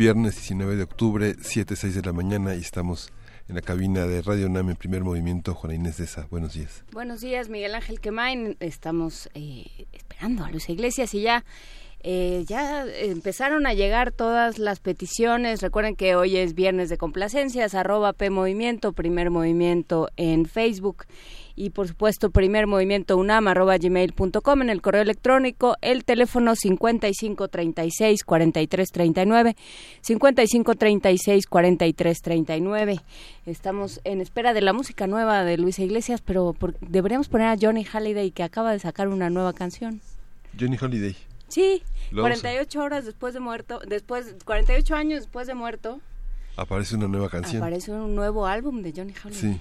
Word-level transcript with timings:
viernes 0.00 0.34
19 0.36 0.76
de 0.76 0.82
octubre, 0.84 1.34
7, 1.38 1.76
6 1.76 1.96
de 1.96 2.00
la 2.00 2.14
mañana 2.14 2.54
y 2.54 2.60
estamos 2.60 3.12
en 3.50 3.54
la 3.54 3.60
cabina 3.60 4.06
de 4.06 4.22
Radio 4.22 4.46
UNAM 4.46 4.70
en 4.70 4.76
primer 4.76 5.04
movimiento. 5.04 5.54
Juana 5.54 5.74
Inés 5.74 5.98
de 5.98 6.04
esa, 6.04 6.26
buenos 6.30 6.54
días. 6.54 6.84
Buenos 6.90 7.20
días, 7.20 7.50
Miguel 7.50 7.74
Ángel 7.74 8.00
Quemain. 8.00 8.56
Estamos 8.60 9.28
eh, 9.34 9.66
esperando 9.92 10.42
a 10.46 10.50
Luis 10.50 10.70
Iglesias 10.70 11.12
y 11.12 11.20
ya 11.20 11.44
eh, 12.02 12.46
ya 12.48 12.86
empezaron 12.86 13.66
a 13.66 13.74
llegar 13.74 14.10
todas 14.10 14.58
las 14.58 14.80
peticiones. 14.80 15.60
Recuerden 15.60 15.96
que 15.96 16.16
hoy 16.16 16.38
es 16.38 16.54
viernes 16.54 16.88
de 16.88 16.96
complacencias, 16.96 17.74
arroba 17.74 18.14
P 18.14 18.30
Movimiento, 18.30 18.94
primer 18.94 19.28
movimiento 19.28 20.08
en 20.16 20.46
Facebook 20.46 21.04
y 21.56 21.70
por 21.70 21.88
supuesto 21.88 22.30
primer 22.30 22.66
movimiento 22.66 23.16
unam 23.16 23.48
arroba 23.48 23.76
gmail.com 23.78 24.62
en 24.62 24.70
el 24.70 24.82
correo 24.82 25.02
electrónico, 25.02 25.76
el 25.80 26.04
teléfono 26.04 26.54
5536 26.54 28.24
4339 28.24 29.56
5536 30.00 31.46
4339. 31.46 33.00
Estamos 33.46 34.00
en 34.04 34.20
espera 34.20 34.52
de 34.52 34.60
la 34.60 34.72
música 34.72 35.06
nueva 35.06 35.44
de 35.44 35.58
Luisa 35.58 35.82
Iglesias, 35.82 36.20
pero 36.20 36.54
deberíamos 36.80 37.28
poner 37.28 37.48
a 37.48 37.56
Johnny 37.60 37.84
Halliday 37.84 38.30
que 38.30 38.42
acaba 38.42 38.72
de 38.72 38.78
sacar 38.78 39.08
una 39.08 39.30
nueva 39.30 39.52
canción. 39.52 40.00
Johnny 40.58 40.76
Holiday. 40.80 41.16
Sí, 41.48 41.82
48 42.14 42.80
horas 42.80 43.04
después 43.04 43.34
de 43.34 43.40
muerto, 43.40 43.80
después 43.86 44.36
48 44.44 44.94
años 44.94 45.20
después 45.20 45.46
de 45.46 45.54
muerto. 45.54 46.00
Aparece 46.56 46.96
una 46.96 47.08
nueva 47.08 47.28
canción. 47.28 47.62
Aparece 47.62 47.92
un 47.92 48.14
nuevo 48.14 48.46
álbum 48.46 48.82
de 48.82 48.92
Johnny 48.94 49.14
Holiday. 49.24 49.54
Sí. 49.54 49.60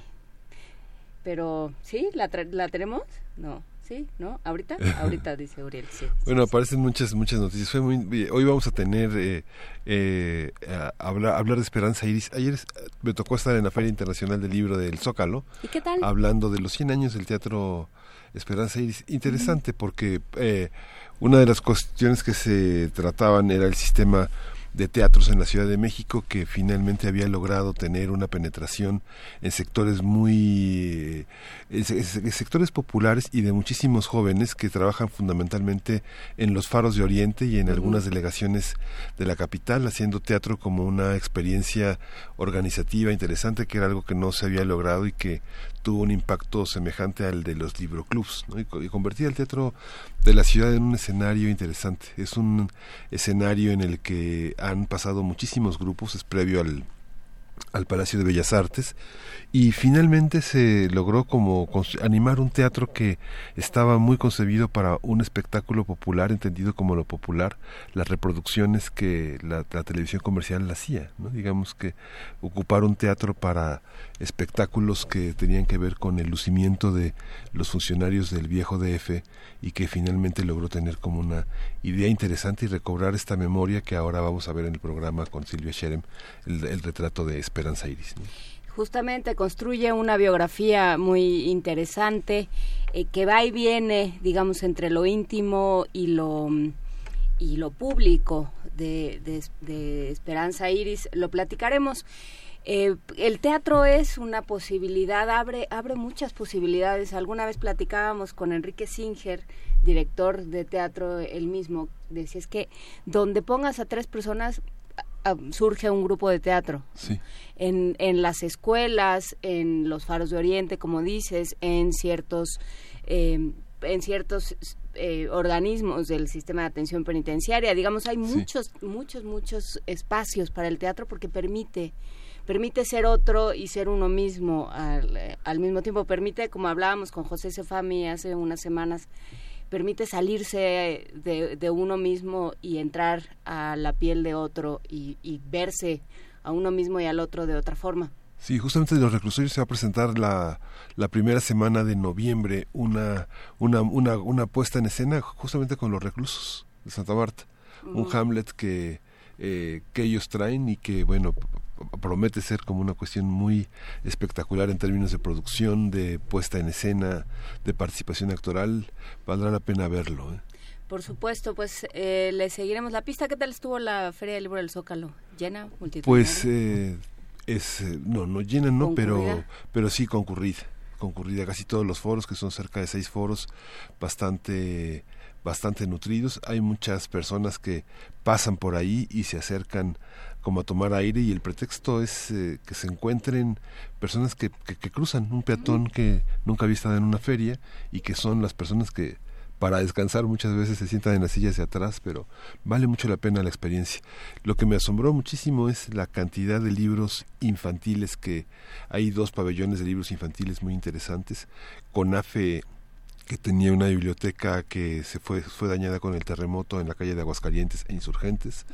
Pero, 1.30 1.72
¿sí? 1.84 2.10
¿La, 2.16 2.28
la 2.50 2.70
tenemos? 2.70 3.04
No. 3.38 3.62
¿Sí? 3.88 4.08
¿No? 4.18 4.40
¿Ahorita? 4.44 4.78
Ahorita, 5.00 5.36
dice 5.36 5.64
Uriel. 5.64 5.86
Sí, 5.92 6.08
bueno, 6.26 6.42
aparecen 6.42 6.80
muchas 6.80 7.14
muchas 7.14 7.40
noticias. 7.40 7.70
Fue 7.70 7.82
muy, 7.82 8.28
hoy 8.32 8.44
vamos 8.46 8.66
a 8.66 8.72
tener, 8.72 9.12
eh, 9.14 9.44
eh, 9.86 10.52
hablar, 10.98 11.36
hablar 11.36 11.58
de 11.58 11.62
Esperanza 11.62 12.08
Iris. 12.08 12.32
Ayer 12.34 12.56
me 13.04 13.14
tocó 13.14 13.36
estar 13.36 13.56
en 13.56 13.64
la 13.64 13.70
Feria 13.70 13.90
Internacional 13.90 14.42
del 14.42 14.50
Libro 14.50 14.76
del 14.76 14.98
Zócalo. 14.98 15.46
¿Y 15.62 15.68
qué 15.68 15.82
tal? 15.82 16.04
Hablando 16.04 16.50
de 16.50 16.62
los 16.62 16.74
100 16.74 16.90
años 16.90 17.14
del 17.14 17.28
teatro 17.28 17.90
Esperanza 18.34 18.80
Iris. 18.80 19.04
Interesante 19.06 19.72
porque 19.72 20.22
eh, 20.36 20.72
una 21.20 21.38
de 21.38 21.46
las 21.46 21.62
cuestiones 21.62 22.24
que 22.24 22.34
se 22.34 22.88
trataban 22.88 23.52
era 23.52 23.68
el 23.68 23.76
sistema 23.76 24.32
de 24.74 24.88
teatros 24.88 25.30
en 25.30 25.40
la 25.40 25.46
Ciudad 25.46 25.68
de 25.68 25.78
México 25.78 26.24
que 26.28 26.46
finalmente 26.46 27.08
había 27.08 27.28
logrado 27.28 27.74
tener 27.74 28.12
una 28.12 28.28
penetración 28.28 29.02
en 29.42 29.52
sectores 29.52 30.02
muy 30.02 31.26
en 31.70 32.32
sectores 32.32 32.72
populares 32.72 33.30
y 33.32 33.42
de 33.42 33.52
muchísimos 33.52 34.08
jóvenes 34.08 34.56
que 34.56 34.70
trabajan 34.70 35.10
fundamentalmente 35.10 36.04
en 36.38 36.54
los 36.54 36.68
faros 36.68 36.96
de 36.96 37.04
Oriente 37.04 37.46
y 37.46 37.60
en 37.60 37.70
algunas 37.70 38.06
delegaciones 38.06 38.76
de 39.18 39.26
la 39.26 39.36
capital 39.36 39.86
haciendo 39.88 40.20
teatro 40.20 40.58
como 40.58 40.86
una 40.86 41.16
experiencia 41.16 42.00
organizativa 42.38 43.12
interesante 43.12 43.66
que 43.66 43.78
era 43.78 43.88
algo 43.88 44.04
que 44.04 44.16
no 44.16 44.32
se 44.32 44.46
había 44.46 44.66
logrado 44.66 45.08
y 45.08 45.12
que 45.12 45.42
tuvo 45.82 46.04
un 46.04 46.12
impacto 46.12 46.66
semejante 46.66 47.26
al 47.26 47.44
de 47.44 47.56
los 47.56 47.80
libroclubs 47.80 48.46
¿no? 48.48 48.60
y, 48.60 48.68
y 48.86 48.90
convertir 48.90 49.28
el 49.28 49.36
teatro 49.36 49.74
de 50.24 50.34
la 50.34 50.44
ciudad 50.44 50.74
en 50.74 50.84
un 50.84 50.96
escenario 50.96 51.50
interesante. 51.50 52.08
Es 52.18 52.38
un 52.38 52.70
escenario 53.12 53.72
en 53.72 53.82
el 53.82 54.00
que 54.00 54.56
han 54.60 54.86
pasado 54.86 55.24
muchísimos 55.24 55.80
grupos, 55.80 56.16
es 56.16 56.24
previo 56.24 56.62
al, 56.62 56.84
al 57.72 57.86
Palacio 57.86 58.20
de 58.20 58.26
Bellas 58.26 58.54
Artes 58.54 58.96
y 59.52 59.72
finalmente 59.72 60.42
se 60.42 60.90
logró 60.90 61.24
como 61.24 61.68
animar 62.02 62.40
un 62.40 62.52
teatro 62.52 62.92
que 62.92 63.18
estaba 63.56 63.98
muy 63.98 64.18
concebido 64.18 64.68
para 64.68 64.98
un 65.02 65.22
espectáculo 65.22 65.86
popular 65.86 66.32
entendido 66.32 66.76
como 66.76 66.96
lo 66.96 67.04
popular 67.04 67.58
las 67.94 68.08
reproducciones 68.08 68.92
que 68.92 69.40
la, 69.42 69.64
televisión 69.64 70.22
comercial 70.22 70.70
hacía 70.70 71.12
¿no? 71.18 71.30
digamos 71.30 71.74
que 71.74 71.96
ocupar 72.42 72.84
un 72.84 72.96
teatro 72.96 73.34
para 73.34 73.82
espectáculos 74.20 75.06
que 75.06 75.34
tenían 75.34 75.66
que 75.66 75.78
ver 75.78 75.96
con 75.96 76.20
el 76.20 76.30
lucimiento 76.30 76.92
de 76.92 77.14
los 77.54 77.70
funcionarios 77.70 78.30
del 78.30 78.48
viejo 78.48 78.78
DF 78.78 79.24
y 79.62 79.72
que 79.72 79.88
finalmente 79.88 80.46
logró 80.46 80.70
tener 80.70 80.98
como 80.98 81.20
una 81.20 81.48
idea 81.82 82.08
interesante 82.08 82.66
y 82.66 82.68
recobrar 82.68 83.16
esta 83.16 83.36
memoria 83.36 83.82
que 83.82 83.96
ahora 83.96 84.22
vamos 84.22 84.48
a 84.48 84.54
ver 84.54 84.66
en 84.66 84.74
el 84.74 84.80
programa 84.80 85.26
con 85.26 85.46
Silvia 85.46 85.72
Sherem 85.72 86.02
el, 86.46 86.80
retrato 86.82 87.26
de 87.26 87.40
Esperanza 87.50 87.88
Iris 87.88 88.16
justamente 88.80 89.36
construye 89.36 89.92
una 89.92 90.16
biografía 90.16 90.98
muy 90.98 91.50
interesante 91.50 92.48
eh, 92.94 93.04
que 93.04 93.26
va 93.26 93.44
y 93.44 93.52
viene, 93.52 94.18
digamos, 94.22 94.64
entre 94.64 94.90
lo 94.90 95.06
íntimo 95.06 95.86
y 95.92 96.08
lo 96.08 96.48
y 97.40 97.58
lo 97.58 97.72
público 97.72 98.52
de, 98.78 99.22
Esperanza 100.10 100.70
Iris. 100.72 101.10
Lo 101.12 101.30
platicaremos. 101.30 102.06
Eh, 102.64 102.96
el 103.18 103.40
teatro 103.40 103.84
es 103.84 104.18
una 104.18 104.42
posibilidad, 104.42 105.30
abre, 105.30 105.68
abre 105.72 105.96
muchas 105.96 106.32
posibilidades. 106.32 107.12
Alguna 107.12 107.46
vez 107.46 107.58
platicábamos 107.58 108.34
con 108.34 108.54
Enrique 108.54 108.88
Singer, 108.88 109.42
director 109.84 110.46
de 110.46 110.64
teatro, 110.64 111.20
él 111.20 111.48
mismo, 111.48 111.90
decía 112.10 112.40
es 112.40 112.48
que 112.48 112.70
donde 113.06 113.42
pongas 113.42 113.80
a 113.80 113.86
tres 113.86 114.08
personas 114.08 114.62
surge 115.52 115.90
un 115.90 116.04
grupo 116.04 116.30
de 116.30 116.40
teatro. 116.40 116.84
En, 117.56 117.96
en 118.00 118.22
las 118.22 118.44
escuelas, 118.44 119.36
en 119.42 119.90
los 119.90 120.06
faros 120.06 120.30
de 120.30 120.38
Oriente, 120.38 120.78
como 120.78 121.02
dices, 121.02 121.56
en 121.62 121.92
ciertos, 121.92 122.60
em, 123.06 123.54
en 123.82 124.02
ciertos 124.02 124.56
eh, 124.96 125.30
organismos 125.30 126.08
del 126.08 126.28
sistema 126.28 126.62
de 126.62 126.68
atención 126.68 127.04
penitenciaria. 127.04 127.76
Digamos, 127.76 128.08
hay 128.08 128.18
muchos, 128.18 128.72
muchos, 128.82 129.24
muchos 129.24 129.82
espacios 129.86 130.52
para 130.52 130.68
el 130.68 130.78
teatro 130.78 131.06
porque 131.06 131.30
permite 131.30 131.94
permite 132.46 132.84
ser 132.84 133.06
otro 133.06 133.54
y 133.54 133.68
ser 133.68 133.90
uno 133.90 134.10
mismo 134.10 134.70
al, 134.72 135.38
al 135.44 135.60
mismo 135.60 135.84
tiempo. 135.84 136.06
Permite, 136.06 136.50
como 136.50 136.68
hablábamos 136.68 137.12
con 137.12 137.24
José 137.24 137.52
Sefami 137.52 138.10
hace 138.10 138.34
unas 138.34 138.60
semanas, 138.60 139.08
permite 139.70 140.06
salirse 140.06 141.08
de, 141.14 141.70
uno 141.70 141.98
mismo 141.98 142.54
y 142.62 142.78
entrar 142.78 143.38
a 143.46 143.76
la 143.76 143.94
piel 143.94 144.24
de 144.24 144.34
otro 144.34 144.82
y, 144.90 145.18
verse 145.50 146.02
a 146.44 146.52
uno 146.52 146.72
mismo 146.72 147.00
y 147.00 147.06
al 147.06 147.20
otro 147.20 147.46
de 147.46 147.56
otra 147.56 147.76
forma. 147.76 148.12
Sí, 148.38 148.58
justamente 148.58 148.96
de 148.96 149.02
los 149.02 149.12
reclusorios 149.12 149.52
se 149.52 149.60
va 149.60 149.64
a 149.64 149.68
presentar 149.68 150.18
la, 150.18 150.60
la 150.96 151.10
primera 151.10 151.42
semana 151.42 151.84
de 151.84 151.96
noviembre 151.96 152.68
una, 152.72 153.28
una, 153.60 153.82
una, 153.82 154.18
una 154.18 154.46
puesta 154.46 154.80
en 154.80 154.86
escena 154.86 155.20
justamente 155.22 155.76
con 155.76 155.92
los 155.92 156.02
reclusos 156.02 156.66
de 156.86 156.92
Santa 156.92 157.14
Marta. 157.14 157.44
Un 157.84 158.08
Hamlet 158.12 158.52
que, 158.52 159.00
eh, 159.38 159.82
que 159.94 160.04
ellos 160.04 160.28
traen 160.28 160.68
y 160.68 160.78
que, 160.78 161.04
bueno, 161.04 161.34
promete 162.02 162.42
ser 162.42 162.62
como 162.62 162.82
una 162.82 162.94
cuestión 162.94 163.26
muy 163.26 163.68
espectacular 164.04 164.70
en 164.70 164.78
términos 164.78 165.12
de 165.12 165.20
producción, 165.20 165.92
de 165.92 166.20
puesta 166.20 166.60
en 166.60 166.68
escena, 166.68 167.26
de 167.66 167.74
participación 167.74 168.32
actoral. 168.32 168.92
Valdrá 169.26 169.52
la 169.52 169.60
pena 169.60 169.88
verlo. 169.88 170.34
¿eh? 170.34 170.40
Por 170.88 171.04
supuesto, 171.04 171.56
pues 171.56 171.86
eh, 171.94 172.32
le 172.34 172.50
seguiremos 172.50 172.92
la 172.92 173.02
pista. 173.02 173.28
¿Qué 173.28 173.36
tal 173.36 173.52
estuvo 173.52 173.80
la 173.80 174.12
Feria 174.12 174.36
del 174.36 174.44
Libro 174.44 174.58
del 174.58 174.70
Zócalo? 174.70 175.12
¿Llena? 175.38 175.70
Pues 176.04 176.44
eh, 176.46 176.98
es, 177.46 177.82
no, 178.06 178.26
no 178.26 178.42
llena, 178.42 178.72
no, 178.72 178.96
pero, 178.96 179.44
pero 179.72 179.90
sí 179.90 180.08
concurrida. 180.08 180.60
Concurrida 180.98 181.46
casi 181.46 181.64
todos 181.64 181.86
los 181.86 182.00
foros, 182.00 182.28
que 182.28 182.36
son 182.36 182.52
cerca 182.52 182.82
de 182.82 182.88
seis 182.88 183.10
foros, 183.10 183.48
bastante 184.00 185.06
bastante 185.44 185.88
nutridos. 185.88 186.40
Hay 186.46 186.62
muchas 186.62 187.08
personas 187.08 187.60
que 187.60 187.86
pasan 188.24 188.58
por 188.58 188.76
ahí 188.76 189.08
y 189.10 189.24
se 189.24 189.38
acercan 189.38 189.98
como 190.42 190.62
a 190.62 190.64
tomar 190.64 190.94
aire 190.94 191.22
y 191.22 191.32
el 191.32 191.42
pretexto 191.42 192.02
es 192.02 192.32
eh, 192.32 192.60
que 192.66 192.74
se 192.74 192.88
encuentren 192.88 193.60
personas 194.00 194.36
que, 194.36 194.50
que, 194.50 194.90
cruzan, 194.90 195.32
un 195.32 195.44
peatón 195.44 195.88
que 195.88 196.24
nunca 196.46 196.66
había 196.66 196.76
estado 196.76 196.98
en 196.98 197.04
una 197.04 197.18
feria 197.18 197.60
y 197.92 198.02
que 198.02 198.16
son 198.16 198.42
las 198.42 198.54
personas 198.54 198.92
que 198.92 199.18
para 199.60 199.80
descansar 199.80 200.24
muchas 200.24 200.56
veces 200.56 200.78
se 200.78 200.88
sientan 200.88 201.16
en 201.16 201.22
las 201.22 201.34
sillas 201.34 201.58
de 201.58 201.64
atrás, 201.64 202.00
pero 202.02 202.28
vale 202.64 202.88
mucho 202.88 203.10
la 203.10 203.18
pena 203.18 203.44
la 203.44 203.50
experiencia. 203.50 204.02
Lo 204.44 204.56
que 204.56 204.66
me 204.66 204.78
asombró 204.78 205.14
muchísimo 205.14 205.68
es 205.68 205.94
la 205.94 206.08
cantidad 206.08 206.62
de 206.62 206.72
libros 206.72 207.26
infantiles 207.42 208.16
que 208.16 208.48
hay 208.88 209.12
dos 209.12 209.32
pabellones 209.32 209.80
de 209.80 209.86
libros 209.86 210.12
infantiles 210.12 210.64
muy 210.64 210.74
interesantes. 210.74 211.50
CONAFE 211.92 212.64
que 213.30 213.38
tenía 213.38 213.72
una 213.72 213.86
biblioteca 213.86 214.64
que 214.64 215.04
se 215.04 215.20
fue, 215.20 215.42
fue 215.42 215.68
dañada 215.68 216.00
con 216.00 216.16
el 216.16 216.26
terremoto 216.26 216.82
en 216.82 216.88
la 216.88 216.96
calle 216.96 217.14
de 217.14 217.22
Aguascalientes 217.22 217.86
e 217.88 217.94
Insurgentes. 217.94 218.66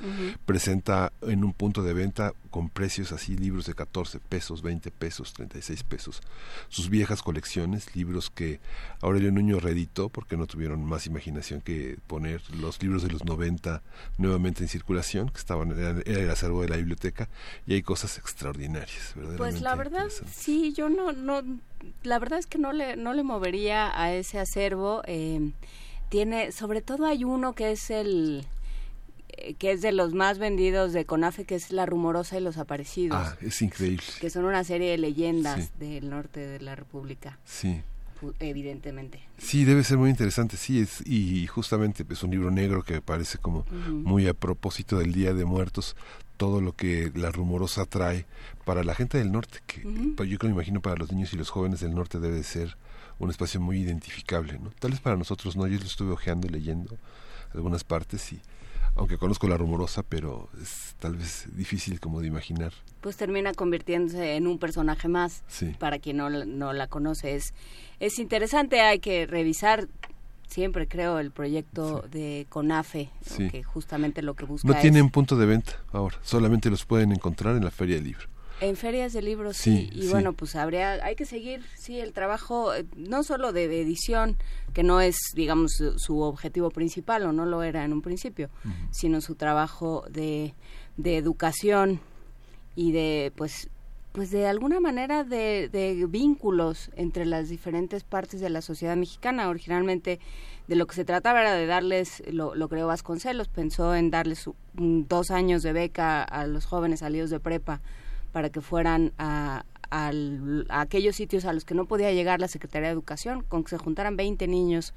Presenta 0.46 1.12
en 1.24 1.44
un 1.44 1.52
punto 1.52 1.84
de 1.84 1.94
venta 1.94 2.32
con 2.52 2.70
precios 2.70 3.12
así 3.12 3.36
libros 3.36 3.66
de 3.66 3.74
14 3.74 4.22
pesos, 4.22 4.62
20 4.62 4.92
pesos, 4.92 5.34
36 5.34 5.84
pesos. 5.84 6.22
Sus 6.70 6.90
viejas 6.90 7.22
colecciones, 7.22 7.98
libros 7.98 8.30
que 8.30 8.62
Aurelio 9.02 9.30
Nuño 9.30 9.60
reeditó 9.60 10.08
porque 10.08 10.38
no 10.38 10.48
tuvieron 10.48 10.86
más 10.86 11.06
imaginación 11.06 11.60
que 11.60 11.98
poner 12.08 12.42
los 12.56 12.82
libros 12.82 13.04
de 13.04 13.10
los 13.10 13.26
90 13.26 13.84
nuevamente 14.18 14.64
en 14.64 14.70
circulación, 14.70 15.28
que 15.28 15.38
estaban 15.38 15.78
era, 15.78 15.90
el 16.06 16.30
acervo 16.30 16.62
de 16.62 16.70
la 16.70 16.78
biblioteca 16.78 17.28
y 17.68 17.74
hay 17.74 17.84
cosas 17.84 18.18
extraordinarias. 18.18 19.16
Pues 19.36 19.60
la 19.60 19.76
verdad, 19.76 20.08
sí, 20.32 20.72
yo 20.72 20.88
no, 20.88 21.12
no, 21.12 21.44
la 22.04 22.20
verdad 22.20 22.40
es 22.40 22.46
que 22.46 22.58
no 22.58 22.74
le, 22.74 22.96
no 22.96 23.14
le 23.14 23.24
movería 23.24 24.00
a 24.00 24.14
ese 24.14 24.40
acervo. 24.40 25.02
Eh, 25.06 25.52
tiene, 26.10 26.52
sobre 26.52 26.82
todo 26.82 27.06
hay 27.06 27.24
uno 27.24 27.54
que 27.54 27.72
es 27.72 27.90
el 27.90 28.46
eh, 29.38 29.56
que 29.56 29.72
es 29.72 29.82
de 29.82 29.92
los 29.92 30.14
más 30.14 30.38
vendidos 30.38 30.94
de 30.94 31.06
Conafe, 31.06 31.46
que 31.46 31.56
es 31.56 31.72
La 31.72 31.86
Rumorosa 31.86 32.38
y 32.38 32.42
los 32.42 32.58
Aparecidos. 32.58 33.18
Ah, 33.20 33.38
es 33.42 33.62
increíble. 33.62 34.06
Que 34.20 34.30
son 34.30 34.46
una 34.46 34.64
serie 34.64 34.92
de 34.92 34.98
leyendas 34.98 35.78
del 35.80 36.10
norte 36.10 36.40
de 36.40 36.60
la 36.60 36.76
República. 36.76 37.38
Sí. 37.46 37.82
Evidentemente. 38.40 39.20
Sí, 39.38 39.66
debe 39.66 39.84
ser 39.84 39.98
muy 39.98 40.10
interesante, 40.10 40.58
sí, 40.58 40.80
es, 40.80 41.06
y 41.06 41.46
justamente 41.48 42.06
es 42.10 42.24
un 42.24 42.32
libro 42.32 42.50
negro 42.50 42.82
que 42.82 43.02
parece 43.02 43.38
como 43.38 43.66
muy 43.70 44.28
a 44.28 44.34
propósito 44.34 44.98
del 44.98 45.12
Día 45.12 45.34
de 45.34 45.46
Muertos, 45.46 45.96
todo 46.38 46.62
lo 46.62 46.76
que 46.76 47.12
la 47.16 47.32
rumorosa 47.32 47.86
trae 47.86 48.26
para 48.66 48.84
la 48.84 48.96
gente 48.96 49.18
del 49.18 49.32
norte, 49.32 49.60
que 49.66 49.84
yo 49.84 50.38
creo, 50.40 50.52
imagino 50.52 50.82
para 50.82 50.96
los 50.96 51.12
niños 51.12 51.34
y 51.34 51.38
los 51.38 51.50
jóvenes 51.50 51.80
del 51.80 51.96
norte 51.96 52.20
debe 52.20 52.36
de 52.36 52.44
ser 52.44 52.78
un 53.20 53.30
espacio 53.30 53.62
muy 53.62 53.80
identificable, 53.80 54.60
¿no? 54.60 54.72
Tal 54.80 54.92
vez 54.92 55.00
para 55.00 55.16
nosotros 55.16 55.56
no, 55.56 55.68
yo 55.68 55.80
lo 55.80 55.86
estuve 55.86 56.12
ojeando, 56.12 56.50
leyendo 56.50 56.98
algunas 57.54 57.84
partes 57.84 58.34
y 58.34 58.42
aunque 58.96 59.18
conozco 59.18 59.48
la 59.48 59.58
rumorosa, 59.58 60.04
pero 60.04 60.50
es 60.62 60.96
tal 61.00 61.18
vez 61.18 61.48
difícil 61.54 62.00
como 62.00 62.22
de 62.22 62.28
imaginar. 62.28 62.72
Pues 63.02 63.18
termina 63.18 63.54
convirtiéndose 63.54 64.36
en 64.36 64.48
un 64.48 64.58
personaje 64.58 65.08
más, 65.08 65.44
para 65.80 66.00
quien 66.00 66.18
no, 66.18 66.30
no 66.30 66.74
la 66.74 66.88
conoce. 66.88 67.36
Es, 67.36 67.54
es 68.00 68.20
interesante, 68.20 68.82
hay 68.82 69.00
que 69.00 69.28
revisar 69.28 69.90
siempre 70.48 70.88
creo 70.88 71.20
el 71.20 71.32
proyecto 71.32 72.06
de 72.12 72.46
CONAFE, 72.50 73.10
que 73.52 73.64
justamente 73.64 74.22
lo 74.22 74.36
que 74.36 74.46
busca 74.46 74.68
No 74.68 74.76
tienen 74.76 75.10
punto 75.10 75.38
de 75.38 75.46
venta 75.46 75.74
ahora, 75.92 76.18
solamente 76.22 76.70
los 76.70 76.86
pueden 76.86 77.12
encontrar 77.12 77.56
en 77.56 77.64
la 77.64 77.72
Feria 77.72 77.96
del 77.96 78.06
Libro. 78.06 78.28
En 78.62 78.78
ferias 78.78 79.12
de 79.12 79.22
libros, 79.22 79.58
sí, 79.58 79.90
y 79.92 80.08
bueno, 80.08 80.32
pues 80.32 80.56
habría, 80.56 80.94
hay 81.04 81.18
que 81.18 81.26
seguir, 81.26 81.62
sí, 81.78 82.00
el 82.00 82.14
trabajo, 82.14 82.74
eh, 82.74 82.86
no 82.96 83.24
solo 83.24 83.52
de 83.52 83.66
edición, 83.66 84.38
que 84.74 84.82
no 84.82 85.02
es, 85.02 85.18
digamos, 85.34 85.84
su, 85.98 86.22
objetivo 86.22 86.70
principal, 86.70 87.24
o 87.24 87.34
no 87.34 87.46
lo 87.46 87.64
era 87.64 87.84
en 87.84 87.92
un 87.92 88.02
principio, 88.02 88.50
sino 88.92 89.20
su 89.20 89.36
trabajo 89.36 90.06
de, 90.10 90.54
de 90.96 91.18
educación 91.18 92.00
y 92.78 92.94
de, 92.94 93.34
pues, 93.36 93.70
pues 94.16 94.32
de 94.32 94.48
alguna 94.48 94.80
manera 94.80 95.26
de, 95.26 95.68
de, 95.70 96.06
vínculos 96.08 96.90
entre 96.96 97.26
las 97.26 97.50
diferentes 97.50 98.06
partes 98.06 98.40
de 98.40 98.50
la 98.50 98.62
sociedad 98.62 98.96
mexicana. 98.96 99.50
Originalmente 99.50 100.22
de 100.70 100.76
lo 100.78 100.88
que 100.88 100.96
se 100.96 101.04
trataba 101.04 101.42
era 101.42 101.54
de 101.54 101.66
darles, 101.66 102.24
lo, 102.32 102.56
lo 102.56 102.70
creó 102.70 102.88
Vasconcelos, 102.88 103.50
pensó 103.50 103.94
en 103.94 104.12
darles 104.12 104.50
dos 104.74 105.32
años 105.32 105.64
de 105.64 105.74
beca 105.74 106.24
a 106.24 106.48
los 106.48 106.66
jóvenes 106.66 107.02
salidos 107.02 107.30
de 107.30 107.42
prepa 107.42 107.82
para 108.32 108.50
que 108.50 108.62
fueran 108.62 109.12
a, 109.18 109.66
aquellos 110.70 111.18
sitios 111.18 111.44
a 111.44 111.52
los 111.52 111.66
que 111.66 111.76
no 111.76 111.86
podía 111.86 112.14
llegar 112.14 112.40
la 112.40 112.48
Secretaría 112.48 112.88
de 112.88 112.94
Educación, 112.94 113.44
con 113.44 113.66
que 113.66 113.72
se 113.72 113.78
juntaran 113.78 114.16
20 114.16 114.48
niños 114.48 114.94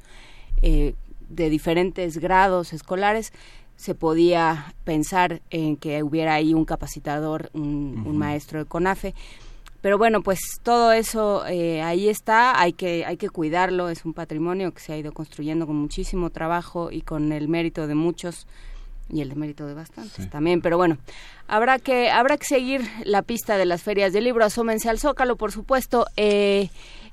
eh, 0.62 0.94
de 1.28 1.50
diferentes 1.50 2.18
grados 2.18 2.72
escolares, 2.72 3.32
se 3.78 3.94
podía 3.94 4.74
pensar 4.82 5.40
en 5.50 5.76
que 5.76 6.02
hubiera 6.02 6.34
ahí 6.34 6.52
un 6.52 6.64
capacitador, 6.64 7.48
un, 7.54 8.18
maestro 8.18 8.58
de 8.58 8.64
CONAFE. 8.64 9.14
Pero 9.80 9.96
bueno, 9.96 10.20
pues 10.20 10.40
todo 10.64 10.90
eso 10.90 11.46
eh, 11.46 11.80
ahí 11.82 12.08
está, 12.08 12.60
hay 12.60 12.72
que, 12.72 13.06
hay 13.06 13.16
que 13.16 13.30
cuidarlo, 13.30 13.88
es 13.88 14.04
un 14.04 14.14
patrimonio 14.14 14.74
que 14.74 14.80
se 14.80 14.92
ha 14.92 14.98
ido 14.98 15.12
construyendo 15.12 15.68
con 15.68 15.76
muchísimo 15.76 16.30
trabajo 16.30 16.90
y 16.90 17.02
con 17.02 17.30
el 17.30 17.46
mérito 17.46 17.86
de 17.86 17.94
muchos 17.94 18.48
y 19.08 19.20
el 19.20 19.36
mérito 19.36 19.64
de 19.68 19.74
bastantes 19.74 20.28
también, 20.28 20.60
pero 20.60 20.76
bueno, 20.76 20.98
habrá 21.46 21.78
que 21.78 22.10
habrá 22.10 22.36
que 22.36 22.44
seguir 22.44 22.82
la 23.04 23.22
pista 23.22 23.56
de 23.56 23.64
las 23.64 23.82
ferias 23.82 24.12
del 24.12 24.24
libro, 24.24 24.44
asómense 24.44 24.90
al 24.90 24.98
Zócalo, 24.98 25.36
por 25.36 25.52
supuesto, 25.52 26.06
eh, 26.16 26.68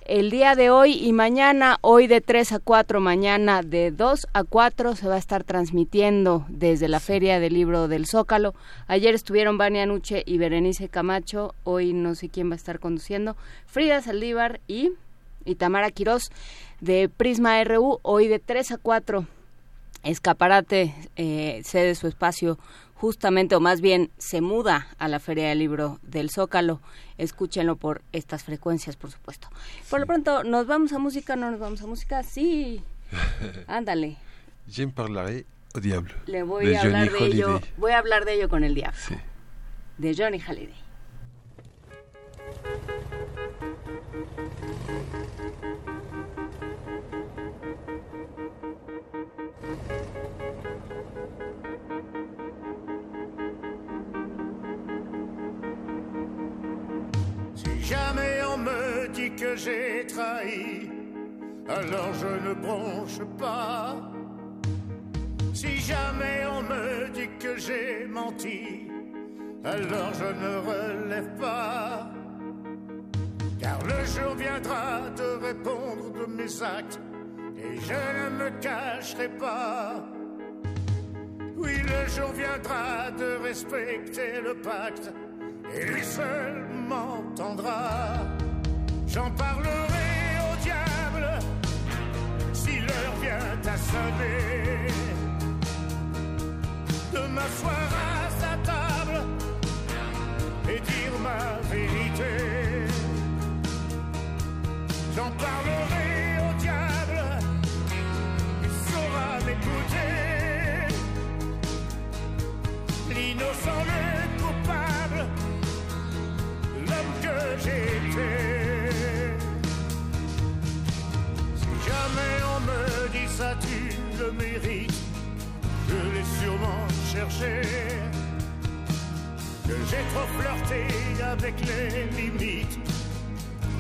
el 0.06 0.30
día 0.30 0.56
de 0.56 0.70
hoy 0.70 0.94
y 0.94 1.14
mañana, 1.14 1.80
hoy 1.82 2.06
de 2.06 2.22
3 2.22 2.54
a 2.54 2.60
4, 2.60 3.00
mañana 3.00 3.64
de 3.64 3.90
2 3.90 4.28
a 4.34 4.44
4 4.44 4.96
se 4.96 5.08
va 5.08 5.16
a 5.16 5.20
estar 5.20 5.44
transmitiendo 5.44 6.46
desde 6.48 6.88
la 6.88 7.00
Feria 7.00 7.40
del 7.40 7.56
Libro 7.56 7.88
del 7.88 8.06
Zócalo. 8.06 8.54
Ayer 8.88 9.16
estuvieron 9.16 9.58
Vania 9.58 9.86
Nuche 9.88 10.22
y 10.26 10.38
Berenice 10.38 10.90
Camacho, 10.90 11.56
hoy 11.64 11.94
no 11.94 12.14
sé 12.14 12.30
quién 12.30 12.50
va 12.50 12.54
a 12.54 12.58
estar 12.58 12.80
conduciendo, 12.80 13.36
Frida 13.66 14.02
Saldívar 14.02 14.62
y, 14.68 14.92
y 15.44 15.56
Tamara 15.56 15.90
Quirós 15.90 16.30
de 16.82 17.10
Prisma 17.10 17.64
RU, 17.64 18.00
hoy 18.04 18.28
de 18.28 18.38
3 18.38 18.74
a 18.74 18.78
4 18.78 19.26
Escaparate 20.06 20.94
eh, 21.16 21.62
cede 21.66 21.96
su 21.96 22.08
espacio 22.08 22.60
justamente, 22.96 23.56
o 23.56 23.60
más 23.60 23.82
bien 23.82 24.12
se 24.18 24.42
muda 24.42 24.88
a 24.98 25.08
la 25.08 25.20
Feria 25.20 25.50
del 25.50 25.60
Libro 25.60 26.00
del 26.02 26.30
Zócalo. 26.30 26.82
Escúchenlo 27.18 27.76
por 27.76 28.02
estas 28.12 28.44
frecuencias, 28.44 28.96
por 28.96 29.12
supuesto. 29.12 29.50
Por 29.90 30.00
lo 30.00 30.06
pronto, 30.08 30.44
¿nos 30.44 30.66
vamos 30.66 30.94
a 30.94 31.00
música? 31.00 31.36
¿No 31.36 31.52
nos 31.52 31.60
vamos 31.60 31.82
a 31.82 31.88
música? 31.88 32.24
Sí. 32.24 32.82
Ándale. 33.68 34.18
Je 34.68 34.88
parlaré 34.88 35.46
au 35.76 35.82
diable. 35.82 36.14
Le 36.26 36.44
voy 36.44 36.74
a 36.74 36.82
hablar 36.82 37.12
de 37.12 37.26
ello. 37.26 37.62
Voy 37.78 37.92
a 37.92 38.00
hablar 38.00 38.26
de 38.26 38.34
ello 38.34 38.50
con 38.50 38.64
el 38.64 38.74
diablo. 38.74 38.98
Sí. 39.00 39.16
De 39.98 40.16
Johnny 40.16 40.40
Halliday. 40.40 40.85
Que 59.36 59.56
j'ai 59.56 60.06
trahi, 60.08 60.90
alors 61.68 62.14
je 62.14 62.48
ne 62.48 62.54
bronche 62.54 63.20
pas. 63.38 63.96
Si 65.54 65.78
jamais 65.78 66.46
on 66.52 66.62
me 66.62 67.10
dit 67.10 67.30
que 67.40 67.58
j'ai 67.58 68.06
menti, 68.08 68.88
alors 69.64 70.14
je 70.14 70.30
ne 70.44 70.58
relève 70.58 71.36
pas. 71.38 72.12
Car 73.60 73.80
le 73.84 74.06
jour 74.06 74.36
viendra 74.36 75.10
de 75.18 75.46
répondre 75.46 76.12
de 76.14 76.26
mes 76.32 76.64
actes, 76.64 77.00
et 77.58 77.80
je 77.80 77.94
ne 77.94 78.44
me 78.44 78.50
cacherai 78.62 79.30
pas. 79.30 80.06
Oui, 81.58 81.78
le 81.84 82.10
jour 82.10 82.32
viendra 82.34 83.12
de 83.12 83.42
respecter 83.42 84.42
le 84.44 84.54
pacte 84.56 85.12
et 85.74 85.86
lui 85.86 86.04
seul 86.04 86.66
m'entendra. 86.88 88.35
J'en 89.16 89.32
parlerai 89.32 90.12
au 90.52 90.56
diable 90.62 91.40
si 92.52 92.80
l'heure 92.82 93.16
vient 93.22 93.72
à 93.74 93.78
sonner. 93.78 94.88
De 97.14 97.20
m'asseoir 97.34 97.90
à 98.12 98.30
sa 98.42 98.58
table 98.72 99.24
et 100.68 100.80
dire 100.82 101.18
ma 101.24 101.62
vérité. 101.74 102.34
J'en 105.16 105.32
parlerai 105.46 106.12
au 106.50 106.54
diable, 106.60 107.22
il 108.64 108.74
saura 108.90 109.30
m'écouter. 109.46 110.12
L'innocent, 113.12 113.82
le 113.92 114.04
coupable 114.42 115.26
que 117.22 117.64
j'étais. 117.64 118.55
Si 122.16 122.22
jamais 122.22 122.44
on 122.56 122.60
me 122.62 123.10
dit 123.10 123.28
ça, 123.28 123.54
tu 123.60 123.90
le 124.18 124.32
mérites, 124.32 124.94
je 125.90 125.96
l'ai 125.96 126.26
sûrement 126.40 126.88
cherché. 127.12 127.62
Que 129.68 129.74
j'ai 129.90 130.04
trop 130.14 130.28
flirté 130.40 130.86
avec 131.22 131.56
les 131.62 132.06
limites, 132.16 132.80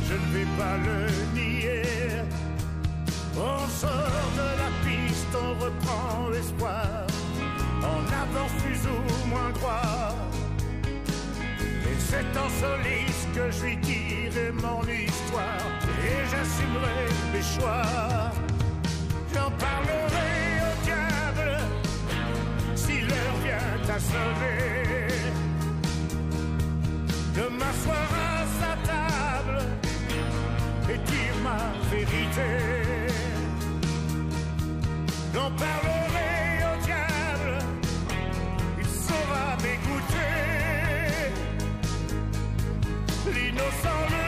je 0.07 0.13
ne 0.13 0.27
vais 0.33 0.49
pas 0.57 0.77
le 0.77 1.39
nier. 1.39 1.83
On 3.37 3.67
sort 3.69 4.31
de 4.35 4.47
la 4.61 4.69
piste, 4.83 5.33
on 5.33 5.53
reprend 5.63 6.29
l'espoir, 6.29 7.07
on 7.81 8.05
avance 8.11 8.51
plus 8.63 8.79
ou 8.87 9.29
moins 9.29 9.51
droit. 9.51 10.13
C'est 12.09 12.37
en 12.37 12.49
soliste 12.49 13.27
que 13.33 13.51
je 13.51 13.65
lui 13.65 13.77
dirai 13.77 14.51
mon 14.51 14.81
histoire 14.83 15.71
et 16.07 16.17
j'assumerai 16.31 17.01
mes 17.33 17.41
choix. 17.41 18.31
J'en 19.33 19.51
parlerai 19.65 20.31
au 20.67 20.73
diable 20.85 21.57
si 22.75 23.01
l'heure 23.01 23.37
vient 23.43 23.95
à 23.95 23.99
sonner. 23.99 25.07
Je 27.35 27.41
m'asseoir 27.59 28.09
à 28.29 28.45
sa 28.59 28.71
table 28.91 29.59
et 30.89 30.97
dire 31.11 31.35
ma 31.43 31.61
vérité. 31.89 32.51
J'en 35.33 35.51
parlerai 35.51 36.04
L'innocent, 43.55 44.09
le 44.09 44.24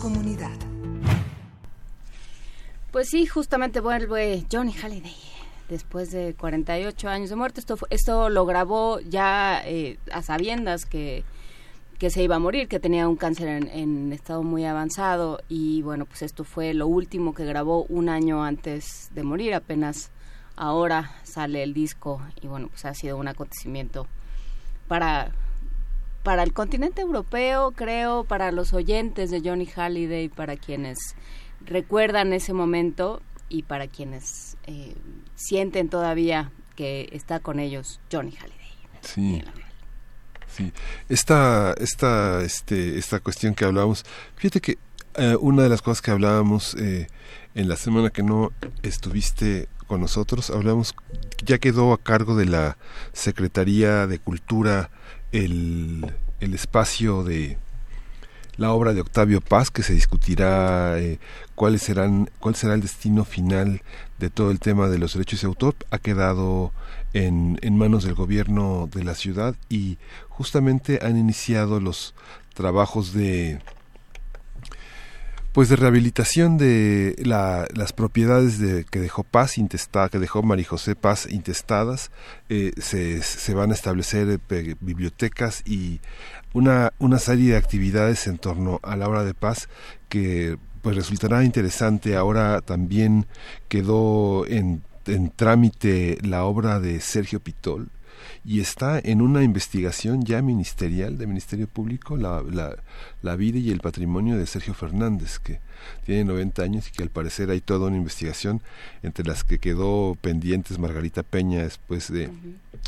Comunidad. 0.00 0.56
Pues 2.92 3.08
sí, 3.08 3.26
justamente 3.26 3.80
vuelve 3.80 4.44
Johnny 4.50 4.72
Halliday 4.72 5.16
después 5.68 6.10
de 6.10 6.34
48 6.34 7.08
años 7.08 7.30
de 7.30 7.36
muerte. 7.36 7.60
Esto, 7.60 7.76
esto 7.90 8.28
lo 8.28 8.46
grabó 8.46 9.00
ya 9.00 9.62
eh, 9.64 9.98
a 10.12 10.22
sabiendas 10.22 10.86
que, 10.86 11.24
que 11.98 12.10
se 12.10 12.22
iba 12.22 12.36
a 12.36 12.38
morir, 12.38 12.68
que 12.68 12.80
tenía 12.80 13.08
un 13.08 13.16
cáncer 13.16 13.48
en 13.48 14.12
estado 14.12 14.42
muy 14.42 14.64
avanzado 14.64 15.40
y 15.48 15.82
bueno, 15.82 16.06
pues 16.06 16.22
esto 16.22 16.44
fue 16.44 16.74
lo 16.74 16.86
último 16.86 17.34
que 17.34 17.44
grabó 17.44 17.84
un 17.84 18.08
año 18.08 18.44
antes 18.44 19.10
de 19.14 19.22
morir, 19.22 19.54
apenas 19.54 20.10
ahora 20.56 21.12
sale 21.22 21.62
el 21.62 21.74
disco 21.74 22.22
y 22.40 22.46
bueno, 22.46 22.68
pues 22.68 22.84
ha 22.84 22.94
sido 22.94 23.16
un 23.16 23.28
acontecimiento 23.28 24.06
para 24.88 25.32
para 26.26 26.42
el 26.42 26.52
continente 26.52 27.02
europeo, 27.02 27.70
creo, 27.70 28.24
para 28.24 28.50
los 28.50 28.72
oyentes 28.72 29.30
de 29.30 29.42
Johnny 29.44 29.64
Halliday, 29.64 30.28
para 30.28 30.56
quienes 30.56 31.14
recuerdan 31.64 32.32
ese 32.32 32.52
momento 32.52 33.22
y 33.48 33.62
para 33.62 33.86
quienes 33.86 34.56
eh, 34.66 34.96
sienten 35.36 35.88
todavía 35.88 36.50
que 36.74 37.08
está 37.12 37.38
con 37.38 37.60
ellos 37.60 38.00
Johnny 38.10 38.32
Halliday. 38.32 38.74
Sí. 39.02 39.44
Sí, 40.48 40.72
esta, 41.08 41.74
esta, 41.78 42.42
este, 42.42 42.98
esta 42.98 43.20
cuestión 43.20 43.54
que 43.54 43.64
hablábamos, 43.64 44.04
fíjate 44.34 44.60
que 44.60 44.78
eh, 45.14 45.36
una 45.38 45.62
de 45.62 45.68
las 45.68 45.80
cosas 45.80 46.02
que 46.02 46.10
hablábamos 46.10 46.74
eh, 46.74 47.06
en 47.54 47.68
la 47.68 47.76
semana 47.76 48.10
que 48.10 48.24
no 48.24 48.50
estuviste 48.82 49.68
con 49.86 50.00
nosotros, 50.00 50.50
hablamos, 50.50 50.92
ya 51.44 51.58
quedó 51.58 51.92
a 51.92 51.98
cargo 51.98 52.34
de 52.34 52.46
la 52.46 52.78
Secretaría 53.12 54.08
de 54.08 54.18
Cultura 54.18 54.90
el, 55.32 56.14
el 56.40 56.54
espacio 56.54 57.22
de 57.22 57.58
la 58.56 58.72
obra 58.72 58.94
de 58.94 59.00
Octavio 59.02 59.40
Paz, 59.40 59.70
que 59.70 59.82
se 59.82 59.92
discutirá 59.92 60.98
eh, 60.98 61.18
cuáles 61.54 61.82
serán, 61.82 62.30
cuál 62.40 62.54
será 62.54 62.74
el 62.74 62.80
destino 62.80 63.24
final 63.24 63.82
de 64.18 64.30
todo 64.30 64.50
el 64.50 64.60
tema 64.60 64.88
de 64.88 64.98
los 64.98 65.12
derechos 65.12 65.42
de 65.42 65.46
autor, 65.46 65.74
ha 65.90 65.98
quedado 65.98 66.72
en, 67.12 67.58
en 67.62 67.76
manos 67.76 68.04
del 68.04 68.14
gobierno 68.14 68.88
de 68.92 69.04
la 69.04 69.14
ciudad 69.14 69.54
y 69.68 69.98
justamente 70.28 71.00
han 71.02 71.18
iniciado 71.18 71.80
los 71.80 72.14
trabajos 72.54 73.12
de 73.12 73.60
pues 75.56 75.70
de 75.70 75.76
rehabilitación 75.76 76.58
de 76.58 77.16
la- 77.24 77.66
las 77.74 77.94
propiedades 77.94 78.58
de, 78.58 78.84
que 78.84 78.98
dejó 79.00 79.22
Paz 79.24 79.56
intestada, 79.56 80.10
que 80.10 80.18
dejó 80.18 80.42
María 80.42 80.66
José 80.68 80.94
Paz 80.96 81.26
intestadas, 81.30 82.10
eh, 82.50 82.72
se, 82.76 83.22
se 83.22 83.54
van 83.54 83.70
a 83.70 83.74
establecer 83.74 84.38
eh, 84.50 84.74
bibliotecas 84.82 85.62
y 85.64 86.00
una, 86.52 86.92
una 86.98 87.18
serie 87.18 87.52
de 87.52 87.56
actividades 87.56 88.26
en 88.26 88.36
torno 88.36 88.80
a 88.82 88.96
la 88.96 89.08
obra 89.08 89.24
de 89.24 89.32
paz 89.32 89.70
que 90.10 90.58
pues 90.82 90.94
resultará 90.94 91.42
interesante. 91.42 92.16
Ahora 92.16 92.60
también 92.60 93.24
quedó 93.68 94.46
en, 94.46 94.82
en 95.06 95.30
trámite 95.30 96.18
la 96.20 96.44
obra 96.44 96.80
de 96.80 97.00
Sergio 97.00 97.40
Pitol 97.40 97.88
y 98.46 98.60
está 98.60 99.00
en 99.02 99.22
una 99.22 99.42
investigación 99.42 100.24
ya 100.24 100.40
ministerial 100.40 101.18
de 101.18 101.26
Ministerio 101.26 101.66
Público 101.66 102.16
la, 102.16 102.42
la, 102.42 102.76
la 103.20 103.34
vida 103.34 103.58
y 103.58 103.70
el 103.70 103.80
patrimonio 103.80 104.38
de 104.38 104.46
Sergio 104.46 104.72
Fernández, 104.72 105.40
que 105.40 105.58
tiene 106.04 106.24
90 106.24 106.62
años 106.62 106.88
y 106.88 106.92
que 106.92 107.02
al 107.02 107.10
parecer 107.10 107.50
hay 107.50 107.60
toda 107.60 107.88
una 107.88 107.96
investigación 107.96 108.62
entre 109.02 109.26
las 109.26 109.42
que 109.42 109.58
quedó 109.58 110.16
pendientes 110.20 110.78
Margarita 110.78 111.24
Peña 111.24 111.64
después 111.64 112.10
de 112.12 112.30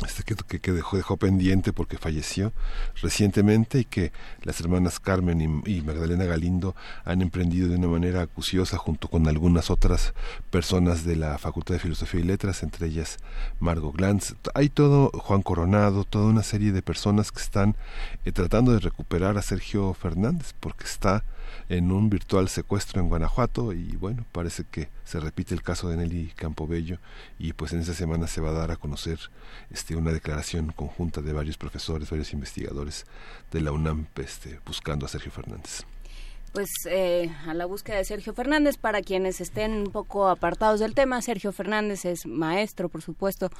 este 0.05 0.23
que, 0.23 0.59
que, 0.59 0.71
dejó, 0.71 0.97
dejó 0.97 1.17
pendiente 1.17 1.73
porque 1.73 1.97
falleció 1.97 2.53
recientemente 3.01 3.79
y 3.79 3.85
que 3.85 4.11
las 4.43 4.59
hermanas 4.59 4.99
Carmen 4.99 5.63
y, 5.65 5.77
y 5.77 5.81
Magdalena 5.81 6.25
Galindo 6.25 6.75
han 7.05 7.21
emprendido 7.21 7.69
de 7.69 7.75
una 7.75 7.87
manera 7.87 8.21
acuciosa 8.21 8.77
junto 8.77 9.07
con 9.07 9.27
algunas 9.27 9.69
otras 9.69 10.13
personas 10.51 11.03
de 11.03 11.15
la 11.15 11.37
Facultad 11.37 11.75
de 11.75 11.79
Filosofía 11.79 12.21
y 12.21 12.23
Letras, 12.23 12.63
entre 12.63 12.87
ellas 12.87 13.17
Margot 13.59 13.95
Glantz. 13.95 14.35
Hay 14.53 14.69
todo, 14.69 15.09
Juan 15.13 15.41
Coronado, 15.41 16.03
toda 16.03 16.25
una 16.25 16.43
serie 16.43 16.71
de 16.71 16.81
personas 16.81 17.31
que 17.31 17.41
están 17.41 17.75
eh, 18.25 18.31
tratando 18.31 18.71
de 18.73 18.79
recuperar 18.79 19.37
a 19.37 19.41
Sergio 19.41 19.93
Fernández 19.93 20.53
porque 20.59 20.85
está 20.85 21.23
en 21.69 21.91
un 21.91 22.09
virtual 22.09 22.49
secuestro 22.49 23.01
en 23.01 23.09
Guanajuato 23.09 23.73
y 23.73 23.95
bueno, 23.97 24.25
parece 24.31 24.63
que 24.69 24.89
se 25.03 25.19
repite 25.19 25.53
el 25.53 25.61
caso 25.61 25.89
de 25.89 25.97
Nelly 25.97 26.33
Campobello 26.35 26.97
y 27.37 27.53
pues 27.53 27.73
en 27.73 27.79
esa 27.79 27.93
semana 27.93 28.27
se 28.27 28.41
va 28.41 28.49
a 28.49 28.53
dar 28.53 28.71
a 28.71 28.77
conocer 28.77 29.19
este 29.71 29.95
una 29.95 30.11
declaración 30.11 30.71
conjunta 30.75 31.21
de 31.21 31.33
varios 31.33 31.57
profesores, 31.57 32.09
varios 32.09 32.33
investigadores 32.33 33.05
de 33.51 33.61
la 33.61 33.71
UNAM 33.71 34.07
este, 34.15 34.59
buscando 34.65 35.05
a 35.05 35.09
Sergio 35.09 35.31
Fernández. 35.31 35.83
Pues 36.53 36.69
eh, 36.89 37.31
a 37.45 37.53
la 37.53 37.65
búsqueda 37.65 37.97
de 37.97 38.05
Sergio 38.05 38.33
Fernández, 38.33 38.77
para 38.77 39.01
quienes 39.01 39.39
estén 39.39 39.73
un 39.73 39.91
poco 39.91 40.27
apartados 40.27 40.79
del 40.79 40.95
tema, 40.95 41.21
Sergio 41.21 41.51
Fernández 41.51 42.05
es 42.05 42.25
maestro, 42.25 42.89
por 42.89 43.03
supuesto, 43.03 43.51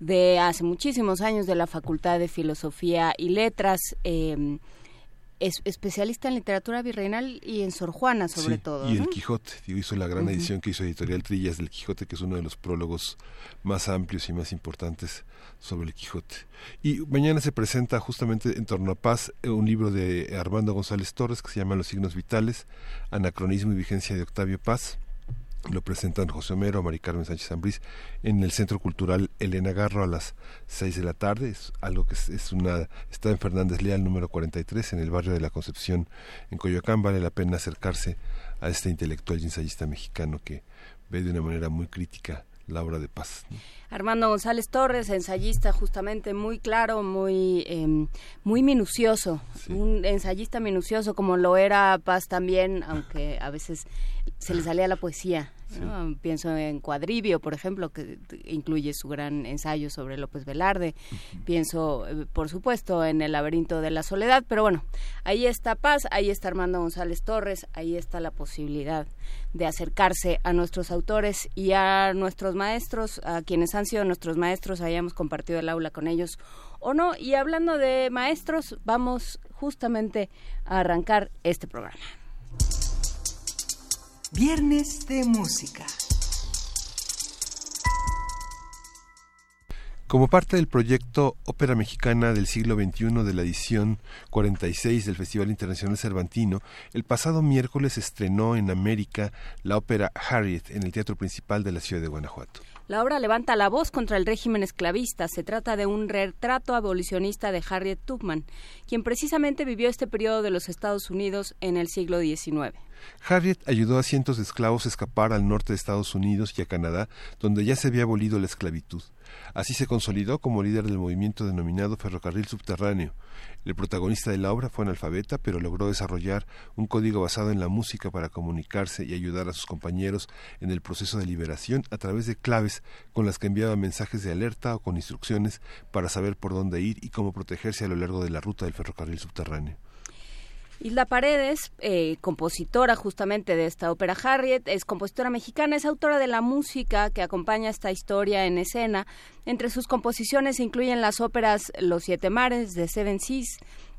de 0.00 0.40
hace 0.40 0.64
muchísimos 0.64 1.20
años 1.20 1.46
de 1.46 1.54
la 1.54 1.68
Facultad 1.68 2.18
de 2.18 2.26
Filosofía 2.26 3.14
y 3.16 3.28
Letras. 3.28 3.80
Eh, 4.02 4.58
es 5.42 5.60
especialista 5.64 6.28
en 6.28 6.34
literatura 6.34 6.82
virreinal 6.82 7.40
y 7.44 7.62
en 7.62 7.72
Sor 7.72 7.90
Juana, 7.90 8.28
sobre 8.28 8.56
Sí, 8.56 8.62
todo. 8.62 8.88
Y 8.88 8.94
¿no? 8.94 9.02
el 9.04 9.08
Quijote, 9.10 9.52
digo, 9.66 9.78
hizo 9.80 9.96
la 9.96 10.06
gran 10.06 10.28
edición 10.28 10.60
que 10.60 10.70
hizo 10.70 10.84
Editorial 10.84 11.22
Trillas 11.24 11.56
del 11.56 11.68
Quijote, 11.68 12.06
que 12.06 12.14
es 12.14 12.20
uno 12.20 12.36
de 12.36 12.42
los 12.42 12.56
prólogos 12.56 13.18
más 13.64 13.88
amplios 13.88 14.28
y 14.28 14.32
más 14.32 14.52
importantes 14.52 15.24
sobre 15.58 15.88
el 15.88 15.94
Quijote. 15.94 16.36
Y 16.82 17.00
mañana 17.08 17.40
se 17.40 17.50
presenta 17.50 17.98
justamente 17.98 18.56
en 18.56 18.66
torno 18.66 18.92
a 18.92 18.94
paz 18.94 19.32
eh, 19.42 19.48
un 19.48 19.66
libro 19.66 19.90
de 19.90 20.36
Armando 20.38 20.72
González 20.74 21.12
Torres 21.12 21.42
que 21.42 21.50
se 21.50 21.58
llama 21.60 21.74
Los 21.74 21.88
signos 21.88 22.14
vitales, 22.14 22.66
anacronismo 23.10 23.72
y 23.72 23.76
vigencia 23.76 24.14
de 24.14 24.22
Octavio 24.22 24.60
Paz. 24.60 24.98
Lo 25.70 25.80
presentan 25.80 26.26
José 26.26 26.54
Homero, 26.54 26.82
Mari 26.82 26.98
Carmen 26.98 27.24
Sánchez 27.24 27.52
Ambrís 27.52 27.80
en 28.24 28.42
el 28.42 28.50
Centro 28.50 28.80
Cultural 28.80 29.30
Elena 29.38 29.72
Garro 29.72 30.02
a 30.02 30.08
las 30.08 30.34
6 30.66 30.96
de 30.96 31.04
la 31.04 31.12
tarde. 31.12 31.50
Es 31.50 31.72
algo 31.80 32.04
que 32.04 32.14
es, 32.14 32.52
una 32.52 32.88
está 33.12 33.30
en 33.30 33.38
Fernández 33.38 33.80
Leal 33.80 34.02
número 34.02 34.28
43 34.28 34.94
en 34.94 34.98
el 34.98 35.10
barrio 35.10 35.32
de 35.32 35.40
la 35.40 35.50
Concepción 35.50 36.08
en 36.50 36.58
Coyoacán. 36.58 37.02
Vale 37.02 37.20
la 37.20 37.30
pena 37.30 37.58
acercarse 37.58 38.16
a 38.60 38.68
este 38.68 38.90
intelectual 38.90 39.40
y 39.40 39.44
ensayista 39.44 39.86
mexicano 39.86 40.40
que 40.42 40.64
ve 41.10 41.22
de 41.22 41.30
una 41.30 41.42
manera 41.42 41.68
muy 41.68 41.86
crítica 41.86 42.44
la 42.66 42.82
obra 42.82 42.98
de 42.98 43.08
paz. 43.08 43.44
Armando 43.92 44.30
González 44.30 44.70
Torres, 44.70 45.10
ensayista 45.10 45.70
justamente 45.70 46.32
muy 46.32 46.58
claro, 46.58 47.02
muy, 47.02 47.62
em, 47.66 48.08
muy 48.42 48.62
minucioso, 48.62 49.42
un 49.68 50.06
ensayista 50.06 50.60
minucioso 50.60 51.12
como 51.14 51.36
lo 51.36 51.58
era 51.58 52.00
Paz 52.02 52.26
también, 52.26 52.82
aunque 52.84 53.38
a 53.38 53.50
veces 53.50 53.86
se 54.38 54.54
le 54.54 54.62
salía 54.62 54.88
la 54.88 54.96
poesía 54.96 55.52
Pienso 56.20 56.56
en 56.56 56.80
Cuadrivio, 56.80 57.40
por 57.40 57.54
ejemplo, 57.54 57.90
que 57.90 58.18
incluye 58.44 58.92
su 58.94 59.08
gran 59.08 59.46
ensayo 59.46 59.90
sobre 59.90 60.18
López 60.18 60.44
Velarde. 60.44 60.94
Pienso, 61.44 62.06
eh, 62.06 62.26
por 62.32 62.48
supuesto, 62.48 63.04
en 63.04 63.22
El 63.22 63.32
laberinto 63.32 63.80
de 63.80 63.90
la 63.90 64.02
soledad, 64.02 64.44
pero 64.46 64.62
bueno, 64.62 64.84
ahí 65.24 65.46
está 65.46 65.74
Paz, 65.74 66.02
ahí 66.10 66.30
está 66.30 66.48
Armando 66.48 66.80
González 66.80 67.22
Torres, 67.22 67.66
ahí 67.72 67.96
está 67.96 68.20
la 68.20 68.30
posibilidad 68.30 69.06
de 69.54 69.66
acercarse 69.66 70.40
a 70.44 70.52
nuestros 70.52 70.90
autores 70.90 71.48
y 71.54 71.72
a 71.72 72.12
nuestros 72.14 72.54
maestros, 72.54 73.20
a 73.24 73.42
quienes 73.42 73.74
han 73.74 73.81
sido 73.86 74.04
nuestros 74.04 74.36
maestros, 74.36 74.80
hayamos 74.80 75.14
compartido 75.14 75.58
el 75.58 75.68
aula 75.68 75.90
con 75.90 76.06
ellos 76.06 76.38
o 76.80 76.94
no. 76.94 77.16
Y 77.16 77.34
hablando 77.34 77.78
de 77.78 78.08
maestros, 78.10 78.78
vamos 78.84 79.40
justamente 79.52 80.30
a 80.64 80.80
arrancar 80.80 81.30
este 81.42 81.66
programa. 81.66 81.96
Viernes 84.32 85.06
de 85.06 85.24
Música. 85.24 85.84
Como 90.12 90.28
parte 90.28 90.56
del 90.56 90.68
proyecto 90.68 91.38
Ópera 91.46 91.74
Mexicana 91.74 92.34
del 92.34 92.46
siglo 92.46 92.74
XXI 92.74 93.24
de 93.24 93.32
la 93.32 93.40
edición 93.40 93.98
46 94.28 95.06
del 95.06 95.16
Festival 95.16 95.48
Internacional 95.48 95.96
Cervantino, 95.96 96.60
el 96.92 97.04
pasado 97.04 97.40
miércoles 97.40 97.96
estrenó 97.96 98.54
en 98.54 98.70
América 98.70 99.32
la 99.62 99.78
ópera 99.78 100.12
Harriet 100.14 100.70
en 100.70 100.82
el 100.82 100.92
Teatro 100.92 101.16
Principal 101.16 101.64
de 101.64 101.72
la 101.72 101.80
ciudad 101.80 102.02
de 102.02 102.08
Guanajuato. 102.08 102.60
La 102.92 103.02
obra 103.02 103.18
levanta 103.20 103.56
la 103.56 103.70
voz 103.70 103.90
contra 103.90 104.18
el 104.18 104.26
régimen 104.26 104.62
esclavista. 104.62 105.26
Se 105.26 105.42
trata 105.42 105.76
de 105.78 105.86
un 105.86 106.10
retrato 106.10 106.74
abolicionista 106.74 107.50
de 107.50 107.62
Harriet 107.66 107.98
Tubman, 108.04 108.44
quien 108.86 109.02
precisamente 109.02 109.64
vivió 109.64 109.88
este 109.88 110.06
periodo 110.06 110.42
de 110.42 110.50
los 110.50 110.68
Estados 110.68 111.08
Unidos 111.08 111.54
en 111.62 111.78
el 111.78 111.88
siglo 111.88 112.20
XIX. 112.20 112.76
Harriet 113.26 113.66
ayudó 113.66 113.98
a 113.98 114.02
cientos 114.02 114.36
de 114.36 114.42
esclavos 114.42 114.84
a 114.84 114.90
escapar 114.90 115.32
al 115.32 115.48
norte 115.48 115.72
de 115.72 115.78
Estados 115.78 116.14
Unidos 116.14 116.52
y 116.58 116.60
a 116.60 116.66
Canadá, 116.66 117.08
donde 117.40 117.64
ya 117.64 117.76
se 117.76 117.88
había 117.88 118.02
abolido 118.02 118.38
la 118.38 118.44
esclavitud. 118.44 119.02
Así 119.54 119.74
se 119.74 119.86
consolidó 119.86 120.38
como 120.38 120.62
líder 120.62 120.84
del 120.84 120.98
movimiento 120.98 121.46
denominado 121.46 121.96
ferrocarril 121.96 122.46
subterráneo. 122.46 123.14
El 123.64 123.74
protagonista 123.74 124.30
de 124.30 124.38
la 124.38 124.52
obra 124.52 124.68
fue 124.68 124.84
analfabeta, 124.84 125.38
pero 125.38 125.60
logró 125.60 125.88
desarrollar 125.88 126.46
un 126.76 126.86
código 126.86 127.22
basado 127.22 127.50
en 127.50 127.60
la 127.60 127.68
música 127.68 128.10
para 128.10 128.28
comunicarse 128.28 129.04
y 129.04 129.14
ayudar 129.14 129.48
a 129.48 129.52
sus 129.52 129.66
compañeros 129.66 130.28
en 130.60 130.70
el 130.70 130.80
proceso 130.80 131.18
de 131.18 131.26
liberación 131.26 131.84
a 131.90 131.98
través 131.98 132.26
de 132.26 132.36
claves 132.36 132.82
con 133.12 133.26
las 133.26 133.38
que 133.38 133.46
enviaba 133.46 133.76
mensajes 133.76 134.22
de 134.22 134.32
alerta 134.32 134.74
o 134.74 134.80
con 134.80 134.96
instrucciones 134.96 135.60
para 135.90 136.08
saber 136.08 136.36
por 136.36 136.52
dónde 136.52 136.80
ir 136.80 136.98
y 137.02 137.10
cómo 137.10 137.32
protegerse 137.32 137.84
a 137.84 137.88
lo 137.88 137.96
largo 137.96 138.24
de 138.24 138.30
la 138.30 138.40
ruta 138.40 138.64
del 138.64 138.74
ferrocarril 138.74 139.18
subterráneo. 139.18 139.76
Isla 140.84 141.06
Paredes, 141.06 141.70
eh, 141.78 142.16
compositora 142.20 142.96
justamente 142.96 143.54
de 143.54 143.66
esta 143.66 143.92
ópera 143.92 144.16
Harriet, 144.20 144.66
es 144.66 144.84
compositora 144.84 145.30
mexicana, 145.30 145.76
es 145.76 145.84
autora 145.84 146.18
de 146.18 146.26
la 146.26 146.40
música 146.40 147.08
que 147.10 147.22
acompaña 147.22 147.70
esta 147.70 147.92
historia 147.92 148.46
en 148.46 148.58
escena. 148.58 149.06
Entre 149.46 149.70
sus 149.70 149.86
composiciones 149.86 150.56
se 150.56 150.64
incluyen 150.64 151.00
las 151.00 151.20
óperas 151.20 151.70
Los 151.78 152.02
Siete 152.02 152.30
Mares 152.30 152.74
de 152.74 152.88
Seven 152.88 153.20
Seas, 153.20 153.58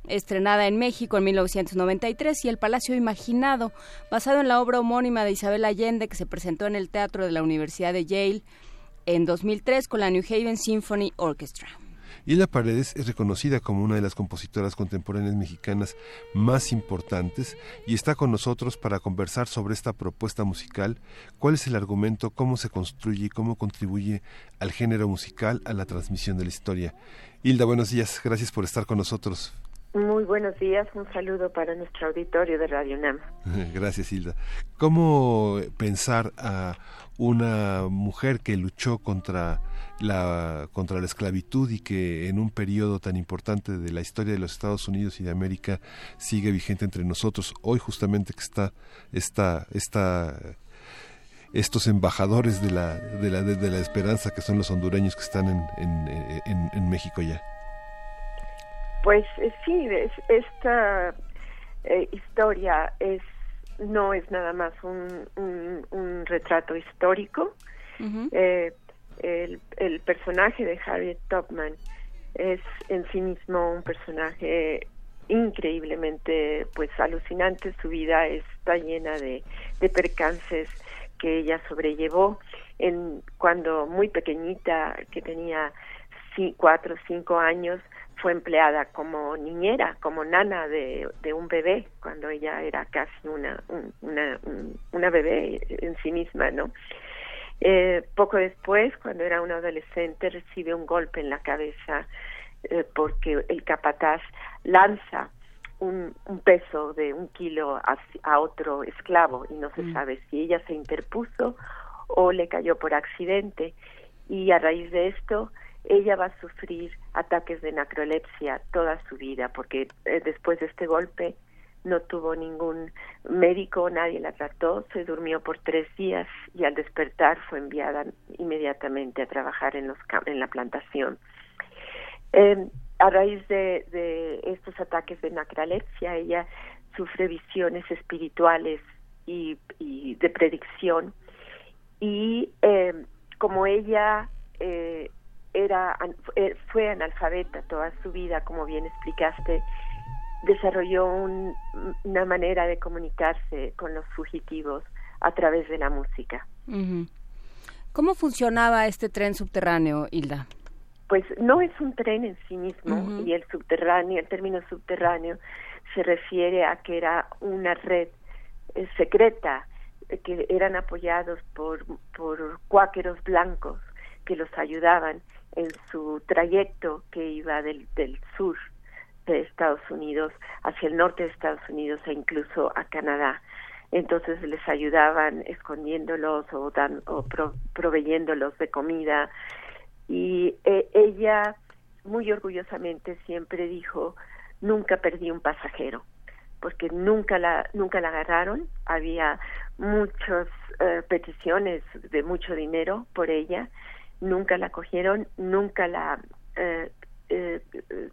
estrenada 0.10 0.68
en 0.68 0.78
México 0.78 1.18
en 1.18 1.24
1993, 1.24 2.44
y 2.44 2.50
El 2.50 2.58
Palacio 2.58 2.96
Imaginado, 2.96 3.72
basado 4.12 4.42
en 4.42 4.50
la 4.50 4.60
obra 4.60 4.82
homónima 4.82 5.24
de 5.24 5.32
Isabel 5.32 5.64
Allende 5.64 6.10
que 6.10 6.18
se 6.18 6.26
presentó 6.26 6.68
en 6.68 6.76
el 6.76 6.90
Teatro 6.90 7.24
de 7.26 7.32
la 7.32 7.44
Universidad 7.44 7.94
de 7.94 8.06
Yale 8.06 8.44
en 9.06 9.24
2003 9.24 9.88
con 9.88 10.02
la 10.02 10.10
New 10.10 10.24
Haven 10.30 10.58
Symphony 10.58 11.14
Orchestra. 11.16 11.70
Hilda 12.26 12.48
Paredes 12.48 12.96
es 12.96 13.08
reconocida 13.08 13.60
como 13.60 13.84
una 13.84 13.96
de 13.96 14.02
las 14.02 14.16
compositoras 14.16 14.78
contemporáneas 14.78 15.36
mexicanas 15.36 15.98
más 16.34 16.72
importantes 16.72 17.58
y 17.86 17.96
está 17.96 18.16
con 18.16 18.32
nosotros 18.32 18.78
para 18.78 19.00
conversar 19.00 19.48
sobre 19.48 19.74
esta 19.74 19.92
propuesta 19.92 20.46
musical, 20.46 21.00
cuál 21.38 21.56
es 21.56 21.68
el 21.68 21.76
argumento, 21.76 22.30
cómo 22.30 22.56
se 22.56 22.70
construye 22.70 23.26
y 23.26 23.30
cómo 23.30 23.56
contribuye 23.56 24.22
al 24.60 24.72
género 24.72 25.10
musical 25.10 25.62
a 25.66 25.74
la 25.74 25.86
transmisión 25.86 26.38
de 26.38 26.44
la 26.46 26.50
historia. 26.50 26.96
Hilda, 27.44 27.66
buenos 27.66 27.90
días, 27.90 28.22
gracias 28.24 28.54
por 28.54 28.64
estar 28.64 28.86
con 28.86 29.00
nosotros. 29.00 29.54
Muy 29.94 30.24
buenos 30.24 30.58
días, 30.60 30.88
un 30.96 31.06
saludo 31.14 31.52
para 31.52 31.76
nuestro 31.76 32.08
auditorio 32.08 32.58
de 32.58 32.66
Radio 32.66 32.98
NAM. 32.98 33.20
Gracias, 33.76 34.12
Hilda. 34.12 34.34
¿Cómo 34.80 35.60
pensar 35.78 36.34
a 36.36 36.76
una 37.20 37.84
mujer 37.90 38.40
que 38.40 38.58
luchó 38.58 38.98
contra 38.98 39.62
la 40.00 40.68
contra 40.74 41.00
la 41.00 41.06
esclavitud 41.06 41.70
y 41.70 41.80
que 41.80 42.28
en 42.28 42.40
un 42.40 42.50
periodo 42.50 43.00
tan 43.00 43.16
importante 43.16 43.78
de 43.78 43.92
la 43.92 44.02
historia 44.02 44.34
de 44.34 44.40
los 44.40 44.54
Estados 44.54 44.88
Unidos 44.88 45.20
y 45.20 45.24
de 45.24 45.32
América 45.32 45.80
sigue 46.18 46.52
vigente 46.52 46.86
entre 46.86 47.04
nosotros 47.04 47.54
hoy 47.62 47.80
justamente 47.80 48.34
que 48.34 48.42
está 48.42 48.74
esta 49.12 49.68
esta 49.72 50.36
estos 51.54 51.88
embajadores 51.88 52.62
de 52.62 52.72
la 52.72 52.96
de 52.96 53.30
la 53.30 53.42
de, 53.44 53.70
la 53.70 53.78
esperanza 53.78 54.32
que 54.34 54.42
son 54.42 54.58
los 54.58 54.72
hondureños 54.72 55.16
que 55.16 55.22
están 55.22 55.48
en, 55.48 56.08
en, 56.46 56.70
en, 56.74 56.90
México 56.90 57.22
ya. 57.22 57.42
Pues 59.04 59.26
eh, 59.38 59.54
sí 59.64 59.88
esta 60.28 61.14
eh, 61.84 62.10
historia 62.12 62.94
es 63.00 63.22
no 63.80 64.14
es 64.14 64.30
nada 64.32 64.54
más 64.54 64.74
un, 64.84 65.28
un, 65.36 66.26
retrato 66.26 66.76
histórico. 66.76 67.56
Eh, 68.32 68.74
el, 69.20 69.60
personaje 70.06 70.66
de 70.66 70.80
Harriet 70.86 71.18
Tubman 71.30 71.76
es 72.36 72.60
en 72.90 73.06
sí 73.12 73.22
mismo 73.22 73.74
un 73.74 73.84
personaje 73.84 74.88
increíblemente 75.28 76.68
pues 76.74 76.90
alucinante. 77.00 77.74
Su 77.82 77.90
vida 77.90 78.28
está 78.28 78.78
llena 78.78 79.20
de, 79.20 79.44
de 79.80 79.90
percances 79.90 80.68
que 81.20 81.40
ella 81.40 81.62
sobrellevó. 81.70 82.40
En 82.80 83.22
cuando 83.38 83.86
muy 83.86 84.10
pequeñita 84.10 84.96
que 85.12 85.22
tenía 85.22 85.72
cuatro 86.58 86.96
o 86.96 86.98
cinco 87.08 87.38
años 87.38 87.80
fue 88.22 88.32
empleada 88.32 88.86
como 88.86 89.36
niñera 89.38 89.98
como 90.02 90.24
nana 90.24 90.68
de, 90.68 91.08
de 91.22 91.34
un 91.34 91.48
bebé 91.48 91.88
cuando 92.02 92.30
ella 92.30 92.62
era 92.62 92.86
casi 92.86 93.28
una 93.28 93.62
una 94.02 94.40
una 94.92 95.10
bebé 95.10 95.60
en 95.70 95.96
sí 95.98 96.12
misma 96.12 96.52
no 96.52 96.72
eh, 97.66 98.04
poco 98.16 98.36
después, 98.36 98.94
cuando 98.98 99.24
era 99.24 99.42
un 99.42 99.50
adolescente, 99.50 100.30
recibe 100.30 100.74
un 100.74 100.86
golpe 100.86 101.22
en 101.22 101.30
la 101.30 101.40
cabeza 101.40 102.06
eh, 102.64 102.84
porque 102.94 103.46
el 103.48 103.64
capataz 103.64 104.22
lanza 104.66 105.30
un, 105.80 106.14
un, 106.26 106.40
peso 106.40 106.92
de 106.92 107.14
un 107.14 107.30
kilo 107.30 107.78
a, 107.78 108.40
otro 108.40 108.84
esclavo 108.84 109.46
y 109.50 109.54
no 109.54 109.70
se 109.76 109.82
mm. 109.82 109.94
sabe 109.94 110.20
si 110.30 110.42
ella 110.42 110.62
se 110.68 110.74
interpuso 110.74 111.56
o 112.08 112.34
le 112.34 112.50
cayó 112.50 112.78
por 112.78 112.94
accidente 112.94 113.74
y 114.28 114.52
a 114.52 114.60
raíz 114.60 114.92
de 114.92 115.08
esto 115.08 115.50
ella 115.86 116.18
va 116.18 116.26
a 116.26 116.40
sufrir 116.42 116.92
ataques 117.14 117.62
de 117.62 117.72
necrolepsia 117.72 118.62
toda 118.74 119.02
su 119.08 119.16
vida 119.16 119.50
porque 119.50 119.88
eh, 120.04 120.22
después 120.24 120.60
de 120.60 120.66
este 120.66 120.86
golpe 120.86 121.36
no 121.84 122.02
tuvo 122.02 122.36
ningún 122.36 122.92
médico, 123.30 123.90
nadie 123.90 124.20
la 124.20 124.32
trató, 124.32 124.86
se 124.94 125.04
durmió 125.06 125.42
por 125.42 125.58
tres 125.60 125.88
días 125.98 126.28
y 126.54 126.64
al 126.64 126.76
despertar 126.76 127.38
fue 127.50 127.60
enviada 127.60 128.06
inmediatamente 128.38 129.22
a 129.22 129.28
trabajar 129.28 129.76
en, 129.76 129.88
los, 129.88 129.98
en 130.26 130.40
la 130.40 130.48
plantación. 130.48 131.18
Eh, 132.32 132.68
a 133.00 133.10
raíz 133.10 133.46
de, 133.48 133.86
de, 133.92 134.40
estos 134.46 134.80
ataques 134.80 135.20
de 135.22 135.32
nacralepsia, 135.32 136.16
ella 136.16 136.48
sufre 136.96 137.28
visiones 137.28 137.90
espirituales 137.92 138.80
y, 139.26 139.58
de 139.80 140.30
predicción 140.30 141.14
y 142.00 142.50
eh, 142.62 142.94
como 143.38 143.66
ella 143.66 144.30
eh, 144.60 145.10
era 145.54 145.98
eh, 146.36 146.56
fue 146.72 146.90
analfabeta 146.90 147.62
toda 147.64 147.92
su 148.02 148.12
vida, 148.12 148.44
como 148.44 148.66
bien 148.66 148.86
explicaste, 148.86 149.62
desarrolló 150.44 151.06
una 151.06 152.26
manera 152.26 152.68
de 152.68 152.78
comunicarse 152.78 153.74
con 153.76 153.94
los 153.94 154.06
fugitivos 154.16 154.84
a 155.22 155.32
través 155.32 155.68
de 155.70 155.78
la 155.78 155.90
música. 155.90 156.46
¿Cómo 157.94 158.14
funcionaba 158.14 158.88
este 158.88 159.10
tren 159.10 159.34
subterráneo, 159.34 160.08
Hilda? 160.12 160.48
Pues 161.08 161.24
no 161.40 161.62
es 161.62 161.72
un 161.80 161.94
tren 161.94 162.26
en 162.26 162.38
sí 162.48 162.58
mismo 162.58 163.22
y 163.22 163.34
el 163.34 163.44
subterráneo, 163.52 164.20
el 164.20 164.28
término 164.28 164.62
subterráneo 164.70 165.38
se 165.94 166.04
refiere 166.04 166.66
a 166.66 166.78
que 166.78 166.98
era 166.98 167.28
una 167.40 167.76
red 167.76 168.08
eh, 168.76 168.88
secreta 168.98 169.68
eh, 170.10 170.18
que 170.18 170.46
eran 170.50 170.76
apoyados 170.76 171.40
por, 171.54 171.86
por 172.18 172.60
cuáqueros 172.68 173.22
blancos 173.24 173.80
que 174.26 174.36
los 174.36 174.50
ayudaban 174.58 175.22
en 175.56 175.68
su 175.92 176.22
trayecto 176.26 177.04
que 177.12 177.30
iba 177.30 177.62
del, 177.62 177.88
del 177.96 178.20
sur 178.36 178.58
de 179.26 179.42
Estados 179.42 179.82
Unidos 179.90 180.32
hacia 180.64 180.90
el 180.90 180.98
norte 180.98 181.24
de 181.24 181.30
Estados 181.30 181.62
Unidos 181.70 182.00
e 182.06 182.14
incluso 182.14 182.72
a 182.76 182.84
Canadá. 182.86 183.42
entonces 183.92 184.42
les 184.42 184.68
ayudaban 184.68 185.44
escondiéndolos 185.46 186.52
o, 186.52 186.72
dan, 186.72 187.02
o 187.06 187.26
proveyéndolos 187.74 188.58
de 188.58 188.70
comida. 188.70 189.30
Y 190.08 190.56
eh, 190.64 190.90
ella 190.94 191.56
muy 192.04 192.32
orgullosamente 192.32 193.18
siempre 193.26 193.68
dijo 193.68 194.16
nunca 194.62 194.98
perdí 194.98 195.32
un 195.32 195.40
pasajero 195.40 196.04
porque 196.64 196.88
nunca 196.88 197.38
la 197.40 197.70
nunca 197.74 198.00
la 198.00 198.08
agarraron. 198.08 198.70
Había 198.86 199.38
muchas 199.78 200.48
eh, 200.80 201.02
peticiones 201.10 201.84
de 202.10 202.24
mucho 202.24 202.56
dinero 202.56 203.06
por 203.14 203.30
ella. 203.30 203.68
Nunca 204.22 204.58
la 204.58 204.70
cogieron 204.70 205.28
nunca 205.36 205.90
la 205.90 206.20
eh, 206.56 206.90
eh, 207.34 207.62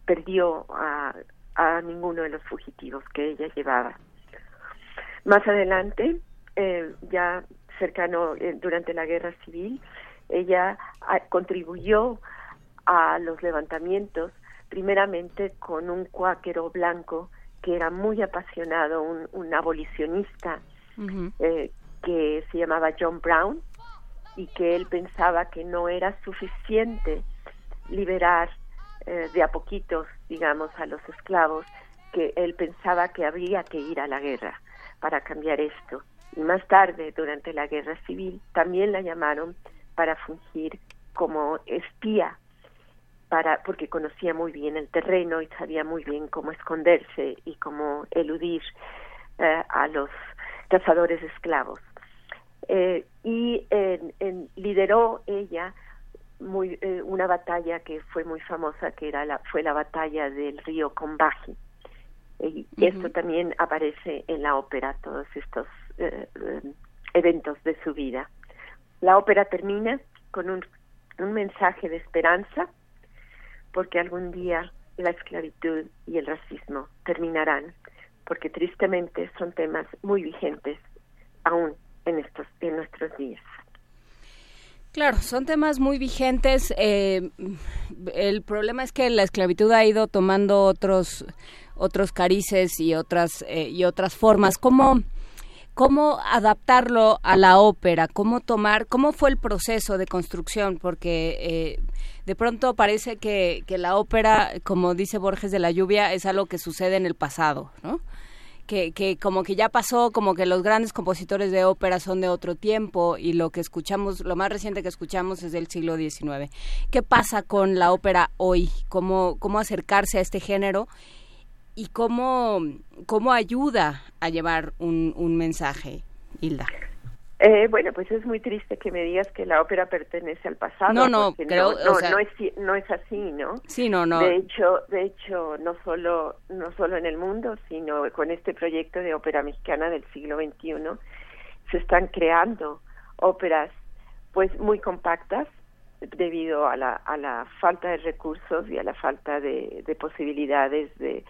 perdió 0.05 0.65
a, 0.69 1.13
a 1.55 1.81
ninguno 1.81 2.23
de 2.23 2.29
los 2.29 2.43
fugitivos 2.43 3.03
que 3.13 3.31
ella 3.31 3.47
llevaba. 3.55 3.97
Más 5.25 5.47
adelante 5.47 6.17
ya 7.09 7.43
cercano 7.79 8.35
durante 8.61 8.93
la 8.93 9.05
guerra 9.05 9.33
civil 9.45 9.81
ella 10.31 10.77
ah, 11.01 11.19
contribuyó 11.29 12.19
a 12.85 13.19
los 13.19 13.41
levantamientos 13.43 14.31
primeramente 14.69 15.53
con 15.59 15.89
un 15.89 16.05
cuáquero 16.05 16.69
blanco 16.69 17.29
que 17.61 17.75
era 17.75 17.91
muy 17.91 18.21
apasionado, 18.21 19.03
un, 19.03 19.53
abolicionista 19.53 20.59
eh, 21.39 21.71
que 22.03 22.43
se 22.51 22.57
llamaba 22.57 22.91
John 22.99 23.19
Brown 23.19 23.61
y 24.35 24.47
que 24.47 24.75
él 24.75 24.87
pensaba 24.87 25.49
que 25.49 25.63
no 25.63 25.89
era 25.89 26.17
suficiente 26.23 27.21
liberar 27.89 28.49
eh, 29.05 29.29
de 29.33 29.43
a 29.43 29.47
poquitos, 29.47 30.07
digamos, 30.29 30.69
a 30.77 30.85
los 30.85 31.01
esclavos, 31.09 31.65
que 32.13 32.33
él 32.35 32.53
pensaba 32.55 33.07
que 33.09 33.25
había 33.25 33.63
que 33.63 33.79
ir 33.79 33.99
a 33.99 34.07
la 34.07 34.19
guerra 34.19 34.59
para 34.99 35.21
cambiar 35.21 35.59
esto. 35.59 36.03
Y 36.35 36.41
más 36.41 36.65
tarde, 36.67 37.13
durante 37.15 37.53
la 37.53 37.67
guerra 37.67 37.97
civil, 38.05 38.41
también 38.53 38.91
la 38.91 39.01
llamaron 39.01 39.55
para 39.95 40.15
fungir 40.15 40.79
como 41.13 41.59
espía 41.65 42.37
para 43.29 43.63
porque 43.63 43.87
conocía 43.87 44.33
muy 44.33 44.51
bien 44.51 44.75
el 44.75 44.89
terreno 44.89 45.41
y 45.41 45.47
sabía 45.57 45.85
muy 45.85 46.03
bien 46.03 46.27
cómo 46.27 46.51
esconderse 46.51 47.37
y 47.45 47.55
cómo 47.55 48.05
eludir 48.11 48.61
eh, 49.37 49.63
a 49.69 49.87
los 49.87 50.09
cazadores 50.67 51.23
esclavos 51.23 51.79
eh, 52.67 53.05
y 53.23 53.67
lideró 54.55 55.23
ella 55.27 55.73
muy 56.41 56.77
eh, 56.81 57.01
una 57.03 57.27
batalla 57.27 57.79
que 57.79 58.01
fue 58.13 58.23
muy 58.23 58.39
famosa 58.41 58.91
que 58.91 59.07
era 59.07 59.25
la 59.25 59.39
fue 59.51 59.63
la 59.63 59.73
batalla 59.73 60.29
del 60.29 60.57
río 60.59 60.93
Combahee 60.93 61.55
y 62.39 62.67
esto 62.77 63.09
también 63.11 63.53
aparece 63.59 64.25
en 64.27 64.41
la 64.41 64.55
ópera 64.55 64.95
todos 65.03 65.27
estos 65.35 65.67
eventos 67.13 67.63
de 67.63 67.77
su 67.83 67.93
vida. 67.93 68.29
La 69.01 69.17
ópera 69.17 69.45
termina 69.45 69.99
con 70.31 70.49
un, 70.49 70.65
un 71.19 71.33
mensaje 71.33 71.89
de 71.89 71.97
esperanza 71.97 72.67
porque 73.73 73.99
algún 73.99 74.31
día 74.31 74.71
la 74.97 75.11
esclavitud 75.11 75.85
y 76.07 76.17
el 76.17 76.25
racismo 76.25 76.87
terminarán, 77.05 77.73
porque 78.25 78.49
tristemente 78.49 79.29
son 79.37 79.51
temas 79.53 79.87
muy 80.01 80.23
vigentes 80.23 80.77
aún 81.43 81.75
en 82.05 82.19
estos 82.19 82.47
en 82.59 82.77
nuestros 82.77 83.15
días. 83.17 83.43
Claro, 84.91 85.21
son 85.21 85.45
temas 85.45 85.79
muy 85.79 85.97
vigentes. 85.97 86.73
Eh, 86.77 87.29
el 88.13 88.41
problema 88.41 88.83
es 88.83 88.91
que 88.91 89.09
la 89.09 89.23
esclavitud 89.23 89.71
ha 89.71 89.85
ido 89.85 90.07
tomando 90.07 90.63
otros 90.63 91.25
otros 91.75 92.11
carices 92.11 92.79
y 92.79 92.93
otras 92.93 93.43
eh, 93.47 93.69
y 93.69 93.85
otras 93.85 94.15
formas. 94.15 94.57
¿Cómo 94.57 95.01
cómo 95.73 96.19
adaptarlo 96.25 97.19
a 97.23 97.37
la 97.37 97.57
ópera? 97.59 98.09
¿Cómo 98.09 98.41
tomar? 98.41 98.85
¿Cómo 98.87 99.13
fue 99.13 99.29
el 99.29 99.37
proceso 99.37 99.97
de 99.97 100.05
construcción? 100.05 100.77
Porque 100.77 101.37
eh, 101.39 101.79
de 102.25 102.35
pronto 102.35 102.75
parece 102.75 103.15
que, 103.15 103.63
que 103.65 103.77
la 103.77 103.95
ópera, 103.95 104.51
como 104.63 104.93
dice 104.93 105.17
Borges 105.17 105.51
de 105.51 105.59
la 105.59 105.71
lluvia, 105.71 106.13
es 106.13 106.25
algo 106.25 106.47
que 106.47 106.57
sucede 106.57 106.97
en 106.97 107.05
el 107.05 107.15
pasado, 107.15 107.71
¿no? 107.81 108.01
Que, 108.71 109.17
como 109.21 109.43
que 109.43 109.57
ya 109.57 109.67
pasó, 109.67 110.11
como 110.11 110.33
que 110.33 110.45
los 110.45 110.63
grandes 110.63 110.93
compositores 110.93 111.51
de 111.51 111.65
ópera 111.65 111.99
son 111.99 112.21
de 112.21 112.29
otro 112.29 112.55
tiempo 112.55 113.17
y 113.17 113.33
lo 113.33 113.49
que 113.49 113.59
escuchamos, 113.59 114.21
lo 114.21 114.37
más 114.37 114.49
reciente 114.49 114.81
que 114.81 114.87
escuchamos 114.87 115.43
es 115.43 115.51
del 115.51 115.67
siglo 115.67 115.97
XIX. 115.97 116.49
¿Qué 116.89 117.03
pasa 117.03 117.43
con 117.43 117.77
la 117.77 117.91
ópera 117.91 118.31
hoy? 118.37 118.69
¿Cómo, 118.87 119.35
cómo 119.39 119.59
acercarse 119.59 120.19
a 120.19 120.21
este 120.21 120.39
género? 120.39 120.87
¿Y 121.75 121.87
cómo, 121.87 122.61
cómo 123.07 123.33
ayuda 123.33 124.05
a 124.21 124.29
llevar 124.29 124.73
un, 124.79 125.13
un 125.17 125.35
mensaje, 125.35 126.05
Hilda? 126.39 126.67
Eh, 127.43 127.67
bueno, 127.71 127.91
pues 127.91 128.11
es 128.11 128.23
muy 128.23 128.39
triste 128.39 128.77
que 128.77 128.91
me 128.91 129.01
digas 129.01 129.27
que 129.31 129.47
la 129.47 129.59
ópera 129.61 129.87
pertenece 129.87 130.47
al 130.47 130.57
pasado. 130.57 130.93
No, 130.93 131.09
no, 131.09 131.35
no, 131.39 131.73
no, 131.73 132.19
es, 132.19 132.57
no 132.57 132.75
es 132.75 132.91
así, 132.91 133.17
¿no? 133.31 133.55
Sí, 133.65 133.89
no, 133.89 134.05
no. 134.05 134.19
De 134.19 134.35
hecho, 134.35 134.81
de 134.89 135.05
hecho, 135.05 135.57
no 135.57 135.75
solo, 135.83 136.35
no 136.49 136.71
solo 136.73 136.97
en 136.97 137.07
el 137.07 137.17
mundo, 137.17 137.55
sino 137.67 138.03
con 138.11 138.29
este 138.29 138.53
proyecto 138.53 138.99
de 138.99 139.15
ópera 139.15 139.41
mexicana 139.41 139.89
del 139.89 140.05
siglo 140.13 140.37
XXI, 140.37 140.99
se 141.71 141.77
están 141.77 142.07
creando 142.09 142.79
óperas, 143.15 143.71
pues, 144.33 144.55
muy 144.59 144.77
compactas 144.77 145.47
debido 145.99 146.67
a 146.67 146.77
la, 146.77 146.93
a 146.93 147.17
la 147.17 147.47
falta 147.59 147.89
de 147.89 147.97
recursos 147.97 148.69
y 148.69 148.77
a 148.77 148.83
la 148.83 148.93
falta 148.93 149.39
de, 149.39 149.83
de 149.87 149.95
posibilidades 149.95 150.95
de 150.99 151.23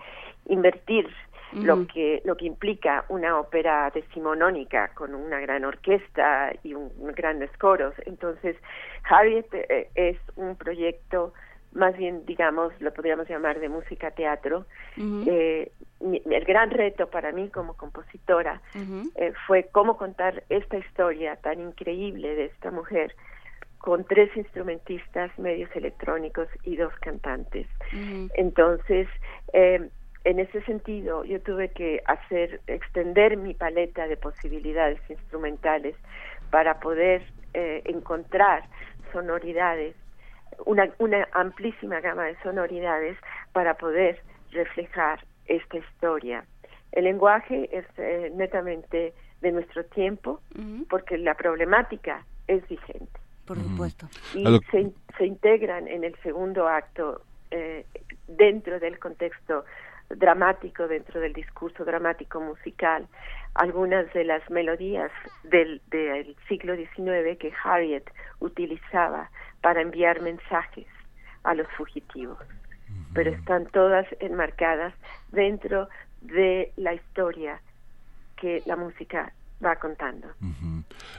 invertir 0.48 1.08
lo 1.54 1.88
que 1.88 2.22
lo 2.26 2.36
que 2.36 2.46
implica 2.46 3.06
una 3.10 3.40
ópera 3.40 3.92
decimonónica 3.94 4.90
con 4.94 5.14
una 5.16 5.40
gran 5.40 5.66
orquesta 5.66 6.54
y 6.64 6.74
un, 6.74 6.92
grandes 7.16 7.52
coros. 7.58 7.94
Entonces 8.06 8.56
Harriet 9.04 9.48
eh, 9.54 9.90
es 9.96 10.18
un 10.36 10.56
proyecto 10.56 11.34
más 11.74 11.96
bien 11.98 12.26
digamos 12.26 12.74
lo 12.80 12.94
podríamos 12.94 13.30
llamar 13.30 13.60
de 13.60 13.70
música 13.70 14.12
teatro. 14.12 14.66
Eh, 14.98 15.72
el 16.00 16.46
gran 16.46 16.72
reto 16.72 17.08
para 17.08 17.32
mí 17.32 17.50
como 17.50 17.76
compositora 17.76 18.62
eh, 19.16 19.34
fue 19.48 19.70
cómo 19.72 19.98
contar 19.98 20.44
esta 20.50 20.78
historia 20.78 21.36
tan 21.38 21.60
increíble 21.60 22.36
de 22.36 22.46
esta 22.46 22.72
mujer 22.72 23.16
con 23.82 24.04
tres 24.06 24.36
instrumentistas, 24.38 25.38
medios 25.40 25.70
electrónicos 25.76 26.48
y 26.64 26.76
dos 26.76 26.94
cantantes. 27.02 27.68
Entonces, 28.36 29.08
eh, 29.54 29.90
en 30.24 30.40
ese 30.40 30.62
sentido, 30.64 31.24
yo 31.24 31.42
tuve 31.42 31.70
que 31.70 32.02
hacer, 32.06 32.62
extender 32.68 33.38
mi 33.38 33.54
paleta 33.54 34.08
de 34.08 34.18
posibilidades 34.18 35.00
instrumentales 35.10 35.96
para 36.52 36.80
poder 36.80 37.24
eh, 37.54 37.82
encontrar 37.86 38.64
sonoridades, 39.12 39.96
una, 40.66 40.90
una 41.00 41.28
amplísima 41.32 42.00
gama 42.02 42.26
de 42.26 42.38
sonoridades 42.44 43.18
para 43.52 43.76
poder 43.76 44.22
reflejar 44.52 45.26
esta 45.48 45.78
historia. 45.78 46.46
El 46.92 47.06
lenguaje 47.06 47.70
es 47.76 47.86
eh, 47.98 48.32
netamente 48.36 49.14
de 49.42 49.52
nuestro 49.52 49.84
tiempo 49.86 50.40
porque 50.90 51.18
la 51.18 51.34
problemática 51.34 52.24
es 52.48 52.68
vigente. 52.68 53.20
Por 53.46 53.58
supuesto. 53.58 54.08
Y 54.36 54.60
se, 54.70 54.92
se, 55.18 55.26
integran 55.26 55.88
en 55.88 56.04
el 56.04 56.16
segundo 56.18 56.68
acto 56.68 57.24
eh, 57.50 57.86
dentro 58.28 58.80
del 58.80 59.00
contexto 59.00 59.66
dramático 60.18 60.88
dentro 60.88 61.20
del 61.20 61.34
discurso 61.34 61.86
dramático 61.86 62.40
musical 62.40 63.08
algunas 63.56 64.12
de 64.14 64.24
las 64.24 64.50
melodías 64.50 65.12
del, 65.44 65.82
del 65.88 66.36
siglo 66.48 66.76
XIX 66.76 67.38
que 67.40 67.54
Harriet 67.64 68.10
utilizaba 68.40 69.30
para 69.62 69.82
enviar 69.82 70.22
mensajes 70.22 70.88
a 71.44 71.54
los 71.54 71.68
fugitivos, 71.78 72.40
pero 73.14 73.32
están 73.32 73.66
todas 73.68 74.06
enmarcadas 74.20 74.94
dentro 75.32 75.90
de 76.22 76.72
la 76.78 76.94
historia 76.94 77.60
que 78.38 78.62
la 78.66 78.76
música 78.76 79.34
va 79.64 79.76
contando. 79.76 80.28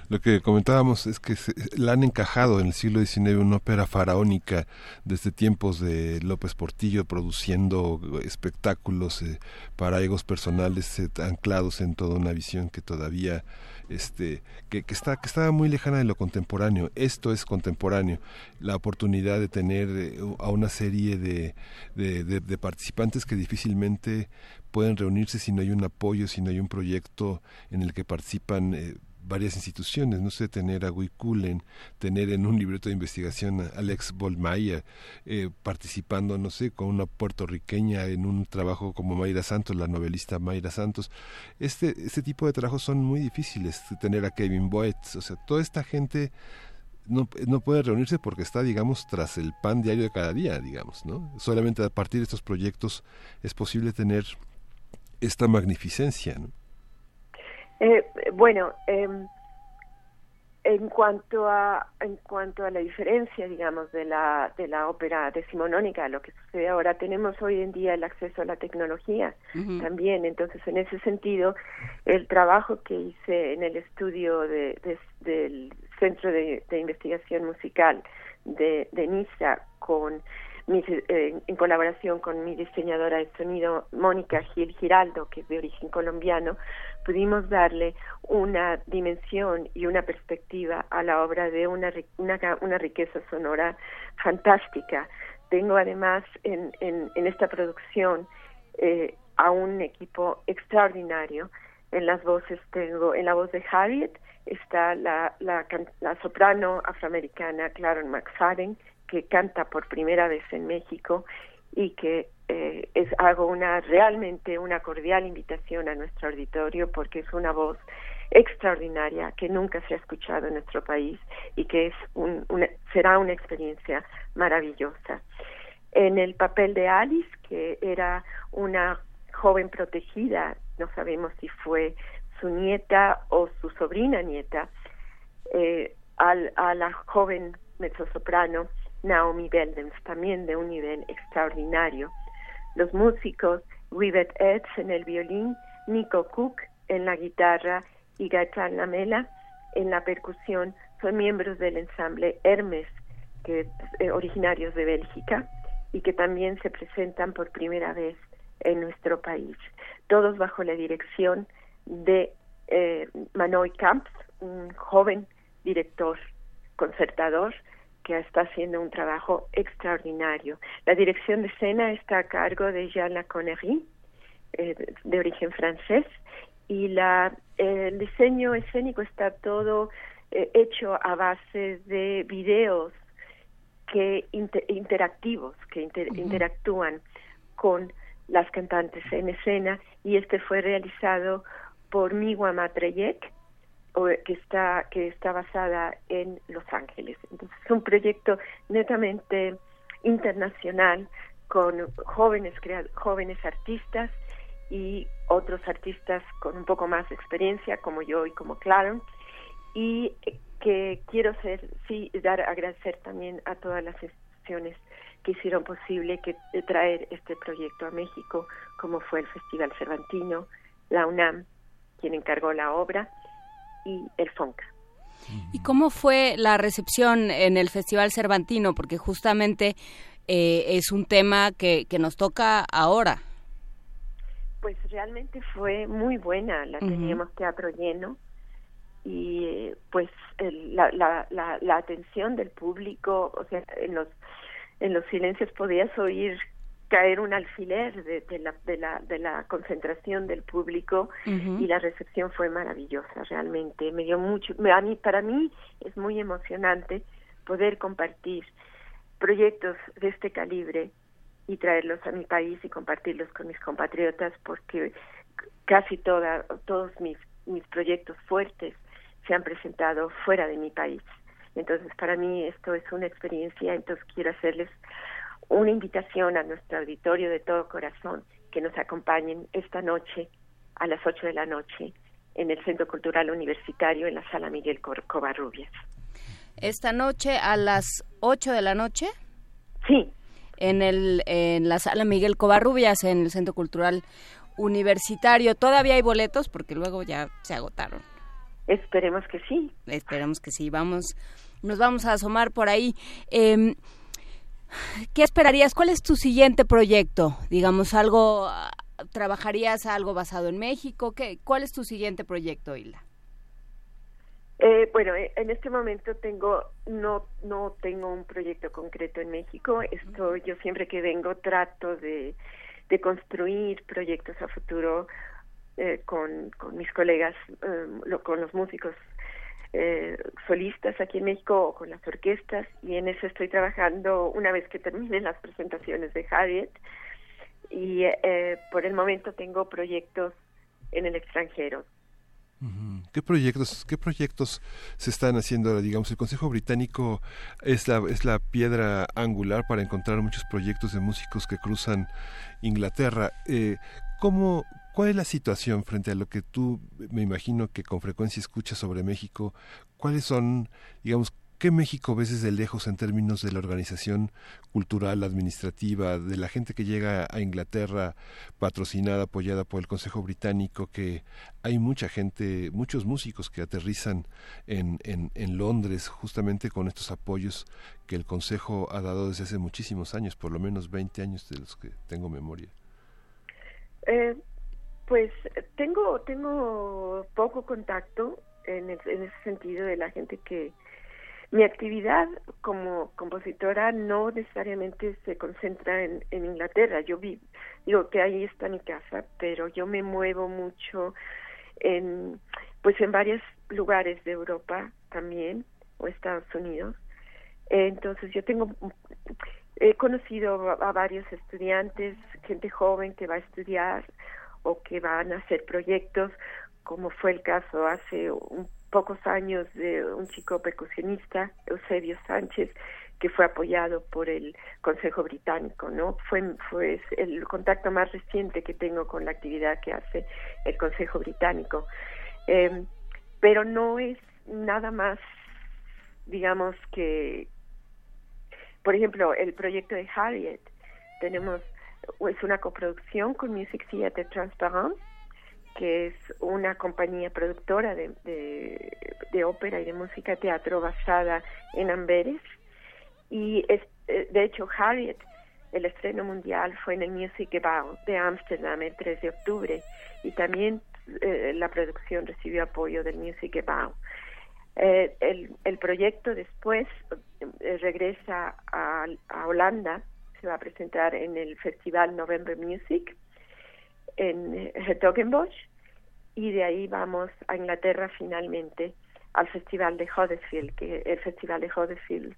Lo 0.08 0.20
que 0.20 0.40
comentábamos 0.40 1.06
es 1.06 1.20
que 1.20 1.36
la 1.76 1.92
han 1.92 2.04
encajado 2.04 2.60
en 2.60 2.68
el 2.68 2.72
siglo 2.72 3.04
XIX 3.04 3.36
una 3.36 3.56
ópera 3.56 3.86
faraónica 3.86 4.66
desde 5.04 5.30
tiempos 5.30 5.80
de 5.80 6.20
López 6.20 6.54
Portillo 6.54 7.04
produciendo 7.04 8.00
espectáculos 8.22 9.22
eh, 9.22 9.38
para 9.76 10.00
egos 10.00 10.24
personales 10.24 10.98
eh, 10.98 11.08
anclados 11.22 11.80
en 11.80 11.94
toda 11.94 12.16
una 12.16 12.32
visión 12.32 12.68
que 12.68 12.80
todavía 12.80 13.44
este 13.94 14.42
que, 14.68 14.82
que 14.82 14.94
está 14.94 15.16
que 15.16 15.26
estaba 15.26 15.50
muy 15.50 15.68
lejana 15.68 15.98
de 15.98 16.04
lo 16.04 16.14
contemporáneo. 16.14 16.90
Esto 16.94 17.32
es 17.32 17.44
contemporáneo. 17.44 18.18
La 18.60 18.76
oportunidad 18.76 19.40
de 19.40 19.48
tener 19.48 19.88
eh, 19.90 20.18
a 20.38 20.50
una 20.50 20.68
serie 20.68 21.16
de, 21.16 21.54
de, 21.94 22.24
de 22.24 22.58
participantes 22.58 23.24
que 23.24 23.36
difícilmente 23.36 24.28
pueden 24.72 24.96
reunirse 24.96 25.38
si 25.38 25.52
no 25.52 25.60
hay 25.60 25.70
un 25.70 25.84
apoyo, 25.84 26.26
si 26.26 26.40
no 26.40 26.50
hay 26.50 26.58
un 26.58 26.68
proyecto 26.68 27.42
en 27.70 27.82
el 27.82 27.92
que 27.92 28.04
participan 28.04 28.74
eh, 28.74 28.94
varias 29.32 29.56
instituciones, 29.56 30.20
no 30.20 30.30
sé, 30.30 30.46
tener 30.46 30.84
a 30.84 30.92
Wikulen, 30.92 31.62
tener 31.98 32.28
en 32.28 32.44
un 32.44 32.58
libreto 32.58 32.90
de 32.90 32.92
investigación 32.92 33.62
a 33.62 33.78
Alex 33.78 34.12
Bolmaya, 34.12 34.84
eh, 35.24 35.48
participando, 35.62 36.36
no 36.36 36.50
sé, 36.50 36.70
con 36.70 36.88
una 36.88 37.06
puertorriqueña 37.06 38.04
en 38.08 38.26
un 38.26 38.44
trabajo 38.44 38.92
como 38.92 39.14
Mayra 39.14 39.42
Santos, 39.42 39.74
la 39.74 39.86
novelista 39.88 40.38
Mayra 40.38 40.70
Santos. 40.70 41.10
Este, 41.58 41.94
este 42.04 42.20
tipo 42.20 42.44
de 42.44 42.52
trabajos 42.52 42.82
son 42.82 43.02
muy 43.02 43.20
difíciles, 43.20 43.80
tener 44.02 44.26
a 44.26 44.32
Kevin 44.32 44.68
Boetz, 44.68 45.16
o 45.16 45.22
sea, 45.22 45.36
toda 45.46 45.62
esta 45.62 45.82
gente 45.82 46.30
no, 47.06 47.26
no 47.46 47.60
puede 47.60 47.82
reunirse 47.82 48.18
porque 48.18 48.42
está, 48.42 48.62
digamos, 48.62 49.06
tras 49.06 49.38
el 49.38 49.54
pan 49.62 49.80
diario 49.80 50.02
de 50.02 50.10
cada 50.10 50.34
día, 50.34 50.58
digamos, 50.58 51.06
¿no? 51.06 51.32
Solamente 51.38 51.82
a 51.82 51.88
partir 51.88 52.20
de 52.20 52.24
estos 52.24 52.42
proyectos 52.42 53.02
es 53.42 53.54
posible 53.54 53.94
tener 53.94 54.26
esta 55.22 55.48
magnificencia, 55.48 56.34
¿no? 56.38 56.50
Eh, 57.82 58.04
bueno, 58.34 58.74
eh, 58.86 59.08
en 60.62 60.88
cuanto 60.88 61.48
a 61.48 61.88
en 62.00 62.14
cuanto 62.18 62.64
a 62.64 62.70
la 62.70 62.78
diferencia, 62.78 63.48
digamos, 63.48 63.90
de 63.90 64.04
la 64.04 64.52
de 64.56 64.68
la 64.68 64.88
ópera 64.88 65.32
decimonónica, 65.32 66.08
lo 66.08 66.22
que 66.22 66.30
sucede 66.30 66.68
ahora, 66.68 66.94
tenemos 66.94 67.42
hoy 67.42 67.60
en 67.60 67.72
día 67.72 67.94
el 67.94 68.04
acceso 68.04 68.40
a 68.40 68.44
la 68.44 68.54
tecnología 68.54 69.34
también. 69.80 70.24
Entonces, 70.24 70.62
en 70.68 70.76
ese 70.76 71.00
sentido, 71.00 71.56
el 72.04 72.28
trabajo 72.28 72.80
que 72.84 72.94
hice 72.94 73.54
en 73.54 73.64
el 73.64 73.76
estudio 73.76 74.42
de, 74.42 74.78
del 75.22 75.74
Centro 75.98 76.30
de, 76.30 76.62
Investigación 76.70 77.46
Musical 77.46 78.00
de, 78.44 78.88
de 78.92 79.08
Niza 79.08 79.60
con 79.80 80.22
eh, 80.68 81.34
en 81.46 81.56
colaboración 81.56 82.20
con 82.20 82.44
mi 82.44 82.54
diseñadora 82.54 83.18
de 83.18 83.28
sonido, 83.36 83.86
Mónica 83.92 84.42
Gil 84.54 84.74
Giraldo, 84.78 85.28
que 85.28 85.40
es 85.40 85.48
de 85.48 85.58
origen 85.58 85.88
colombiano, 85.88 86.56
pudimos 87.04 87.48
darle 87.48 87.94
una 88.22 88.80
dimensión 88.86 89.68
y 89.74 89.86
una 89.86 90.02
perspectiva 90.02 90.86
a 90.90 91.02
la 91.02 91.22
obra 91.22 91.50
de 91.50 91.66
una, 91.66 91.92
una, 92.18 92.78
riqueza 92.78 93.20
sonora 93.28 93.76
fantástica. 94.22 95.08
Tengo 95.50 95.76
además 95.76 96.24
en, 96.44 96.72
en, 96.80 97.26
esta 97.26 97.48
producción 97.48 98.26
eh, 98.78 99.14
a 99.36 99.50
un 99.50 99.80
equipo 99.80 100.42
extraordinario. 100.46 101.50
En 101.90 102.06
las 102.06 102.22
voces 102.22 102.60
tengo, 102.72 103.14
en 103.14 103.26
la 103.26 103.34
voz 103.34 103.50
de 103.52 103.64
Harriet 103.70 104.12
está 104.46 104.94
la, 104.94 105.34
la, 105.40 105.66
la 106.00 106.20
soprano 106.22 106.80
afroamericana 106.84 107.70
Claron 107.70 108.10
McFadden, 108.10 108.76
que 109.12 109.24
canta 109.24 109.66
por 109.66 109.88
primera 109.88 110.26
vez 110.26 110.42
en 110.52 110.66
México 110.66 111.26
y 111.70 111.90
que 111.90 112.30
eh, 112.48 112.88
hago 113.18 113.44
una 113.44 113.82
realmente 113.82 114.58
una 114.58 114.80
cordial 114.80 115.26
invitación 115.26 115.86
a 115.90 115.94
nuestro 115.94 116.30
auditorio 116.30 116.90
porque 116.90 117.18
es 117.18 117.30
una 117.34 117.52
voz 117.52 117.76
extraordinaria 118.30 119.32
que 119.32 119.50
nunca 119.50 119.86
se 119.86 119.92
ha 119.92 119.96
escuchado 119.98 120.46
en 120.46 120.54
nuestro 120.54 120.82
país 120.82 121.20
y 121.56 121.66
que 121.66 121.88
es 121.88 121.94
un, 122.14 122.46
una, 122.48 122.66
será 122.94 123.18
una 123.18 123.34
experiencia 123.34 124.02
maravillosa. 124.34 125.20
En 125.92 126.16
el 126.16 126.34
papel 126.34 126.72
de 126.72 126.88
Alice, 126.88 127.28
que 127.46 127.78
era 127.82 128.24
una 128.50 128.98
joven 129.34 129.68
protegida, 129.68 130.56
no 130.78 130.88
sabemos 130.94 131.34
si 131.38 131.48
fue 131.48 131.94
su 132.40 132.48
nieta 132.48 133.26
o 133.28 133.50
su 133.60 133.68
sobrina 133.72 134.22
nieta, 134.22 134.70
eh, 135.52 135.94
al, 136.16 136.50
a 136.56 136.74
la 136.74 136.90
joven 136.92 137.54
mezzosoprano 137.78 138.68
Naomi 139.02 139.48
Beldens, 139.48 139.92
también 140.04 140.46
de 140.46 140.56
un 140.56 140.70
nivel 140.70 141.04
extraordinario. 141.08 142.10
Los 142.76 142.92
músicos, 142.94 143.62
Rivet 143.90 144.32
Edds 144.38 144.68
en 144.76 144.90
el 144.90 145.04
violín, 145.04 145.56
Nico 145.86 146.24
Cook 146.28 146.62
en 146.88 147.04
la 147.04 147.16
guitarra 147.16 147.84
y 148.18 148.28
Gaetan 148.28 148.76
Lamela 148.76 149.28
en 149.74 149.90
la 149.90 150.04
percusión 150.04 150.74
son 151.00 151.16
miembros 151.16 151.58
del 151.58 151.76
ensamble 151.76 152.38
Hermes, 152.44 152.86
que 153.44 153.66
eh, 153.98 154.10
originarios 154.10 154.74
de 154.74 154.84
Bélgica 154.84 155.48
y 155.92 156.00
que 156.00 156.12
también 156.12 156.58
se 156.62 156.70
presentan 156.70 157.32
por 157.32 157.50
primera 157.50 157.92
vez 157.92 158.16
en 158.60 158.80
nuestro 158.80 159.20
país. 159.20 159.56
Todos 160.06 160.38
bajo 160.38 160.62
la 160.62 160.74
dirección 160.74 161.46
de 161.86 162.32
eh, 162.68 163.08
Manoy 163.34 163.70
Camps, 163.70 164.10
un 164.40 164.72
joven 164.74 165.26
director 165.64 166.18
concertador 166.76 167.54
que 168.04 168.18
está 168.18 168.42
haciendo 168.42 168.80
un 168.80 168.90
trabajo 168.90 169.48
extraordinario. 169.52 170.58
La 170.86 170.94
dirección 170.94 171.42
de 171.42 171.48
escena 171.48 171.92
está 171.92 172.18
a 172.18 172.24
cargo 172.24 172.70
de 172.72 172.88
Jean 172.90 173.14
Laconnerie, 173.14 173.80
eh, 174.54 174.74
de 175.04 175.18
origen 175.18 175.50
francés, 175.52 176.04
y 176.68 176.88
la, 176.88 177.32
el 177.58 177.98
diseño 177.98 178.54
escénico 178.54 179.02
está 179.02 179.30
todo 179.30 179.90
eh, 180.30 180.50
hecho 180.54 180.98
a 181.02 181.14
base 181.14 181.80
de 181.86 182.24
videos 182.28 182.92
que 183.90 184.24
interactivos, 184.30 185.54
que 185.70 185.82
interactúan 185.82 187.00
con 187.56 187.92
las 188.28 188.50
cantantes 188.50 189.04
en 189.12 189.28
escena, 189.28 189.78
y 190.02 190.16
este 190.16 190.38
fue 190.38 190.62
realizado 190.62 191.44
por 191.90 192.14
Miwa 192.14 192.52
Matreyek, 192.52 193.31
que 194.24 194.32
está 194.32 194.86
que 194.90 195.08
está 195.08 195.32
basada 195.32 195.96
en 196.08 196.40
Los 196.48 196.64
Ángeles. 196.72 197.18
Entonces 197.30 197.56
es 197.64 197.70
un 197.70 197.82
proyecto 197.82 198.38
netamente 198.68 199.56
internacional 200.02 201.08
con 201.48 201.92
jóvenes 202.04 202.54
jóvenes 202.94 203.38
artistas 203.44 204.10
y 204.70 205.06
otros 205.28 205.60
artistas 205.66 206.22
con 206.40 206.56
un 206.56 206.64
poco 206.64 206.88
más 206.88 207.06
de 207.10 207.14
experiencia 207.14 207.76
como 207.76 208.00
yo 208.02 208.24
y 208.26 208.30
como 208.32 208.58
Claro 208.58 209.02
y 209.74 210.12
que 210.60 211.02
quiero 211.10 211.34
ser 211.42 211.68
sí 211.86 212.10
dar 212.22 212.40
agradecer 212.40 212.98
también 213.04 213.42
a 213.44 213.54
todas 213.56 213.84
las 213.84 214.00
instituciones 214.02 214.76
que 215.22 215.32
hicieron 215.32 215.62
posible 215.62 216.18
que 216.22 216.34
traer 216.66 217.06
este 217.10 217.36
proyecto 217.36 217.86
a 217.86 217.90
México 217.90 218.46
como 218.78 219.00
fue 219.00 219.20
el 219.20 219.26
Festival 219.26 219.72
Cervantino, 219.78 220.46
la 220.88 221.06
UNAM 221.06 221.44
quien 222.00 222.14
encargó 222.14 222.52
la 222.52 222.72
obra 222.72 223.08
y 223.84 224.04
el 224.18 224.30
FONCA. 224.30 224.64
¿Y 225.52 225.62
cómo 225.62 225.90
fue 225.90 226.34
la 226.36 226.58
recepción 226.58 227.30
en 227.30 227.56
el 227.56 227.68
Festival 227.68 228.10
Cervantino? 228.10 228.74
Porque 228.74 228.98
justamente 228.98 229.76
eh, 230.26 230.64
es 230.68 230.92
un 230.92 231.06
tema 231.06 231.52
que, 231.52 231.86
que 231.86 231.98
nos 231.98 232.16
toca 232.16 232.64
ahora. 232.72 233.18
Pues 234.60 234.76
realmente 234.90 235.40
fue 235.54 235.86
muy 235.86 236.18
buena, 236.18 236.64
la 236.66 236.78
teníamos 236.78 237.32
teatro 237.34 237.68
lleno 237.70 238.16
y 239.04 239.72
pues 239.90 240.08
la, 240.38 240.92
la, 240.92 241.26
la, 241.30 241.58
la, 241.60 241.76
atención 241.76 242.36
del 242.36 242.50
público, 242.50 243.32
o 243.36 243.44
sea, 243.46 243.64
en 243.78 243.96
los, 243.96 244.06
en 244.78 244.94
los 244.94 245.04
silencios 245.06 245.50
podías 245.52 245.90
oír 245.98 246.38
caer 246.92 247.20
un 247.20 247.32
alfiler 247.32 248.04
de, 248.04 248.38
la, 248.38 248.54
de, 248.66 248.76
la, 248.76 248.98
de 249.08 249.18
la 249.18 249.44
concentración 249.44 250.26
del 250.26 250.42
público 250.42 251.08
y 251.24 251.66
la 251.66 251.78
recepción 251.78 252.30
fue 252.32 252.50
maravillosa 252.50 253.24
realmente 253.30 253.90
me 253.92 254.04
dio 254.04 254.18
mucho 254.18 254.52
a 254.70 254.80
mí 254.82 254.96
para 254.96 255.22
mí 255.22 255.50
es 255.80 255.96
muy 255.96 256.20
emocionante 256.20 257.02
poder 257.46 257.78
compartir 257.78 258.44
proyectos 259.18 259.78
de 260.02 260.08
este 260.08 260.32
calibre 260.32 260.90
y 261.48 261.56
traerlos 261.56 261.98
a 262.06 262.12
mi 262.12 262.26
país 262.26 262.58
y 262.62 262.68
compartirlos 262.68 263.32
con 263.32 263.46
mis 263.46 263.58
compatriotas 263.60 264.34
porque 264.44 264.92
casi 265.64 265.96
toda, 265.96 266.44
todos 266.66 266.92
mis, 267.00 267.16
mis 267.46 267.66
proyectos 267.68 268.18
fuertes 268.26 268.74
se 269.26 269.32
han 269.32 269.42
presentado 269.42 270.10
fuera 270.26 270.46
de 270.46 270.58
mi 270.58 270.68
país. 270.70 271.02
Entonces, 271.54 271.90
para 271.96 272.16
mí 272.16 272.44
esto 272.44 272.74
es 272.74 272.84
una 272.92 273.06
experiencia, 273.06 273.74
entonces 273.74 274.04
quiero 274.14 274.30
hacerles 274.30 274.68
una 275.52 275.70
invitación 275.70 276.36
a 276.36 276.42
nuestro 276.42 276.78
auditorio 276.78 277.30
de 277.30 277.40
todo 277.40 277.68
corazón 277.68 278.24
que 278.50 278.60
nos 278.60 278.76
acompañen 278.78 279.46
esta 279.52 279.82
noche 279.82 280.28
a 280.76 280.86
las 280.86 281.00
8 281.06 281.26
de 281.26 281.32
la 281.34 281.46
noche 281.46 281.92
en 282.34 282.50
el 282.50 282.62
Centro 282.64 282.88
Cultural 282.88 283.30
Universitario 283.30 284.06
en 284.06 284.14
la 284.14 284.30
Sala 284.30 284.48
Miguel 284.48 284.80
Covarrubias. 284.80 285.70
Esta 286.56 286.92
noche 286.92 287.36
a 287.36 287.56
las 287.56 288.04
8 288.20 288.52
de 288.52 288.62
la 288.62 288.74
noche? 288.74 289.06
Sí. 289.86 290.10
En, 290.56 290.80
el, 290.80 291.22
en 291.26 291.68
la 291.68 291.78
Sala 291.78 292.04
Miguel 292.04 292.36
Covarrubias, 292.36 293.04
en 293.04 293.22
el 293.22 293.30
Centro 293.30 293.52
Cultural 293.52 294.02
Universitario. 294.56 295.54
¿Todavía 295.54 295.94
hay 295.94 296.02
boletos? 296.02 296.48
Porque 296.48 296.74
luego 296.74 297.02
ya 297.02 297.28
se 297.42 297.54
agotaron. 297.54 298.00
Esperemos 298.68 299.26
que 299.28 299.40
sí. 299.48 299.70
Esperemos 299.86 300.40
que 300.40 300.50
sí. 300.50 300.70
Vamos, 300.70 301.14
nos 301.62 301.78
vamos 301.78 302.06
a 302.06 302.14
asomar 302.14 302.52
por 302.52 302.68
ahí. 302.68 302.94
Eh, 303.30 303.74
¿Qué 305.14 305.22
esperarías? 305.22 305.74
¿Cuál 305.74 305.88
es 305.88 306.02
tu 306.02 306.16
siguiente 306.16 306.64
proyecto? 306.64 307.36
Digamos, 307.50 307.94
algo, 307.94 308.48
¿trabajarías 309.12 309.86
algo 309.86 310.14
basado 310.14 310.48
en 310.48 310.58
México? 310.58 311.12
¿Qué, 311.12 311.38
¿Cuál 311.44 311.62
es 311.62 311.72
tu 311.72 311.84
siguiente 311.84 312.24
proyecto, 312.24 312.76
Hilda? 312.76 313.02
Eh, 314.58 314.88
bueno, 314.92 315.14
eh, 315.16 315.32
en 315.34 315.50
este 315.50 315.70
momento 315.70 316.14
tengo 316.14 316.62
no 316.86 317.26
no 317.42 317.74
tengo 317.82 318.12
un 318.12 318.24
proyecto 318.24 318.70
concreto 318.70 319.20
en 319.20 319.30
México. 319.30 319.82
Esto 319.82 320.36
yo 320.36 320.54
siempre 320.62 320.86
que 320.86 321.00
vengo 321.00 321.34
trato 321.36 321.96
de, 321.96 322.36
de 322.88 323.00
construir 323.00 323.82
proyectos 323.86 324.40
a 324.40 324.46
futuro 324.46 325.08
eh, 325.78 326.02
con, 326.04 326.50
con 326.58 326.76
mis 326.76 326.92
colegas, 326.92 327.34
con 328.22 328.40
los 328.40 328.54
músicos 328.54 328.94
eh, 329.72 330.18
solistas 330.46 331.00
aquí 331.00 331.18
en 331.18 331.24
México 331.24 331.74
con 331.78 331.90
las 331.90 332.06
orquestas 332.06 332.66
y 332.82 332.96
en 332.96 333.08
eso 333.08 333.26
estoy 333.26 333.48
trabajando 333.48 334.28
una 334.28 334.52
vez 334.52 334.68
que 334.68 334.78
terminen 334.78 335.24
las 335.24 335.38
presentaciones 335.38 336.12
de 336.12 336.26
Harriet 336.30 336.70
y 337.70 338.04
eh, 338.04 338.58
por 338.70 338.84
el 338.84 338.92
momento 338.92 339.32
tengo 339.32 339.68
proyectos 339.68 340.34
en 340.90 341.06
el 341.06 341.16
extranjero. 341.16 341.84
¿Qué 343.12 343.22
proyectos, 343.22 343.84
qué 343.84 343.98
proyectos 343.98 344.62
se 344.96 345.10
están 345.10 345.36
haciendo? 345.36 345.82
Digamos, 345.82 346.10
el 346.12 346.16
Consejo 346.16 346.48
Británico 346.48 347.20
es 347.60 347.88
la, 347.88 348.00
es 348.08 348.24
la 348.24 348.38
piedra 348.38 349.06
angular 349.16 349.64
para 349.68 349.82
encontrar 349.82 350.22
muchos 350.22 350.44
proyectos 350.44 350.92
de 350.92 351.00
músicos 351.00 351.48
que 351.48 351.58
cruzan 351.58 352.06
Inglaterra. 352.62 353.32
Eh, 353.48 353.78
¿cómo, 354.20 354.64
¿Cuál 354.92 355.08
es 355.08 355.16
la 355.16 355.24
situación 355.24 355.84
frente 355.84 356.10
a 356.10 356.14
lo 356.14 356.28
que 356.28 356.42
tú 356.42 356.78
me 357.10 357.22
imagino 357.22 357.68
que 357.68 357.82
con 357.82 358.02
frecuencia 358.02 358.40
escuchas 358.40 358.78
sobre 358.78 359.02
México? 359.02 359.54
¿Cuáles 359.96 360.24
son, 360.24 360.68
digamos, 361.02 361.32
qué 361.62 361.70
México 361.70 362.16
ves 362.16 362.30
desde 362.30 362.50
lejos 362.50 362.88
en 362.88 362.96
términos 362.96 363.40
de 363.40 363.52
la 363.52 363.60
organización 363.60 364.32
cultural, 364.72 365.22
administrativa, 365.22 366.18
de 366.18 366.36
la 366.36 366.48
gente 366.48 366.74
que 366.74 366.84
llega 366.84 367.26
a 367.30 367.40
Inglaterra 367.40 368.16
patrocinada, 368.58 369.22
apoyada 369.22 369.62
por 369.62 369.80
el 369.80 369.86
Consejo 369.86 370.22
Británico, 370.22 370.88
que 370.88 371.22
hay 371.62 371.78
mucha 371.78 372.08
gente, 372.08 372.70
muchos 372.72 373.06
músicos 373.06 373.48
que 373.48 373.62
aterrizan 373.62 374.26
en, 374.66 374.98
Londres 375.56 376.08
justamente 376.08 376.68
con 376.68 376.88
estos 376.88 377.12
apoyos 377.12 377.64
que 378.08 378.16
el 378.16 378.26
Consejo 378.26 378.88
ha 378.90 379.00
dado 379.00 379.28
desde 379.28 379.44
hace 379.44 379.58
muchísimos 379.58 380.16
años, 380.16 380.34
por 380.34 380.50
lo 380.50 380.58
menos 380.58 380.90
20 380.90 381.22
años 381.22 381.48
de 381.48 381.58
los 381.58 381.76
que 381.76 381.92
tengo 382.08 382.28
memoria? 382.28 382.68
Eh, 384.08 384.36
pues 385.12 385.30
tengo, 385.76 386.22
tengo 386.22 387.26
poco 387.34 387.66
contacto 387.66 388.38
en, 388.64 388.88
en 388.88 389.22
ese 389.22 389.42
sentido 389.44 389.84
de 389.84 389.98
la 389.98 390.08
gente 390.08 390.38
que 390.38 390.72
mi 391.50 391.64
actividad 391.64 392.26
como 392.62 393.12
compositora 393.14 393.92
no 393.92 394.30
necesariamente 394.30 395.14
se 395.26 395.36
concentra 395.36 396.02
en, 396.02 396.24
en 396.30 396.46
Inglaterra. 396.46 397.02
Yo 397.02 397.18
vi, 397.18 397.38
digo 397.84 398.08
que 398.08 398.22
ahí 398.22 398.44
está 398.44 398.70
mi 398.70 398.80
casa, 398.80 399.26
pero 399.38 399.68
yo 399.68 399.86
me 399.86 400.02
muevo 400.02 400.48
mucho 400.48 401.12
en, 401.80 402.40
pues 402.80 402.98
en 402.98 403.12
varios 403.12 403.42
lugares 403.68 404.24
de 404.24 404.30
Europa 404.30 404.92
también 405.10 405.66
o 405.98 406.06
Estados 406.06 406.54
Unidos. 406.54 406.96
Entonces 407.68 408.30
yo 408.32 408.42
tengo, 408.44 408.70
he 409.76 409.92
conocido 409.92 410.70
a 410.70 410.92
varios 410.92 411.30
estudiantes, 411.30 412.16
gente 412.44 412.70
joven 412.70 413.12
que 413.12 413.26
va 413.26 413.34
a 413.34 413.44
estudiar 413.44 414.06
o 414.62 414.82
que 414.82 415.00
van 415.00 415.32
a 415.32 415.38
hacer 415.38 415.64
proyectos, 415.64 416.30
como 416.82 417.10
fue 417.10 417.32
el 417.32 417.42
caso 417.42 417.86
hace 417.86 418.30
un 418.30 418.68
pocos 418.92 419.18
años 419.26 419.66
de 419.72 420.04
un 420.04 420.28
chico 420.28 420.60
percusionista, 420.60 421.50
Eusebio 421.66 422.16
Sánchez, 422.26 422.70
que 423.18 423.30
fue 423.30 423.46
apoyado 423.46 424.04
por 424.10 424.28
el 424.28 424.54
Consejo 424.82 425.22
Británico, 425.22 425.88
¿no? 425.88 426.18
Fue, 426.28 426.42
fue 426.68 427.00
el 427.16 427.42
contacto 427.44 427.90
más 427.90 428.12
reciente 428.12 428.62
que 428.62 428.74
tengo 428.74 429.08
con 429.08 429.24
la 429.24 429.30
actividad 429.30 429.80
que 429.80 429.94
hace 429.94 430.26
el 430.66 430.76
Consejo 430.76 431.20
Británico. 431.20 431.86
Em, 432.46 432.86
pero 433.40 433.64
no 433.64 433.98
es 433.98 434.18
nada 434.46 434.90
más, 434.90 435.18
digamos 436.26 436.76
que, 436.92 437.48
por 438.84 438.94
ejemplo, 438.94 439.32
el 439.34 439.54
proyecto 439.54 439.94
de 439.94 440.08
Harriet, 440.14 440.60
tenemos, 441.20 441.62
es 442.28 442.42
una 442.42 442.58
coproducción 442.58 443.34
con 443.34 443.52
Music 443.52 443.86
Theatre 443.90 444.24
Transparent, 444.26 444.96
que 445.76 446.08
es 446.08 446.14
una 446.40 446.74
compañía 446.74 447.30
productora 447.30 447.94
de, 447.94 448.12
de, 448.24 449.44
ópera 449.44 449.80
y 449.80 449.84
de 449.84 449.92
música 449.92 450.36
teatro 450.36 450.80
basada 450.80 451.42
en 451.74 451.90
Amberes. 451.90 452.40
Y 453.30 453.64
es, 453.68 453.80
eh, 454.08 454.28
de 454.30 454.44
hecho, 454.44 454.68
Harriet, 454.76 455.16
el 455.72 455.86
estreno 455.86 456.24
mundial 456.24 456.76
fue 456.84 456.94
en 456.94 457.02
el 457.02 457.10
Music 457.10 457.60
Bau 457.62 457.96
de 458.06 458.18
Ámsterdam 458.18 458.82
el 458.82 458.94
3 458.96 459.22
de 459.22 459.28
octubre 459.30 459.82
y 460.22 460.30
también 460.32 460.82
eh, 461.22 461.52
la 461.54 461.68
producción 461.68 462.26
recibió 462.26 462.64
apoyo 462.64 463.02
del 463.02 463.16
Music 463.16 463.64
Bau. 463.64 463.94
Eh, 464.76 465.16
el, 465.20 465.54
el, 465.64 465.78
proyecto 465.78 466.34
después 466.34 466.86
regresa 467.60 468.54
a, 468.72 469.06
a 469.28 469.46
Holanda, 469.46 470.02
se 470.42 470.48
va 470.48 470.54
a 470.54 470.58
presentar 470.58 471.14
en 471.14 471.36
el 471.36 471.56
Festival 471.58 472.16
November 472.16 472.56
Music 472.56 473.16
en 474.16 474.72
Hertogenbosch 474.74 475.54
y 476.34 476.50
de 476.50 476.64
ahí 476.64 476.88
vamos 476.88 477.30
a 477.46 477.56
Inglaterra 477.56 478.10
finalmente 478.18 478.92
al 479.34 479.48
Festival 479.48 479.96
de 479.96 480.08
Huddersfield, 480.14 480.74
que 480.74 481.02
el 481.06 481.18
Festival 481.20 481.60
de 481.60 481.70
Huddersfield 481.74 482.34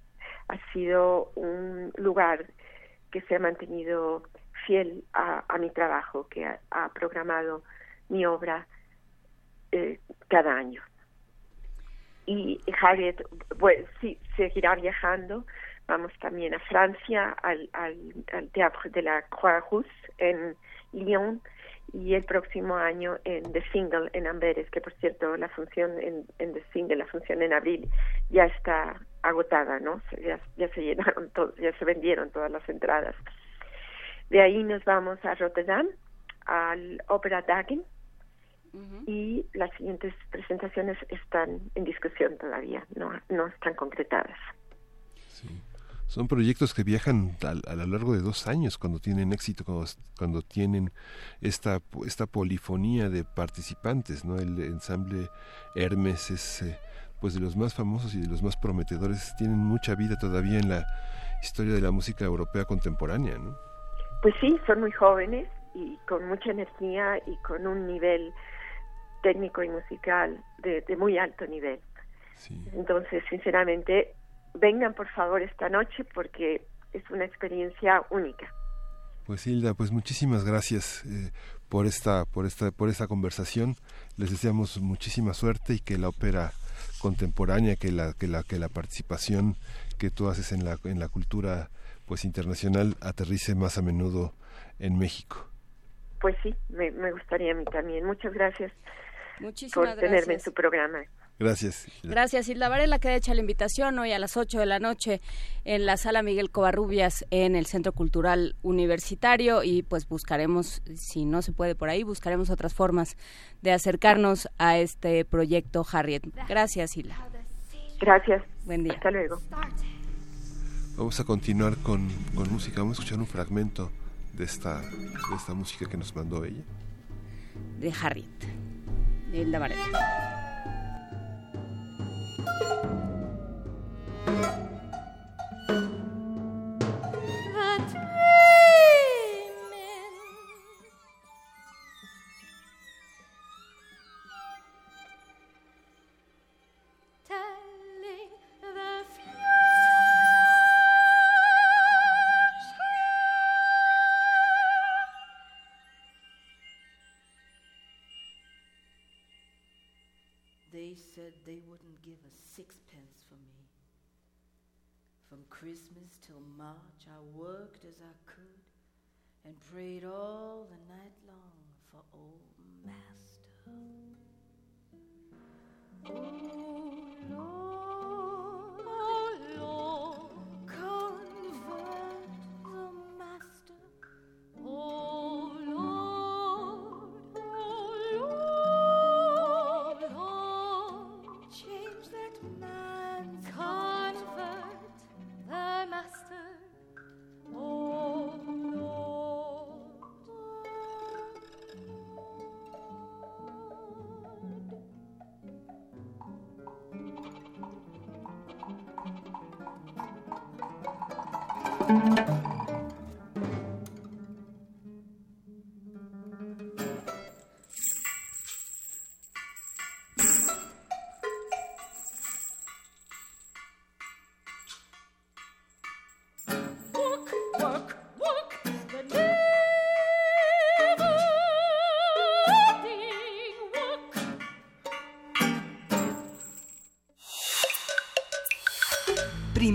ha 0.48 0.72
sido 0.72 1.32
un 1.34 1.92
lugar 1.96 2.44
que 3.10 3.22
se 3.22 3.36
ha 3.36 3.38
mantenido 3.38 4.22
fiel 4.66 5.04
a, 5.14 5.42
mi 5.58 5.70
trabajo, 5.70 6.28
que 6.28 6.44
ha, 6.44 6.88
programado 6.90 7.62
mi 8.10 8.26
obra 8.26 8.66
eh, 9.72 9.98
cada 10.28 10.54
año. 10.54 10.82
Y 12.26 12.60
Harriet 12.80 13.22
pues, 13.58 13.86
sí, 14.00 14.18
seguirá 14.36 14.74
viajando. 14.74 15.46
Vamos 15.86 16.12
también 16.20 16.54
a 16.54 16.58
Francia, 16.60 17.36
al, 17.42 17.68
al, 17.72 17.96
al 18.32 18.48
Teatro 18.50 18.90
de 18.90 19.02
la 19.02 19.22
Croix-Rousse 19.28 19.88
en 20.18 20.56
Lyon, 20.92 21.40
y 21.92 22.14
el 22.14 22.24
próximo 22.24 22.76
año 22.76 23.18
en 23.24 23.52
The 23.52 23.62
Single 23.70 24.10
en 24.14 24.26
Amberes, 24.26 24.68
que 24.70 24.80
por 24.80 24.92
cierto 24.94 25.36
la 25.36 25.48
función 25.50 26.00
en, 26.00 26.24
en 26.38 26.54
The 26.54 26.64
Single, 26.72 26.96
la 26.96 27.06
función 27.06 27.42
en 27.42 27.52
abril, 27.52 27.88
ya 28.30 28.46
está 28.46 28.98
agotada, 29.22 29.78
¿no? 29.78 30.00
Ya, 30.20 30.40
ya 30.56 30.68
se 30.70 30.82
llenaron, 30.82 31.30
todo, 31.30 31.54
ya 31.56 31.76
se 31.78 31.84
vendieron 31.84 32.30
todas 32.30 32.50
las 32.50 32.66
entradas. 32.68 33.14
De 34.30 34.40
ahí 34.40 34.62
nos 34.64 34.82
vamos 34.84 35.22
a 35.24 35.34
Rotterdam, 35.34 35.88
al 36.46 37.02
Opera 37.08 37.42
Dagen, 37.42 37.84
y 39.06 39.46
las 39.52 39.70
siguientes 39.76 40.12
presentaciones 40.32 40.98
están 41.08 41.60
en 41.76 41.84
discusión 41.84 42.36
todavía, 42.38 42.84
no, 42.96 43.12
no 43.28 43.46
están 43.46 43.74
concretadas. 43.74 44.38
Sí. 45.14 45.48
Son 46.06 46.28
proyectos 46.28 46.74
que 46.74 46.84
viajan 46.84 47.36
a, 47.42 47.74
lo 47.74 47.86
largo 47.86 48.12
de 48.12 48.20
dos 48.20 48.46
años 48.46 48.78
cuando 48.78 48.98
tienen 48.98 49.32
éxito, 49.32 49.64
cuando, 50.16 50.42
tienen 50.42 50.92
esta, 51.40 51.80
esta 52.06 52.26
polifonía 52.26 53.08
de 53.08 53.24
participantes, 53.24 54.24
¿no? 54.24 54.38
El 54.38 54.58
ensamble 54.60 55.28
Hermes 55.74 56.30
es 56.30 56.62
eh, 56.62 56.78
pues 57.20 57.34
de 57.34 57.40
los 57.40 57.56
más 57.56 57.74
famosos 57.74 58.14
y 58.14 58.20
de 58.20 58.28
los 58.28 58.42
más 58.42 58.56
prometedores, 58.56 59.34
tienen 59.36 59.56
mucha 59.56 59.94
vida 59.94 60.16
todavía 60.18 60.58
en 60.58 60.68
la 60.68 60.86
historia 61.42 61.74
de 61.74 61.80
la 61.80 61.90
música 61.90 62.24
europea 62.24 62.64
contemporánea, 62.64 63.38
¿no? 63.38 63.56
Pues 64.22 64.34
sí, 64.40 64.58
son 64.66 64.80
muy 64.80 64.92
jóvenes 64.92 65.48
y 65.74 65.98
con 66.06 66.26
mucha 66.28 66.50
energía 66.50 67.18
y 67.26 67.36
con 67.38 67.66
un 67.66 67.86
nivel 67.86 68.32
técnico 69.22 69.62
y 69.62 69.68
musical 69.68 70.38
de, 70.58 70.82
de 70.82 70.96
muy 70.96 71.18
alto 71.18 71.46
nivel. 71.46 71.80
Entonces, 72.74 73.22
sinceramente, 73.30 74.14
vengan 74.54 74.94
por 74.94 75.08
favor 75.08 75.42
esta 75.42 75.68
noche 75.68 76.04
porque 76.14 76.66
es 76.92 77.08
una 77.10 77.24
experiencia 77.24 78.02
única. 78.10 78.46
Pues 79.26 79.46
Hilda, 79.46 79.74
pues 79.74 79.90
muchísimas 79.90 80.44
gracias 80.44 81.04
eh, 81.06 81.30
por 81.68 81.86
esta 81.86 82.24
por 82.26 82.46
esta 82.46 82.70
por 82.70 82.88
esta 82.88 83.06
conversación. 83.06 83.76
Les 84.16 84.30
deseamos 84.30 84.80
muchísima 84.80 85.34
suerte 85.34 85.74
y 85.74 85.80
que 85.80 85.98
la 85.98 86.08
ópera 86.08 86.52
contemporánea, 87.00 87.76
que 87.76 87.90
la 87.90 88.12
que 88.12 88.28
la 88.28 88.42
que 88.42 88.58
la 88.58 88.68
participación 88.68 89.56
que 89.98 90.10
tú 90.10 90.28
haces 90.28 90.52
en 90.52 90.64
la 90.64 90.78
en 90.84 91.00
la 91.00 91.08
cultura 91.08 91.70
pues 92.06 92.24
internacional 92.24 92.96
aterrice 93.00 93.54
más 93.54 93.78
a 93.78 93.82
menudo 93.82 94.34
en 94.78 94.98
México. 94.98 95.48
Pues 96.20 96.36
sí, 96.42 96.54
me, 96.68 96.90
gustaría 97.12 97.52
a 97.52 97.54
mí 97.54 97.64
también. 97.64 98.04
Muchas 98.04 98.32
gracias 98.32 98.72
por 99.74 99.94
tenerme 99.96 100.34
en 100.34 100.40
su 100.40 100.52
programa. 100.52 101.00
Gracias. 101.38 101.86
Gracias, 102.04 102.48
Hilda 102.48 102.68
Varela, 102.68 102.98
que 102.98 103.14
hecha 103.14 103.34
la 103.34 103.40
invitación 103.40 103.98
hoy 103.98 104.12
a 104.12 104.18
las 104.18 104.36
8 104.36 104.60
de 104.60 104.66
la 104.66 104.78
noche 104.78 105.20
en 105.64 105.84
la 105.84 105.96
sala 105.96 106.22
Miguel 106.22 106.50
Covarrubias 106.50 107.26
en 107.30 107.56
el 107.56 107.66
Centro 107.66 107.92
Cultural 107.92 108.54
Universitario 108.62 109.64
y 109.64 109.82
pues 109.82 110.08
buscaremos, 110.08 110.82
si 110.94 111.24
no 111.24 111.42
se 111.42 111.52
puede 111.52 111.74
por 111.74 111.88
ahí, 111.88 112.04
buscaremos 112.04 112.50
otras 112.50 112.72
formas 112.72 113.16
de 113.62 113.72
acercarnos 113.72 114.48
a 114.58 114.78
este 114.78 115.24
proyecto 115.24 115.84
Harriet. 115.90 116.22
Gracias, 116.48 116.96
Hilda. 116.96 117.16
Gracias. 118.00 118.42
Buen 118.64 118.84
día. 118.84 118.92
Hasta 118.92 119.10
luego. 119.10 119.40
Vamos 120.96 121.18
a 121.18 121.24
continuar 121.24 121.76
con, 121.78 122.08
con 122.34 122.52
música. 122.52 122.80
Vamos 122.80 122.98
a 122.98 123.02
escuchar 123.02 123.18
un 123.18 123.26
fragmento 123.26 123.90
de 124.34 124.44
esta, 124.44 124.80
de 124.80 125.36
esta 125.36 125.54
música 125.54 125.86
que 125.86 125.96
nos 125.96 126.14
mandó 126.14 126.44
ella. 126.44 126.62
De 127.80 127.92
Harriet, 128.00 128.26
de 129.30 129.38
Hilda 129.38 129.58
Varela. 129.58 130.43
Thank 132.46 132.64
you. 135.70 135.93
From 165.34 165.42
Christmas 165.50 166.16
till 166.24 166.40
March, 166.56 167.08
I 167.08 167.18
worked 167.36 167.84
as 167.84 167.96
I 168.00 168.14
could 168.24 168.62
and 169.44 169.58
prayed 169.72 170.04
all 170.04 170.68
the 170.70 170.94
night 170.94 171.16
long 171.26 171.58
for 171.90 172.02
old 172.12 172.54
Master. 172.86 173.72
Oh 176.08 176.83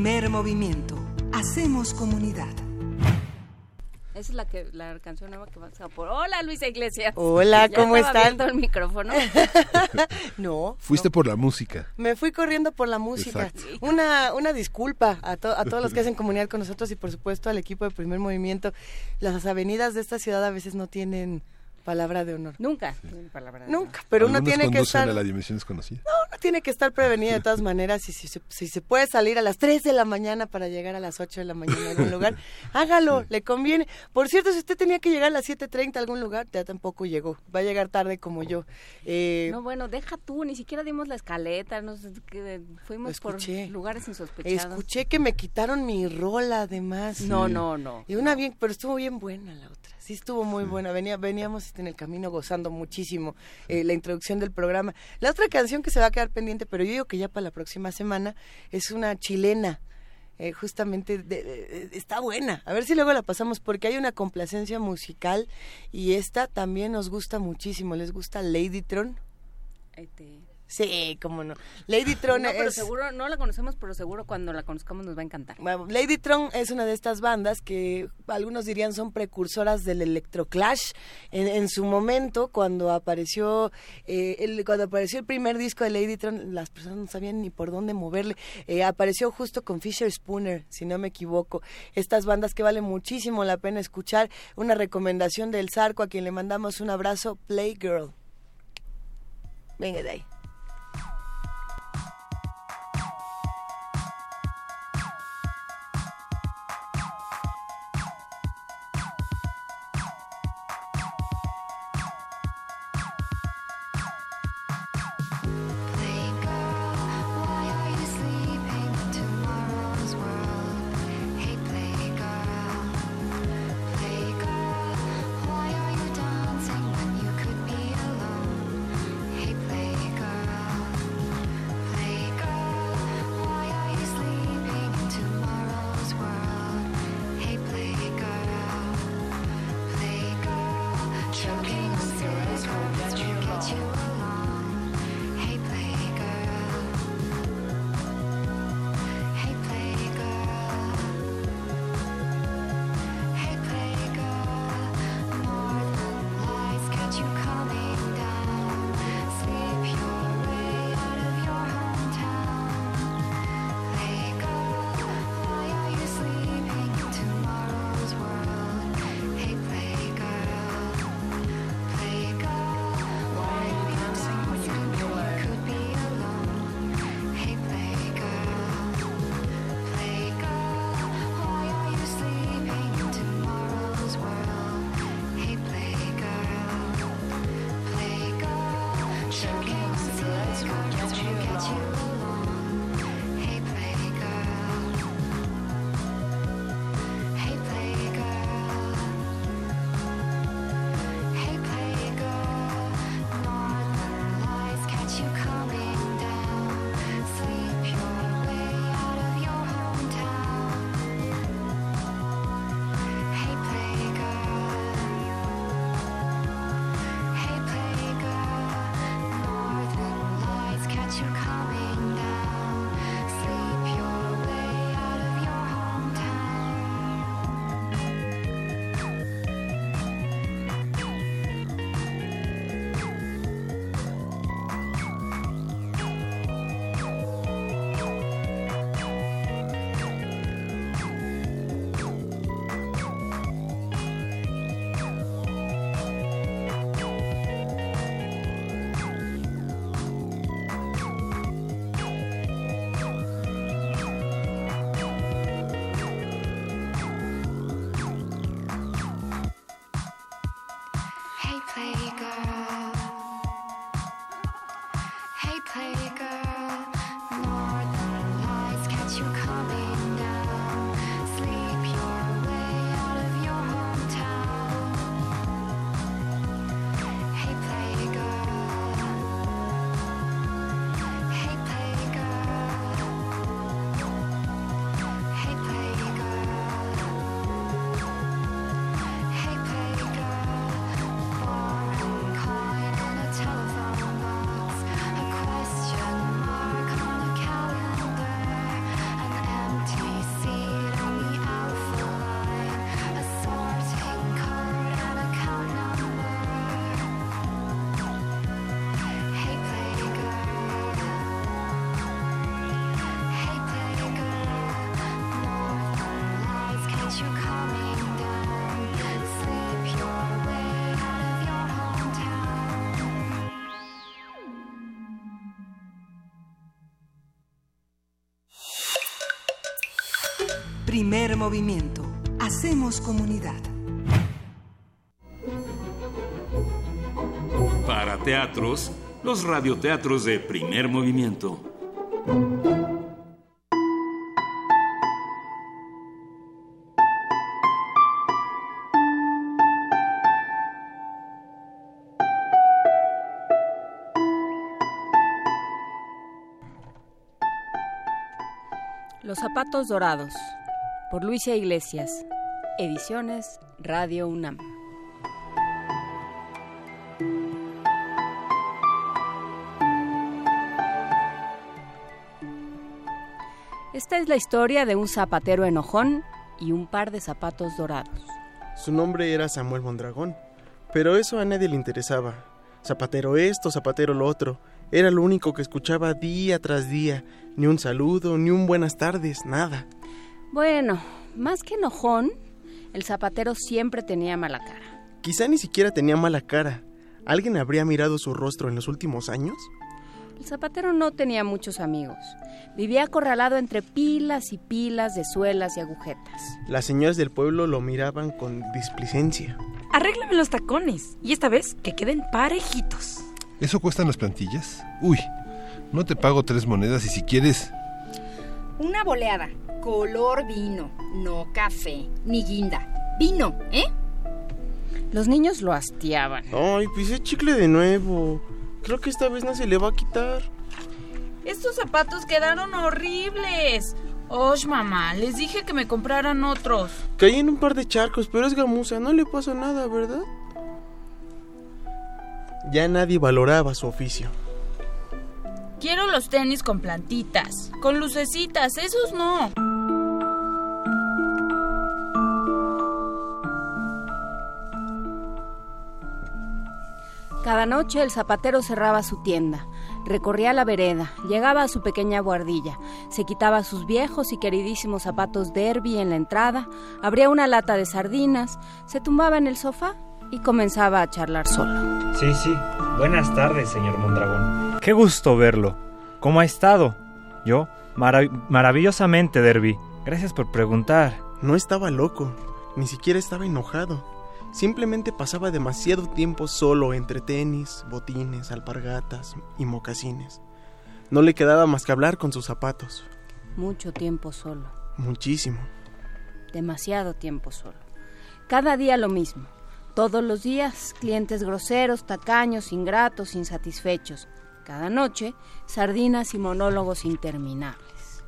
Primer 0.02 0.30
movimiento. 0.30 0.96
Hacemos 1.34 1.94
comunidad. 1.94 2.48
Esa 4.12 4.20
es 4.20 4.30
la 4.30 4.48
que 4.48 4.70
la 4.72 4.98
canción 5.00 5.30
nueva 5.30 5.46
que 5.48 5.60
vas 5.60 5.82
a 5.82 5.90
por. 5.90 6.08
Hola 6.08 6.42
Luisa 6.42 6.70
Iglesias. 6.70 7.12
Hola, 7.18 7.68
Ya 7.68 7.76
¿cómo 7.76 7.98
estaba 7.98 8.30
están? 8.30 8.48
el 8.48 8.56
micrófono. 8.56 9.14
No. 10.38 10.78
Fuiste 10.80 11.10
por 11.10 11.28
la 11.28 11.36
música. 11.36 11.88
Me 11.98 12.16
fui 12.16 12.32
corriendo 12.32 12.72
por 12.72 12.88
la 12.88 12.98
música. 12.98 13.48
Exacto. 13.48 13.62
Una, 13.86 14.34
una 14.34 14.54
disculpa 14.54 15.20
a, 15.22 15.36
to- 15.36 15.52
a 15.58 15.66
todos 15.66 15.84
los 15.84 15.92
que 15.94 16.00
hacen 16.00 16.16
comunidad 16.16 16.48
con 16.48 16.62
nosotros 16.62 16.90
y 16.92 16.96
por 16.96 17.12
supuesto 17.12 17.50
al 17.50 17.58
equipo 17.58 17.84
de 17.84 17.92
primer 17.92 18.20
movimiento. 18.20 18.72
Las 19.20 19.46
avenidas 19.46 19.96
de 19.96 20.00
esta 20.00 20.18
ciudad 20.18 20.46
a 20.46 20.50
veces 20.50 20.76
no 20.76 20.88
tienen 20.88 21.42
palabra 21.84 22.24
de 22.24 22.36
honor. 22.36 22.56
Nunca. 22.58 22.96
Palabra 23.34 23.66
de 23.66 23.72
Nunca, 23.72 24.02
pero 24.08 24.28
uno 24.28 24.42
tiene 24.44 24.72
que 24.72 24.80
estar... 24.80 25.10
a 25.10 25.14
la 25.14 25.24
dimensión 25.24 25.58
desconocida. 25.58 26.02
Uno 26.06 26.19
tiene 26.40 26.62
que 26.62 26.72
estar 26.72 26.92
prevenido 26.92 27.34
de 27.34 27.40
todas 27.42 27.62
maneras 27.62 28.08
y 28.10 28.14
si, 28.14 28.28
se- 28.28 28.42
si 28.50 28.68
se 28.68 28.82
puede 28.82 29.08
salir 29.08 29.38
a 29.38 29.42
las 29.42 29.58
3 29.58 29.84
de 29.84 29.94
la 29.94 30.06
mañana 30.06 30.46
para 30.48 30.68
llegar 30.68 30.96
a 30.96 31.00
las 31.00 31.20
8 31.20 31.42
de 31.42 31.46
la 31.46 31.54
mañana 31.54 31.88
a 31.88 31.90
algún 31.92 32.12
lugar, 32.12 32.36
hágalo, 32.74 33.26
le 33.30 33.42
conviene. 33.42 33.88
Por 34.14 34.28
cierto, 34.30 34.52
si 34.52 34.60
usted 34.60 34.78
tenía 34.78 35.00
que 35.00 35.10
llegar 35.10 35.28
a 35.28 35.30
las 35.32 35.48
7.30 35.50 35.98
a 35.98 36.00
algún 36.00 36.20
lugar, 36.22 36.48
ya 36.52 36.64
tampoco 36.64 37.06
llegó. 37.06 37.38
Va 37.54 37.60
a 37.60 37.64
llegar 37.64 37.90
tarde 37.90 38.18
como 38.18 38.44
yo. 38.44 38.66
Eh, 39.06 39.50
No, 39.52 39.62
bueno, 39.62 39.88
deja 39.88 40.18
tú, 40.18 40.44
ni 40.46 40.56
siquiera 40.56 40.84
dimos 40.84 41.08
la 41.08 41.16
escaleta, 41.16 41.82
no 41.82 41.98
sé, 41.98 42.12
que 42.30 42.62
fuimos 42.86 43.20
por 43.20 43.38
lugares 43.70 44.08
insospechados. 44.08 44.74
escuché 44.74 45.06
que 45.06 45.20
me 45.20 45.34
quitaron 45.34 45.86
mi 45.86 46.08
rola 46.08 46.62
además. 46.62 47.22
No, 47.22 47.48
no, 47.48 47.78
no. 47.78 48.06
Y 48.08 48.16
una 48.16 48.36
bien, 48.36 48.56
pero 48.60 48.72
estuvo 48.72 48.96
bien 48.96 49.20
buena 49.20 49.54
la 49.56 49.68
otra. 49.68 49.96
Sí, 50.10 50.16
estuvo 50.16 50.44
muy 50.44 50.64
buena. 50.64 50.92
Venía, 50.92 51.18
veníamos 51.18 51.72
en 51.78 51.86
el 51.86 51.96
camino 51.96 52.32
gozando 52.32 52.72
muchísimo 52.72 53.36
eh, 53.68 53.84
la 53.84 53.94
introducción 53.94 54.40
del 54.40 54.50
programa. 54.52 54.96
La 55.20 55.30
otra 55.30 55.48
canción 55.50 55.84
que 55.84 55.92
se 55.92 56.00
va 56.00 56.08
a 56.08 56.10
quedar 56.12 56.32
pendiente, 56.32 56.66
pero 56.66 56.84
yo 56.84 56.90
digo 56.94 57.06
que 57.06 57.20
ya 57.20 57.28
para 57.28 57.44
la 57.44 57.52
próxima 57.52 57.92
semana, 57.92 58.36
es 58.72 58.90
una 58.90 59.16
chilena. 59.20 59.82
eh, 60.40 60.52
justamente 60.54 61.18
de- 61.20 61.44
de- 61.44 61.88
de- 61.90 61.98
está 61.98 62.22
buena. 62.22 62.64
A 62.66 62.74
ver 62.74 62.86
si 62.86 62.96
luego 62.96 63.12
la 63.14 63.22
pasamos 63.22 63.60
porque 63.60 63.88
hay 63.90 63.98
una 63.98 64.14
complacencia 64.14 64.80
musical 64.80 65.48
y 65.92 66.14
esta 66.14 66.48
también 66.48 66.94
nos 66.94 67.10
gusta 67.12 67.38
muchísimo. 67.40 67.96
¿Les 67.96 68.12
gusta 68.14 68.42
Ladytron? 68.42 69.20
Este, 69.98 70.40
Sí, 70.70 71.18
cómo 71.20 71.44
no. 71.44 71.56
Ladytron 71.88 72.42
no, 72.44 72.52
pero 72.52 72.70
es... 72.70 72.76
seguro, 72.76 73.12
no 73.12 73.28
la 73.28 73.38
conocemos, 73.38 73.76
pero 73.76 73.96
seguro 73.96 74.26
cuando 74.26 74.54
la 74.54 74.62
conozcamos 74.62 75.04
nos 75.04 75.18
va 75.18 75.22
a 75.22 75.26
encantar. 75.26 75.58
Bueno, 75.60 75.88
Ladytron 75.90 76.50
es 76.54 76.70
una 76.70 76.86
de 76.86 76.94
estas 76.94 77.22
bandas 77.22 77.60
que 77.62 78.08
algunos 78.28 78.66
dirían 78.66 78.94
son 78.94 79.12
precursoras 79.12 79.84
del 79.84 80.04
electroclash. 80.04 80.94
En, 81.32 81.48
en 81.48 81.70
su 81.70 81.86
momento, 81.86 82.50
cuando 82.50 82.92
apareció 82.92 83.72
eh, 84.06 84.36
el, 84.40 84.64
cuando 84.64 84.84
apareció 84.84 85.18
el 85.20 85.26
primer 85.26 85.58
disco 85.58 85.84
de 85.84 85.90
Ladytron, 85.90 86.54
las 86.54 86.70
personas 86.70 87.00
no 87.00 87.08
sabían 87.08 87.42
ni 87.42 87.50
por 87.50 87.72
dónde 87.72 87.96
moverle. 87.96 88.36
Eh, 88.68 88.84
apareció 88.84 89.32
justo 89.32 89.64
con 89.64 89.82
Fisher 89.82 90.12
Spooner, 90.12 90.66
si 90.70 90.86
no 90.86 91.00
me 91.00 91.08
equivoco. 91.08 91.64
Estas 91.96 92.26
bandas 92.26 92.54
que 92.54 92.62
vale 92.62 92.82
muchísimo 92.82 93.44
la 93.44 93.58
pena 93.58 93.80
escuchar. 93.80 94.30
Una 94.56 94.76
recomendación 94.76 95.50
del 95.50 95.72
Zarco 95.72 96.04
a 96.04 96.08
quien 96.08 96.26
le 96.26 96.32
mandamos 96.32 96.80
un 96.80 96.92
abrazo, 96.92 97.40
Playgirl. 97.48 98.14
Venga 99.80 100.04
de 100.04 100.10
ahí. 100.12 100.26
Primer 331.00 331.38
movimiento. 331.38 332.02
Hacemos 332.42 333.00
comunidad. 333.00 333.56
Para 337.88 338.18
teatros, 338.18 338.92
los 339.24 339.46
radioteatros 339.46 340.26
de 340.26 340.42
primer 340.42 340.90
movimiento. 340.90 341.58
Los 359.24 359.38
zapatos 359.40 359.88
dorados, 359.88 360.34
por 361.20 361.26
Luisa 361.26 361.54
Iglesias, 361.54 362.26
ediciones 362.78 363.60
Radio 363.80 364.28
UNAM. 364.28 364.58
Esta 373.94 374.18
es 374.18 374.30
la 374.30 374.38
historia 374.38 374.86
de 374.86 374.96
un 374.96 375.10
zapatero 375.10 375.66
enojón 375.66 376.24
y 376.58 376.72
un 376.72 376.88
par 376.88 377.12
de 377.12 377.20
zapatos 377.20 377.76
dorados. 377.78 378.22
Su 378.78 378.94
nombre 378.94 379.34
era 379.34 379.50
Samuel 379.50 379.82
Mondragón, 379.82 380.38
pero 380.94 381.18
eso 381.18 381.40
a 381.40 381.46
nadie 381.46 381.68
le 381.68 381.76
interesaba. 381.76 382.46
Zapatero 382.86 383.36
esto, 383.36 383.72
zapatero 383.72 384.14
lo 384.14 384.26
otro. 384.26 384.60
Era 384.92 385.12
lo 385.12 385.22
único 385.22 385.54
que 385.54 385.64
escuchaba 385.64 386.14
día 386.14 386.60
tras 386.60 386.90
día. 386.90 387.26
Ni 387.58 387.68
un 387.68 387.78
saludo, 387.78 388.38
ni 388.38 388.52
un 388.52 388.68
buenas 388.68 388.96
tardes, 388.98 389.46
nada. 389.46 389.86
Bueno, 390.52 391.00
más 391.36 391.62
que 391.62 391.76
enojón, 391.76 392.32
el 392.94 393.04
zapatero 393.04 393.54
siempre 393.54 394.02
tenía 394.02 394.36
mala 394.36 394.60
cara. 394.60 395.04
Quizá 395.22 395.48
ni 395.48 395.58
siquiera 395.58 395.92
tenía 395.92 396.18
mala 396.18 396.42
cara. 396.42 396.84
¿Alguien 397.26 397.58
habría 397.58 397.86
mirado 397.86 398.18
su 398.18 398.34
rostro 398.34 398.68
en 398.68 398.76
los 398.76 398.88
últimos 398.88 399.30
años? 399.30 399.56
El 400.40 400.46
zapatero 400.46 400.94
no 400.94 401.12
tenía 401.12 401.44
muchos 401.44 401.80
amigos. 401.80 402.18
Vivía 402.76 403.04
acorralado 403.04 403.58
entre 403.58 403.82
pilas 403.82 404.54
y 404.54 404.58
pilas 404.58 405.14
de 405.14 405.24
suelas 405.26 405.78
y 405.78 405.82
agujetas. 405.82 406.42
Las 406.68 406.86
señoras 406.86 407.18
del 407.18 407.30
pueblo 407.30 407.68
lo 407.68 407.82
miraban 407.82 408.32
con 408.32 408.64
displicencia. 408.74 409.58
Arréglame 409.92 410.36
los 410.36 410.50
tacones. 410.50 411.18
Y 411.22 411.34
esta 411.34 411.50
vez 411.50 411.76
que 411.84 411.94
queden 411.94 412.24
parejitos. 412.32 413.20
¿Eso 413.60 413.80
cuestan 413.80 414.08
las 414.08 414.18
plantillas? 414.18 414.84
Uy, 415.02 415.20
no 415.92 416.06
te 416.06 416.16
pago 416.16 416.44
tres 416.44 416.66
monedas 416.66 417.06
y 417.06 417.10
si 417.10 417.22
quieres... 417.22 417.72
Una 418.80 419.04
boleada. 419.04 419.50
Color 419.82 420.48
vino. 420.48 420.90
No 421.14 421.48
café. 421.54 422.08
Ni 422.26 422.44
guinda. 422.44 423.16
Vino, 423.20 423.54
¿eh? 423.72 423.86
Los 425.12 425.28
niños 425.28 425.62
lo 425.62 425.74
hastiaban. 425.74 426.46
Ay, 426.54 426.88
pisé 426.96 427.22
chicle 427.22 427.54
de 427.54 427.68
nuevo. 427.68 428.42
Creo 428.84 429.00
que 429.00 429.10
esta 429.10 429.28
vez 429.28 429.44
no 429.44 429.54
se 429.56 429.68
le 429.68 429.78
va 429.78 429.90
a 429.90 429.96
quitar. 429.96 430.42
Estos 431.46 431.76
zapatos 431.76 432.26
quedaron 432.26 432.74
horribles. 432.74 433.96
Osh, 434.30 434.66
mamá, 434.66 435.14
les 435.16 435.36
dije 435.36 435.64
que 435.64 435.74
me 435.74 435.88
compraran 435.88 436.44
otros. 436.44 436.92
Caí 437.18 437.36
en 437.36 437.50
un 437.50 437.58
par 437.58 437.74
de 437.74 437.86
charcos, 437.86 438.30
pero 438.32 438.46
es 438.46 438.54
gamuza, 438.54 439.00
no 439.00 439.12
le 439.12 439.26
pasa 439.26 439.56
nada, 439.56 439.88
¿verdad? 439.88 440.22
Ya 442.72 442.88
nadie 442.88 443.18
valoraba 443.18 443.74
su 443.74 443.88
oficio. 443.88 444.30
Quiero 445.80 446.08
los 446.08 446.28
tenis 446.28 446.62
con 446.62 446.82
plantitas, 446.82 447.72
con 447.82 448.00
lucecitas, 448.00 448.78
esos 448.78 449.14
no. 449.14 449.50
Cada 457.46 457.66
noche 457.66 458.02
el 458.02 458.12
zapatero 458.12 458.62
cerraba 458.62 459.04
su 459.04 459.24
tienda, 459.24 459.68
recorría 460.06 460.52
la 460.52 460.66
vereda, 460.66 461.14
llegaba 461.30 461.64
a 461.64 461.70
su 461.70 461.82
pequeña 461.82 462.20
guardilla, 462.20 462.78
se 463.10 463.24
quitaba 463.24 463.64
sus 463.64 463.86
viejos 463.86 464.34
y 464.34 464.38
queridísimos 464.38 465.04
zapatos 465.04 465.54
derby 465.54 465.98
en 465.98 466.10
la 466.10 466.18
entrada, 466.18 466.68
abría 467.02 467.30
una 467.30 467.48
lata 467.48 467.78
de 467.78 467.86
sardinas, 467.86 468.60
se 468.86 469.00
tumbaba 469.00 469.38
en 469.38 469.48
el 469.48 469.56
sofá 469.56 469.96
y 470.30 470.40
comenzaba 470.40 471.02
a 471.02 471.10
charlar 471.10 471.48
solo. 471.48 472.14
Sí, 472.16 472.34
sí. 472.34 472.54
Buenas 472.98 473.34
tardes, 473.34 473.70
señor 473.70 473.98
Mondragón. 473.98 474.69
Qué 474.90 474.94
gusto 474.94 475.38
verlo. 475.38 475.76
¿Cómo 476.20 476.40
ha 476.40 476.46
estado? 476.46 476.96
Yo, 477.46 477.68
marav 477.96 478.28
maravillosamente, 478.50 479.40
Derby. 479.40 479.78
Gracias 480.04 480.34
por 480.34 480.52
preguntar. 480.52 481.16
No 481.44 481.56
estaba 481.56 481.92
loco, 481.92 482.34
ni 482.76 482.88
siquiera 482.88 483.20
estaba 483.20 483.46
enojado. 483.46 484.04
Simplemente 484.52 485.14
pasaba 485.14 485.52
demasiado 485.52 486.08
tiempo 486.08 486.48
solo 486.48 486.96
entre 486.96 487.22
tenis, 487.22 487.86
botines, 487.92 488.52
alpargatas 488.52 489.36
y 489.60 489.66
mocasines. 489.66 490.42
No 491.12 491.22
le 491.22 491.36
quedaba 491.36 491.68
más 491.68 491.86
que 491.86 491.92
hablar 491.92 492.18
con 492.18 492.34
sus 492.34 492.46
zapatos. 492.46 493.06
Mucho 493.58 493.94
tiempo 493.94 494.32
solo. 494.32 494.72
Muchísimo. 494.98 495.60
Demasiado 496.52 497.14
tiempo 497.14 497.52
solo. 497.52 497.78
Cada 498.48 498.76
día 498.76 498.98
lo 498.98 499.10
mismo. 499.10 499.46
Todos 499.94 500.24
los 500.24 500.42
días, 500.42 500.96
clientes 501.00 501.44
groseros, 501.44 502.08
tacaños, 502.08 502.74
ingratos, 502.74 503.36
insatisfechos. 503.36 504.28
Cada 504.70 504.92
noche, 504.92 505.34
sardinas 505.66 506.36
y 506.36 506.38
monólogos 506.38 507.04
interminables. 507.04 508.24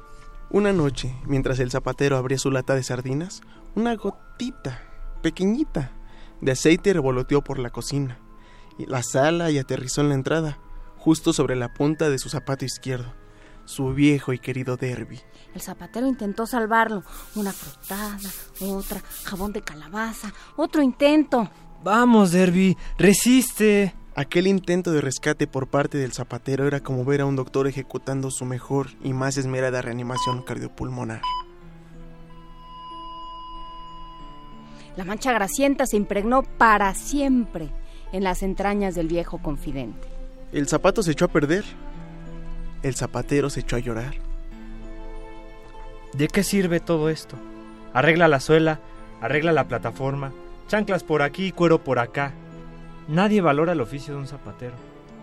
Una 0.50 0.74
noche, 0.74 1.16
mientras 1.28 1.60
el 1.60 1.70
zapatero 1.70 2.18
abría 2.18 2.40
su 2.40 2.50
lata 2.50 2.74
de 2.74 2.82
sardinas, 2.82 3.44
una 3.76 3.94
gotita, 3.94 4.82
pequeñita, 5.22 5.92
de 6.42 6.54
aceite 6.54 6.94
revoloteó 6.94 7.44
por 7.44 7.60
la 7.60 7.70
cocina, 7.70 8.18
y 8.80 8.88
la 8.88 9.04
sala 9.04 9.52
y 9.52 9.60
aterrizó 9.60 10.02
en 10.02 10.10
la 10.10 10.16
entrada, 10.16 10.58
justo 10.98 11.32
sobre 11.32 11.56
la 11.56 11.76
punta 11.76 12.10
de 12.10 12.18
su 12.18 12.28
zapato 12.28 12.66
izquierdo, 12.66 13.14
su 13.66 13.94
viejo 13.94 14.34
y 14.34 14.40
querido 14.40 14.78
Derby. 14.78 15.20
El 15.54 15.62
zapatero 15.62 16.08
intentó 16.08 16.48
salvarlo. 16.48 17.04
Una 17.36 17.52
frotada, 17.52 18.18
otra, 18.62 19.00
jabón 19.26 19.54
de 19.54 19.62
calabaza, 19.62 20.34
otro 20.56 20.82
intento. 20.82 21.52
Vamos, 21.84 22.32
Derby, 22.32 22.76
resiste. 22.98 23.94
Aquel 24.14 24.48
intento 24.48 24.92
de 24.92 25.00
rescate 25.00 25.48
por 25.48 25.68
parte 25.68 25.98
del 25.98 26.12
zapatero 26.12 26.68
era 26.68 26.82
como 26.82 27.06
ver 27.06 27.22
a 27.22 27.26
un 27.26 27.38
doctor 27.38 27.68
ejecutando 27.68 28.30
su 28.30 28.44
mejor 28.44 28.88
y 29.02 29.14
más 29.14 29.38
esmerada 29.38 29.82
reanimación 29.82 30.42
cardiopulmonar. 30.42 31.22
La 34.98 35.06
mancha 35.06 35.32
grasienta 35.32 35.86
se 35.86 35.96
impregnó 35.96 36.44
para 36.44 36.94
siempre 36.94 37.70
en 38.12 38.26
las 38.26 38.44
entrañas 38.44 38.96
del 38.96 39.08
viejo 39.08 39.38
confidente. 39.38 40.10
El 40.52 40.68
zapato 40.68 41.02
se 41.02 41.12
echó 41.12 41.26
a 41.26 41.30
perder. 41.30 41.64
El 42.84 42.96
zapatero 42.96 43.50
se 43.50 43.62
echó 43.62 43.78
a 43.78 43.80
llorar. 43.80 44.16
¿De 46.14 46.28
qué 46.28 46.44
sirve 46.44 46.82
todo 46.82 47.10
esto? 47.10 47.38
Arregla 47.94 48.28
la 48.28 48.42
suela, 48.42 48.82
arregla 49.22 49.54
la 49.54 49.70
plataforma, 49.70 50.34
chanclas 50.68 51.04
por 51.04 51.22
aquí 51.22 51.48
y 51.48 51.52
cuero 51.54 51.82
por 51.82 52.00
acá. 52.00 52.34
Nadie 53.12 53.42
valora 53.42 53.74
el 53.74 53.82
oficio 53.82 54.14
de 54.14 54.22
un 54.22 54.28
zapatero. 54.28 54.74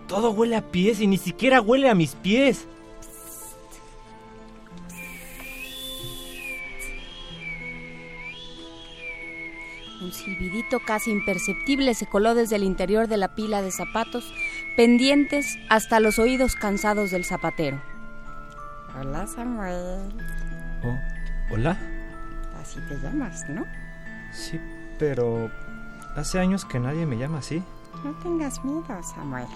Todo 0.08 0.30
huele 0.32 0.56
a 0.56 0.62
pies 0.62 1.00
y 1.00 1.06
ni 1.06 1.16
siquiera 1.16 1.62
huele 1.62 1.88
a 1.88 1.94
mis 1.94 2.14
pies. 2.16 2.68
Un 10.02 10.12
silbidito 10.12 10.80
casi 10.86 11.10
imperceptible 11.10 11.94
se 11.94 12.06
coló 12.06 12.34
desde 12.34 12.56
el 12.56 12.62
interior 12.62 13.08
de 13.08 13.16
la 13.16 13.34
pila 13.34 13.62
de 13.62 13.70
zapatos, 13.70 14.34
pendientes 14.76 15.58
hasta 15.70 15.98
los 15.98 16.18
oídos 16.18 16.56
cansados 16.56 17.10
del 17.10 17.24
zapatero. 17.24 17.80
Hola, 19.00 19.26
Samuel. 19.26 20.12
Oh, 20.84 21.54
¿Hola? 21.54 21.78
Así 22.60 22.80
te 22.86 22.98
llamas, 23.00 23.48
¿no? 23.48 23.64
Sí, 24.30 24.60
pero 24.98 25.50
hace 26.16 26.38
años 26.38 26.66
que 26.66 26.78
nadie 26.78 27.06
me 27.06 27.16
llama 27.16 27.38
así. 27.38 27.62
No 28.04 28.12
tengas 28.22 28.64
miedo, 28.64 29.02
Samuel. 29.02 29.46